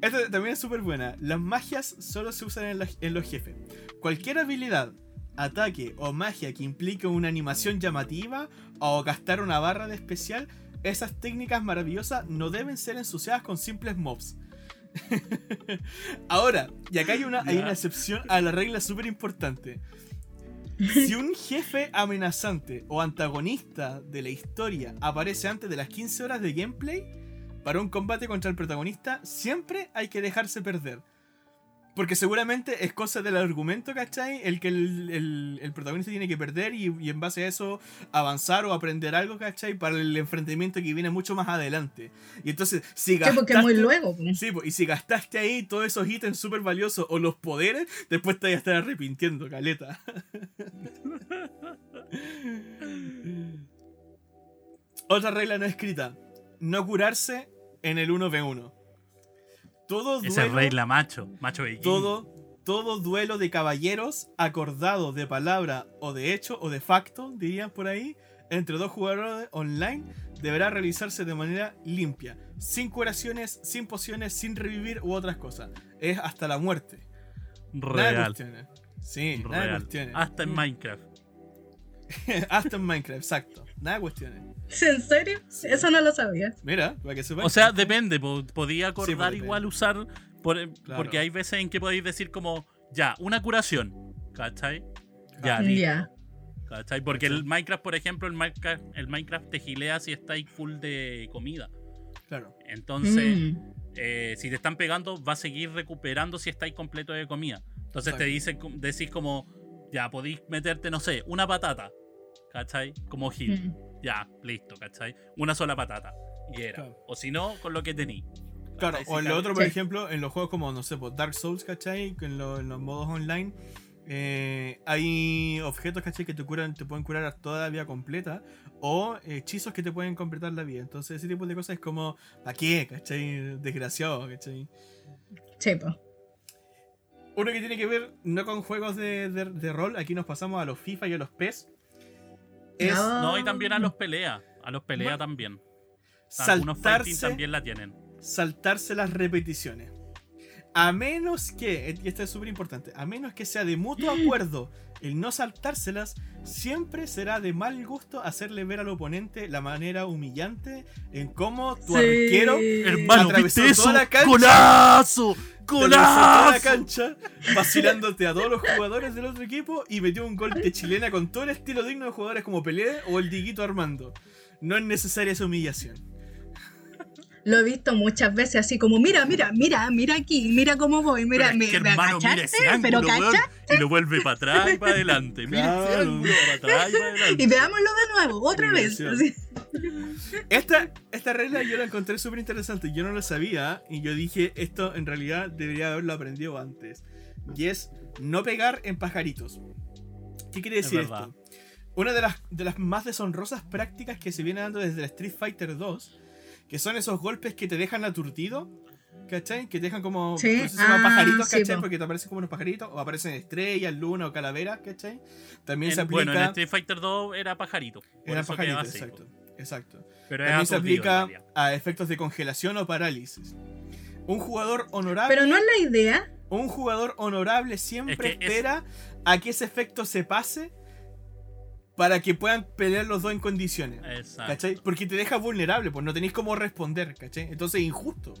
Esta 0.00 0.30
también 0.30 0.54
es 0.54 0.58
súper 0.58 0.80
buena. 0.80 1.14
Las 1.20 1.38
magias 1.38 1.94
solo 2.00 2.32
se 2.32 2.44
usan 2.44 2.64
en, 2.64 2.78
la- 2.80 2.88
en 3.00 3.14
los 3.14 3.28
jefes. 3.28 3.54
Cualquier 4.00 4.38
habilidad, 4.38 4.92
ataque 5.36 5.94
o 5.96 6.12
magia 6.12 6.52
que 6.52 6.64
implique 6.64 7.06
una 7.06 7.28
animación 7.28 7.78
llamativa 7.80 8.48
o 8.80 9.02
gastar 9.04 9.40
una 9.40 9.58
barra 9.60 9.86
de 9.88 9.94
especial 9.94 10.48
esas 10.82 11.14
técnicas 11.20 11.62
maravillosas 11.62 12.28
no 12.28 12.50
deben 12.50 12.76
ser 12.76 12.96
ensuciadas 12.96 13.42
con 13.42 13.56
simples 13.56 13.96
mobs. 13.96 14.36
Ahora, 16.28 16.68
y 16.90 16.98
acá 16.98 17.12
hay 17.12 17.24
una, 17.24 17.42
hay 17.46 17.58
una 17.58 17.70
excepción 17.72 18.22
a 18.28 18.40
la 18.40 18.52
regla 18.52 18.80
súper 18.80 19.06
importante. 19.06 19.80
Si 20.78 21.14
un 21.14 21.34
jefe 21.34 21.90
amenazante 21.92 22.84
o 22.88 23.00
antagonista 23.02 24.00
de 24.00 24.22
la 24.22 24.30
historia 24.30 24.94
aparece 25.00 25.46
antes 25.46 25.70
de 25.70 25.76
las 25.76 25.88
15 25.88 26.24
horas 26.24 26.40
de 26.40 26.54
gameplay, 26.54 27.04
para 27.62 27.80
un 27.80 27.88
combate 27.88 28.26
contra 28.26 28.50
el 28.50 28.56
protagonista 28.56 29.20
siempre 29.22 29.90
hay 29.94 30.08
que 30.08 30.20
dejarse 30.20 30.60
perder. 30.60 31.00
Porque 31.94 32.16
seguramente 32.16 32.86
es 32.86 32.94
cosa 32.94 33.20
del 33.20 33.36
argumento, 33.36 33.92
¿cachai? 33.94 34.40
El 34.44 34.60
que 34.60 34.68
el, 34.68 35.10
el- 35.10 35.58
el 35.60 35.72
protagonista 35.74 36.10
tiene 36.10 36.26
que 36.26 36.38
perder 36.38 36.72
y, 36.74 36.94
y 36.98 37.10
en 37.10 37.20
base 37.20 37.44
a 37.44 37.48
eso 37.48 37.80
avanzar 38.12 38.64
o 38.64 38.72
aprender 38.72 39.14
algo, 39.14 39.36
¿cachai? 39.36 39.74
Para 39.74 39.96
el 40.00 40.16
enfrentamiento 40.16 40.80
que 40.82 40.94
viene 40.94 41.10
mucho 41.10 41.34
más 41.34 41.48
adelante. 41.48 42.10
Y 42.44 42.50
entonces, 42.50 42.82
si 42.94 43.12
Sí, 43.12 43.18
gastaste... 43.18 43.38
porque 43.40 43.52
es 43.52 43.60
muy 43.62 43.74
luego. 43.74 44.16
Sí, 44.34 44.50
y 44.64 44.70
si 44.70 44.86
gastaste 44.86 45.38
ahí 45.38 45.64
todos 45.64 45.84
esos 45.86 46.08
ítems 46.08 46.38
súper 46.38 46.60
valiosos 46.62 47.04
o 47.10 47.18
los 47.18 47.34
poderes, 47.34 47.86
después 48.08 48.38
te 48.38 48.46
vas 48.46 48.54
a 48.54 48.58
estar 48.58 48.74
arrepintiendo, 48.76 49.50
caleta. 49.50 50.00
Otra 55.08 55.30
regla 55.30 55.58
no 55.58 55.66
escrita. 55.66 56.16
No 56.60 56.86
curarse 56.86 57.48
en 57.82 57.98
el 57.98 58.10
1v1. 58.10 58.72
Todo 59.92 60.20
Esa 60.22 60.28
es 60.28 60.34
duelo, 60.34 60.54
regla 60.54 60.86
macho, 60.86 61.28
macho 61.38 61.64
viking. 61.64 61.82
todo, 61.82 62.34
todo 62.64 62.98
duelo 62.98 63.36
de 63.36 63.50
caballeros 63.50 64.28
acordado 64.38 65.12
de 65.12 65.26
palabra 65.26 65.86
o 66.00 66.14
de 66.14 66.32
hecho 66.32 66.58
o 66.62 66.70
de 66.70 66.80
facto, 66.80 67.30
dirían 67.36 67.68
por 67.70 67.88
ahí, 67.88 68.16
entre 68.48 68.78
dos 68.78 68.90
jugadores 68.90 69.50
online 69.52 70.04
deberá 70.40 70.70
realizarse 70.70 71.26
de 71.26 71.34
manera 71.34 71.74
limpia, 71.84 72.38
sin 72.58 72.88
curaciones, 72.88 73.60
sin 73.62 73.86
pociones, 73.86 74.32
sin 74.32 74.56
revivir 74.56 75.00
u 75.02 75.12
otras 75.12 75.36
cosas. 75.36 75.70
Es 76.00 76.18
hasta 76.18 76.48
la 76.48 76.56
muerte. 76.56 77.06
Real. 77.74 78.34
Sí, 79.02 79.42
Real. 79.44 79.86
Hasta 80.14 80.42
en 80.44 80.54
Minecraft. 80.54 81.02
hasta 82.48 82.76
en 82.76 82.82
Minecraft, 82.82 83.22
exacto. 83.22 83.64
Nada 83.82 83.96
de 83.96 84.00
cuestiones. 84.00 84.42
¿En 84.82 85.02
serio? 85.02 85.40
Eso 85.64 85.90
no 85.90 86.00
lo 86.00 86.12
sabía. 86.12 86.54
Mira, 86.62 86.94
para 87.02 87.14
que 87.16 87.22
sepas. 87.22 87.44
O 87.44 87.48
sea, 87.50 87.72
depende. 87.72 88.18
po- 88.20 88.46
Podía 88.46 88.88
acordar 88.88 89.16
depende. 89.16 89.36
igual 89.44 89.66
usar. 89.66 90.06
por- 90.42 90.56
Claro. 90.82 90.96
Porque 91.02 91.18
hay 91.18 91.30
veces 91.30 91.60
en 91.60 91.68
que 91.68 91.78
podéis 91.80 92.02
decir 92.02 92.30
como, 92.30 92.66
ya, 92.92 93.14
una 93.18 93.42
curación. 93.42 93.92
¿Cachai? 94.34 94.82
Ya, 95.44 95.60
Ya. 95.62 96.08
¿cachai? 96.68 97.00
Porque 97.00 97.26
el. 97.26 97.44
Minecraft, 97.44 97.82
por 97.82 97.94
ejemplo, 97.94 98.26
el 98.28 98.34
Minecraft, 98.34 98.82
el 98.94 99.06
Minecraft 99.08 99.50
te 99.50 99.58
gilea 99.60 100.00
si 100.00 100.12
estáis 100.12 100.48
full 100.48 100.78
de 100.80 101.28
comida. 101.32 101.68
Claro. 102.28 102.56
Entonces, 102.66 103.36
Mm. 103.38 103.56
eh, 103.96 104.34
si 104.38 104.48
te 104.48 104.54
están 104.56 104.76
pegando, 104.76 105.22
va 105.22 105.34
a 105.34 105.36
seguir 105.36 105.70
recuperando 105.72 106.38
si 106.38 106.50
estáis 106.50 106.72
completo 106.72 107.12
de 107.12 107.26
comida. 107.26 107.62
Entonces 107.86 108.16
te 108.16 108.26
Exacto. 108.28 108.58
dicen, 108.68 108.80
decís 108.80 109.10
como, 109.10 109.46
ya, 109.92 110.08
podéis 110.10 110.40
meterte, 110.48 110.90
no 110.90 110.98
sé, 111.00 111.22
una 111.26 111.46
patata. 111.46 111.90
¿Cachai? 112.52 112.92
Como 113.08 113.30
heal. 113.32 113.58
Mm. 113.68 113.74
Ya, 114.02 114.28
listo, 114.42 114.74
¿cachai? 114.76 115.14
Una 115.36 115.54
sola 115.54 115.74
patata. 115.76 116.12
Y 116.52 116.62
era. 116.62 116.74
Claro. 116.74 117.04
O 117.06 117.16
si 117.16 117.30
no, 117.30 117.54
con 117.62 117.72
lo 117.72 117.82
que 117.82 117.94
tení. 117.94 118.24
Claro, 118.78 118.98
o 119.06 119.18
en 119.20 119.26
lo 119.26 119.36
otro, 119.36 119.54
por 119.54 119.62
Sí. 119.62 119.68
ejemplo, 119.68 120.10
en 120.10 120.20
los 120.20 120.32
juegos 120.32 120.50
como, 120.50 120.72
no 120.72 120.82
sé, 120.82 120.96
pues 120.96 121.14
Dark 121.16 121.34
Souls, 121.34 121.64
¿cachai? 121.64 122.16
En, 122.20 122.36
lo- 122.38 122.58
en 122.58 122.68
los 122.68 122.80
modos 122.80 123.08
online, 123.08 123.52
eh, 124.06 124.80
hay 124.86 125.60
objetos, 125.60 126.02
¿cachai? 126.02 126.26
Que 126.26 126.34
te 126.34 126.42
curan, 126.44 126.74
te 126.74 126.84
pueden 126.84 127.04
curar 127.04 127.32
toda 127.40 127.60
la 127.62 127.68
vida 127.70 127.86
completa, 127.86 128.42
o 128.80 129.16
hechizos 129.24 129.72
que 129.72 129.82
te 129.82 129.92
pueden 129.92 130.14
completar 130.16 130.52
la 130.52 130.64
vida. 130.64 130.80
Entonces, 130.80 131.18
ese 131.18 131.28
tipo 131.28 131.46
de 131.46 131.54
cosas 131.54 131.74
es 131.74 131.80
como, 131.80 132.16
¿a 132.44 132.52
qué? 132.52 132.86
¿cachai? 132.90 133.56
Desgraciado, 133.60 134.26
¿cachai? 134.28 134.68
Sí, 135.58 135.76
po. 135.76 135.86
Uno 137.36 137.50
que 137.52 137.60
tiene 137.60 137.76
que 137.78 137.86
ver 137.86 138.12
no 138.24 138.44
con 138.44 138.62
juegos 138.62 138.96
de, 138.96 139.30
de- 139.30 139.44
de 139.46 139.72
rol, 139.72 139.96
aquí 139.96 140.14
nos 140.14 140.26
pasamos 140.26 140.60
a 140.60 140.64
los 140.66 140.78
FIFA 140.78 141.06
y 141.08 141.12
a 141.14 141.18
los 141.18 141.30
PES, 141.30 141.68
es 142.88 142.96
No. 142.96 143.38
Y 143.38 143.44
también 143.44 143.72
a 143.72 143.78
los 143.78 143.94
pelea. 143.94 144.42
A 144.62 144.70
los 144.70 144.82
pelea 144.84 145.18
también. 145.18 145.60
Algunos 146.38 146.78
fighting 146.78 147.14
saltarse 147.14 147.28
también 147.28 147.52
la 147.52 147.62
tienen. 147.62 147.94
saltarse 148.20 148.94
las 148.94 149.10
repeticiones. 149.10 149.92
A 150.74 150.92
menos 150.92 151.52
que, 151.52 151.98
y 152.02 152.08
esto 152.08 152.22
es 152.22 152.30
súper 152.30 152.48
importante, 152.48 152.92
a 152.96 153.04
menos 153.04 153.34
que 153.34 153.44
sea 153.44 153.64
de 153.64 153.76
mutuo 153.76 154.10
acuerdo 154.22 154.70
el 155.02 155.20
no 155.20 155.32
saltárselas, 155.32 156.14
siempre 156.44 157.06
será 157.06 157.40
de 157.40 157.52
mal 157.52 157.84
gusto 157.86 158.22
hacerle 158.22 158.64
ver 158.64 158.80
al 158.80 158.88
oponente 158.88 159.48
la 159.48 159.60
manera 159.60 160.06
humillante 160.06 160.84
en 161.12 161.28
cómo 161.28 161.76
tu 161.76 161.92
Sí. 161.92 161.98
arquero 161.98 162.58
Hermano, 162.58 163.28
atravesó 163.28 163.62
toda 163.82 163.92
la 163.92 164.06
cancha. 164.06 164.26
¡Golazo! 164.28 165.36
toda 165.66 165.88
la 165.88 165.96
¡Golazo! 165.96 166.62
cancha, 166.62 167.16
vacilándote 167.54 168.26
a 168.26 168.34
todos 168.34 168.50
los 168.50 168.60
jugadores 168.60 169.14
del 169.14 169.26
otro 169.26 169.44
equipo 169.44 169.84
y 169.88 170.00
metió 170.00 170.26
un 170.26 170.36
gol 170.36 170.50
de 170.50 170.72
chilena 170.72 171.10
con 171.10 171.30
todo 171.30 171.44
el 171.44 171.50
estilo 171.50 171.82
digno 171.82 172.04
de 172.06 172.10
jugadores 172.12 172.42
como 172.44 172.62
Pelé 172.62 172.96
o 173.08 173.18
el 173.18 173.30
Diguito 173.30 173.62
Armando. 173.62 174.12
No 174.60 174.76
es 174.76 174.82
necesaria 174.84 175.32
esa 175.32 175.44
humillación. 175.46 176.11
Lo 177.44 177.58
he 177.58 177.64
visto 177.64 177.94
muchas 177.94 178.32
veces 178.34 178.56
así 178.56 178.78
como, 178.78 179.00
mira, 179.00 179.26
mira, 179.26 179.50
mira, 179.52 179.90
mira 179.90 180.14
aquí, 180.14 180.48
mira 180.52 180.76
cómo 180.76 181.02
voy, 181.02 181.26
mira, 181.26 181.46
Pero 181.46 181.50
es 181.50 181.56
me, 181.58 181.68
que, 181.70 181.80
me 181.80 181.90
hermano, 181.90 182.18
mira 182.18 182.34
ese 182.44 182.56
pero 182.80 182.98
ángulo, 182.98 183.18
weón, 183.18 183.32
cacha, 183.32 183.50
y 183.74 183.76
lo 183.80 183.88
vuelve 183.88 184.20
para 184.20 184.36
atrás 184.36 184.74
y 184.74 184.78
para 184.78 184.92
adelante. 184.92 185.46
Mira 185.48 185.74
ese 185.84 185.86
Claro. 185.94 186.10
ángulo 186.10 186.32
para 186.46 186.54
atrás 186.54 186.88
y 186.88 186.92
para 186.92 187.06
adelante. 187.10 187.42
y 187.42 187.46
veámoslo 187.48 187.90
de 187.90 188.12
nuevo, 188.26 188.48
otra 188.48 188.70
vez. 188.72 189.02
Esta, 190.50 190.92
esta 191.10 191.32
regla 191.32 191.62
yo 191.62 191.76
la 191.76 191.84
encontré 191.84 192.18
súper 192.18 192.38
interesante. 192.38 192.92
Yo 192.94 193.02
no 193.02 193.12
lo 193.12 193.22
sabía 193.22 193.82
y 193.90 194.02
yo 194.02 194.14
dije, 194.14 194.52
esto 194.56 194.94
en 194.94 195.06
realidad 195.06 195.50
debería 195.50 195.92
haberlo 195.92 196.12
aprendido 196.12 196.58
antes. 196.58 197.02
Y 197.56 197.66
es 197.66 197.90
no 198.20 198.42
pegar 198.42 198.80
en 198.84 198.96
pajaritos. 198.96 199.60
¿Qué 200.52 200.60
quiere 200.62 200.76
decir 200.78 201.00
esto? 201.00 201.34
Una 201.94 202.12
de 202.12 202.22
las, 202.22 202.42
de 202.50 202.64
las 202.64 202.78
más 202.78 203.04
deshonrosas 203.04 203.62
prácticas 203.62 204.18
que 204.18 204.32
se 204.32 204.42
viene 204.42 204.60
dando 204.60 204.78
desde 204.78 205.00
el 205.00 205.04
Street 205.06 205.32
Fighter 205.38 205.76
2, 205.76 206.18
que 206.72 206.78
son 206.78 206.96
esos 206.96 207.20
golpes 207.20 207.52
que 207.52 207.68
te 207.68 207.76
dejan 207.76 208.02
aturdido, 208.02 208.70
¿cachai? 209.28 209.68
Que 209.68 209.78
te 209.78 209.84
dejan 209.84 210.00
como, 210.00 210.38
Sí, 210.38 210.56
no 210.56 210.62
sé 210.62 210.68
si 210.70 210.76
ah, 210.80 211.00
pajaritos, 211.02 211.46
sí, 211.48 211.58
¿cachai? 211.58 211.76
po. 211.76 211.82
Porque 211.82 211.98
te 211.98 212.04
aparecen 212.04 212.28
como 212.30 212.38
unos 212.38 212.48
pajaritos, 212.48 212.88
o 212.90 212.98
aparecen 212.98 213.34
estrellas, 213.34 213.92
luna 213.94 214.26
o 214.28 214.32
calaveras, 214.32 214.80
¿cachai? 214.82 215.20
También 215.66 215.92
se 215.92 216.00
aplica... 216.00 216.14
bueno, 216.24 216.32
en 216.32 216.40
Street 216.48 216.68
Fighter 216.68 216.98
2 216.98 217.36
era 217.36 217.58
pajarito. 217.58 218.00
era 218.24 218.42
pajarito, 218.42 218.80
exacto. 218.80 219.26
Exacto. 219.58 220.08
Pero 220.30 220.46
También 220.46 220.66
se 220.66 220.76
aplica 220.76 221.28
a 221.54 221.74
efectos 221.74 222.08
de 222.08 222.16
congelación 222.16 222.78
o 222.78 222.86
parálisis. 222.86 223.54
Un 224.26 224.38
jugador 224.38 224.86
honorable, 224.92 225.34
Pero 225.34 225.46
no 225.46 225.56
es 225.58 225.62
la 225.62 225.88
idea. 225.90 226.32
un 226.48 226.68
jugador 226.68 227.12
honorable 227.18 227.76
siempre 227.76 228.14
Es 228.14 228.38
que 228.38 228.44
es- 228.46 228.50
espera 228.50 228.84
a 229.26 229.38
que 229.38 229.50
ese 229.50 229.66
efecto 229.66 230.06
se 230.06 230.24
pase 230.24 230.72
para 231.96 232.20
que 232.20 232.34
puedan 232.34 232.66
pelear 232.76 233.06
los 233.06 233.22
dos 233.22 233.32
en 233.32 233.38
condiciones. 233.38 234.00
Exacto. 234.18 234.52
¿Cachai? 234.52 234.76
Porque 234.82 235.06
te 235.06 235.14
deja 235.16 235.36
vulnerable, 235.36 235.90
pues 235.90 236.04
no 236.04 236.14
tenéis 236.14 236.32
cómo 236.32 236.54
responder, 236.56 237.14
¿cachai? 237.14 237.48
Entonces 237.50 237.80
es 237.80 237.86
injusto. 237.86 238.34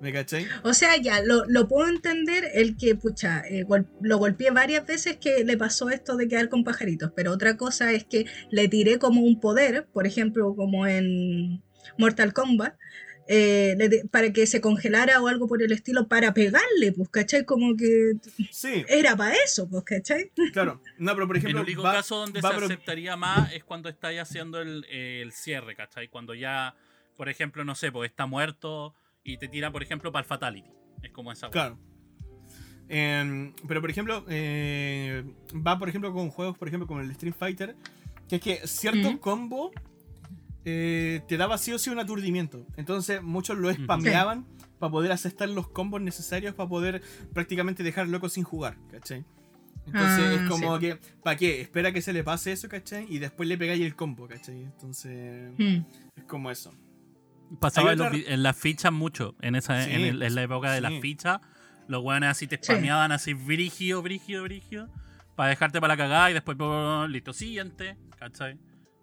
¿Me 0.00 0.12
cachai? 0.12 0.46
O 0.64 0.74
sea, 0.74 0.96
ya, 0.96 1.22
lo, 1.22 1.44
lo 1.46 1.68
puedo 1.68 1.88
entender 1.88 2.44
el 2.54 2.76
que, 2.76 2.96
pucha, 2.96 3.40
eh, 3.48 3.62
gol- 3.62 3.86
lo 4.00 4.18
golpeé 4.18 4.50
varias 4.50 4.84
veces 4.84 5.16
que 5.16 5.44
le 5.44 5.56
pasó 5.56 5.90
esto 5.90 6.16
de 6.16 6.26
quedar 6.26 6.48
con 6.48 6.64
pajaritos, 6.64 7.12
pero 7.14 7.30
otra 7.30 7.56
cosa 7.56 7.92
es 7.92 8.04
que 8.04 8.26
le 8.50 8.66
tiré 8.66 8.98
como 8.98 9.20
un 9.20 9.38
poder, 9.38 9.86
por 9.92 10.08
ejemplo, 10.08 10.56
como 10.56 10.88
en 10.88 11.62
Mortal 11.98 12.32
Kombat, 12.32 12.74
eh, 13.34 14.04
para 14.10 14.30
que 14.32 14.46
se 14.46 14.60
congelara 14.60 15.22
o 15.22 15.28
algo 15.28 15.46
por 15.48 15.62
el 15.62 15.72
estilo, 15.72 16.06
para 16.06 16.34
pegarle, 16.34 16.92
pues, 16.94 17.08
¿cachai? 17.08 17.44
Como 17.46 17.76
que 17.76 18.12
Sí, 18.50 18.84
era 18.88 19.16
para 19.16 19.34
eso, 19.44 19.68
pues, 19.68 19.84
¿cachai? 19.84 20.30
claro. 20.52 20.82
No, 20.98 21.14
pero 21.14 21.26
por 21.26 21.36
ejemplo. 21.38 21.60
el 21.60 21.66
único 21.66 21.82
va- 21.82 21.94
caso 21.94 22.16
donde 22.18 22.40
va 22.42 22.58
se 22.58 22.64
aceptaría 22.66 23.16
más 23.16 23.52
es 23.52 23.64
cuando 23.64 23.88
estáis 23.88 24.20
haciendo 24.20 24.60
el, 24.60 24.84
el 24.90 25.32
cierre, 25.32 25.74
¿cachai? 25.74 26.08
Cuando 26.08 26.34
ya, 26.34 26.74
por 27.16 27.28
ejemplo, 27.30 27.64
no 27.64 27.74
sé, 27.74 27.90
pues 27.90 28.10
está 28.10 28.26
muerto 28.26 28.94
y 29.24 29.38
te 29.38 29.48
tira, 29.48 29.70
por 29.72 29.82
ejemplo, 29.82 30.12
para 30.12 30.22
el 30.24 30.28
Fatality. 30.28 30.68
Es 31.02 31.10
como 31.10 31.32
esa. 31.32 31.48
Claro. 31.50 31.78
Em, 32.88 33.54
pero 33.66 33.80
por 33.80 33.90
ejemplo, 33.90 34.24
eh, 34.28 35.24
va 35.54 35.78
por 35.78 35.88
ejemplo 35.88 36.12
con 36.12 36.28
juegos, 36.30 36.58
por 36.58 36.68
ejemplo, 36.68 36.86
como 36.86 37.00
el 37.00 37.10
Street 37.12 37.34
Fighter, 37.38 37.74
que 38.28 38.36
es 38.36 38.42
que 38.42 38.66
cierto 38.66 39.08
Ujú. 39.08 39.20
combo 39.20 39.72
eh, 40.64 41.22
te 41.28 41.36
daba 41.36 41.58
sí 41.58 41.72
o 41.72 41.78
sí 41.78 41.90
un 41.90 41.98
aturdimiento. 41.98 42.66
Entonces 42.76 43.22
muchos 43.22 43.58
lo 43.58 43.72
spameaban 43.72 44.46
para 44.78 44.90
poder 44.90 45.12
aceptar 45.12 45.48
los 45.48 45.68
combos 45.68 46.00
necesarios 46.00 46.54
para 46.54 46.68
poder 46.68 47.02
prácticamente 47.32 47.82
dejar 47.82 48.08
loco 48.08 48.28
sin 48.28 48.44
jugar, 48.44 48.76
¿cachai? 48.90 49.24
Entonces 49.86 50.24
Ah, 50.24 50.34
es 50.44 50.48
como 50.48 50.76
sí. 50.76 50.80
que, 50.80 50.98
¿para 51.22 51.36
qué? 51.36 51.60
Espera 51.60 51.92
que 51.92 52.02
se 52.02 52.12
le 52.12 52.22
pase 52.22 52.52
eso, 52.52 52.68
¿cachai? 52.68 53.06
Y 53.08 53.18
después 53.18 53.48
le 53.48 53.58
pegáis 53.58 53.82
el 53.82 53.96
combo, 53.96 54.28
¿cachai? 54.28 54.62
Entonces 54.62 55.52
Mm. 55.58 55.84
es 56.16 56.24
como 56.26 56.50
eso. 56.50 56.72
Pasaba 57.60 57.92
en, 57.92 58.00
otra- 58.00 58.36
las 58.36 58.56
fichas 58.56 58.92
mucho, 58.92 59.34
en 59.40 59.56
esa 59.56 59.84
Sí, 59.84 59.90
en, 59.90 60.00
el- 60.02 60.22
en 60.22 60.34
la 60.34 60.42
época 60.42 60.70
de 60.70 60.76
sí. 60.78 60.82
las 60.82 61.00
fichas. 61.00 61.40
Los 61.88 62.02
weones 62.04 62.30
así 62.30 62.46
te 62.46 62.56
Sí. 62.56 62.62
spameaban 62.72 63.10
así 63.12 63.34
brígido, 63.34 64.00
brígido, 64.02 64.44
brígido. 64.44 64.88
Para 65.34 65.50
dejarte 65.50 65.80
para 65.80 65.94
la 65.94 65.98
cagada 65.98 66.30
y 66.30 66.34
después, 66.34 66.56
listo, 67.10 67.32
siguiente, 67.32 67.96
¿cachai? 68.18 68.58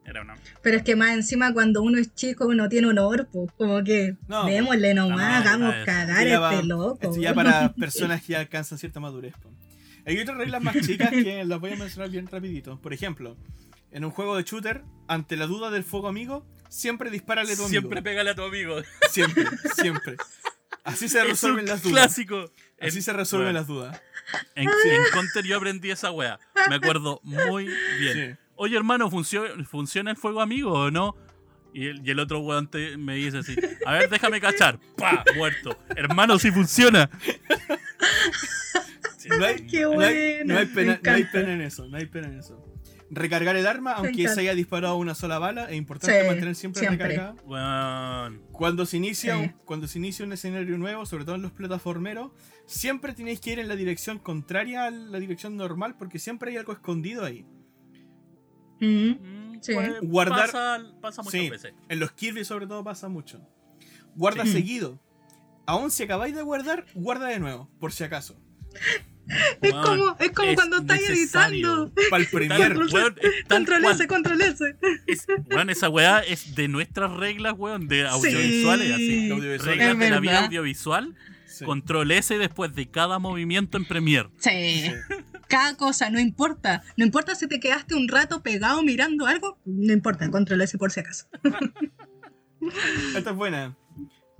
Era 0.09 0.21
una. 0.23 0.35
Pero 0.63 0.77
es 0.77 0.83
que 0.83 0.95
más 0.95 1.11
encima 1.11 1.53
cuando 1.53 1.81
uno 1.83 1.99
es 1.99 2.13
chico 2.15 2.47
uno 2.47 2.67
tiene 2.67 2.87
honor, 2.87 3.27
pues 3.31 3.51
como 3.57 3.83
que 3.83 4.15
No, 4.27 4.45
démosle 4.45 4.93
nomás, 4.95 5.17
no, 5.43 5.49
hagamos 5.49 5.75
cagar 5.85 6.25
este 6.25 6.37
va- 6.39 6.61
loco. 6.63 6.97
Esto 7.01 7.21
ya 7.21 7.33
para 7.33 7.73
personas 7.75 8.21
que 8.23 8.33
ya 8.33 8.39
alcanzan 8.39 8.77
cierta 8.77 8.99
madurez. 8.99 9.33
po. 9.41 9.51
Hay 10.05 10.17
otras 10.19 10.37
reglas 10.37 10.63
más 10.63 10.75
chicas 10.81 11.09
que 11.11 11.43
las 11.45 11.59
voy 11.59 11.73
a 11.73 11.75
mencionar 11.75 12.09
bien 12.09 12.25
rapidito. 12.27 12.79
Por 12.81 12.93
ejemplo, 12.93 13.37
en 13.91 14.03
un 14.05 14.11
juego 14.11 14.35
de 14.35 14.43
shooter, 14.43 14.83
ante 15.07 15.35
la 15.37 15.45
duda 15.45 15.69
del 15.69 15.83
fuego 15.83 16.07
amigo, 16.07 16.45
siempre 16.69 17.11
dispárale 17.11 17.53
a 17.53 17.55
tu 17.55 17.61
amigo. 17.65 17.69
Siempre 17.69 18.01
pégale 18.01 18.31
a 18.31 18.35
tu 18.35 18.41
amigo. 18.43 18.77
Siempre, 19.11 19.45
siempre. 19.75 20.15
Así 20.83 21.07
se 21.09 21.23
resuelven 21.23 21.65
las 21.67 21.83
dudas. 21.83 21.93
clásico. 22.05 22.51
Así 22.81 22.97
En- 22.97 23.03
se 23.03 23.13
resuelven 23.13 23.47
bueno, 23.47 23.59
las 23.59 23.67
dudas. 23.67 24.01
En, 24.55 24.63
en 24.69 25.01
Counter 25.11 25.43
yo 25.43 25.57
aprendí 25.57 25.91
esa 25.91 26.11
wea. 26.11 26.39
Me 26.69 26.75
acuerdo 26.75 27.19
muy 27.23 27.67
bien. 27.99 28.37
Sí. 28.39 28.45
Oye, 28.61 28.75
hermano, 28.75 29.09
¿funciona, 29.09 29.63
¿funciona 29.63 30.11
el 30.11 30.17
fuego 30.17 30.41
amigo 30.41 30.73
o 30.73 30.91
no? 30.91 31.15
Y 31.73 31.85
el, 31.87 32.05
y 32.05 32.11
el 32.11 32.19
otro 32.19 32.39
weón 32.41 32.67
te- 32.69 32.97
me 32.97 33.15
dice 33.15 33.37
así, 33.37 33.55
a 33.85 33.93
ver, 33.93 34.09
déjame 34.09 34.41
cachar. 34.41 34.79
¡Pa! 34.97 35.23
Muerto. 35.37 35.77
Hermano, 35.95 36.37
sí 36.39 36.51
funciona. 36.51 37.09
No 39.37 39.45
hay, 39.45 39.67
Qué 39.67 39.81
no 39.81 39.99
hay- 40.01 40.41
no 40.45 40.57
hay 40.57 40.65
pena, 40.65 40.99
no 41.03 41.11
hay 41.11 41.23
pena 41.25 41.53
en 41.53 41.61
eso, 41.61 41.87
no 41.87 41.97
hay 41.97 42.05
pena 42.07 42.27
en 42.27 42.39
eso. 42.39 42.65
Recargar 43.11 43.55
el 43.55 43.65
arma, 43.65 43.93
aunque 43.93 44.27
se 44.27 44.39
haya 44.41 44.53
disparado 44.55 44.95
una 44.97 45.15
sola 45.15 45.39
bala, 45.39 45.65
es 45.69 45.77
importante 45.77 46.21
Sí, 46.21 46.27
mantener 46.27 46.55
siempre, 46.55 46.79
siempre. 46.81 47.07
recargada. 47.07 48.31
Cuando 48.51 48.85
se, 48.85 48.97
inicia 48.97 49.35
Sí. 49.35 49.41
un, 49.43 49.49
cuando 49.65 49.87
se 49.87 49.99
inicia 49.99 50.25
un 50.25 50.33
escenario 50.33 50.77
nuevo, 50.77 51.05
sobre 51.05 51.25
todo 51.25 51.35
en 51.35 51.41
los 51.43 51.51
plataformeros, 51.51 52.31
siempre 52.65 53.13
tenéis 53.13 53.39
que 53.39 53.53
ir 53.53 53.59
en 53.59 53.67
la 53.67 53.75
dirección 53.75 54.19
contraria 54.19 54.85
a 54.85 54.91
la 54.91 55.19
dirección 55.19 55.55
normal, 55.57 55.95
porque 55.97 56.19
siempre 56.19 56.51
hay 56.51 56.57
algo 56.57 56.73
escondido 56.73 57.23
ahí. 57.25 57.45
Mm. 58.79 59.59
Sí. 59.61 59.73
pues, 59.73 59.99
Guardar- 60.01 60.51
Pasa, 60.51 60.81
pasa 61.01 61.21
muchas 61.21 61.41
Sí, 61.41 61.49
veces. 61.49 61.73
en 61.89 61.99
los 61.99 62.11
Kirby 62.13 62.45
sobre 62.45 62.65
todo 62.65 62.83
pasa 62.83 63.09
mucho. 63.09 63.41
Guarda 64.15 64.45
Sí. 64.45 64.53
seguido. 64.53 64.99
Aún 65.65 65.91
si 65.91 66.03
acabáis 66.03 66.33
de 66.35 66.41
guardar, 66.41 66.85
guarda 66.93 67.27
de 67.27 67.39
nuevo, 67.39 67.69
por 67.79 67.91
si 67.91 68.03
acaso. 68.03 68.39
Es 69.61 69.71
como, 69.73 70.15
es 70.19 70.31
como 70.31 70.49
es 70.49 70.55
cuando 70.55 70.77
estáis 70.77 71.07
necesario. 71.07 71.83
editando. 71.83 71.93
Para 72.09 72.23
el 72.23 72.29
tal 72.29 72.73
Control. 73.47 73.85
S, 73.85 74.07
control 74.07 74.41
S. 74.41 74.75
Es- 75.05 75.27
weón, 75.51 75.69
esa 75.69 75.87
weá 75.87 76.21
es 76.21 76.55
de 76.55 76.67
nuestras 76.67 77.11
reglas, 77.11 77.53
weón, 77.55 77.87
de 77.87 78.07
audiovisuales, 78.07 78.91
así. 78.91 79.07
Sí, 79.07 79.29
Audiovisual. 79.31 79.69
Reglas 79.77 79.93
Es 79.93 79.99
de 79.99 80.09
la 80.09 80.19
vida 80.19 80.45
audiovisual. 80.45 81.15
Sí. 81.45 81.63
Control 81.63 82.09
S 82.09 82.35
después 82.39 82.73
de 82.73 82.89
cada 82.89 83.19
movimiento 83.19 83.77
en 83.77 83.85
Premiere. 83.85 84.29
Sí. 84.39 84.49
Sí. 84.49 84.91
Cada 85.49 85.75
cosa, 85.75 86.09
no 86.09 86.19
importa. 86.19 86.83
No 86.95 87.03
importa 87.03 87.35
si 87.35 87.47
te 87.47 87.59
quedaste 87.59 87.95
un 87.95 88.07
rato 88.07 88.41
pegado 88.41 88.81
mirando 88.83 89.25
algo, 89.25 89.59
no 89.65 89.91
importa, 89.91 90.29
control 90.31 90.61
S 90.61 90.77
por 90.77 90.91
si 90.91 91.01
acaso. 91.01 91.25
Esta 93.15 93.31
es 93.31 93.35
buena. 93.35 93.75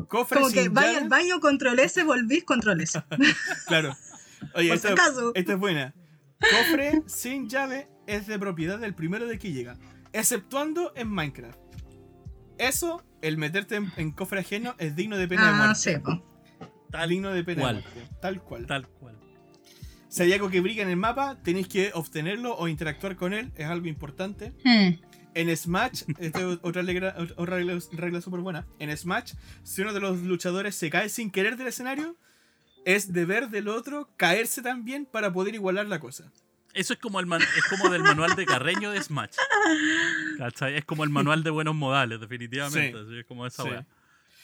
Cofre 0.07 0.40
Como 0.40 0.52
que 0.52 0.69
vaya 0.69 0.94
llave. 0.94 1.03
al 1.03 1.10
baño, 1.10 1.40
control 1.40 1.80
S, 1.80 2.02
volvís, 2.03 2.44
control 2.45 2.80
S. 2.81 3.02
Claro. 3.68 3.98
Oye, 4.56 4.69
Por 4.69 4.77
si 4.80 4.88
esta, 4.88 4.91
acaso. 4.94 5.31
esta 5.36 5.53
es 5.53 5.60
buena. 5.60 5.94
Cofre 6.40 7.03
sin 7.07 7.49
llave 7.49 7.90
es 8.07 8.26
de 8.27 8.40
propiedad 8.40 8.80
del 8.80 8.95
primero 8.95 9.27
de 9.27 9.38
que 9.38 9.52
llega, 9.52 9.77
exceptuando 10.14 10.94
en 10.95 11.10
Minecraft. 11.10 11.60
Eso, 12.57 13.03
el 13.22 13.38
meterte 13.38 13.76
en, 13.76 13.91
en 13.98 14.11
cofre 14.11 14.40
ajeno, 14.40 14.76
es 14.77 14.95
digno 14.95 15.18
de 15.18 15.27
pena 15.27 15.44
de 15.45 15.49
Ah, 15.49 15.57
muerte. 15.65 15.76
sí, 15.76 15.98
po. 15.99 16.23
Tal, 16.91 17.10
digno 17.10 17.31
de 17.31 17.44
pena 17.44 17.61
cual. 17.61 17.76
de 17.77 17.81
muerte. 17.81 18.10
Tal 18.22 18.41
cual. 18.41 18.65
tal 18.68 18.88
cual. 18.88 19.18
Si 20.10 20.23
hay 20.23 20.34
algo 20.34 20.49
que 20.49 20.60
brilla 20.60 20.81
en 20.84 20.90
el 20.90 20.98
mapa, 20.98 21.38
tenéis 21.44 21.68
que 21.68 21.91
obtenerlo 21.94 22.56
o 22.57 22.68
interactuar 22.68 23.15
con 23.15 23.34
él, 23.34 23.52
es 23.56 23.68
algo 23.68 23.88
importante. 23.88 24.53
Hmm. 24.65 24.95
En 25.36 25.56
Smash, 25.56 26.03
esta 26.19 26.40
es 26.40 26.57
otra 26.64 26.81
regla, 26.81 27.15
otra 27.38 27.57
regla, 27.57 27.77
regla 27.94 28.19
súper 28.19 28.40
buena. 28.41 28.65
En 28.80 28.95
Smash, 28.98 29.34
si 29.64 29.81
uno 29.84 29.94
de 29.94 29.99
los 29.99 30.19
luchadores 30.23 30.73
se 30.76 30.90
cae 30.90 31.07
sin 31.10 31.30
querer 31.30 31.56
del 31.57 31.68
escenario, 31.68 32.15
es 32.86 33.14
deber 33.14 33.49
del 33.49 33.68
otro 33.68 34.10
caerse 34.18 34.61
también 34.64 35.06
para 35.06 35.31
poder 35.31 35.53
igualar 35.53 35.86
la 35.86 35.99
cosa. 35.99 36.31
Eso 36.73 36.94
es 36.94 36.99
como 36.99 37.19
el 37.19 37.27
man- 37.27 37.41
es 37.41 37.65
como 37.69 37.90
del 37.90 38.02
manual 38.03 38.36
de 38.36 38.45
Carreño 38.45 38.90
de 38.91 39.02
Smash. 39.02 39.36
¿Cachai? 40.38 40.77
Es 40.77 40.86
como 40.86 41.03
el 41.03 41.10
manual 41.11 41.44
de 41.44 41.49
buenos 41.52 41.76
modales, 41.76 42.19
definitivamente. 42.19 42.98
Sí. 42.98 43.06
así 43.06 43.19
es 43.19 43.26
como 43.26 43.45
esa 43.45 43.64
Sí. 43.64 43.69
weá. 43.69 43.86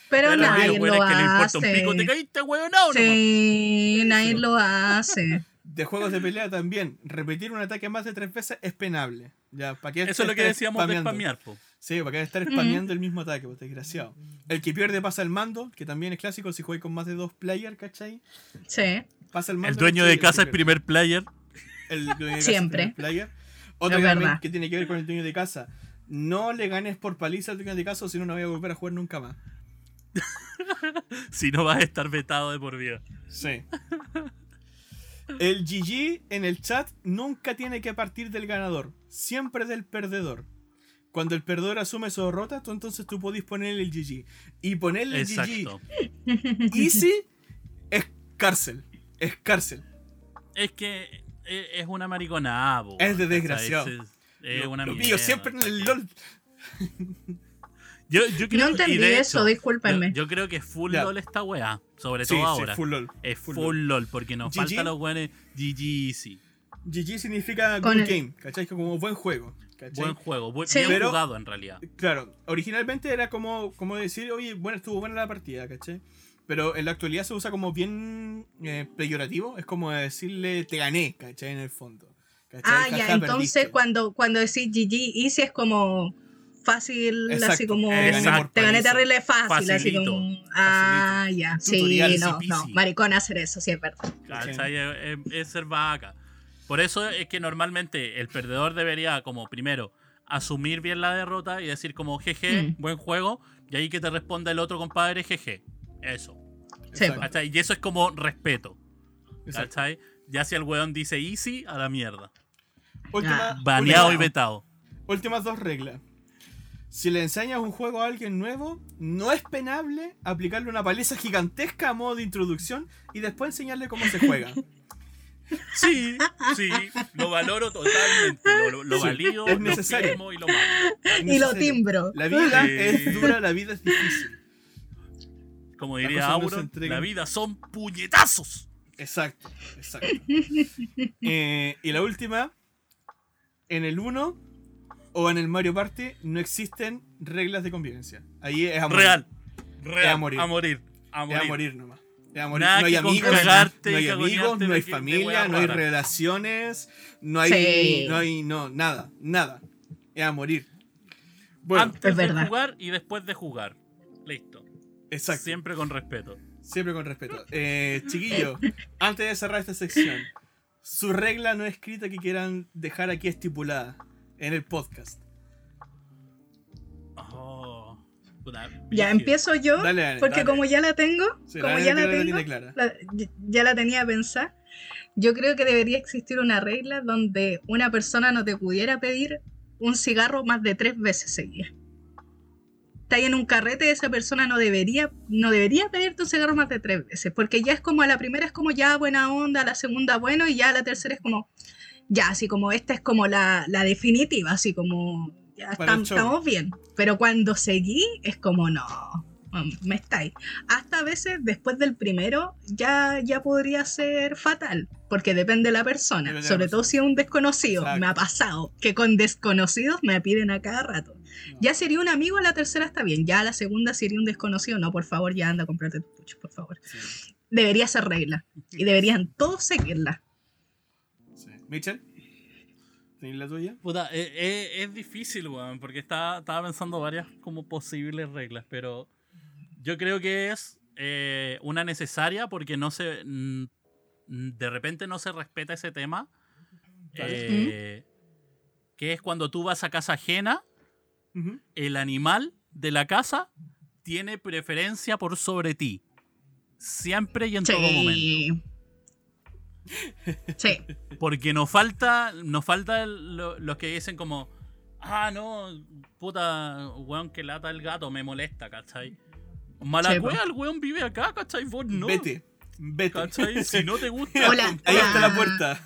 Pero 0.10 0.30
Pero 0.30 0.42
nadie 0.42 0.68
lo 0.68 0.74
que 0.76 0.80
le 1.16 1.22
importa 1.24 1.58
un 1.58 1.64
pico, 1.64 1.92
te 1.96 1.98
hace. 1.98 2.06
caíste, 2.06 2.42
weón, 2.44 2.72
no, 2.72 2.94
Sí, 2.94 4.04
nadie 4.06 4.34
Sí. 4.34 4.38
lo 4.38 4.56
hace. 4.56 5.44
De 5.76 5.84
juegos 5.84 6.14
de 6.14 6.22
pelea 6.22 6.50
también, 6.50 6.98
repetir 7.04 7.52
un 7.52 7.60
ataque 7.60 7.90
más 7.90 8.06
de 8.06 8.14
tres 8.14 8.32
veces 8.34 8.58
es 8.62 8.72
penable. 8.72 9.34
Ya, 9.52 9.76
¿para 9.76 9.92
qué 9.92 10.04
Eso 10.04 10.24
es 10.24 10.30
lo 10.30 10.34
que 10.34 10.44
decíamos 10.44 10.88
de 10.88 11.00
spamear, 11.00 11.38
po. 11.38 11.58
Sí, 11.80 12.00
para 12.00 12.12
qué 12.12 12.22
estar 12.22 12.44
spameando 12.44 12.94
el 12.94 13.00
mismo 13.00 13.22
ataque, 13.22 13.46
pues 13.46 13.60
desgraciado. 13.60 14.16
El 14.48 14.62
que 14.62 14.74
pierde 14.74 15.02
pasa 15.02 15.22
el 15.22 15.30
mando, 15.30 15.72
que 15.76 15.86
también 15.86 16.14
es 16.14 16.20
clásico 16.20 16.54
si 16.54 16.64
juegas 16.64 16.82
con 16.82 16.94
más 16.94 17.06
de 17.06 17.16
dos 17.16 17.34
players, 17.34 17.76
¿cachai? 17.78 18.22
Sí. 18.68 19.04
Pasa 19.34 19.52
el 19.52 19.58
mando. 19.58 19.74
El 19.74 19.76
dueño 19.76 20.04
¿cachai? 20.04 20.16
de 20.16 20.22
casa 20.22 20.44
que 20.44 20.50
es 20.50 20.54
primer 20.54 20.82
player. 20.82 21.26
El 21.90 22.06
dueño 22.06 22.26
de 22.26 22.32
casa 22.32 22.38
es 22.38 22.46
Siempre. 22.46 22.78
primer 22.78 22.96
player. 22.96 23.30
Otra 23.78 24.14
Es 24.14 24.20
que, 24.20 24.40
que 24.44 24.50
tiene 24.50 24.70
que 24.70 24.78
ver 24.78 24.88
con 24.88 24.96
el 24.96 25.06
dueño 25.06 25.24
de 25.26 25.34
casa. 25.34 25.68
No 26.08 26.54
le 26.54 26.70
ganes 26.70 26.96
por 26.96 27.18
paliza 27.18 27.52
al 27.52 27.58
dueño 27.58 27.76
de 27.76 27.84
casa, 27.84 28.06
o 28.06 28.10
si 28.10 28.18
no, 28.18 28.26
no 28.26 28.34
voy 28.34 28.44
a 28.44 28.48
volver 28.48 28.72
a 28.72 28.76
jugar 28.76 28.94
nunca 28.94 29.20
más. 29.20 29.36
Si 31.32 31.52
no 31.52 31.66
vas 31.66 31.78
a 31.78 31.82
estar 31.82 32.10
vetado 32.10 32.52
de 32.52 32.60
por 32.60 32.78
vida. 32.78 33.02
Sí. 33.28 33.64
El 35.40 35.66
GG 35.66 36.22
en 36.30 36.46
el 36.46 36.62
chat 36.62 36.90
nunca 37.04 37.56
tiene 37.56 37.82
que 37.82 37.94
partir 37.94 38.30
del 38.30 38.48
ganador, 38.48 38.94
siempre 39.08 39.66
del 39.66 39.86
perdedor. 39.86 40.46
Cuando 41.12 41.34
el 41.36 41.44
perdedor 41.44 41.80
asume 41.80 42.10
su 42.12 42.24
derrota, 42.26 42.62
tú 42.62 42.72
entonces 42.72 43.08
tú 43.08 43.20
podés 43.20 43.44
ponerle 43.44 43.82
el 43.84 43.92
GG. 43.92 44.26
Y 44.62 44.76
ponerle 44.76 45.22
el 45.22 45.30
Exacto. 45.30 45.80
GG 46.26 46.76
easy 46.76 47.14
es 47.90 48.12
cárcel. 48.38 48.84
Es 49.20 49.38
cárcel. 49.38 49.84
Es 50.56 50.72
que 50.72 51.24
es 51.46 51.68
es 51.74 51.88
una 51.88 52.08
mariconada, 52.08 52.84
Es 53.00 53.18
de 53.18 53.28
desgraciado. 53.28 53.88
Es, 53.88 54.02
es 54.42 54.66
una 54.66 54.86
lo 54.86 54.94
mierda, 54.96 55.18
siempre 55.18 55.54
en 55.54 55.62
el 55.62 55.80
LOL. 55.86 56.10
Yo, 58.16 58.22
yo 58.38 58.48
creo, 58.50 58.62
No 58.62 58.68
entendí 58.72 58.98
de 58.98 59.20
eso, 59.20 59.40
hecho, 59.40 59.46
discúlpenme. 59.46 60.08
Yo, 60.14 60.24
yo 60.24 60.28
creo 60.28 60.48
que 60.48 60.58
es 60.58 60.66
full. 60.66 60.94
LOL 60.94 61.18
esta 61.18 61.44
weá. 61.44 61.82
Sobre 61.98 62.26
Sí, 62.26 62.30
todo 62.36 62.40
sí, 62.42 62.46
ahora. 62.62 62.76
full 62.76 62.90
LOL. 62.90 63.08
es 63.24 63.38
full 63.40 63.56
full, 63.56 63.66
LOL. 63.78 63.88
LOL. 63.88 64.08
porque 64.08 64.36
nos 64.38 64.54
faltan 64.56 64.86
los 64.86 64.98
weones 65.00 65.30
GG 65.56 66.08
easy. 66.10 66.40
GG 66.86 67.20
significa 67.20 67.82
Con 67.82 67.94
good 67.98 68.02
el- 68.02 68.08
game, 68.08 68.34
¿cachai? 68.38 68.66
Como 68.68 68.98
buen 69.00 69.16
juego. 69.16 69.56
¿cachai? 69.78 69.92
Buen 70.04 70.14
juego, 70.16 70.54
bu- 70.54 70.66
Sí. 70.68 70.80
bien 70.80 70.92
Pero- 70.92 71.08
jugado 71.10 71.36
en 71.36 71.46
realidad. 71.46 71.80
Claro, 71.98 72.34
originalmente 72.46 73.10
era 73.12 73.30
como, 73.30 73.74
como 73.74 73.96
decir, 73.98 74.32
oye, 74.32 74.54
bueno, 74.54 74.78
estuvo 74.78 75.00
buena 75.02 75.16
la 75.16 75.28
partida, 75.28 75.68
¿cachai? 75.68 76.02
Pero 76.48 76.76
en 76.76 76.86
la 76.86 76.92
actualidad 76.92 77.24
se 77.24 77.34
usa 77.34 77.50
como 77.52 77.74
bien 77.74 78.46
eh, 78.64 78.88
peyorativo, 78.96 79.58
es 79.58 79.66
como 79.66 79.92
decirle 79.92 80.64
te 80.64 80.78
gané, 80.78 81.16
¿cachai? 81.20 81.50
En 81.54 81.58
el 81.58 81.70
fondo. 81.72 82.08
¿cachai? 82.50 82.72
Ah, 82.74 82.84
Jaja, 82.90 82.98
ya, 82.98 83.14
entonces 83.16 83.52
perdiste. 83.54 83.72
cuando, 83.72 84.14
cuando 84.14 84.40
decís 84.40 84.70
GG 84.72 85.12
Easy 85.26 85.42
es 85.42 85.52
como 85.52 86.16
fácil, 86.66 87.32
así 87.44 87.66
como 87.68 87.90
te 87.90 88.12
gané 88.12 88.38
por 88.38 88.50
te 88.50 88.62
gané 88.62 88.84
terrible 88.84 89.22
fácil, 89.22 89.72
así 89.72 89.94
como 89.94 90.38
ah, 90.56 91.28
ya, 91.34 91.58
sí, 91.60 91.78
Tutorial, 91.78 92.20
no, 92.20 92.40
no, 92.48 92.68
maricón 92.74 93.14
hacer 93.14 93.38
eso, 93.38 93.62
sí 93.62 93.72
es 93.72 93.80
verdad. 93.80 94.14
¿cachai? 94.28 94.76
Es, 94.76 94.96
es- 95.26 95.34
es 95.34 95.48
ser 95.48 95.66
vaca. 95.66 96.14
Por 96.68 96.82
eso 96.82 97.08
es 97.10 97.28
que 97.28 97.40
normalmente 97.40 98.20
el 98.20 98.28
perdedor 98.28 98.74
debería, 98.74 99.22
como 99.22 99.48
primero, 99.48 99.94
asumir 100.26 100.82
bien 100.82 101.00
la 101.00 101.14
derrota 101.16 101.62
y 101.62 101.68
decir 101.68 101.94
como 101.94 102.18
jeje, 102.18 102.62
Mm. 102.64 102.76
buen 102.80 102.98
juego, 102.98 103.40
y 103.70 103.76
ahí 103.78 103.88
que 103.90 104.00
te 104.00 104.10
responda 104.10 104.52
el 104.52 104.60
otro 104.60 104.78
compadre, 104.80 105.24
jeje. 105.24 105.64
Eso. 106.02 106.36
Sí, 106.94 107.06
¿cachai? 107.20 107.52
Y 107.54 107.60
eso 107.60 107.72
es 107.74 107.80
como 107.80 108.10
respeto. 108.10 108.78
¿Cachai? 109.54 110.00
Ya 110.28 110.44
si 110.44 110.56
el 110.56 110.64
weón 110.64 110.92
dice 110.94 111.20
easy, 111.20 111.66
a 111.68 111.78
la 111.78 111.88
mierda. 111.90 112.32
Última-. 113.12 113.58
Baneado 113.64 114.12
y 114.12 114.18
vetado. 114.18 114.66
Últimas 115.08 115.44
dos 115.44 115.60
reglas. 115.60 116.02
Si 116.98 117.10
le 117.10 117.22
enseñas 117.22 117.60
un 117.60 117.72
juego 117.74 118.02
a 118.02 118.06
alguien 118.06 118.40
nuevo, 118.40 118.82
no 119.00 119.34
es 119.34 119.42
penable 119.44 120.16
aplicarle 120.24 120.70
una 120.70 120.82
paliza 120.82 121.18
gigantesca 121.18 121.90
a 121.90 121.94
modo 121.94 122.16
de 122.16 122.24
introducción 122.24 122.88
y 123.14 123.20
después 123.20 123.50
enseñarle 123.50 123.90
cómo 123.90 124.06
se 124.06 124.18
juega. 124.20 124.54
Sí, 125.76 126.18
sí, 126.56 126.70
lo 127.14 127.30
valoro 127.30 127.70
totalmente. 127.72 128.42
Lo, 128.64 128.72
lo- 128.72 128.84
lo 128.84 129.00
valido, 129.00 129.46
es 129.46 129.54
lo 129.56 129.60
necesario. 129.60 130.10
firmo 130.10 130.34
y 130.34 130.38
lo. 130.40 130.48
Es 130.48 131.24
Y 131.24 131.38
lo 131.38 131.54
timbro. 131.54 132.12
La 132.16 132.28
vida 132.30 132.66
Sí. 132.66 132.72
es 132.72 133.14
dura, 133.14 133.40
la 133.40 133.52
vida 133.52 133.74
es 133.74 133.84
difícil. 133.84 134.40
Como 135.78 135.98
diría 135.98 136.22
no 136.22 136.34
Auron, 136.34 136.62
entregan. 136.62 136.96
la 136.96 137.00
vida 137.00 137.26
son 137.28 137.58
puñetazos. 137.58 138.70
Exacto, 138.98 139.52
exacto. 139.78 140.08
Eh, 141.22 141.76
y 141.84 141.92
la 141.92 142.02
última, 142.02 142.52
en 143.70 143.86
el 143.86 144.00
1 144.00 144.36
o 145.18 145.30
en 145.32 145.38
el 145.38 145.48
Mario 145.48 145.74
Party 145.74 146.10
no 146.24 146.42
existen 146.42 147.02
reglas 147.22 147.64
de 147.64 147.72
convivencia. 147.72 148.22
Ahí 148.42 148.66
es 148.66 148.84
a 148.84 148.90
morir. 148.90 149.00
Real. 149.06 149.28
Real. 149.82 150.08
a 150.10 150.18
morir. 150.18 150.40
A 150.42 150.46
morir. 150.46 150.82
A 151.14 151.22
Es 151.24 151.28
morir. 151.30 151.42
a 151.42 151.46
morir 151.46 151.76
nomás. 151.76 152.00
Es 152.34 152.42
a 152.42 152.48
morir. 152.50 152.66
Nada 152.66 152.82
no 152.82 152.88
hay 152.88 152.96
amigos, 152.98 153.32
cagarte 153.32 153.92
no 153.92 153.98
hay 153.98 154.10
amigos, 154.10 154.60
no 154.60 154.82
familia, 154.82 155.48
no 155.48 155.58
hay 155.58 155.68
relaciones, 155.68 156.90
no 157.22 157.40
hay, 157.40 157.52
Sí. 157.54 158.06
no 158.10 158.18
hay, 158.18 158.44
no, 158.44 158.70
nada, 158.70 159.10
nada. 159.22 159.62
Es 160.14 160.24
a 160.26 160.34
morir. 160.34 160.68
Bueno, 161.64 161.84
Antes 161.84 162.04
Es 162.12 162.18
de 162.18 162.28
verdad. 162.28 162.48
jugar 162.48 162.76
y 162.78 162.90
después 162.90 163.26
de 163.26 163.34
jugar. 163.34 163.78
Listo. 164.26 164.66
exacto. 165.12 165.44
Siempre 165.46 165.76
con 165.76 165.90
respeto. 165.90 166.38
Siempre 166.62 166.94
con 166.94 167.06
respeto. 167.06 167.46
Eh, 167.52 168.02
chiquillo, 168.08 168.60
antes 169.00 169.30
de 169.30 169.36
cerrar 169.38 169.62
esta 169.62 169.74
sección, 169.74 170.20
su 170.82 171.14
regla 171.14 171.54
no 171.54 171.66
escrita 171.66 172.10
que 172.10 172.18
quieran 172.18 172.68
dejar 172.74 173.10
aquí 173.12 173.30
estipulada 173.30 173.96
en 174.40 174.54
el 174.54 174.64
podcast. 174.64 175.20
Oh, 177.16 177.98
Ya 178.92 179.10
empiezo 179.10 179.56
yo, 179.56 179.82
Dale, 179.82 180.18
porque 180.20 180.38
dale. 180.38 180.46
como 180.50 180.66
ya 180.66 180.80
la 180.82 180.94
tengo, 180.94 181.26
Sí, 181.48 181.60
como 181.60 181.74
la 181.74 181.84
ya 181.84 181.94
la 181.96 182.10
tengo, 182.10 182.38
la- 182.76 182.94
ya- 183.50 183.64
la 183.64 183.74
tenía 183.76 184.06
pensada. 184.06 184.56
Yo 185.16 185.34
creo 185.34 185.56
que 185.56 185.66
debería 185.66 185.98
existir 185.98 186.40
una 186.40 186.60
regla 186.60 187.02
donde 187.02 187.62
una 187.68 187.90
persona 187.90 188.32
no 188.32 188.44
te 188.46 188.58
pudiera 188.58 189.00
pedir 189.00 189.40
un 189.80 189.96
cigarro 189.96 190.44
más 190.46 190.62
de 190.62 190.76
tres 190.76 190.98
veces 190.98 191.34
seguidas. 191.34 191.72
Está 193.04 193.16
ahí 193.18 193.26
en 193.26 193.34
un 193.36 193.46
carrete, 193.46 193.92
esa 193.92 194.10
persona 194.10 194.48
no 194.48 194.58
debería, 194.58 195.12
no 195.30 195.52
debería 195.52 195.90
pedirte 195.90 196.24
un 196.24 196.30
cigarro 196.30 196.56
más 196.56 196.70
de 196.70 196.80
tres 196.80 197.06
veces, 197.08 197.32
porque 197.34 197.62
ya 197.62 197.72
es 197.74 197.80
como 197.82 198.02
a 198.02 198.08
la 198.08 198.18
primera 198.18 198.46
es 198.46 198.52
como 198.52 198.72
ya 198.72 198.98
buena 198.98 199.32
onda, 199.34 199.62
a 199.62 199.66
la 199.66 199.76
segunda 199.76 200.18
bueno, 200.18 200.48
y 200.48 200.56
ya 200.56 200.70
a 200.70 200.74
la 200.74 200.84
tercera 200.84 201.16
es 201.16 201.22
como, 201.22 201.50
ya, 202.10 202.30
así 202.30 202.48
como 202.48 202.72
esta 202.72 202.94
es 202.94 203.02
como 203.02 203.28
la, 203.28 203.66
la 203.68 203.84
definitiva, 203.84 204.52
así 204.52 204.74
como, 204.74 205.32
ya 205.58 205.72
estamos 205.72 206.44
bien. 206.44 206.72
Pero 206.96 207.18
cuando 207.18 207.56
seguí 207.56 208.04
es 208.24 208.38
como, 208.38 208.70
no, 208.70 208.86
mm, 209.52 209.88
me 209.88 209.96
estáis. 209.96 210.34
Hasta 210.68 211.00
a 211.00 211.04
veces 211.04 211.40
después 211.42 211.78
del 211.78 211.96
primero 211.96 212.56
ya, 212.68 213.20
ya 213.24 213.42
podría 213.44 213.84
ser 213.86 214.36
fatal, 214.38 214.88
porque 215.10 215.34
depende 215.34 215.70
de 215.70 215.74
la 215.74 215.84
persona, 215.84 216.30
Depende 216.30 216.38
de 216.40 216.44
la 216.44 216.48
sobre 216.48 216.64
persona. 216.66 216.72
todo 216.72 216.84
si 216.84 216.98
es 216.98 217.04
un 217.04 217.16
desconocido. 217.16 217.82
Exacto. 217.82 218.00
Me 218.00 218.08
ha 218.08 218.14
pasado 218.14 218.72
que 218.80 218.94
con 218.94 219.18
desconocidos 219.18 220.00
me 220.04 220.20
piden 220.22 220.52
a 220.52 220.62
cada 220.62 220.84
rato. 220.84 221.16
No. 221.52 221.58
Ya 221.60 221.74
sería 221.74 222.00
un 222.00 222.08
amigo, 222.08 222.38
a 222.38 222.42
la 222.42 222.54
tercera 222.54 222.86
está 222.86 223.04
bien, 223.04 223.26
ya 223.26 223.42
a 223.42 223.44
la 223.44 223.54
segunda 223.54 223.94
sería 223.94 224.20
un 224.20 224.26
desconocido. 224.26 224.80
No, 224.80 224.92
por 224.92 225.04
favor, 225.04 225.36
ya 225.36 225.50
anda 225.50 225.64
a 225.64 225.68
comprarte 225.68 226.00
tu 226.00 226.08
pucho, 226.16 226.40
por 226.40 226.52
favor. 226.52 226.80
Sí, 226.84 227.36
Debería 227.50 227.88
ser 227.88 228.06
regla 228.06 228.46
y 228.72 228.84
deberían 228.86 229.28
todos 229.38 229.64
seguirla. 229.64 230.22
Sí. 231.84 231.92
Mitchell, 231.92 232.02
¿tenés 233.20 233.36
la 233.38 233.48
tuya? 233.48 233.76
Puta, 233.82 234.10
eh, 234.12 234.32
eh, 234.36 234.84
es 234.84 234.94
difícil, 234.94 235.48
weón, 235.48 235.80
porque 235.80 236.00
estaba, 236.00 236.40
estaba 236.40 236.68
pensando 236.68 237.00
varias 237.00 237.28
como 237.42 237.68
posibles 237.68 238.30
reglas, 238.30 238.66
pero 238.70 239.08
yo 239.82 239.98
creo 239.98 240.20
que 240.20 240.52
es 240.52 240.80
eh, 240.98 241.60
una 241.62 241.84
necesaria 241.84 242.48
porque 242.48 242.78
no 242.78 242.92
se. 242.92 243.24
mm, 243.26 243.66
de 244.28 244.70
repente 244.70 245.08
no 245.08 245.20
se 245.20 245.32
respeta 245.32 245.74
ese 245.74 245.92
tema. 245.92 246.30
eh, 247.18 248.04
que 248.98 249.14
es 249.14 249.22
cuando 249.22 249.52
tú 249.52 249.64
vas 249.64 249.84
a 249.84 249.90
casa 249.90 250.14
ajena, 250.14 250.64
Ujú. 251.34 251.60
el 251.76 251.98
animal 251.98 252.54
de 252.72 252.92
la 252.92 253.06
casa 253.08 253.52
tiene 254.04 254.38
preferencia 254.38 255.18
por 255.18 255.36
sobre 255.38 255.76
ti. 255.76 256.02
Siempre 256.78 257.48
y 257.48 257.58
en 257.58 257.64
todo 257.64 257.92
momento. 257.92 258.66
Sí. 260.58 260.82
Porque 261.20 261.54
nos 261.54 261.70
falta, 261.70 262.32
nos 262.34 262.66
falta 262.66 263.06
lo- 263.06 263.58
los 263.60 263.78
que 263.78 263.88
dicen 263.94 264.16
como, 264.16 264.50
ah, 265.00 265.32
no, 265.32 265.68
puta, 266.20 266.90
weón, 266.98 267.30
que 267.30 267.44
lata 267.44 267.70
el 267.70 267.82
gato, 267.82 268.10
me 268.12 268.24
molesta, 268.24 268.70
¿cachai? 268.70 269.18
Mala 269.80 270.14
Sí, 270.14 270.20
po. 270.20 270.28
wea, 270.28 270.44
el 270.44 270.52
weón 270.52 270.80
vive 270.80 271.04
acá, 271.04 271.34
¿cachai? 271.34 271.66
Vos 271.66 271.86
no. 271.86 272.08
Vete, 272.08 272.44
vete. 272.78 273.14
¿Cachai? 273.20 273.64
Si 273.66 273.84
no 273.84 273.98
te 273.98 274.10
gusta, 274.10 274.50
Hola. 274.50 274.78
Ahí 274.86 274.96
está 274.96 275.20
la 275.20 275.36
puerta. 275.36 275.82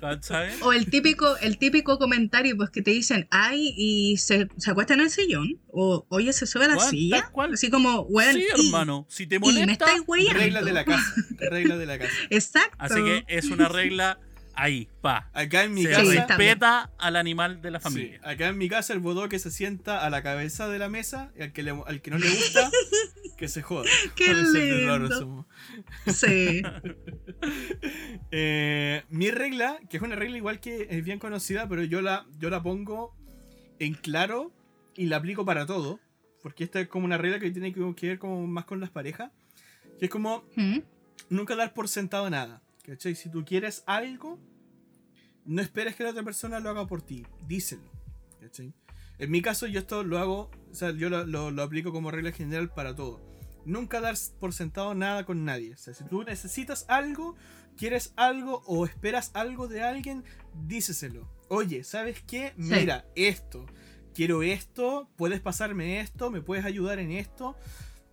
¿cachai? 0.00 0.50
O 0.62 0.72
el 0.72 0.86
típico, 0.86 1.36
el 1.38 1.58
típico 1.58 1.98
comentario 1.98 2.56
pues 2.56 2.70
que 2.70 2.82
te 2.82 2.90
dicen, 2.90 3.26
ay, 3.30 3.74
y 3.76 4.16
se, 4.18 4.48
se 4.56 4.70
acuesta 4.70 4.94
en 4.94 5.00
el 5.00 5.10
sillón, 5.10 5.60
o 5.68 6.06
oye, 6.08 6.32
se 6.32 6.46
sube 6.46 6.64
a 6.66 6.68
la 6.68 6.78
silla, 6.78 7.28
cual. 7.32 7.54
así 7.54 7.70
como, 7.70 8.04
bueno, 8.06 8.32
sí, 8.32 8.46
y, 8.56 8.66
hermano, 8.66 9.06
si 9.08 9.26
te 9.26 9.36
y 9.36 9.38
me 9.38 9.46
molesta. 9.52 9.86
Regla 10.34 10.62
de 10.62 10.72
la 10.72 10.84
casa. 10.84 11.14
Regla 11.38 11.76
de 11.76 11.86
la 11.86 11.98
casa. 11.98 12.12
Exacto. 12.30 12.76
así 12.78 12.94
que 13.04 13.24
es 13.28 13.46
una 13.46 13.68
regla 13.68 14.18
ahí, 14.54 14.88
pa. 15.00 15.30
Acá 15.32 15.64
en 15.64 15.72
mi 15.74 15.82
Se 15.84 15.90
casa. 15.90 16.02
Sí, 16.04 16.16
respeta 16.18 16.90
al 16.98 17.16
animal 17.16 17.62
de 17.62 17.70
la 17.70 17.78
Sí, 17.80 17.84
familia. 17.84 18.20
acá 18.22 18.48
en 18.48 18.58
mi 18.58 18.68
casa 18.68 18.92
el 18.92 18.98
bodoque 19.00 19.38
se 19.38 19.50
sienta 19.50 20.04
a 20.04 20.10
la 20.10 20.22
cabeza 20.22 20.68
de 20.68 20.78
la 20.78 20.88
mesa 20.90 21.30
y 21.38 21.42
al 21.42 21.52
que, 21.52 21.62
le- 21.62 21.82
al 21.86 22.02
que 22.02 22.10
no 22.10 22.18
le 22.18 22.28
gusta, 22.28 22.70
que 23.42 23.48
se 23.48 23.60
joda. 23.60 23.90
Qué 24.14 24.32
lindo. 24.34 25.46
Sí. 26.06 26.62
Eh, 28.30 29.02
mi 29.10 29.30
regla, 29.30 29.78
que 29.90 29.96
es 29.96 30.02
una 30.02 30.14
regla 30.16 30.36
igual 30.36 30.60
que 30.60 30.86
es 30.90 31.04
bien 31.04 31.18
conocida, 31.18 31.68
pero 31.68 31.82
yo 31.82 32.00
la, 32.02 32.24
yo 32.38 32.50
la 32.50 32.62
pongo 32.62 33.14
en 33.78 33.94
claro 33.94 34.52
y 34.94 35.06
la 35.06 35.16
aplico 35.16 35.44
para 35.44 35.66
todo. 35.66 35.98
Porque 36.42 36.64
esta 36.64 36.80
es 36.80 36.88
como 36.88 37.04
una 37.04 37.18
regla 37.18 37.38
que 37.40 37.50
tiene 37.50 37.72
que 37.72 37.94
que 37.94 38.08
ver 38.08 38.18
como 38.18 38.46
más 38.46 38.64
con 38.64 38.80
las 38.80 38.90
parejas. 38.90 39.30
Que 39.98 40.06
es 40.06 40.10
como 40.10 40.44
¿Mm? 40.56 40.78
nunca 41.30 41.56
dar 41.56 41.74
por 41.74 41.88
sentado 41.88 42.28
nada. 42.30 42.62
¿Cachai? 42.84 43.14
Si 43.14 43.28
tú 43.30 43.44
quieres 43.44 43.82
algo, 43.86 44.38
no 45.44 45.60
esperes 45.62 45.94
que 45.96 46.04
la 46.04 46.10
otra 46.10 46.22
persona 46.22 46.58
lo 46.60 46.70
haga 46.70 46.86
por 46.86 47.02
ti. 47.02 47.26
Díselo. 47.46 47.90
¿Cachai? 48.40 48.72
En 49.18 49.30
mi 49.30 49.42
caso, 49.42 49.66
yo 49.66 49.78
esto 49.80 50.02
lo 50.04 50.18
hago, 50.18 50.50
o 50.70 50.74
sea, 50.74 50.90
yo 50.92 51.08
lo, 51.10 51.24
lo- 51.26 51.50
lo 51.50 51.62
aplico 51.62 51.92
como 51.92 52.10
regla 52.10 52.32
general 52.32 52.70
para 52.72 52.94
todo. 52.96 53.20
Nunca 53.64 54.00
dar 54.00 54.16
por 54.40 54.52
sentado 54.52 54.94
nada 54.94 55.24
con 55.24 55.44
nadie. 55.44 55.74
O 55.74 55.76
sea, 55.76 55.94
si 55.94 56.04
tú 56.04 56.24
necesitas 56.24 56.84
algo, 56.88 57.36
quieres 57.76 58.12
algo 58.16 58.62
o 58.66 58.84
esperas 58.86 59.30
algo 59.34 59.68
de 59.68 59.82
alguien, 59.82 60.24
díceselo. 60.66 61.28
Oye, 61.48 61.84
¿sabes 61.84 62.22
qué? 62.22 62.54
Sí. 62.56 62.74
Mira, 62.74 63.06
esto. 63.14 63.66
Quiero 64.14 64.42
esto, 64.42 65.08
puedes 65.16 65.40
pasarme 65.40 66.00
esto, 66.00 66.30
me 66.30 66.42
puedes 66.42 66.64
ayudar 66.64 66.98
en 66.98 67.12
esto. 67.12 67.56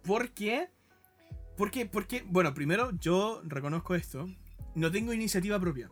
¿Por 0.03 0.31
qué? 0.31 0.69
Porque, 1.57 1.85
porque, 1.85 2.23
bueno, 2.26 2.53
primero 2.53 2.91
yo 2.99 3.41
reconozco 3.43 3.95
esto. 3.95 4.30
No 4.76 4.91
tengo 4.91 5.11
iniciativa 5.11 5.59
propia. 5.59 5.89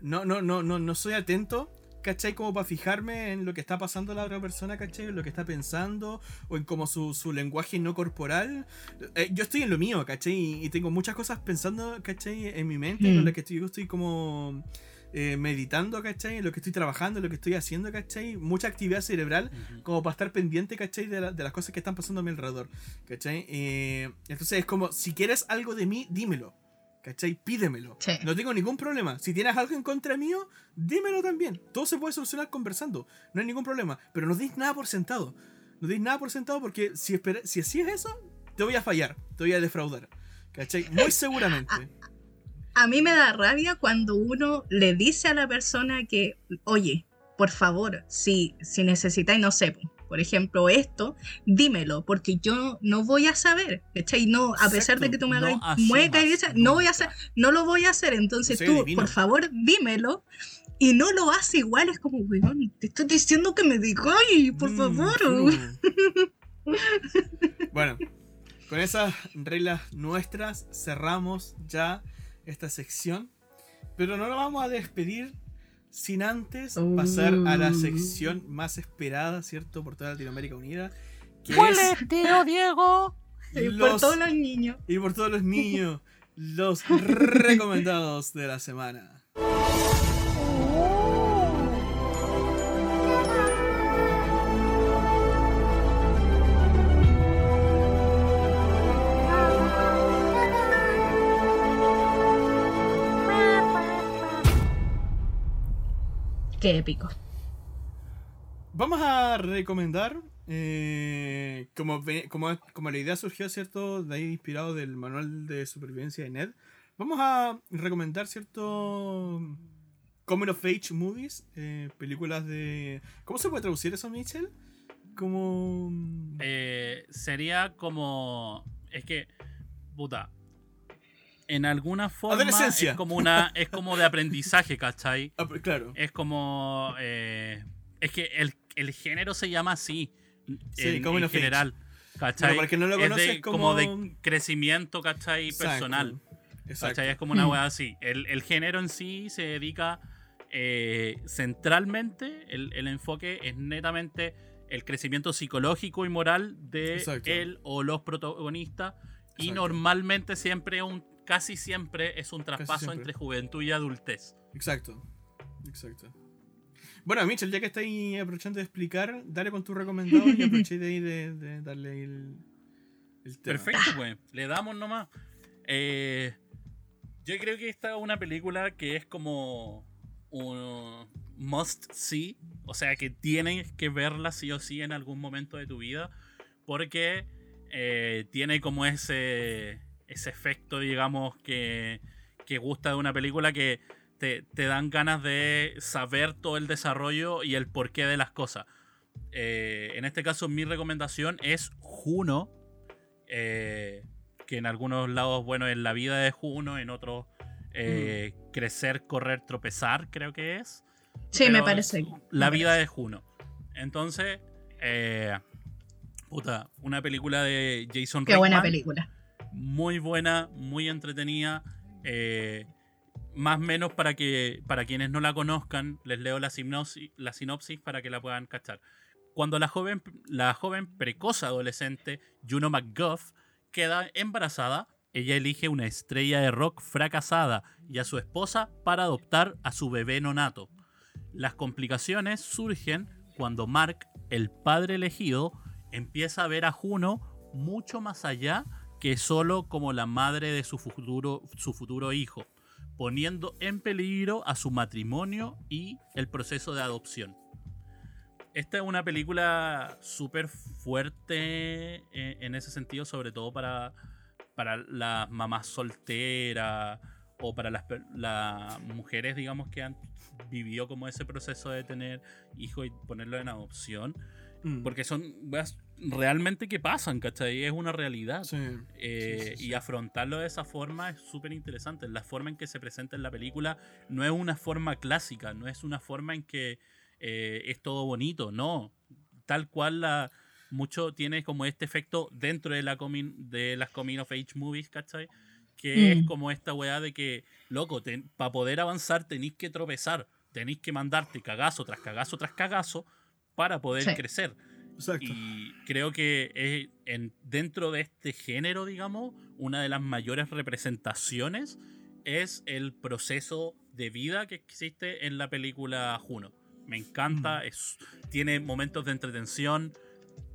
No, 0.00 0.24
no, 0.24 0.40
no, 0.40 0.62
no, 0.62 0.78
no 0.78 0.94
soy 0.94 1.12
atento, 1.12 1.70
¿cachai? 2.02 2.34
Como 2.34 2.52
para 2.54 2.64
fijarme 2.64 3.32
en 3.32 3.44
lo 3.44 3.52
que 3.54 3.60
está 3.60 3.78
pasando 3.78 4.14
la 4.14 4.24
otra 4.24 4.40
persona, 4.40 4.76
¿cachai? 4.76 5.06
En 5.06 5.16
lo 5.16 5.22
que 5.22 5.28
está 5.28 5.44
pensando, 5.44 6.20
o 6.48 6.56
en 6.56 6.64
como 6.64 6.86
su, 6.86 7.14
su 7.14 7.32
lenguaje 7.32 7.78
no 7.78 7.94
corporal. 7.94 8.66
Eh, 9.14 9.30
yo 9.32 9.42
estoy 9.44 9.62
en 9.62 9.70
lo 9.70 9.78
mío, 9.78 10.04
¿cachai? 10.06 10.32
Y, 10.32 10.64
y 10.64 10.68
tengo 10.70 10.90
muchas 10.90 11.14
cosas 11.14 11.38
pensando, 11.40 11.98
¿cachai? 12.02 12.48
En 12.48 12.66
mi 12.68 12.78
mente, 12.78 13.10
Mm. 13.10 13.14
con 13.16 13.24
las 13.24 13.34
que 13.34 13.40
estoy, 13.40 13.58
yo 13.58 13.66
estoy 13.66 13.86
como 13.86 14.64
eh, 15.12 15.36
meditando, 15.36 16.00
¿cachai? 16.04 16.36
En 16.36 16.44
lo 16.44 16.52
que 16.52 16.60
estoy 16.60 16.72
trabajando, 16.72 17.18
en 17.18 17.24
lo 17.24 17.28
que 17.28 17.34
estoy 17.34 17.54
haciendo, 17.54 17.90
¿cachai? 17.90 18.36
Mucha 18.36 18.68
actividad 18.68 19.00
cerebral 19.00 19.50
como 19.82 20.02
para 20.04 20.12
estar 20.12 20.30
pendiente, 20.32 20.76
¿cachai? 20.76 21.06
De, 21.06 21.20
la- 21.20 21.32
de 21.32 21.42
las 21.42 21.52
cosas 21.52 21.72
que 21.72 21.80
están 21.80 21.96
pasando 21.96 22.20
a 22.20 22.22
mi 22.22 22.30
alrededor, 22.30 22.68
¿cachai? 23.08 23.44
Eh, 23.48 24.08
entonces 24.28 24.60
es 24.60 24.64
como, 24.66 24.92
si 24.92 25.12
quieres 25.12 25.44
algo 25.48 25.74
de 25.74 25.86
mí, 25.86 26.06
dímelo, 26.10 26.54
¿cachai? 27.02 27.34
Pídemelo. 27.42 27.96
Sí. 28.00 28.12
No 28.24 28.34
tengo 28.36 28.52
ningún 28.54 28.76
problema. 28.76 29.18
Si 29.18 29.32
tienes 29.34 29.56
algo 29.56 29.74
en 29.74 29.82
contra 29.82 30.16
mío, 30.16 30.48
dímelo 30.76 31.22
también. 31.22 31.60
Todo 31.72 31.86
se 31.86 31.98
puede 31.98 32.12
solucionar 32.12 32.50
conversando, 32.50 33.06
no 33.34 33.40
hay 33.40 33.46
ningún 33.46 33.64
problema. 33.64 33.98
Pero 34.12 34.26
no 34.26 34.34
deis 34.34 34.56
nada 34.56 34.74
por 34.74 34.86
sentado. 34.86 35.34
No 35.80 35.88
deis 35.88 36.00
nada 36.00 36.18
por 36.18 36.30
sentado 36.30 36.60
porque 36.60 36.92
si, 36.94 37.14
espera- 37.14 37.40
si 37.44 37.60
así 37.60 37.80
es 37.80 37.88
eso, 37.88 38.18
te 38.56 38.64
voy 38.64 38.74
a 38.76 38.82
fallar, 38.82 39.16
te 39.36 39.44
voy 39.44 39.52
a 39.54 39.60
defraudar, 39.60 40.08
¿cachai? 40.52 40.86
Muy 40.90 41.10
seguramente. 41.10 41.72
A 42.74 42.86
mí 42.86 43.02
me 43.02 43.10
da 43.10 43.32
rabia 43.32 43.74
cuando 43.74 44.14
uno 44.14 44.64
le 44.70 44.94
dice 44.94 45.26
a 45.26 45.34
la 45.34 45.48
persona 45.48 46.06
que, 46.06 46.38
oye, 46.64 47.04
por 47.36 47.50
favor, 47.50 48.04
si, 48.06 48.54
si 48.62 48.84
necesitáis, 48.84 49.40
no 49.40 49.50
sé, 49.50 49.76
por 50.10 50.20
ejemplo, 50.20 50.68
esto, 50.68 51.14
dímelo, 51.46 52.04
porque 52.04 52.36
yo 52.42 52.78
no 52.82 53.04
voy 53.04 53.28
a 53.28 53.34
saber, 53.36 53.82
¿cachai? 53.94 54.26
No, 54.26 54.54
a 54.60 54.68
pesar 54.68 54.98
de 54.98 55.08
que 55.08 55.16
tú 55.18 55.28
me 55.28 55.40
No 55.40 55.46
hagas 55.46 55.60
asumas 55.62 55.78
mueca 55.88 56.20
y 56.20 56.28
dices, 56.28 56.50
no 56.56 56.74
voy 56.74 56.86
a 56.86 56.90
hacer, 56.90 57.08
no 57.36 57.52
lo 57.52 57.64
voy 57.64 57.84
a 57.84 57.90
hacer, 57.90 58.12
entonces 58.14 58.58
tú, 58.58 58.84
por 58.96 59.06
favor, 59.08 59.48
dímelo. 59.52 60.24
Y 60.80 60.94
no 60.94 61.12
lo 61.12 61.30
hace 61.30 61.58
igual, 61.58 61.88
es 61.90 61.98
como, 62.00 62.18
weón, 62.18 62.72
te 62.80 62.88
estoy 62.88 63.06
diciendo 63.06 63.54
que 63.54 63.62
me 63.64 63.78
digáis, 63.78 64.52
por 64.58 64.70
Mm, 64.70 64.76
favor. 64.76 65.16
true. 65.18 65.58
bueno, 67.72 67.98
con 68.68 68.80
esas 68.80 69.14
reglas 69.34 69.80
nuestras 69.92 70.66
cerramos 70.72 71.54
ya 71.68 72.02
esta 72.46 72.68
sección. 72.68 73.30
Pero 73.96 74.16
no 74.16 74.26
nos 74.28 74.36
vamos 74.36 74.64
a 74.64 74.68
despedir 74.68 75.34
sin 75.90 76.22
antes 76.22 76.78
pasar 76.96 77.34
a 77.46 77.56
la 77.56 77.74
sección 77.74 78.42
más 78.48 78.78
esperada, 78.78 79.42
¿cierto? 79.42 79.82
Por 79.84 79.96
toda 79.96 80.12
Latinoamérica 80.12 80.56
Unida. 80.56 80.90
Que 81.44 81.52
es 81.52 82.08
tío 82.08 82.44
Diego? 82.44 83.16
Y 83.52 83.68
por 83.76 83.98
todos 83.98 84.16
los 84.16 84.32
niños. 84.32 84.76
y 84.86 84.98
por 85.00 85.12
todos 85.12 85.28
los 85.28 85.42
niños, 85.56 86.00
los 86.36 86.88
recomendados 86.88 88.32
de 88.32 88.46
la 88.46 88.60
semana. 88.60 89.24
Qué 106.60 106.76
épico. 106.76 107.08
Vamos 108.74 109.00
a 109.00 109.38
recomendar 109.38 110.20
eh, 110.46 111.68
como, 111.74 112.04
como, 112.28 112.58
como 112.72 112.90
la 112.90 112.98
idea 112.98 113.16
surgió, 113.16 113.48
¿cierto? 113.48 114.02
De 114.02 114.16
ahí 114.16 114.24
inspirado 114.24 114.74
del 114.74 114.96
manual 114.96 115.46
de 115.46 115.64
supervivencia 115.64 116.24
de 116.24 116.30
Ned, 116.30 116.50
vamos 116.98 117.18
a 117.20 117.58
recomendar, 117.70 118.26
¿cierto? 118.26 119.40
Coming 120.24 120.48
of 120.50 120.64
Age 120.64 120.92
movies, 120.92 121.46
eh, 121.56 121.88
películas 121.98 122.46
de... 122.46 123.00
¿Cómo 123.24 123.38
se 123.38 123.48
puede 123.48 123.62
traducir 123.62 123.94
eso, 123.94 124.10
Mitchell? 124.10 124.50
Como... 125.16 125.90
Eh, 126.40 127.04
sería 127.10 127.74
como. 127.76 128.64
Es 128.90 129.04
que. 129.04 129.26
Puta. 129.96 130.30
En 131.54 131.64
alguna 131.64 132.08
forma. 132.08 132.36
Adolescencia. 132.36 132.92
Es 132.92 132.96
como 132.96 133.16
una. 133.16 133.50
Es 133.54 133.68
como 133.68 133.96
de 133.96 134.04
aprendizaje, 134.04 134.76
¿cachai? 134.78 135.32
Ah, 135.36 135.48
claro. 135.62 135.92
Es 135.96 136.12
como. 136.12 136.94
eh, 137.00 137.64
es 138.00 138.10
que 138.12 138.26
el, 138.36 138.54
el 138.76 138.92
género 138.92 139.34
se 139.34 139.50
llama 139.50 139.72
así. 139.72 140.12
Sí, 140.72 140.96
en, 140.96 141.02
coming 141.02 141.22
en 141.22 141.30
general. 141.30 141.74
¿Cachai? 142.18 142.48
Bueno, 142.50 142.56
para 142.56 142.64
el 142.64 142.70
que 142.70 142.76
no 142.76 142.86
lo 142.86 142.96
Es 142.96 143.02
conoce, 143.02 143.22
de- 143.26 143.32
es 143.32 143.40
como- 143.40 143.74
de 143.74 144.16
crecimiento, 144.20 145.00
¿cachai? 145.02 145.46
Exacto, 145.48 145.70
Personal. 145.72 146.20
Exacto. 146.66 146.96
¿Cachai? 146.96 147.08
Es 147.10 147.16
como 147.16 147.32
una 147.32 147.46
weá 147.48 147.64
así. 147.64 147.96
El, 148.00 148.26
el 148.26 148.42
género 148.42 148.78
en 148.78 148.88
sí 148.88 149.28
se 149.30 149.42
dedica 149.42 150.00
eh, 150.50 151.16
centralmente, 151.26 152.44
el, 152.48 152.72
el 152.74 152.88
enfoque 152.88 153.38
es 153.42 153.56
netamente 153.56 154.34
el 154.68 154.84
crecimiento 154.84 155.32
psicológico 155.32 156.04
y 156.04 156.08
moral 156.08 156.56
de 156.70 156.94
Exacto. 156.94 157.30
él 157.30 157.58
o 157.62 157.82
los 157.82 158.02
protagonistas. 158.02 158.94
Y 159.38 159.52
normalmente 159.52 160.36
siempre, 160.36 160.82
un, 160.82 161.04
casi 161.30 161.56
siempre 161.56 162.18
es 162.18 162.32
un 162.32 162.42
traspaso 162.42 162.92
entre 162.92 163.12
juventud 163.12 163.62
y 163.62 163.70
adultez. 163.70 164.34
Exacto. 164.52 165.00
Exacto. 165.68 166.12
Bueno, 167.04 167.24
Mitchell, 167.24 167.52
ya 167.52 167.60
que 167.60 167.66
estáis 167.66 168.20
aprovechando 168.20 168.56
de 168.56 168.64
explicar, 168.64 169.22
dale 169.26 169.52
con 169.52 169.62
tu 169.62 169.72
recomendado 169.72 170.28
y 170.28 170.42
aproveché 170.42 170.76
de 170.76 170.86
ahí 170.88 170.98
de, 170.98 171.32
de 171.34 171.60
darle 171.62 172.02
el, 172.02 172.36
el 173.24 173.38
tema. 173.38 173.44
Perfecto, 173.44 173.92
pues. 173.94 174.16
Le 174.32 174.48
damos 174.48 174.74
nomás. 174.74 175.06
Eh, 175.68 176.34
yo 177.24 177.38
creo 177.38 177.56
que 177.56 177.68
esta 177.68 177.90
es 177.90 178.02
una 178.02 178.18
película 178.18 178.72
que 178.72 178.96
es 178.96 179.06
como 179.06 179.86
un 180.30 181.06
must 181.36 181.92
see. 181.92 182.38
O 182.64 182.74
sea, 182.74 182.96
que 182.96 183.08
tienes 183.08 183.70
que 183.74 183.88
verla 183.88 184.32
sí 184.32 184.50
o 184.50 184.58
sí 184.58 184.82
en 184.82 184.90
algún 184.90 185.20
momento 185.20 185.58
de 185.58 185.68
tu 185.68 185.78
vida. 185.78 186.10
Porque 186.66 187.24
eh, 187.70 188.26
tiene 188.32 188.60
como 188.60 188.84
ese, 188.84 189.78
ese 190.10 190.30
efecto, 190.30 190.78
digamos, 190.80 191.36
que, 191.38 192.00
que 192.46 192.58
gusta 192.58 192.90
de 192.90 192.94
una 192.96 193.12
película 193.12 193.52
que 193.52 193.80
te, 194.18 194.42
te 194.54 194.66
dan 194.66 194.90
ganas 194.90 195.22
de 195.22 195.74
saber 195.78 196.34
todo 196.34 196.56
el 196.58 196.66
desarrollo 196.66 197.42
y 197.42 197.54
el 197.54 197.66
porqué 197.68 198.04
de 198.06 198.16
las 198.18 198.30
cosas. 198.30 198.66
Eh, 199.32 199.92
en 199.94 200.04
este 200.04 200.22
caso, 200.22 200.48
mi 200.48 200.64
recomendación 200.64 201.38
es 201.42 201.70
Juno. 201.80 202.50
eh, 203.28 204.02
que 204.46 204.56
en 204.58 204.66
algunos 204.66 205.08
lados, 205.08 205.44
bueno, 205.44 205.68
es 205.68 205.76
la 205.76 205.92
vida 205.92 206.18
de 206.18 206.32
Juno, 206.32 206.78
en 206.78 206.90
otros, 206.90 207.26
eh, 207.72 208.34
crecer, 208.52 209.06
correr, 209.06 209.42
tropezar, 209.46 210.10
creo 210.10 210.32
que 210.32 210.56
es. 210.56 210.82
Sí, 211.30 211.44
Pero 211.44 211.52
me 211.52 211.62
parece. 211.62 212.04
La 212.30 212.50
me 212.50 212.56
vida 212.56 212.70
parece. 212.70 212.80
de 212.80 212.86
Juno. 212.88 213.22
Entonces, 213.76 214.40
puta, 216.28 216.68
una 216.82 217.00
película 217.02 217.42
de 217.44 217.86
Jason 217.92 218.24
Qué 218.24 218.36
buena 218.36 218.60
Reitman, 218.60 218.62
película. 218.62 219.10
Muy 219.52 219.98
buena, 219.98 220.48
muy 220.54 220.88
entretenida. 220.88 221.62
eh, 222.04 222.66
más 223.34 223.58
o 223.58 223.60
menos 223.60 223.92
para 223.92 224.14
que 224.14 224.62
para 224.66 224.84
quienes 224.84 225.10
no 225.10 225.20
la 225.20 225.34
conozcan, 225.34 225.98
les 226.04 226.18
leo 226.18 226.38
la 226.38 226.50
sinopsis, 226.50 227.80
para 227.82 228.02
que 228.02 228.10
la 228.10 228.20
puedan 228.20 228.46
cachar. 228.46 228.80
Cuando 229.34 229.58
la 229.58 229.68
joven, 229.68 230.02
la 230.26 230.52
joven 230.54 230.96
precoz 230.96 231.42
adolescente 231.42 232.20
Juno 232.48 232.70
McGuff 232.70 233.32
queda 233.70 234.10
embarazada, 234.14 234.88
ella 235.12 235.36
elige 235.36 235.68
una 235.68 235.86
estrella 235.86 236.40
de 236.40 236.50
rock 236.50 236.80
fracasada 236.80 237.62
y 237.88 237.98
a 237.98 238.04
su 238.04 238.18
esposa 238.18 238.70
para 238.84 239.04
adoptar 239.04 239.56
a 239.62 239.72
su 239.72 239.90
bebé 239.90 240.20
nonato. 240.20 240.68
Las 241.32 241.54
complicaciones 241.54 242.40
surgen 242.40 243.08
cuando 243.36 243.66
Mark, 243.66 244.06
el 244.30 244.50
padre 244.50 244.96
elegido, 244.96 245.52
empieza 245.92 246.44
a 246.44 246.48
ver 246.48 246.64
a 246.64 246.72
Juno 246.72 247.20
mucho 247.54 248.00
más 248.00 248.24
allá 248.24 248.64
que 249.00 249.16
solo 249.16 249.66
como 249.66 249.92
la 249.92 250.06
madre 250.06 250.52
de 250.52 250.62
su 250.62 250.78
futuro, 250.78 251.42
su 251.56 251.72
futuro 251.72 252.12
hijo, 252.12 252.46
poniendo 252.96 253.56
en 253.60 253.80
peligro 253.80 254.46
a 254.46 254.54
su 254.54 254.70
matrimonio 254.70 255.56
y 255.68 255.98
el 256.14 256.28
proceso 256.28 256.74
de 256.74 256.82
adopción. 256.82 257.36
Esta 258.52 258.78
es 258.78 258.82
una 258.82 259.02
película 259.02 259.96
súper 260.00 260.48
fuerte 260.48 261.96
eh, 262.12 262.36
en 262.40 262.54
ese 262.54 262.70
sentido, 262.70 263.04
sobre 263.04 263.32
todo 263.32 263.52
para, 263.52 263.94
para 264.54 264.76
las 264.76 265.30
mamás 265.30 265.66
solteras 265.66 267.00
o 267.40 267.54
para 267.54 267.70
las, 267.70 268.80
mujeres, 268.80 269.34
digamos, 269.34 269.68
que 269.68 269.82
han 269.82 269.96
vivido 270.50 270.88
como 270.88 271.08
ese 271.08 271.24
proceso 271.24 271.70
de 271.70 271.84
tener 271.84 272.20
hijos 272.58 272.86
y 272.86 272.90
ponerlo 273.06 273.38
en 273.38 273.48
adopción. 273.48 274.14
Mm. 274.62 274.82
Porque 274.82 275.04
son 275.04 275.34
weas 275.44 275.78
realmente 276.00 276.68
que 276.68 276.80
pasan, 276.80 277.20
¿cachai? 277.20 277.64
Es 277.64 277.72
una 277.72 277.92
realidad. 277.92 278.44
Sí. 278.44 278.56
Eh, 278.98 279.38
Sí, 279.50 279.56
sí, 279.56 279.66
Y 279.68 279.74
afrontarlo 279.74 280.38
de 280.38 280.46
esa 280.46 280.64
forma 280.64 281.10
es 281.10 281.20
súper 281.20 281.52
interesante. 281.52 282.08
La 282.08 282.22
forma 282.22 282.50
en 282.50 282.56
que 282.56 282.66
se 282.66 282.80
presenta 282.80 283.16
en 283.16 283.22
la 283.22 283.30
película 283.30 283.76
no 284.08 284.24
es 284.24 284.30
una 284.30 284.56
forma 284.56 284.96
clásica, 284.96 285.54
no 285.54 285.68
es 285.68 285.84
una 285.84 286.00
forma 286.00 286.34
en 286.34 286.42
que 286.42 286.78
eh, 287.20 287.62
es 287.66 287.80
todo 287.80 288.06
bonito, 288.06 288.50
no. 288.50 288.92
Tal 289.46 289.68
cual 289.68 290.00
la, 290.00 290.30
mucho 290.70 291.12
tiene 291.12 291.42
como 291.42 291.66
este 291.66 291.84
efecto 291.84 292.28
dentro 292.32 292.74
de, 292.74 292.82
la 292.82 292.96
coming, 292.96 293.50
de 293.50 293.76
las 293.76 293.90
Coming 293.90 294.18
of 294.18 294.32
Age 294.32 294.46
movies, 294.54 294.88
¿cachai? 294.88 295.28
Que 295.76 296.12
es 296.12 296.22
Mm. 296.22 296.26
como 296.26 296.50
esta 296.50 296.72
weá 296.72 297.00
de 297.00 297.12
que, 297.12 297.44
loco, 297.68 298.02
para 298.36 298.52
poder 298.52 298.80
avanzar 298.80 299.26
tenéis 299.26 299.54
que 299.54 299.70
tropezar, 299.70 300.28
tenéis 300.52 300.78
que 300.78 300.92
mandarte 300.92 301.40
cagazo 301.42 301.84
tras 301.84 302.00
cagazo 302.00 302.36
tras 302.36 302.52
cagazo 302.52 303.04
para 303.54 303.80
poder 303.80 304.04
Sí. 304.04 304.14
crecer. 304.14 304.54
Exacto. 304.94 305.26
Y 305.26 305.72
creo 305.86 306.12
que 306.12 306.50
es 306.54 306.88
en, 307.06 307.32
dentro 307.42 307.90
de 307.90 308.00
este 308.02 308.32
género, 308.32 308.84
digamos, 308.84 309.34
una 309.58 309.82
de 309.82 309.88
las 309.88 310.00
mayores 310.00 310.50
representaciones 310.50 311.78
es 312.24 312.62
el 312.66 312.92
proceso 312.92 313.74
de 313.94 314.10
vida 314.10 314.46
que 314.46 314.54
existe 314.56 315.26
en 315.26 315.38
la 315.38 315.48
película 315.48 316.18
Juno. 316.22 316.52
Me 316.86 316.96
encanta, 316.96 317.64
es, 317.64 317.98
tiene 318.30 318.60
momentos 318.60 319.04
de 319.04 319.12
entretención, 319.12 319.92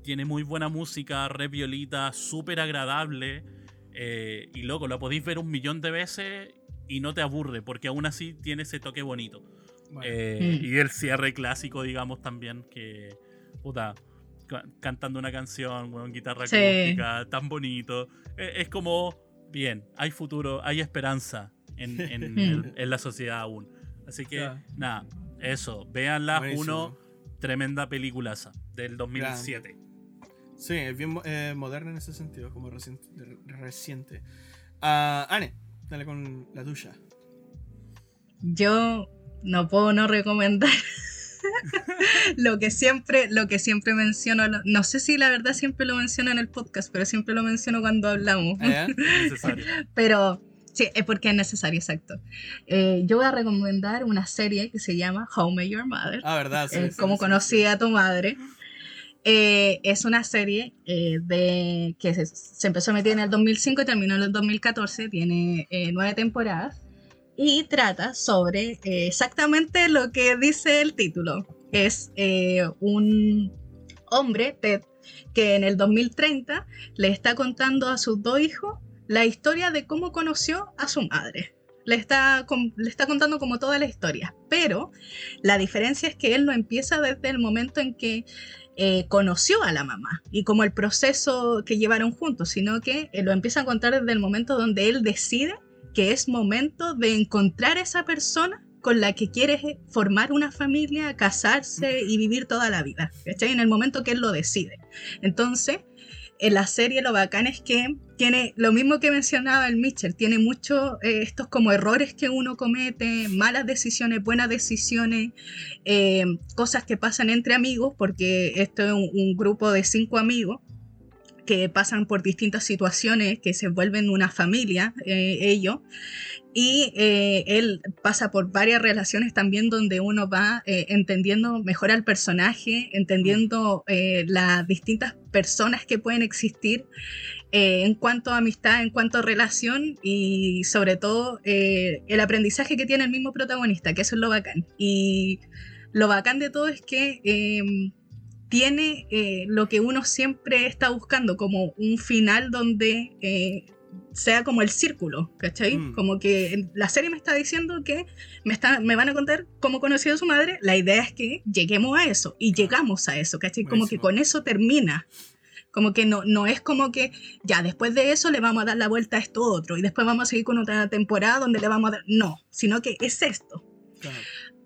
tiene 0.03 0.25
muy 0.25 0.43
buena 0.43 0.69
música, 0.69 1.27
re 1.29 1.47
violita, 1.47 2.11
súper 2.13 2.59
agradable. 2.59 3.43
eh, 3.97 4.49
y 4.53 4.63
loco, 4.63 4.87
la 4.89 4.99
podéis 4.99 5.23
ver 5.23 5.39
un 5.39 5.49
millón 5.49 5.79
de 5.81 5.89
veces 5.89 6.53
y 6.89 6.99
no 6.99 7.13
te 7.13 7.21
aburre, 7.21 7.61
porque 7.61 7.87
aún 7.87 8.05
así 8.05 8.33
tiene 8.33 8.63
ese 8.63 8.79
toque 8.79 9.01
bonito. 9.01 9.41
Bueno, 9.89 10.01
Eh, 10.03 10.59
Mm. 10.61 10.65
Y 10.65 10.77
el 10.77 10.89
cierre 10.89 11.33
clásico, 11.33 11.81
digamos, 11.83 12.21
también, 12.21 12.63
que, 12.69 13.15
puta, 13.63 13.95
cantando 14.79 15.19
una 15.19 15.31
canción, 15.31 15.91
con 15.91 16.11
guitarra 16.11 16.47
Sí. 16.47 16.55
acústica, 16.57 17.25
tan 17.29 17.49
bonito. 17.49 18.07
Eh, 18.37 18.53
es 18.57 18.69
como, 18.69 19.15
bien, 19.51 19.85
hay 19.97 20.11
futuro, 20.11 20.63
hay 20.63 20.81
esperanza 20.81 21.51
en, 21.77 21.99
en, 21.99 22.23
el- 22.39 22.73
en 22.75 22.89
la 22.89 22.97
sociedad 22.97 23.39
aún. 23.39 23.67
Así 24.07 24.25
que, 24.25 24.49
nada, 24.77 25.05
eso, 25.39 25.85
véanla, 25.91 26.39
buenísimo. 26.39 26.61
uno, 26.87 26.97
tremenda 27.39 27.89
peliculaza 27.89 28.51
del 28.73 28.97
2007. 28.97 29.75
Sí, 30.57 30.73
es 30.75 30.97
bien 30.97 31.19
eh, 31.25 31.53
moderna 31.55 31.91
en 31.91 31.97
ese 31.97 32.13
sentido, 32.13 32.49
como 32.51 32.69
reciente. 32.69 33.07
reciente. 33.45 34.23
Ah, 34.81 35.27
Ane, 35.29 35.53
dale 35.89 36.05
con 36.05 36.47
la 36.53 36.63
tuya. 36.63 36.93
Yo 38.41 39.09
no 39.43 39.67
puedo 39.67 39.91
no 39.93 40.07
recomendar 40.07 40.69
lo 42.37 42.59
que 42.59 42.71
siempre, 42.71 43.27
lo 43.29 43.47
que 43.47 43.59
siempre 43.59 43.93
menciono. 43.93 44.43
No 44.65 44.83
sé 44.83 44.99
si 44.99 45.17
la 45.17 45.29
verdad 45.29 45.53
siempre 45.53 45.85
lo 45.85 45.95
menciono 45.95 46.31
en 46.31 46.39
el 46.39 46.47
podcast, 46.47 46.91
pero 46.91 47.05
siempre 47.05 47.35
lo 47.35 47.43
menciono 47.43 47.81
cuando 47.81 48.09
hablamos. 48.09 48.59
Necesario. 48.59 49.65
Pero 49.93 50.41
sí, 50.73 50.89
es 50.93 51.03
porque 51.03 51.29
es 51.29 51.35
necesario, 51.35 51.79
exacto. 51.79 52.15
Eh, 52.67 53.03
yo 53.05 53.17
voy 53.17 53.25
a 53.25 53.31
recomendar 53.31 54.03
una 54.03 54.25
serie 54.25 54.71
que 54.71 54.79
se 54.79 54.97
llama 54.97 55.27
How 55.35 55.51
May 55.51 55.69
Your 55.69 55.85
Mother. 55.85 56.21
Ah, 56.23 56.35
verdad, 56.35 56.67
sí. 56.69 56.77
eh, 56.77 56.91
sí, 56.91 56.97
como 56.97 57.15
sí, 57.15 57.19
conocí 57.19 57.65
a 57.65 57.77
tu 57.77 57.89
madre. 57.89 58.37
Eh, 59.27 59.79
es 59.81 60.05
una 60.05 60.23
serie 60.23 60.75
eh, 60.85 61.17
de, 61.19 61.95
que 61.97 62.13
se, 62.13 62.27
se 62.27 62.67
empezó 62.67 62.91
a 62.91 62.93
emitir 62.93 63.13
en 63.13 63.19
el 63.19 63.31
2005 63.31 63.81
y 63.81 63.85
terminó 63.85 64.15
en 64.15 64.21
el 64.21 64.31
2014. 64.31 65.09
Tiene 65.09 65.67
eh, 65.71 65.91
nueve 65.91 66.13
temporadas 66.13 66.84
y 67.37 67.63
trata 67.63 68.13
sobre 68.13 68.79
eh, 68.83 69.07
exactamente 69.07 69.89
lo 69.89 70.11
que 70.11 70.35
dice 70.37 70.81
el 70.81 70.93
título. 70.93 71.45
Es 71.71 72.11
eh, 72.15 72.67
un 72.79 73.51
hombre, 74.09 74.57
Ted, 74.61 74.81
que 75.33 75.55
en 75.55 75.63
el 75.63 75.77
2030 75.77 76.65
le 76.95 77.07
está 77.09 77.35
contando 77.35 77.89
a 77.89 77.97
sus 77.97 78.21
dos 78.21 78.39
hijos 78.39 78.79
la 79.07 79.25
historia 79.25 79.71
de 79.71 79.85
cómo 79.85 80.11
conoció 80.11 80.73
a 80.77 80.87
su 80.87 81.01
madre. 81.03 81.53
le 81.85 81.95
está, 81.95 82.47
le 82.77 82.89
está 82.89 83.05
contando 83.05 83.37
como 83.37 83.59
toda 83.59 83.77
la 83.77 83.85
historia. 83.85 84.33
Pero 84.49 84.91
la 85.43 85.57
diferencia 85.57 86.09
es 86.09 86.15
que 86.15 86.33
él 86.33 86.45
no 86.45 86.53
empieza 86.53 87.01
desde 87.01 87.29
el 87.29 87.39
momento 87.39 87.81
en 87.81 87.95
que 87.95 88.25
eh, 88.77 89.05
conoció 89.07 89.61
a 89.63 89.71
la 89.71 89.83
mamá 89.83 90.21
y 90.31 90.43
como 90.43 90.63
el 90.63 90.73
proceso 90.73 91.63
que 91.65 91.77
llevaron 91.77 92.11
juntos, 92.11 92.49
sino 92.49 92.81
que 92.81 93.09
lo 93.13 93.31
empieza 93.31 93.61
a 93.61 93.65
contar 93.65 93.93
desde 93.93 94.11
el 94.11 94.19
momento 94.19 94.57
donde 94.57 94.89
él 94.89 95.03
decide 95.03 95.53
que 95.95 96.11
es 96.11 96.27
momento 96.27 96.93
de 96.93 97.15
encontrar 97.15 97.79
esa 97.79 98.05
persona 98.05 98.63
con 98.81 99.01
la 99.01 99.13
que 99.13 99.31
quiere 99.31 99.79
formar 99.89 100.31
una 100.31 100.51
familia, 100.51 101.15
casarse 101.15 102.01
y 102.07 102.17
vivir 102.17 102.45
toda 102.45 102.69
la 102.69 102.83
vida. 102.83 103.09
¿cachai? 103.25 103.51
En 103.51 103.59
el 103.59 103.67
momento 103.67 104.03
que 104.03 104.11
él 104.11 104.19
lo 104.19 104.31
decide. 104.31 104.77
Entonces, 105.23 105.79
en 106.37 106.53
la 106.53 106.67
serie 106.67 107.01
lo 107.01 107.13
bacán 107.13 107.47
es 107.47 107.61
que 107.61 107.95
tiene 108.17 108.53
lo 108.57 108.71
mismo 108.71 108.99
que 108.99 109.09
mencionaba 109.09 109.67
el 109.67 109.77
Mitchell, 109.77 110.15
tiene 110.15 110.37
muchos 110.37 110.97
eh, 111.01 111.21
estos 111.21 111.47
como 111.47 111.71
errores 111.71 112.13
que 112.13 112.29
uno 112.29 112.57
comete, 112.57 113.27
malas 113.29 113.65
decisiones, 113.65 114.21
buenas 114.21 114.49
decisiones, 114.49 115.31
eh, 115.85 116.25
cosas 116.55 116.83
que 116.83 116.97
pasan 116.97 117.29
entre 117.29 117.55
amigos, 117.55 117.93
porque 117.97 118.53
esto 118.57 118.83
es 118.83 118.91
un 118.91 119.35
grupo 119.35 119.71
de 119.71 119.83
cinco 119.83 120.17
amigos 120.17 120.59
que 121.45 121.69
pasan 121.69 122.05
por 122.05 122.23
distintas 122.23 122.63
situaciones, 122.63 123.39
que 123.39 123.53
se 123.53 123.69
vuelven 123.69 124.09
una 124.09 124.29
familia, 124.29 124.93
eh, 125.05 125.37
ellos, 125.41 125.79
y 126.57 126.93
eh, 126.95 127.43
él 127.47 127.81
pasa 128.01 128.31
por 128.31 128.49
varias 128.49 128.81
relaciones 128.81 129.33
también 129.33 129.69
donde 129.69 129.99
uno 129.99 130.29
va 130.29 130.63
eh, 130.65 130.85
entendiendo 130.87 131.61
mejor 131.61 131.91
al 131.91 132.05
personaje, 132.05 132.91
entendiendo 132.93 133.83
eh, 133.87 134.23
las 134.29 134.65
distintas 134.65 135.17
personas 135.33 135.85
que 135.85 135.99
pueden 135.99 136.21
existir 136.21 136.85
en 137.51 137.95
cuanto 137.95 138.31
a 138.31 138.37
amistad, 138.37 138.81
en 138.81 138.89
cuanto 138.89 139.17
a 139.17 139.21
relación 139.21 139.97
y 140.01 140.63
sobre 140.65 140.97
todo 140.97 141.39
el 141.43 142.19
aprendizaje 142.19 142.75
que 142.75 142.85
tiene 142.85 143.05
el 143.05 143.09
mismo 143.09 143.31
protagonista, 143.31 143.93
que 143.93 144.01
eso 144.01 144.15
es 144.15 144.19
lo 144.19 144.27
bacán. 144.27 144.65
Y 144.77 145.39
lo 145.93 146.09
bacán 146.09 146.39
de 146.39 146.49
todo 146.49 146.67
es 146.67 146.81
que 146.81 147.21
tiene 148.49 149.07
eh, 149.11 149.45
lo 149.47 149.67
que 149.69 149.79
uno 149.79 150.03
siempre 150.03 150.67
está 150.67 150.89
buscando, 150.89 151.37
como 151.37 151.73
un 151.77 151.97
final 151.97 152.51
donde 152.51 153.15
eh, 153.21 153.65
sea 154.13 154.43
como 154.43 154.61
el 154.61 154.69
círculo, 154.69 155.31
¿cachai? 155.37 155.77
Mm. 155.77 155.93
Como 155.93 156.19
que 156.19 156.67
la 156.73 156.89
serie 156.89 157.09
me 157.09 157.17
está 157.17 157.33
diciendo 157.33 157.83
que 157.83 158.05
me, 158.43 158.53
está, 158.53 158.79
me 158.79 158.95
van 158.95 159.09
a 159.09 159.13
contar 159.13 159.45
cómo 159.59 159.79
conoció 159.79 160.13
a 160.13 160.17
su 160.17 160.25
madre, 160.25 160.57
la 160.61 160.77
idea 160.77 161.01
es 161.01 161.13
que 161.13 161.41
lleguemos 161.51 161.97
a 161.97 162.05
eso 162.05 162.35
y 162.39 162.53
llegamos 162.53 163.09
a 163.09 163.17
eso, 163.17 163.39
¿cachai? 163.39 163.65
Como 163.65 163.87
que 163.87 163.99
con 163.99 164.17
eso 164.17 164.43
termina. 164.43 165.07
Como 165.71 165.91
que 165.91 166.05
no, 166.05 166.23
no 166.23 166.47
es 166.47 166.61
como 166.61 166.93
que 166.93 167.11
ya 167.43 167.61
después 167.61 167.93
de 167.93 168.13
eso 168.13 168.31
le 168.31 168.39
vamos 168.39 168.63
a 168.63 168.65
dar 168.67 168.77
la 168.77 168.87
vuelta 168.87 169.17
a 169.17 169.19
esto 169.19 169.43
otro 169.43 169.75
y 169.75 169.81
después 169.81 170.07
vamos 170.07 170.23
a 170.23 170.25
seguir 170.27 170.45
con 170.45 170.57
otra 170.57 170.87
temporada 170.87 171.39
donde 171.39 171.59
le 171.59 171.67
vamos 171.67 171.89
a 171.89 171.91
dar... 171.91 172.03
No, 172.07 172.37
sino 172.49 172.81
que 172.81 172.95
es 173.01 173.21
esto 173.21 173.61
Claro. 173.99 174.17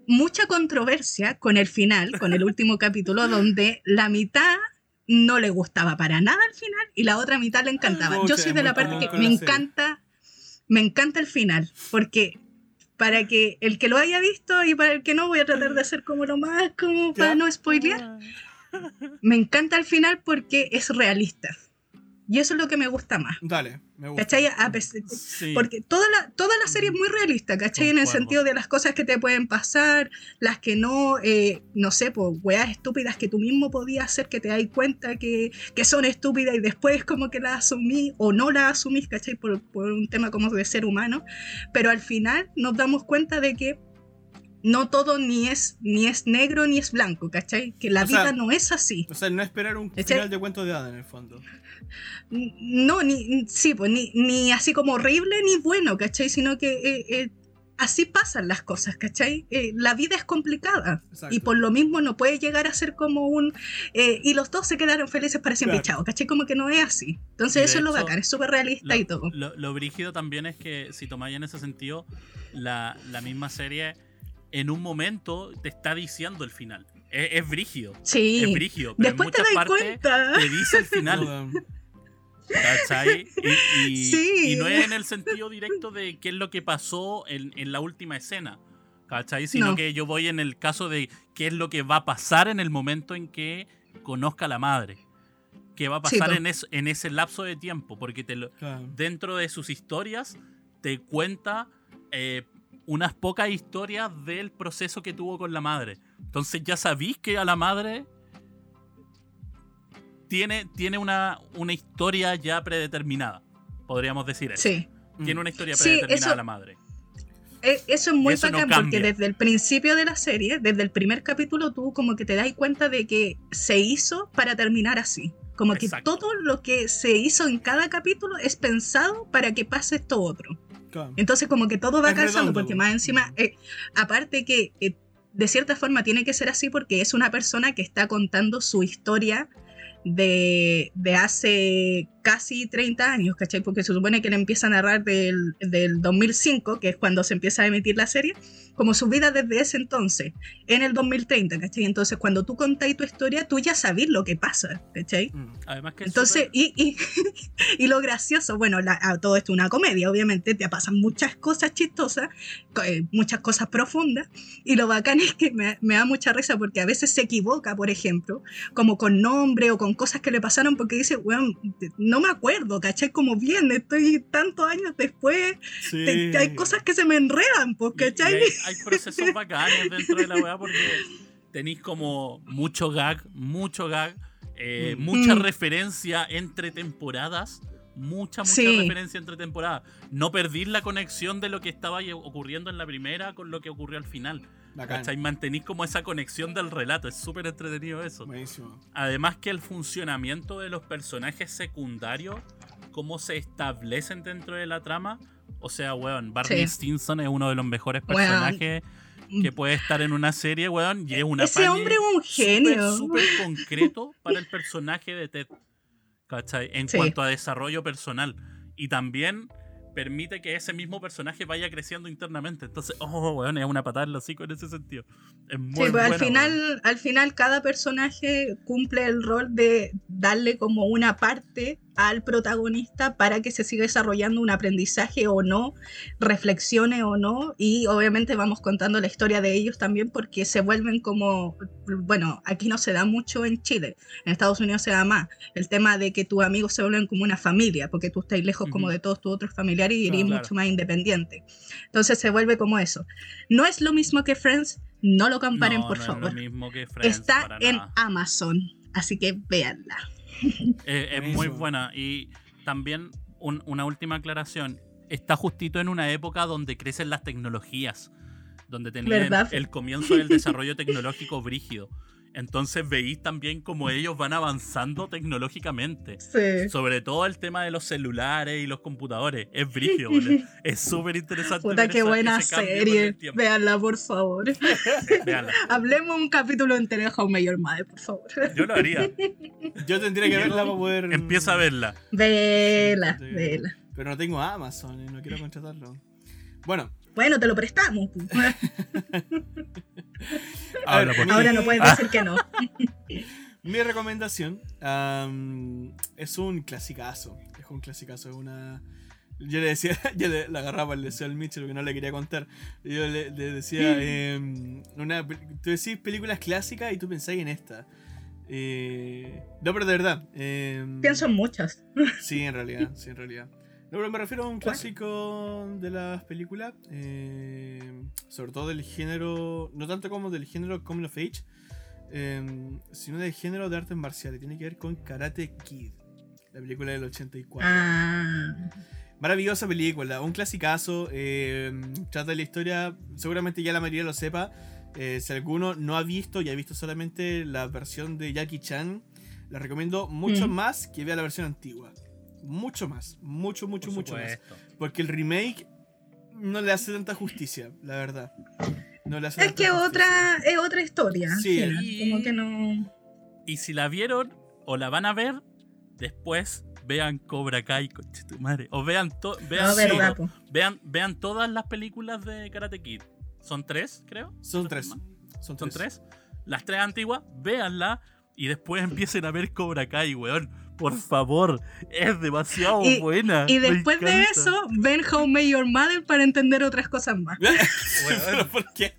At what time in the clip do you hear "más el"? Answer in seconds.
245.04-245.68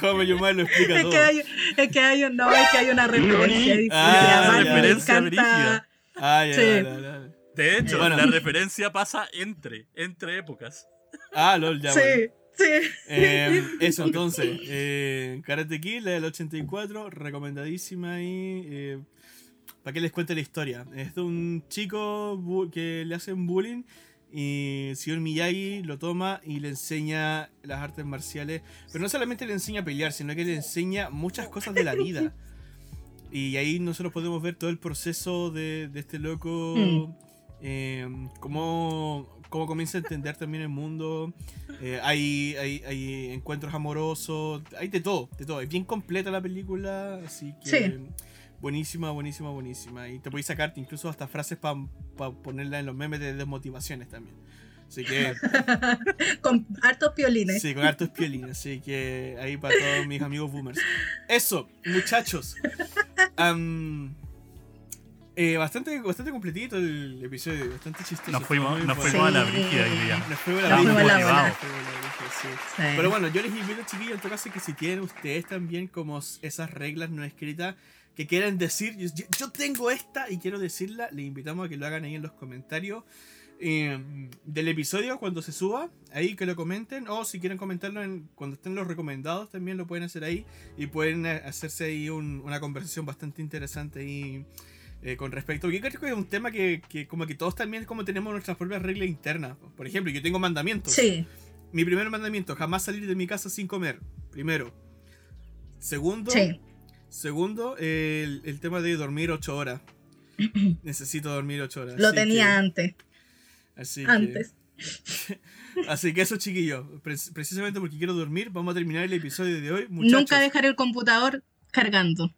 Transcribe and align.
Joven 0.00 0.26
Yomar 0.28 0.54
lo 0.54 0.62
explica 0.62 0.96
Es 0.96 1.02
todo. 1.02 1.10
que, 1.10 1.18
hay, 1.18 1.42
es 1.76 1.88
que 1.88 2.00
hay, 2.00 2.30
no, 2.32 2.52
es 2.52 2.68
que 2.70 2.78
hay 2.78 2.90
una 2.90 3.06
referencia. 3.06 3.80
y- 3.80 3.84
y 3.86 3.88
Ah, 3.90 4.44
a 4.44 4.48
Barbie 4.48 4.64
ya. 4.64 4.74
le 4.74 4.80
Referencia 4.82 5.14
encanta- 5.16 5.26
brígida. 5.26 5.88
Ah, 6.16 6.46
ya, 6.46 6.54
Sí. 6.54 6.62
De 7.56 7.78
hecho, 7.78 7.98
Bueno. 7.98 8.16
la 8.18 8.26
referencia 8.26 8.92
pasa 8.92 9.26
entre, 9.32 9.86
entre 9.94 10.36
épocas. 10.38 10.86
Ah, 11.32 11.56
lol, 11.56 11.80
ya, 11.80 11.92
sí, 11.92 12.00
bueno. 12.00 12.32
sí. 12.54 12.64
Eh, 13.08 13.64
eso 13.80 14.04
entonces, 14.04 14.58
eh, 14.64 15.40
Karate 15.46 15.80
Kid, 15.80 16.02
la 16.02 16.10
del 16.12 16.24
84, 16.26 17.08
recomendadísima 17.08 18.14
ahí. 18.16 18.66
Eh, 18.70 18.98
¿Para 19.86 19.94
qué 19.94 20.00
les 20.00 20.10
cuente 20.10 20.34
la 20.34 20.40
historia? 20.40 20.84
Es 20.96 21.14
de 21.14 21.20
un 21.20 21.62
chico 21.68 22.68
que 22.72 23.04
le 23.06 23.14
hacen 23.14 23.46
bullying 23.46 23.84
y 24.32 24.88
el 24.90 24.96
señor 24.96 25.20
Miyagi 25.20 25.84
lo 25.84 25.96
toma 25.96 26.40
y 26.44 26.58
le 26.58 26.70
enseña 26.70 27.50
las 27.62 27.78
artes 27.82 28.04
marciales. 28.04 28.62
Pero 28.90 29.02
no 29.02 29.08
solamente 29.08 29.46
le 29.46 29.52
enseña 29.52 29.82
a 29.82 29.84
pelear, 29.84 30.12
sino 30.12 30.34
que 30.34 30.44
le 30.44 30.56
enseña 30.56 31.08
muchas 31.10 31.46
cosas 31.46 31.72
de 31.72 31.84
la 31.84 31.94
vida. 32.04 32.34
Y 33.30 33.56
ahí 33.58 33.78
nosotros 33.78 34.12
podemos 34.12 34.42
ver 34.42 34.56
todo 34.56 34.70
el 34.70 34.78
proceso 34.80 35.52
de, 35.52 35.86
de 35.86 36.00
este 36.00 36.18
loco, 36.18 36.74
Mm. 36.76 37.12
eh, 37.62 38.08
cómo, 38.40 39.38
cómo 39.50 39.66
comienza 39.68 39.98
a 39.98 40.00
entender 40.00 40.36
también 40.36 40.62
el 40.64 40.68
mundo. 40.68 41.32
Eh, 41.80 42.00
hay, 42.02 42.56
hay, 42.58 42.82
hay 42.88 43.26
encuentros 43.30 43.72
amorosos, 43.72 44.62
hay 44.80 44.88
de 44.88 45.00
todo, 45.00 45.28
de 45.38 45.46
todo. 45.46 45.60
Es 45.60 45.68
bien 45.68 45.84
completa 45.84 46.32
la 46.32 46.40
película, 46.42 47.20
así 47.24 47.54
que 47.62 47.70
Sí. 47.70 47.94
Buenísima, 48.60 49.10
buenísima, 49.10 49.50
buenísima. 49.50 50.08
Y 50.08 50.18
te 50.18 50.30
podéis 50.30 50.46
sacarte 50.46 50.80
incluso 50.80 51.08
hasta 51.08 51.26
frases 51.28 51.58
para 51.58 51.76
ponerla 52.42 52.78
en 52.80 52.86
los 52.86 52.94
memes 52.94 53.20
de 53.20 53.34
desmotivaciones 53.34 54.08
también. 54.08 54.34
Así 54.88 55.04
que, 55.04 55.34
Con 56.40 56.64
hartos 56.82 57.12
piolines. 57.14 57.60
sí, 57.60 57.74
con 57.74 57.84
hartos 57.84 58.08
piolines. 58.10 58.52
Así 58.52 58.80
que 58.80 59.36
ahí 59.40 59.56
para 59.56 59.74
todos 59.76 60.06
mis 60.06 60.22
amigos 60.22 60.52
boomers. 60.52 60.78
Eso, 61.28 61.68
muchachos. 61.84 62.54
Eh, 65.38 65.58
bastante, 65.58 66.00
bastante 66.00 66.30
completito 66.32 66.78
el 66.78 67.20
episodio, 67.22 67.70
bastante 67.70 68.02
chistoso. 68.04 68.30
Nos 68.32 68.44
fuimos, 68.44 68.82
nos 68.84 68.96
fuimos 68.96 69.28
a 69.28 69.30
la 69.30 69.44
Sí. 69.44 69.50
brígida 69.52 69.84
hoy 69.84 69.98
día. 69.98 70.24
Nos 70.30 70.38
fuimos 70.38 70.64
a 70.64 70.68
la 70.68 70.76
brígida. 70.76 70.92
bola. 71.02 71.48
Nos 71.48 71.56
fuimos 71.58 71.78
a 71.78 71.82
la 71.82 71.98
brígida, 71.98 72.30
sí. 72.40 72.48
Sí. 72.76 72.82
Pero 72.96 73.10
bueno, 73.10 73.28
yo 73.28 73.42
les 73.42 73.50
invito, 73.54 73.82
chiquillos, 73.84 74.14
en 74.14 74.18
todo 74.20 74.30
caso, 74.30 74.50
que 74.50 74.60
si 74.60 74.72
tienen 74.72 75.00
ustedes 75.00 75.46
también 75.46 75.88
como 75.88 76.18
esas 76.40 76.70
reglas 76.70 77.10
no 77.10 77.22
escritas 77.22 77.74
que 78.16 78.26
quieran 78.26 78.58
decir, 78.58 78.96
yo, 79.38 79.50
tengo 79.52 79.90
esta 79.90 80.28
y 80.30 80.38
quiero 80.38 80.58
decirla, 80.58 81.08
les 81.12 81.26
invitamos 81.26 81.66
a 81.66 81.68
que 81.68 81.76
lo 81.76 81.86
hagan 81.86 82.04
ahí 82.04 82.14
en 82.16 82.22
los 82.22 82.32
comentarios 82.32 83.04
eh, 83.60 83.98
del 84.44 84.68
episodio 84.68 85.18
cuando 85.18 85.40
se 85.42 85.52
suba, 85.52 85.90
ahí 86.12 86.34
que 86.34 86.46
lo 86.46 86.56
comenten, 86.56 87.08
o 87.08 87.24
si 87.24 87.38
quieren 87.40 87.56
comentarlo 87.58 88.02
en, 88.02 88.28
cuando 88.34 88.54
estén 88.56 88.74
los 88.74 88.86
recomendados, 88.86 89.50
también 89.50 89.76
lo 89.76 89.86
pueden 89.86 90.04
hacer 90.04 90.24
ahí 90.24 90.44
y 90.76 90.86
pueden 90.88 91.24
eh, 91.26 91.42
hacerse 91.44 91.84
ahí 91.84 92.08
un- 92.10 92.40
una 92.44 92.58
conversación 92.58 93.06
bastante 93.06 93.40
interesante 93.42 94.00
ahí. 94.00 94.44
eh, 95.02 95.16
con 95.18 95.30
respecto, 95.30 95.70
yo 95.70 95.78
creo 95.80 96.00
que 96.00 96.06
es 96.08 96.14
un 96.14 96.24
tema 96.24 96.50
que, 96.50 96.82
que 96.88 97.06
como 97.06 97.26
que 97.26 97.34
todos 97.34 97.54
también 97.54 97.84
como 97.84 98.04
tenemos 98.04 98.32
nuestras 98.32 98.56
propias 98.56 98.80
reglas 98.82 99.06
internas. 99.08 99.56
Por 99.76 99.86
ejemplo, 99.86 100.10
yo 100.10 100.22
tengo 100.22 100.38
mandamientos. 100.38 100.94
Sí. 100.94 101.26
Mi 101.70 101.84
primer 101.84 102.08
mandamiento, 102.08 102.56
jamás 102.56 102.84
salir 102.84 103.06
de 103.06 103.14
mi 103.14 103.26
casa 103.26 103.50
sin 103.50 103.66
comer. 103.68 104.00
Primero. 104.30 104.72
Segundo, 105.78 106.30
Sí. 106.30 106.58
Segundo 107.08 107.76
el, 107.78 108.42
el 108.44 108.60
tema 108.60 108.80
de 108.80 108.96
dormir 108.96 109.30
8 109.30 109.56
horas. 109.56 109.80
Necesito 110.82 111.30
dormir 111.30 111.60
8 111.62 111.80
horas. 111.80 111.98
Lo 111.98 112.08
así 112.08 112.16
tenía 112.16 112.44
que- 112.46 112.50
antes. 112.52 112.94
así 113.76 114.04
que-. 114.04 114.46
Así 115.88 116.14
que 116.14 116.22
eso, 116.22 116.36
chiquillos, 116.38 116.86
pre- 117.02 117.16
precisamente 117.34 117.80
porque 117.80 117.98
quiero 117.98 118.14
dormir, 118.14 118.48
vamos 118.50 118.72
a 118.72 118.74
terminar 118.74 119.04
el 119.04 119.12
episodio 119.12 119.60
de 119.60 119.70
hoy. 119.72 119.86
Muchachos, 119.88 120.18
Nunca 120.20 120.40
dejar 120.40 120.64
el 120.64 120.74
computador 120.74 121.44
cargando. 121.70 122.34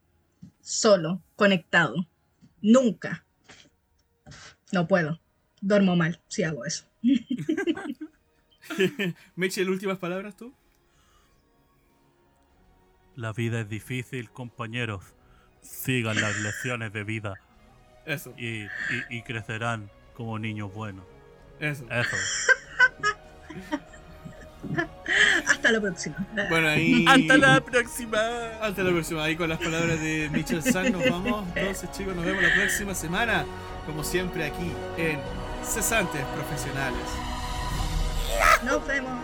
Solo, 0.61 1.23
conectado. 1.37 2.09
Nunca. 2.63 3.25
No 4.73 4.89
puedo. 4.89 5.21
Duermo 5.61 5.95
mal 5.97 6.21
si 6.29 6.43
hago 6.43 6.65
eso. 6.65 6.85
Meche, 9.37 9.65
últimas 9.65 9.99
palabras 9.99 10.37
tú. 10.37 10.53
La 13.19 13.33
vida 13.33 13.61
es 13.61 13.69
difícil, 13.69 14.31
compañeros. 14.31 15.03
Sigan 15.61 16.21
las 16.21 16.37
lecciones 16.41 16.93
de 16.93 17.03
vida 17.03 17.35
Eso, 18.07 18.33
y, 18.39 18.63
y- 18.63 18.69
y 19.11 19.23
crecerán 19.23 19.91
como 20.15 20.39
niños 20.39 20.73
buenos. 20.73 21.05
eso. 21.59 21.85
Eso. 21.91 22.17
Hasta 25.49 25.73
la 25.73 25.81
próxima. 25.81 26.17
Bueno, 26.49 26.69
ahí. 26.69 27.05
Hasta 27.09 27.37
la 27.39 27.61
próxima. 27.61 28.19
Hasta 28.61 28.83
la 28.83 28.91
próxima. 28.91 29.25
Ahí 29.25 29.35
con 29.37 29.49
las 29.49 29.59
palabras 29.59 30.01
de 30.01 30.29
Mitchell 30.33 30.63
San 30.63 30.93
nos 30.93 31.09
vamos. 31.11 31.45
Entonces, 31.57 31.91
chicos, 31.93 32.15
nos 32.15 32.25
vemos 32.25 32.43
la 32.43 32.55
próxima 32.55 32.95
semana. 32.95 33.45
Como 33.87 34.05
siempre, 34.05 34.45
aquí 34.45 34.73
en 34.97 35.19
Cesantes 35.65 36.23
Profesionales. 36.37 37.03
Nos 38.65 38.87
vemos. 38.87 39.19